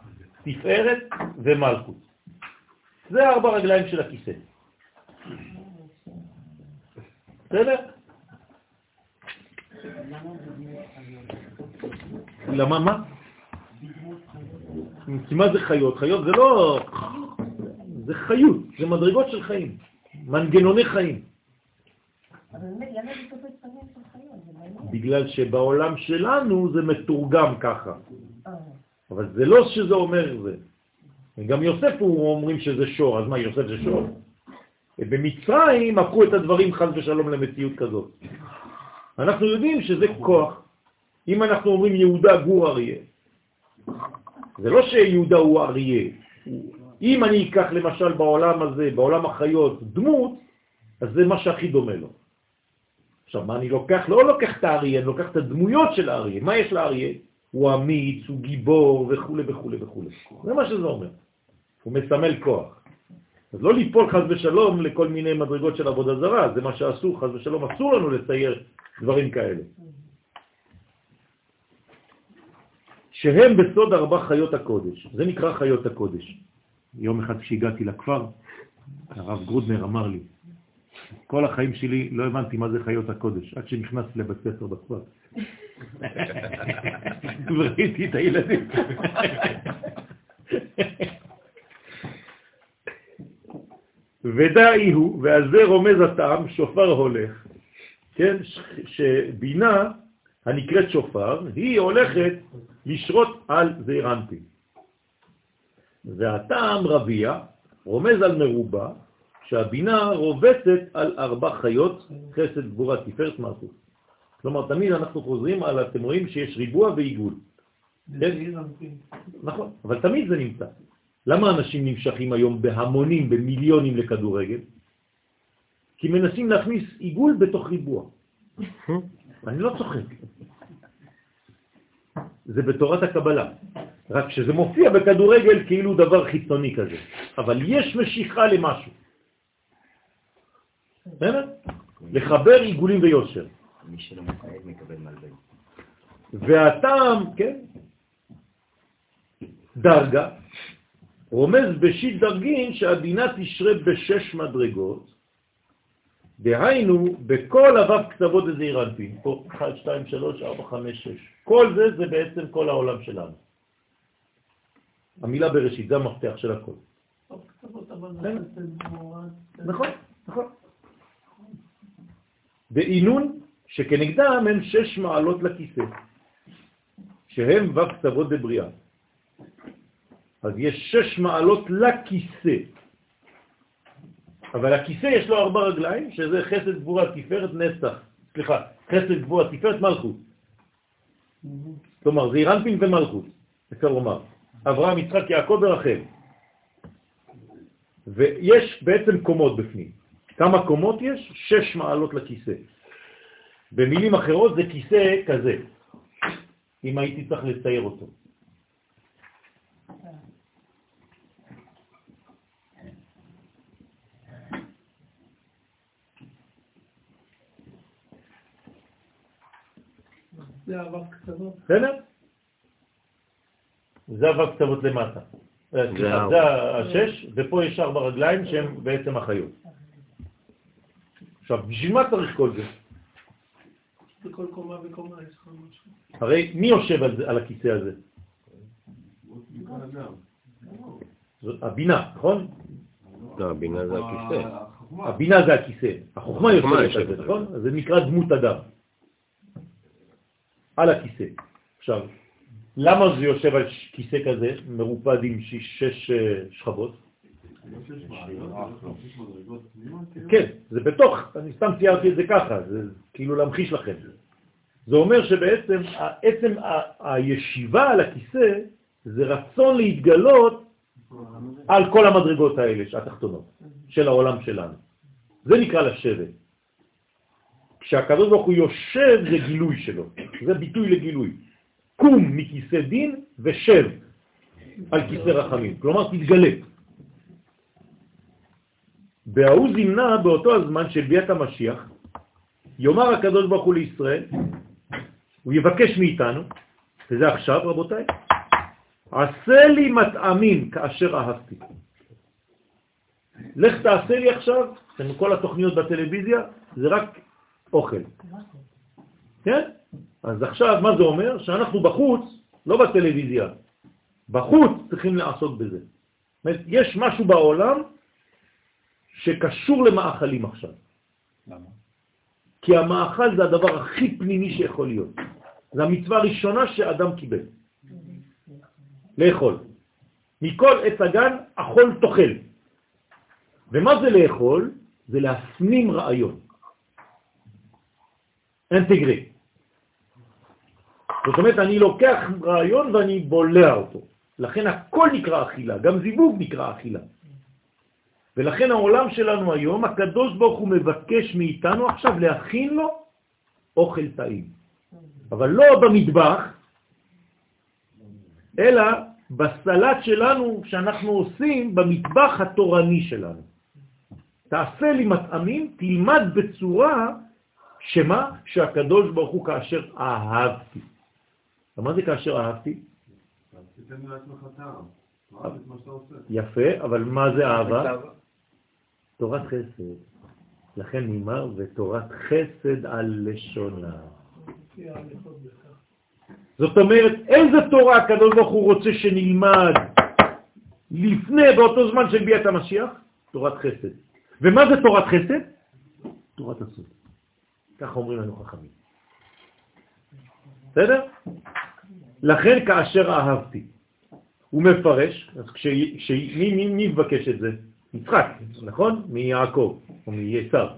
תפארת 0.45 1.03
ומלכות. 1.39 1.99
זה 3.11 3.29
ארבע 3.29 3.49
רגליים 3.51 3.89
של 3.89 4.01
הכיסא. 4.01 4.33
בסדר? 7.51 7.77
למה 12.49 12.79
מה? 12.79 13.03
כי 15.29 15.35
מה 15.35 15.53
זה 15.53 15.59
חיות? 15.61 15.97
חיות 15.97 16.25
זה 16.25 16.31
לא... 16.31 16.81
זה 18.07 18.15
חיות, 18.15 18.57
זה 18.79 18.87
מדרגות 18.87 19.31
של 19.31 19.43
חיים, 19.43 19.77
מנגנוני 20.27 20.85
חיים. 20.85 21.23
בגלל 24.91 25.29
שבעולם 25.29 25.97
שלנו 25.97 26.73
זה 26.73 26.83
מתורגם 26.83 27.55
ככה, 27.61 27.93
אה, 28.47 28.53
אבל 29.11 29.29
זה 29.35 29.45
לא 29.45 29.69
שזה 29.69 29.95
אומר 29.95 30.43
זה. 30.43 30.57
גם 31.47 31.63
יוסף 31.63 31.95
הוא 31.99 32.35
אומרים 32.35 32.61
שזה 32.61 32.87
שור, 32.87 33.19
אז 33.19 33.29
מה, 33.29 33.39
יוסף 33.39 33.67
זה 33.67 33.79
שור? 33.85 34.07
במצרים 34.99 35.99
הפכו 35.99 36.25
את 36.25 36.33
הדברים 36.33 36.73
חז 36.73 36.89
ושלום 36.95 37.29
למציאות 37.29 37.73
כזאת. 37.77 38.11
אנחנו 39.19 39.47
יודעים 39.47 39.83
שזה 39.83 40.07
כוח. 40.21 40.63
אם 41.29 41.43
אנחנו 41.43 41.71
אומרים 41.71 41.95
יהודה 41.95 42.37
גור 42.37 42.69
אריה, 42.69 42.97
זה 44.63 44.71
לא 44.71 44.83
שיהודה 44.83 45.37
הוא 45.37 45.61
אריה. 45.61 46.11
אם 47.03 47.25
אני 47.25 47.49
אקח 47.49 47.67
למשל 47.73 48.13
בעולם 48.13 48.63
הזה, 48.63 48.91
בעולם 48.95 49.27
החיות, 49.27 49.83
דמות, 49.83 50.33
אז 51.01 51.09
זה 51.15 51.27
מה 51.27 51.39
שהכי 51.39 51.69
דומה 51.69 51.95
לו. 51.95 52.09
עכשיו, 53.25 53.45
מה 53.45 53.57
אני 53.57 53.69
לוקח? 53.69 54.09
לא 54.09 54.25
לוקח 54.25 54.59
את 54.59 54.65
האריה, 54.65 54.99
אני 54.99 55.07
לוקח 55.07 55.31
את 55.31 55.37
הדמויות 55.37 55.89
של 55.95 56.09
האריה. 56.09 56.41
מה 56.43 56.57
יש 56.57 56.73
לאריה? 56.73 57.13
הוא 57.51 57.75
אמיץ, 57.75 58.29
הוא 58.29 58.41
גיבור 58.41 59.11
וכו' 59.11 59.37
וכו' 59.47 59.71
וכו'. 59.81 60.03
זה 60.45 60.55
מה 60.55 60.67
שזה 60.67 60.87
אומר. 60.87 61.09
הוא 61.83 61.93
מסמל 61.93 62.35
כוח. 62.41 62.83
אז 63.53 63.63
לא 63.63 63.75
ליפול 63.75 64.11
חז 64.11 64.23
ושלום 64.31 64.83
לכל 64.83 65.09
מיני 65.09 65.33
מדרגות 65.33 65.77
של 65.77 65.89
עבודה 65.89 66.15
זרה, 66.15 66.53
זה 66.55 66.61
מה 66.61 66.77
שאסור, 66.77 67.21
חז 67.21 67.35
ושלום, 67.35 67.65
אסור 67.65 67.95
לנו 67.95 68.11
לצייר 68.11 68.63
דברים 69.03 69.31
כאלה. 69.31 69.63
שהם 73.23 73.57
בסוד 73.57 73.93
ארבע 73.93 74.21
חיות 74.29 74.55
הקודש, 74.55 75.07
זה 75.13 75.25
נקרא 75.25 75.53
חיות 75.53 75.87
הקודש. 75.87 76.39
יום 76.99 77.21
אחד 77.21 77.41
כשהגעתי 77.41 77.85
לכפר, 77.85 78.27
הרב 79.11 79.45
גרודנר 79.45 79.85
אמר 79.85 80.07
לי, 80.07 80.21
כל 81.27 81.45
החיים 81.45 81.75
שלי 81.75 82.11
לא 82.11 82.27
הבנתי 82.27 82.57
מה 82.57 82.69
זה 82.69 82.85
חיות 82.85 83.11
הקודש, 83.11 83.55
עד 83.55 83.69
שנכנסתי 83.69 84.19
לבית 84.19 84.39
ספר 84.39 84.67
בכפר. 84.67 85.01
וראיתי 87.57 88.07
את 88.07 88.15
הילדים. 88.15 88.69
ודאי 94.37 94.93
הוא, 94.93 95.23
ועל 95.23 95.51
זה 95.51 95.65
רומז 95.65 96.01
הטעם, 96.01 96.49
שופר 96.49 96.91
הולך, 96.91 97.47
כן, 98.15 98.37
שבינה 98.87 99.91
הנקראת 100.47 100.91
שופר, 100.91 101.47
היא 101.55 101.81
הולכת 101.81 102.33
לשרות 102.87 103.45
על 103.49 103.83
זעיר 103.87 104.13
אנפין. 104.13 104.43
והטעם 106.05 106.87
רביע 106.87 107.41
רומז 107.85 108.23
על 108.23 108.39
מרובה, 108.39 108.93
שהבינה 109.49 110.09
רובצת 110.09 110.83
על 110.95 111.15
ארבע 111.19 111.51
חיות, 111.61 112.09
חסד, 112.33 112.69
גבורה, 112.69 113.05
תפארת, 113.05 113.39
מלכות. 113.39 113.75
כלומר, 114.43 114.69
תמיד 114.69 114.93
אנחנו 114.93 115.23
חוזרים 115.23 115.63
על, 115.63 115.83
אתם 115.83 116.03
רואים 116.03 116.29
שיש 116.29 116.57
ריבוע 116.57 116.91
ועיגול. 116.97 117.35
כן? 118.21 118.91
נכון, 119.43 119.71
אבל 119.85 120.01
תמיד 120.01 120.29
זה 120.29 120.37
נמצא. 120.37 120.67
למה 121.27 121.51
אנשים 121.51 121.85
נמשכים 121.85 122.33
היום 122.33 122.63
בהמונים, 122.63 123.31
במיליונים 123.31 123.97
לכדורגל? 123.97 124.59
כי 125.99 126.09
מנסים 126.09 126.51
להכניס 126.51 126.85
עיגול 126.99 127.37
בתוך 127.39 127.69
ריבוע. 127.69 128.05
אני 129.47 129.59
לא 129.59 129.75
צוחק. 129.79 130.07
זה 132.47 132.63
בתורת 132.63 133.03
הקבלה. 133.03 133.49
רק 134.11 134.31
שזה 134.31 134.53
מופיע 134.53 134.91
בכדורגל 134.91 135.67
כאילו 135.67 135.95
דבר 135.95 136.31
חיצוני 136.31 136.75
כזה. 136.75 136.97
אבל 137.39 137.59
יש 137.67 137.97
משיכה 137.97 138.47
למשהו. 138.47 138.93
בסדר? 141.07 141.49
לחבר 142.13 142.61
עיגולים 142.61 143.03
ויושר. 143.03 143.47
מי 143.89 143.99
שלא 143.99 144.23
מתעד 144.23 144.61
מקבל 144.65 144.97
מלבן. 144.97 145.35
והטעם, 146.33 147.35
כן, 147.37 147.57
דרגה, 149.77 150.29
רומז 151.31 151.79
בשיט 151.81 152.21
דרגין 152.21 152.75
שהבינה 152.75 153.27
תשרה 153.37 153.75
בשש 153.75 154.35
מדרגות, 154.35 155.12
דהיינו, 156.43 157.17
בכל 157.27 157.79
אבב 157.79 158.03
קצוות 158.11 158.45
איזה 158.49 158.83
אנפין, 158.83 159.19
פה 159.23 159.45
1, 159.49 159.77
2, 159.77 160.07
3, 160.07 160.43
4, 160.43 160.65
5, 160.71 161.03
6. 161.03 161.11
כל 161.45 161.75
זה 161.77 161.97
זה 161.97 162.07
בעצם 162.07 162.49
כל 162.51 162.69
העולם 162.69 163.03
שלנו. 163.03 163.35
המילה 165.23 165.49
בראשית, 165.49 165.89
זה 165.89 165.97
המפתח 165.97 166.37
של 166.37 166.53
הכל. 166.53 166.73
נכון, 169.59 169.89
נכון. 170.29 170.47
בעינון 172.71 173.41
שכנגדם 173.67 174.47
הם 174.51 174.63
שש 174.63 174.99
מעלות 174.99 175.43
לכיסא, 175.43 175.83
שהם 177.29 177.77
ו' 177.77 177.89
קצוות 177.99 178.29
בבריאה. 178.29 178.69
אז 180.43 180.53
יש 180.59 180.75
שש 180.91 181.19
מעלות 181.19 181.71
לכיסא. 181.71 182.82
אבל 184.55 184.73
הכיסא 184.73 185.07
יש 185.07 185.29
לו 185.29 185.37
ארבע 185.37 185.61
רגליים, 185.61 186.11
שזה 186.13 186.43
חסד 186.43 186.79
גבורה, 186.81 187.05
תפארת, 187.15 187.55
נצח. 187.55 188.01
סליחה, 188.35 188.63
חסד 188.89 189.23
גבורה, 189.23 189.49
תפארת, 189.57 189.81
מלכות. 189.81 190.17
כלומר, 192.03 192.31
זה 192.31 192.39
אירנפין 192.39 192.79
ומלכות, 192.81 193.25
אפשר 193.73 193.89
לומר. 193.89 194.21
אברהם, 194.67 194.99
יצחק, 194.99 195.31
יעקב 195.31 195.59
ורחל. 195.63 196.01
ויש 198.07 198.83
בעצם 198.83 199.21
קומות 199.21 199.57
בפנים. 199.57 199.91
כמה 200.37 200.67
קומות 200.67 200.99
יש? 201.03 201.33
שש 201.35 201.77
מעלות 201.77 202.15
לכיסא. 202.15 202.53
במילים 203.73 204.15
אחרות 204.15 204.55
זה 204.57 204.63
כיסא 204.71 205.17
כזה, 205.27 205.57
אם 206.85 206.99
הייתי 206.99 207.25
צריך 207.29 207.45
לצייר 207.45 207.83
אותו. 207.83 208.07
זה 220.73 220.81
אבק 220.83 221.15
קצוות. 221.15 221.55
בסדר? 221.65 221.97
זה 224.09 224.31
אבק 224.31 224.55
קצוות 224.55 224.85
למטה. 224.85 225.21
זה 225.71 226.41
השש, 226.79 227.27
ופה 227.35 227.65
יש 227.65 227.81
ארבע 227.81 228.01
רגליים 228.01 228.47
שהן 228.47 228.67
בעצם 228.83 229.17
החיות. 229.17 229.51
עכשיו, 231.41 231.63
בשביל 231.69 231.93
מה 231.93 232.11
צריך 232.11 232.37
כל 232.37 232.51
זה? 232.57 232.63
בכל 234.25 234.47
קומה 234.51 234.77
וקומה 234.85 235.17
יש 235.23 235.35
לך 235.35 235.49
משהו. 235.69 235.93
הרי 236.21 236.53
מי 236.55 236.67
יושב 236.67 237.03
על, 237.03 237.17
זה, 237.17 237.31
על 237.31 237.39
הכיסא 237.39 237.69
הזה? 237.69 237.93
הבינה, 241.63 242.13
נכון? 242.17 242.49
לא, 243.39 243.51
הבינה 243.51 243.87
זה 243.87 243.95
הכיסא. 243.99 244.49
הבינה 244.99 245.47
זה 245.47 245.55
הכיסא, 245.55 245.93
החוכמה 246.17 246.53
יושבת 246.53 246.73
על 246.73 246.85
יושבת 246.85 247.17
זה, 247.17 247.23
נכון? 247.23 247.47
זה 247.63 247.71
נקרא 247.71 248.01
דמות 248.01 248.33
אדם. 248.33 248.57
על 250.77 250.91
הכיסא. 250.91 251.25
עכשיו, 251.79 252.01
למה 252.77 253.17
זה 253.17 253.25
יושב 253.25 253.55
על 253.55 253.67
כיסא 253.93 254.19
כזה, 254.25 254.55
מרופד 254.69 255.25
עם 255.25 255.41
שש 255.41 256.11
אה, 256.11 256.43
שכבות? 256.51 256.97
כן, 260.29 260.47
זה 260.71 260.81
בתוך, 260.81 261.37
אני 261.37 261.53
סתם 261.53 261.71
ציירתי 261.79 262.09
את 262.11 262.17
זה 262.17 262.23
ככה, 262.29 262.63
זה 262.69 262.83
כאילו 263.13 263.37
להמחיש 263.37 263.73
לכם. 263.73 263.95
זה 264.87 264.97
אומר 264.97 265.25
שבעצם 265.25 265.83
עצם 266.23 266.55
הישיבה 267.01 267.91
על 267.91 268.01
הכיסא 268.01 268.59
זה 269.05 269.25
רצון 269.25 269.77
להתגלות 269.77 270.65
על 271.69 271.93
כל 271.93 272.07
המדרגות 272.07 272.59
האלה, 272.59 272.85
התחתונות, 272.99 273.45
של 273.89 274.09
העולם 274.09 274.43
שלנו. 274.43 274.75
זה 275.45 275.55
נקרא 275.59 275.83
לשבת. 275.83 276.42
כשהקדוש 277.83 278.29
ברוך 278.29 278.47
הוא 278.47 278.55
יושב 278.55 279.25
זה 279.31 279.39
גילוי 279.47 279.77
שלו, 279.83 280.05
זה 280.47 280.55
ביטוי 280.55 280.89
לגילוי. 280.89 281.31
קום 281.97 282.37
מכיסא 282.37 282.81
דין 282.81 283.21
ושב 283.39 283.91
על 284.91 285.01
כיסא 285.09 285.29
רחמים, 285.29 285.77
כלומר 285.79 286.09
תתגלה. 286.09 286.51
בהוא 289.27 289.69
זימנה 289.75 290.17
באותו 290.17 290.55
הזמן 290.55 290.91
של 290.91 291.01
ביאת 291.01 291.31
המשיח, 291.31 291.89
יאמר 292.79 293.15
הקדוש 293.15 293.47
ברוך 293.47 293.65
הוא 293.65 293.75
לישראל, 293.75 294.25
הוא 295.43 295.53
יבקש 295.53 295.99
מאיתנו, 295.99 296.43
וזה 297.11 297.29
עכשיו 297.29 297.61
רבותיי, 297.65 298.05
עשה 299.13 299.67
לי 299.69 299.91
מטעמים 299.91 300.71
כאשר 300.71 301.17
אהבתי. 301.17 301.57
לך 303.57 303.83
תעשה 303.83 304.19
לי 304.19 304.31
עכשיו, 304.31 304.75
כל 305.19 305.33
התוכניות 305.33 305.75
בטלוויזיה, 305.75 306.41
זה 306.77 306.89
רק 306.89 307.19
אוכל. 307.73 308.03
כן? 309.45 309.71
אז 310.23 310.43
עכשיו, 310.43 310.81
מה 310.83 310.97
זה 310.97 311.03
אומר? 311.03 311.43
שאנחנו 311.43 311.83
בחוץ, 311.83 312.21
לא 312.67 312.77
בטלוויזיה, 312.77 313.49
בחוץ 314.29 314.71
צריכים 314.91 315.17
לעסוק 315.17 315.59
בזה. 315.59 315.79
זאת 315.79 316.45
אומרת, 316.45 316.61
יש 316.67 316.97
משהו 316.97 317.25
בעולם 317.25 317.83
שקשור 319.15 319.85
למאכלים 319.85 320.45
עכשיו. 320.45 320.71
למה? 321.47 321.71
כי 322.63 322.77
המאכל 322.77 323.37
זה 323.37 323.45
הדבר 323.45 323.83
הכי 323.83 324.19
פנימי 324.19 324.55
שיכול 324.57 324.89
להיות. 324.89 325.15
זו 325.73 325.83
המצווה 325.83 326.19
הראשונה 326.19 326.67
שאדם 326.75 327.17
קיבל. 327.17 327.41
לאכול. 329.19 329.59
מכל 330.43 330.75
עץ 330.85 331.01
הגן 331.01 331.37
אכול 331.55 331.99
תאכל. 332.01 332.33
ומה 333.73 333.93
זה 334.01 334.11
לאכול? 334.11 334.71
זה 335.09 335.21
להפנים 335.21 335.91
רעיון. 335.91 336.41
אינטגרי. 338.73 339.25
זאת 341.27 341.39
אומרת, 341.39 341.59
אני 341.59 341.79
לוקח 341.79 342.19
רעיון 342.43 342.95
ואני 342.95 343.19
בולע 343.19 343.73
אותו. 343.75 344.01
לכן 344.39 344.67
הכל 344.67 345.09
נקרא 345.13 345.43
אכילה, 345.43 345.79
גם 345.79 345.99
זיווג 345.99 346.37
נקרא 346.39 346.71
אכילה. 346.73 347.01
ולכן 348.37 348.71
העולם 348.71 349.11
שלנו 349.11 349.53
היום, 349.53 349.85
הקדוש 349.85 350.37
ברוך 350.37 350.59
הוא 350.59 350.69
מבקש 350.69 351.35
מאיתנו 351.35 351.89
עכשיו 351.89 352.19
להכין 352.19 352.75
לו 352.75 352.89
אוכל 353.77 354.09
טעים. 354.17 354.45
אבל 355.33 355.49
לא 355.51 355.81
במטבח, 355.81 356.41
אלא 358.59 358.85
בסלט 359.31 359.99
שלנו 360.03 360.63
שאנחנו 360.65 361.11
עושים 361.11 361.75
במטבח 361.75 362.41
התורני 362.41 363.03
שלנו. 363.03 363.43
תעשה 364.49 364.93
לי 364.93 365.05
מטעמים, 365.05 365.73
תלמד 365.77 366.23
בצורה 366.35 367.17
שמה? 367.83 368.31
שהקדוש 368.45 369.11
ברוך 369.15 369.31
הוא 369.31 369.47
כאשר 369.47 369.83
אהבתי. 369.99 370.81
מה 371.77 371.95
זה 371.95 372.03
כאשר 372.03 372.37
אהבתי? 372.41 372.83
יפה, 376.31 376.69
אבל 376.81 377.05
מה 377.05 377.35
זה 377.37 377.47
אהבה? 377.47 377.97
תורת 379.17 379.47
חסד. 379.47 379.95
לכן 380.77 381.05
נאמר, 381.07 381.49
ותורת 381.57 382.11
חסד 382.11 382.87
על 382.87 383.21
לשונה. 383.25 383.97
זאת 386.59 386.79
אומרת, 386.79 387.13
איזה 387.29 387.59
תורה 387.71 387.97
הקדוש 387.97 388.35
ברוך 388.35 388.53
הוא 388.53 388.75
רוצה 388.75 388.91
שנלמד 388.93 389.75
לפני, 390.91 391.57
באותו 391.57 391.91
זמן 391.91 392.11
של 392.11 392.25
ביאת 392.25 392.47
המשיח? 392.47 392.91
תורת 393.33 393.55
חסד. 393.59 393.95
ומה 394.41 394.63
זה 394.71 394.83
תורת 394.83 395.05
חסד? 395.05 395.41
תורת 396.35 396.63
הסוד. 396.63 397.02
ככה 397.83 397.95
אומרים 397.95 398.19
לנו 398.19 398.37
חכמים. 398.37 398.71
בסדר? 400.71 401.03
לכן 402.23 402.67
כאשר 402.67 403.11
אהבתי. 403.11 403.67
הוא 404.51 404.63
מפרש, 404.63 405.31
אז 405.39 405.51
כש... 405.51 405.67
כש... 405.99 406.11
מי, 406.37 406.89
מבקש 406.89 407.29
את 407.29 407.39
זה? 407.39 407.51
יצחק, 407.95 408.27
נכון? 408.63 409.03
מיעקב, 409.09 409.81
או 410.07 410.13
מיסר, 410.13 410.69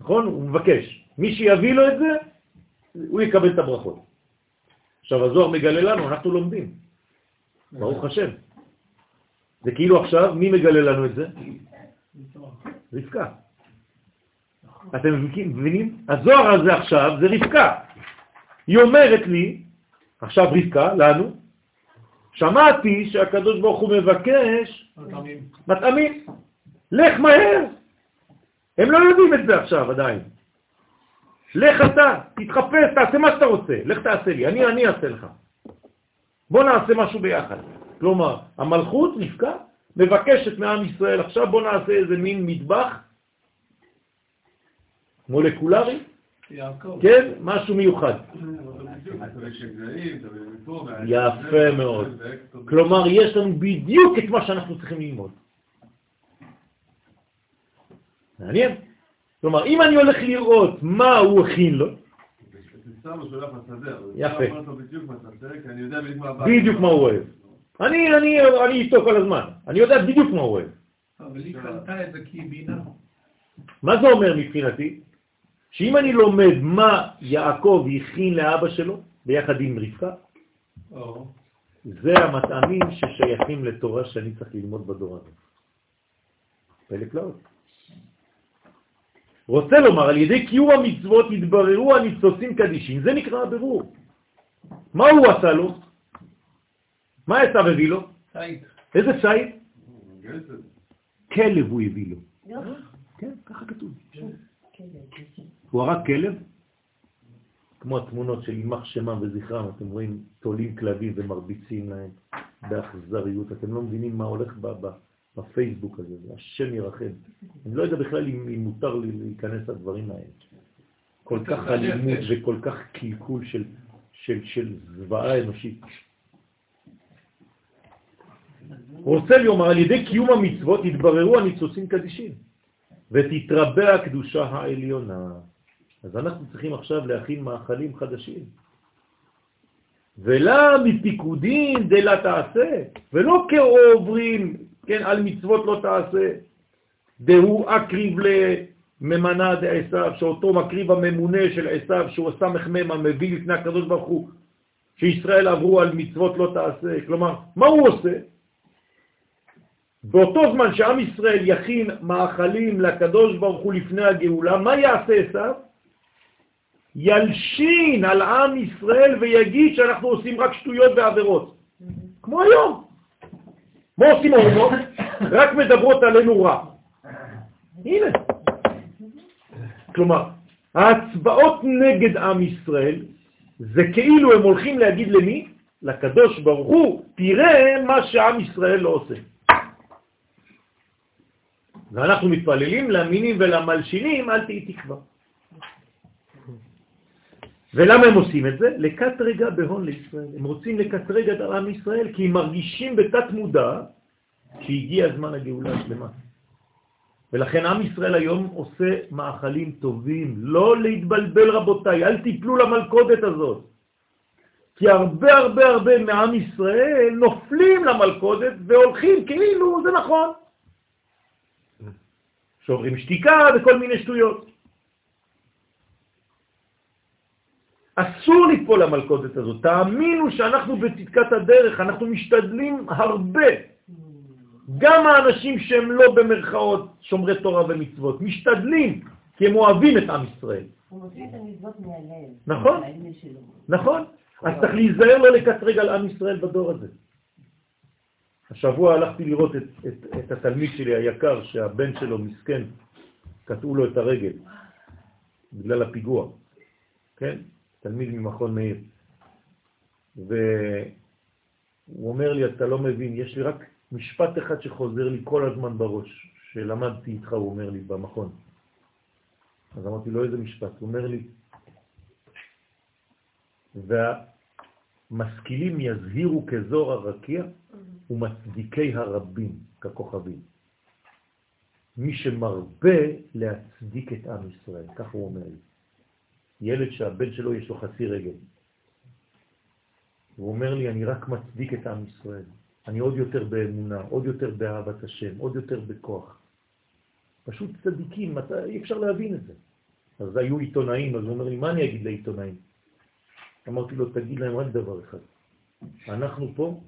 נכון? 0.00 0.26
הוא 0.26 0.48
מבקש. 0.48 1.04
מי 1.18 1.34
שיביא 1.34 1.74
לו 1.74 1.88
את 1.88 1.98
זה, 1.98 2.10
הוא 3.08 3.20
יקבל 3.20 3.52
את 3.52 3.58
הברכות. 3.58 3.98
עכשיו, 5.00 5.24
הזוהר 5.24 5.48
מגלה 5.48 5.80
לנו, 5.80 6.08
אנחנו 6.08 6.30
לומדים. 6.30 6.74
ברוך 7.72 8.04
השם. 8.04 8.30
זה 9.62 9.72
כאילו 9.72 10.04
עכשיו, 10.04 10.34
מי 10.34 10.50
מגלה 10.50 10.80
לנו 10.80 11.06
את 11.06 11.14
זה? 11.14 11.26
רבקה. 12.92 13.43
אתם 14.96 15.24
מבינים? 15.36 15.96
הזוהר 16.08 16.50
הזה 16.54 16.74
עכשיו 16.74 17.12
זה 17.20 17.26
רבקה. 17.26 17.74
היא 18.66 18.78
אומרת 18.78 19.26
לי, 19.26 19.62
עכשיו 20.20 20.50
רבקה, 20.50 20.94
לנו, 20.94 21.36
שמעתי 22.32 23.10
שהקדוש 23.10 23.60
ברוך 23.60 23.80
הוא 23.80 23.96
מבקש 23.96 24.94
מטעמים. 25.68 26.24
לך 26.92 27.20
מהר. 27.20 27.64
הם 28.78 28.90
לא 28.90 28.98
יודעים 28.98 29.34
את 29.34 29.46
זה 29.46 29.60
עכשיו 29.60 29.90
עדיין. 29.90 30.20
לך 31.54 31.80
אתה, 31.80 32.20
תתחפש, 32.36 32.94
תעשה 32.94 33.18
מה 33.18 33.30
שאתה 33.32 33.46
רוצה. 33.46 33.74
לך 33.84 33.98
תעשה 33.98 34.30
לי, 34.30 34.46
אני, 34.46 34.66
אני 34.66 34.86
אעשה 34.86 35.08
לך. 35.08 35.26
בוא 36.50 36.64
נעשה 36.64 36.94
משהו 36.96 37.20
ביחד. 37.20 37.56
כלומר, 38.00 38.38
המלכות, 38.58 39.14
רבקה, 39.16 39.52
מבקשת 39.96 40.58
מעם 40.58 40.84
ישראל, 40.84 41.20
עכשיו 41.20 41.46
בוא 41.50 41.62
נעשה 41.62 41.92
איזה 41.92 42.16
מין 42.16 42.46
מטבח 42.46 42.96
מולקולרי. 45.28 45.98
כן? 47.00 47.32
משהו 47.40 47.74
מיוחד. 47.74 48.14
יפה 51.06 51.70
מאוד. 51.76 52.22
כלומר, 52.64 53.06
יש 53.06 53.36
לנו 53.36 53.52
בדיוק 53.58 54.18
את 54.18 54.28
מה 54.30 54.46
שאנחנו 54.46 54.78
צריכים 54.78 55.00
ללמוד. 55.00 55.30
מעניין. 58.38 58.74
כלומר, 59.40 59.66
אם 59.66 59.82
אני 59.82 59.96
הולך 59.96 60.16
לראות 60.22 60.82
מה 60.82 61.18
הוא 61.18 61.46
הכין 61.46 61.74
לו, 61.74 61.86
יפה. 64.14 64.44
בדיוק 66.46 66.80
מה 66.80 66.88
הוא 66.88 67.00
אוהב. 67.00 67.22
אני 67.80 68.80
איתו 68.80 69.04
כל 69.04 69.16
הזמן, 69.16 69.44
אני 69.68 69.78
יודע 69.78 70.02
בדיוק 70.02 70.30
מה 70.30 70.40
הוא 70.40 70.52
אוהב. 70.52 70.68
אבל 71.20 71.40
היא 71.40 71.54
קלטה 71.62 72.06
את 72.06 72.12
זה 72.12 72.18
כי 72.24 72.40
היא 72.40 72.50
בינה. 72.50 72.78
מה 73.82 74.02
זה 74.02 74.08
אומר 74.08 74.36
מבחינתי? 74.36 75.00
שאם 75.74 75.96
אני 75.96 76.12
לומד 76.12 76.56
מה 76.62 77.08
יעקב 77.20 77.86
הכין 77.96 78.34
לאבא 78.34 78.68
שלו, 78.68 79.00
ביחד 79.26 79.60
עם 79.60 79.78
רבקה, 79.78 80.12
או, 80.92 81.26
זה 81.84 82.14
המטעמים 82.14 82.80
ששייכים 82.90 83.64
לתורה 83.64 84.04
שאני 84.04 84.34
צריך 84.34 84.54
ללמוד 84.54 84.86
בדור 84.86 85.16
הזה. 85.16 85.30
פלא 86.88 87.06
פלאות. 87.10 87.40
רוצה 89.48 89.80
לומר, 89.80 90.08
על 90.08 90.16
ידי 90.16 90.46
קיום 90.46 90.70
המצוות 90.70 91.26
התבררו 91.32 91.94
הניצוצים 91.94 92.54
קדישים, 92.54 93.02
זה 93.02 93.14
נקרא 93.14 93.42
הבירור. 93.42 93.92
מה 94.94 95.10
הוא 95.10 95.26
עשה 95.26 95.52
לו? 95.52 95.80
מה 97.26 97.40
עשיו 97.40 97.66
הביא 97.66 97.88
לו? 97.88 98.08
ציד. 98.32 98.62
איזה? 98.94 99.10
גזל. 100.20 100.60
כלב 101.32 101.66
הוא 101.70 101.82
הביא 101.82 102.10
לו. 102.10 102.16
כן, 103.18 103.34
ככה 103.46 103.64
כתוב. 103.66 103.90
הוא 105.74 105.82
הרג 105.82 106.06
כלב, 106.06 106.34
כמו 107.80 107.98
התמונות 107.98 108.42
של 108.42 108.52
יימח 108.52 108.84
שמם 108.84 109.18
וזכרם, 109.22 109.68
אתם 109.76 109.86
רואים 109.86 110.22
תולים 110.40 110.76
כלבים 110.76 111.12
ומרביצים 111.16 111.90
להם 111.90 112.10
באכזריות, 112.68 113.52
אתם 113.52 113.74
לא 113.74 113.82
מבינים 113.82 114.18
מה 114.18 114.24
הולך 114.24 114.56
ב- 114.60 114.86
ב- 114.86 114.92
בפייסבוק 115.36 115.98
הזה, 115.98 116.14
זה 116.26 116.34
השם 116.34 116.74
ירחם. 116.74 117.12
אני 117.66 117.74
לא 117.74 117.82
יודע 117.82 117.96
בכלל 117.96 118.28
אם, 118.28 118.48
אם 118.48 118.60
מותר 118.60 118.94
לי 118.94 119.12
להיכנס 119.12 119.68
לדברים 119.68 120.10
האלה. 120.10 120.34
כל 121.24 121.40
כך 121.46 121.68
אלימות 121.68 122.18
וכל 122.30 122.56
כך 122.62 122.76
קלקול 122.92 123.44
של, 123.44 123.64
של, 124.12 124.44
של 124.44 124.74
זוועה 124.96 125.40
אנושית. 125.42 125.80
רוצה 128.92 129.38
לומר, 129.38 129.64
על 129.64 129.78
ידי 129.78 130.06
קיום 130.06 130.30
המצוות 130.30 130.84
יתבררו 130.84 131.38
הניצוצים 131.38 131.86
קדישים. 131.86 132.32
ותתרבה 133.10 133.94
הקדושה 133.94 134.44
העליונה. 134.44 135.53
אז 136.04 136.16
אנחנו 136.16 136.46
צריכים 136.52 136.74
עכשיו 136.74 137.06
להכין 137.06 137.42
מאכלים 137.42 137.96
חדשים. 137.96 138.44
ולה 140.18 140.76
מפיקודין 140.84 141.88
דלה 141.88 142.22
תעשה, 142.22 142.82
ולא 143.12 143.46
כעוברים, 143.48 144.56
כן, 144.86 145.02
על 145.04 145.22
מצוות 145.22 145.66
לא 145.66 145.78
תעשה. 145.82 146.30
דהו 147.20 147.68
אקריב 147.68 148.18
לממנה 149.00 149.54
דעשיו, 149.54 150.12
שאותו 150.18 150.52
מקריב 150.52 150.90
הממונה 150.90 151.42
של 151.54 151.68
עשיו, 151.68 152.06
שהוא 152.10 152.30
הסמך 152.30 152.68
מם 152.68 152.90
המביא 152.90 153.36
לפני 153.36 153.54
הקדוש 153.54 153.86
ברוך 153.86 154.08
הוא, 154.08 154.28
שישראל 154.96 155.48
עברו 155.48 155.80
על 155.80 155.92
מצוות 155.94 156.38
לא 156.38 156.50
תעשה. 156.54 157.06
כלומר, 157.06 157.34
מה 157.56 157.66
הוא 157.66 157.88
עושה? 157.88 158.12
באותו 160.04 160.52
זמן 160.52 160.74
שעם 160.74 161.00
ישראל 161.00 161.42
יכין 161.44 161.90
מאכלים 162.02 162.80
לקדוש 162.80 163.36
ברוך 163.36 163.62
הוא 163.62 163.72
לפני 163.74 164.04
הגאולה, 164.04 164.56
מה 164.56 164.76
יעשה 164.76 165.14
עשיו? 165.14 165.54
ילשין 166.96 168.04
על 168.04 168.22
עם 168.22 168.56
ישראל 168.56 169.18
ויגיד 169.20 169.76
שאנחנו 169.76 170.08
עושים 170.08 170.40
רק 170.40 170.52
שטויות 170.52 170.92
ועבירות. 170.96 171.56
כמו 172.22 172.42
היום. 172.42 172.84
מה 173.98 174.06
עושים 174.10 174.34
האומות? 174.34 174.72
רק 175.20 175.54
מדברות 175.54 176.02
עלינו 176.02 176.42
רע. 176.42 176.64
הנה. 177.84 178.06
כלומר, 179.94 180.24
ההצבעות 180.74 181.60
נגד 181.64 182.16
עם 182.16 182.42
ישראל 182.42 183.02
זה 183.58 183.82
כאילו 183.92 184.32
הם 184.32 184.42
הולכים 184.42 184.78
להגיד 184.78 185.08
למי? 185.08 185.48
לקדוש 185.82 186.38
ברוך 186.38 186.68
הוא, 186.68 187.04
תראה 187.14 187.82
מה 187.86 188.06
שעם 188.06 188.40
ישראל 188.40 188.80
לא 188.80 188.88
עושה. 188.88 189.14
ואנחנו 191.92 192.28
מתפללים 192.28 192.90
למינים 192.90 193.36
ולמלשינים, 193.38 194.30
אל 194.30 194.46
תהי 194.46 194.72
תקווה. 194.72 194.96
ולמה 197.74 198.06
הם 198.06 198.14
עושים 198.14 198.46
את 198.46 198.58
זה? 198.58 198.68
לקטרגע 198.78 199.50
בהון 199.50 199.84
לישראל. 199.84 200.28
הם 200.38 200.44
רוצים 200.44 200.78
לקטרג 200.78 201.30
את 201.30 201.40
עם 201.40 201.68
ישראל 201.70 202.12
כי 202.12 202.24
הם 202.24 202.32
מרגישים 202.32 202.96
בתת 202.96 203.30
מודע 203.30 203.80
שהגיע 204.60 205.16
זמן 205.16 205.34
הגאולה 205.34 205.70
השלמה. 205.74 206.06
ולכן 207.32 207.66
עם 207.66 207.82
ישראל 207.82 208.14
היום 208.14 208.46
עושה 208.54 208.90
מאכלים 209.10 209.72
טובים. 209.80 210.34
לא 210.38 210.82
להתבלבל 210.82 211.50
רבותיי, 211.50 212.04
אל 212.04 212.16
תיפלו 212.22 212.56
למלכודת 212.56 213.22
הזאת. 213.22 213.64
כי 214.76 214.90
הרבה 214.90 215.34
הרבה 215.34 215.66
הרבה 215.66 215.98
מעם 215.98 216.34
ישראל 216.34 217.10
נופלים 217.18 217.84
למלכודת 217.84 218.54
והולכים 218.66 219.26
כאילו 219.26 219.82
זה 219.82 219.90
נכון. 219.92 220.28
שוברים 222.66 222.98
שתיקה 222.98 223.38
וכל 223.56 223.78
מיני 223.78 223.98
שטויות. 223.98 224.53
אסור 227.96 228.46
ליפול 228.46 228.82
למלכודת 228.82 229.36
הזאת. 229.36 229.62
תאמינו 229.62 230.30
שאנחנו 230.30 230.76
בצדקת 230.76 231.32
הדרך, 231.32 231.80
אנחנו 231.80 232.06
משתדלים 232.06 232.86
הרבה. 232.88 233.46
גם 234.78 235.06
האנשים 235.06 235.58
שהם 235.58 235.92
לא 235.92 236.14
במרכאות 236.14 236.90
שומרי 237.00 237.42
תורה 237.42 237.64
ומצוות, 237.68 238.20
משתדלים, 238.20 239.00
כי 239.36 239.46
הם 239.46 239.56
אוהבים 239.56 239.98
את 239.98 240.10
עם 240.10 240.26
ישראל. 240.36 240.64
הוא 240.88 241.02
מוציא 241.02 241.24
את 241.24 241.34
המצוות 241.34 241.80
מהלב. 241.80 242.28
נכון. 242.46 242.80
נכון? 243.68 244.04
אז 244.42 244.54
צריך 244.60 244.74
להיזהר 244.74 245.18
לא 245.18 245.30
לקטרג 245.30 245.78
על 245.78 245.88
עם 245.88 246.06
ישראל 246.06 246.36
בדור 246.36 246.70
הזה. 246.70 246.86
השבוע 248.50 248.94
הלכתי 248.94 249.24
לראות 249.24 249.56
את, 249.56 249.62
את, 249.86 250.06
את 250.18 250.32
התלמיד 250.32 250.70
שלי 250.76 250.94
היקר, 250.94 251.42
שהבן 251.42 251.96
שלו 252.00 252.18
מסכן, 252.18 252.62
קטעו 253.44 253.74
לו 253.74 253.84
את 253.84 253.96
הרגל 253.96 254.32
בגלל 255.52 255.82
הפיגוע, 255.82 256.28
כן? 257.16 257.38
תלמיד 257.84 258.08
ממכון 258.10 258.54
מאיר. 258.54 258.76
הוא 261.86 262.08
אומר 262.08 262.32
לי, 262.32 262.44
אתה 262.44 262.66
לא 262.66 262.78
מבין, 262.78 263.12
יש 263.16 263.36
לי 263.36 263.42
רק 263.42 263.64
משפט 263.92 264.38
אחד 264.38 264.60
שחוזר 264.60 265.08
לי 265.08 265.20
כל 265.24 265.52
הזמן 265.52 265.78
בראש, 265.78 266.32
שלמדתי 266.52 267.10
איתך, 267.10 267.32
הוא 267.32 267.50
אומר 267.50 267.70
לי, 267.70 267.80
במכון. 267.80 268.32
אז 269.76 269.86
אמרתי 269.86 270.10
לו, 270.10 270.24
איזה 270.24 270.36
משפט? 270.36 270.72
הוא 270.78 270.88
אומר 270.88 271.06
לי, 271.06 271.22
והמשכילים 275.10 275.80
יזהירו 275.80 276.46
כזור 276.46 276.92
הרקיע 276.92 277.44
ומצדיקי 278.10 278.94
הרבים 278.94 279.58
ככוכבים. 279.80 280.40
מי 281.96 282.16
שמרבה 282.16 282.98
להצדיק 283.34 284.12
את 284.12 284.26
עם 284.26 284.50
ישראל, 284.50 284.86
כך 284.96 285.12
הוא 285.12 285.24
אומר 285.24 285.44
לי. 285.48 285.73
ילד 286.64 286.90
שהבן 286.90 287.32
שלו 287.32 287.54
יש 287.54 287.68
לו 287.68 287.78
חצי 287.78 288.06
רגל. 288.06 288.36
הוא 290.36 290.48
אומר 290.48 290.74
לי, 290.74 290.88
אני 290.88 291.04
רק 291.04 291.28
מצדיק 291.28 291.74
את 291.74 291.86
עם 291.86 292.04
ישראל. 292.06 292.44
אני 292.88 292.98
עוד 292.98 293.16
יותר 293.16 293.44
באמונה, 293.44 294.00
עוד 294.00 294.24
יותר 294.24 294.50
באהבת 294.50 295.04
השם, 295.04 295.38
עוד 295.38 295.56
יותר 295.56 295.80
בכוח. 295.80 296.38
פשוט 297.44 297.70
צדיקים, 297.82 298.38
אתה, 298.38 298.64
אי 298.64 298.82
אפשר 298.82 298.98
להבין 298.98 299.34
את 299.34 299.44
זה. 299.44 299.52
אז 300.18 300.36
היו 300.36 300.58
עיתונאים, 300.58 301.16
אז 301.16 301.22
הוא 301.22 301.32
אומר 301.32 301.44
לי, 301.44 301.56
מה 301.56 301.70
אני 301.70 301.84
אגיד 301.84 302.04
לעיתונאים? 302.04 302.56
אמרתי 303.68 303.94
לו, 303.94 304.12
תגיד 304.12 304.40
להם 304.40 304.56
רק 304.56 304.66
דבר 304.72 305.00
אחד. 305.04 305.18
אנחנו 306.08 306.52
פה 306.56 306.80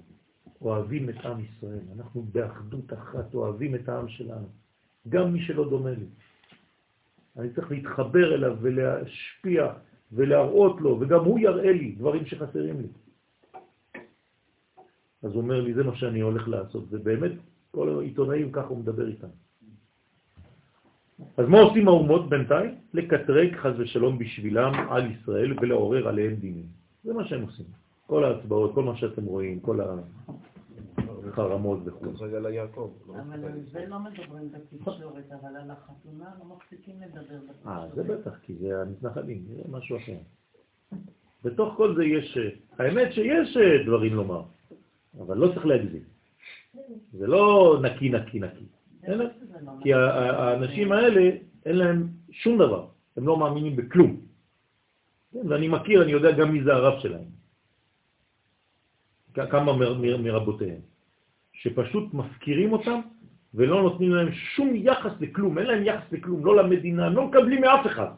אוהבים 0.60 1.10
את 1.10 1.16
עם 1.24 1.44
ישראל, 1.44 1.84
אנחנו 1.96 2.22
באחדות 2.22 2.92
אחת 2.92 3.34
אוהבים 3.34 3.74
את 3.74 3.88
העם 3.88 4.08
שלנו, 4.08 4.48
גם 5.08 5.32
מי 5.32 5.40
שלא 5.44 5.70
דומה 5.70 5.90
לי. 5.90 6.06
אני 7.38 7.50
צריך 7.50 7.70
להתחבר 7.70 8.34
אליו 8.34 8.56
ולהשפיע 8.60 9.72
ולהראות 10.12 10.80
לו, 10.80 10.96
וגם 11.00 11.24
הוא 11.24 11.38
יראה 11.38 11.72
לי 11.72 11.92
דברים 11.92 12.26
שחסרים 12.26 12.80
לי. 12.80 12.88
אז 15.22 15.32
הוא 15.32 15.42
אומר 15.42 15.60
לי, 15.60 15.74
זה 15.74 15.82
מה 15.84 15.96
שאני 15.96 16.20
הולך 16.20 16.48
לעשות, 16.48 16.84
ובאמת 16.90 17.32
כל 17.70 17.98
העיתונאים 17.98 18.52
ככה 18.52 18.66
הוא 18.66 18.78
מדבר 18.78 19.08
איתם. 19.08 19.28
אז 21.36 21.48
מה 21.48 21.58
עושים 21.60 21.88
האומות 21.88 22.28
בינתיים? 22.28 22.74
לקטרק 22.94 23.56
חז 23.56 23.74
ושלום 23.78 24.18
בשבילם 24.18 24.72
על 24.88 25.10
ישראל 25.10 25.54
ולעורר 25.60 26.08
עליהם 26.08 26.34
דינים. 26.34 26.66
זה 27.04 27.14
מה 27.14 27.24
שהם 27.24 27.42
עושים. 27.42 27.66
כל 28.06 28.24
ההצבעות, 28.24 28.74
כל 28.74 28.82
מה 28.82 28.96
שאתם 28.96 29.24
רואים, 29.24 29.60
כל 29.60 29.80
החרמות 31.28 31.78
וכו'. 31.84 32.26
ליעקב. 32.42 32.92
אבל 33.08 33.44
על 33.44 33.60
זה 33.72 33.86
לא 33.86 33.98
מדברים 33.98 34.52
בתקשורת, 34.52 35.32
אבל 35.40 35.56
על 35.56 35.70
החתונה 35.70 36.30
לא 36.38 36.56
מפסיקים 36.56 36.94
לדבר 37.00 37.34
אה, 37.66 37.86
בתקשורת. 37.86 37.94
זה 37.94 38.02
בטח, 38.02 38.38
כי 38.42 38.54
זה 38.54 38.82
המתנחלים, 38.82 39.44
זה 39.48 39.62
משהו 39.68 39.96
אחר. 39.96 40.16
בתוך 41.44 41.74
כל 41.76 41.94
זה 41.96 42.04
יש, 42.04 42.38
האמת 42.78 43.12
שיש 43.12 43.56
אה, 43.56 43.84
דברים 43.86 44.14
לומר, 44.14 44.42
אבל 45.18 45.38
לא 45.38 45.52
צריך 45.54 45.66
להגזים. 45.66 46.04
זה 47.12 47.26
לא 47.26 47.76
נקי, 47.82 48.08
נקי, 48.08 48.40
נקי. 48.40 48.64
זה 49.06 49.14
לא 49.14 49.24
כי 49.82 49.94
האנשים 49.94 50.92
האלה, 50.92 51.30
אין 51.66 51.76
להם 51.76 52.08
שום 52.30 52.58
דבר, 52.58 52.86
הם 53.16 53.26
לא 53.26 53.38
מאמינים 53.38 53.76
בכלום. 53.76 54.20
כן, 55.32 55.52
ואני 55.52 55.68
מכיר, 55.68 56.02
אני 56.02 56.12
יודע 56.12 56.30
גם 56.32 56.52
מי 56.52 56.62
זה 56.64 56.72
הרב 56.72 57.00
שלהם. 57.00 57.24
כמה 59.34 59.72
מ- 59.72 60.00
מ- 60.00 60.24
מרבותיהם, 60.24 60.80
שפשוט 61.56 62.14
מפקירים 62.14 62.72
אותם 62.72 63.00
ולא 63.54 63.82
נותנים 63.82 64.10
להם 64.10 64.32
שום 64.32 64.70
יחס 64.74 65.12
לכלום, 65.20 65.58
אין 65.58 65.66
להם 65.66 65.82
יחס 65.84 66.12
לכלום, 66.12 66.44
לא 66.44 66.56
למדינה, 66.56 67.08
לא 67.08 67.26
מקבלים 67.26 67.60
מאף 67.60 67.86
אחד. 67.86 68.10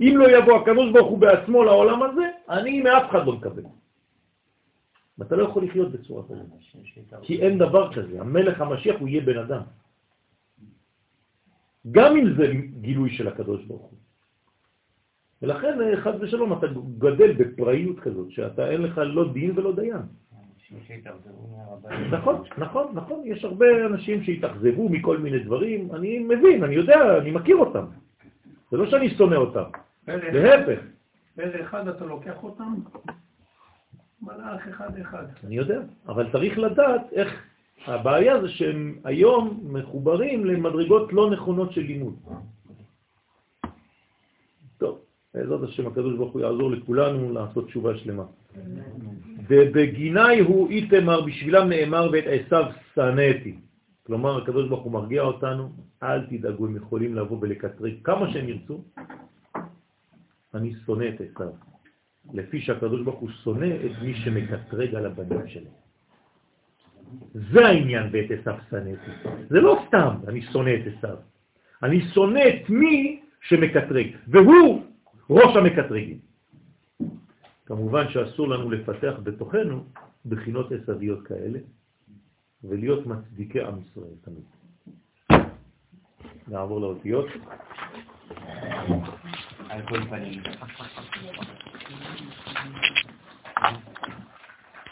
אם 0.00 0.14
לא 0.18 0.38
יבוא 0.38 0.54
הקדוש 0.62 0.92
ברוך 0.92 1.08
הוא 1.10 1.18
בעצמו 1.18 1.64
לעולם 1.64 2.02
הזה, 2.02 2.26
אני 2.48 2.80
מאף 2.80 3.10
אחד 3.10 3.26
לא 3.26 3.32
מקבל. 3.32 3.62
ואתה 5.18 5.36
לא 5.36 5.42
יכול 5.42 5.64
לחיות 5.64 5.92
בצורה 5.92 6.22
כזאת, 6.24 6.46
כי 7.22 7.42
אין 7.42 7.58
דבר 7.58 7.92
כזה, 7.92 8.20
המלך 8.20 8.60
המשיח 8.60 9.00
הוא 9.00 9.08
יהיה 9.08 9.20
בן 9.20 9.38
אדם. 9.38 9.62
גם 11.90 12.16
אם 12.16 12.34
זה 12.36 12.52
גילוי 12.80 13.10
של 13.10 13.28
הקדוש 13.28 13.64
ברוך 13.64 13.82
הוא. 13.82 13.98
ולכן, 15.42 15.74
חד 16.02 16.12
ושלום, 16.20 16.52
אתה 16.52 16.66
גדל 16.98 17.32
בפראיות 17.32 18.00
כזאת, 18.00 18.30
שאתה 18.30 18.70
אין 18.70 18.82
לך 18.82 18.98
לא 18.98 19.32
דין 19.32 19.58
ולא 19.58 19.74
דיין. 19.74 20.06
נכון, 22.10 22.42
נכון, 22.58 22.86
נכון, 22.94 23.20
יש 23.24 23.44
הרבה 23.44 23.66
אנשים 23.86 24.22
שהתאכזבו 24.22 24.88
מכל 24.88 25.18
מיני 25.18 25.38
דברים, 25.38 25.88
אני 25.94 26.18
מבין, 26.18 26.64
אני 26.64 26.74
יודע, 26.74 27.18
אני 27.18 27.30
מכיר 27.30 27.56
אותם. 27.56 27.84
זה 28.70 28.76
לא 28.76 28.90
שאני 28.90 29.10
שונא 29.10 29.34
אותם, 29.34 29.64
להפך, 30.08 30.80
באיזה 31.36 31.60
אחד 31.60 31.88
אתה 31.88 32.04
לוקח 32.04 32.42
אותם? 32.42 32.74
מלאך 34.22 34.68
אחד 34.68 34.98
אחד. 34.98 35.24
אני 35.44 35.56
יודע, 35.56 35.80
אבל 36.08 36.32
צריך 36.32 36.58
לדעת 36.58 37.02
איך 37.12 37.42
הבעיה 37.86 38.40
זה 38.40 38.48
שהם 38.48 38.98
היום 39.04 39.60
מחוברים 39.62 40.44
למדרגות 40.44 41.12
לא 41.12 41.30
נכונות 41.30 41.72
של 41.72 41.80
לימוד. 41.80 42.14
טוב, 44.78 44.98
בעזרת 45.34 45.62
השם 45.62 45.86
הקדוש 45.86 46.16
ברוך 46.16 46.32
הוא 46.32 46.40
יעזור 46.42 46.70
לכולנו 46.70 47.32
לעשות 47.32 47.66
תשובה 47.66 47.96
שלמה. 47.98 48.24
ובגיני 49.48 50.40
הוא 50.40 50.70
איתמר, 50.70 51.20
בשבילם 51.20 51.68
נאמר 51.68 52.08
ואת 52.12 52.24
עשיו 52.26 52.64
שנאתי. 52.94 53.56
כלומר, 54.06 54.42
הקדוש 54.42 54.68
ברוך 54.68 54.84
הוא 54.84 54.92
מרגיע 54.92 55.22
אותנו, 55.22 55.72
אל 56.02 56.26
תדאגו, 56.26 56.66
הם 56.66 56.76
יכולים 56.76 57.14
לבוא 57.14 57.38
ולקטרג 57.40 57.94
כמה 58.04 58.32
שהם 58.32 58.48
ירצו. 58.48 58.84
אני 60.54 60.74
שונא 60.86 61.04
את 61.04 61.20
עשיו. 61.20 61.52
לפי 62.32 62.60
שהקדוש 62.60 63.02
ברוך 63.02 63.20
הוא 63.20 63.30
שונא 63.44 63.66
את 63.86 64.02
מי 64.02 64.14
שמקטרג 64.14 64.94
על 64.94 65.06
הבנים 65.06 65.48
שלו. 65.48 65.70
זה 67.34 67.66
העניין 67.66 68.08
ואת 68.12 68.30
עשיו 68.40 68.56
שנאתי. 68.70 69.10
זה 69.48 69.60
לא 69.60 69.84
סתם 69.88 70.14
אני 70.28 70.42
שונא 70.42 70.70
את 70.70 70.92
עשיו. 70.96 71.16
אני 71.82 72.00
שונא 72.00 72.40
את 72.48 72.70
מי 72.70 73.20
שמקטרג, 73.40 74.06
והוא 74.28 74.82
ראש 75.30 75.56
המקטרגים. 75.56 76.31
כמובן 77.72 78.08
שאסור 78.08 78.48
לנו 78.48 78.70
לפתח 78.70 79.12
בתוכנו 79.22 79.84
בחינות 80.26 80.72
עשביות 80.72 81.26
כאלה 81.26 81.58
ולהיות 82.64 83.06
מצדיקי 83.06 83.60
עם 83.60 83.74
ישראל 83.80 84.14
תמיד. 84.24 84.44
נעבור 86.48 86.80
לאותיות. 86.80 87.26
על 89.68 89.82
כל 89.88 90.00
פנים. 90.04 90.42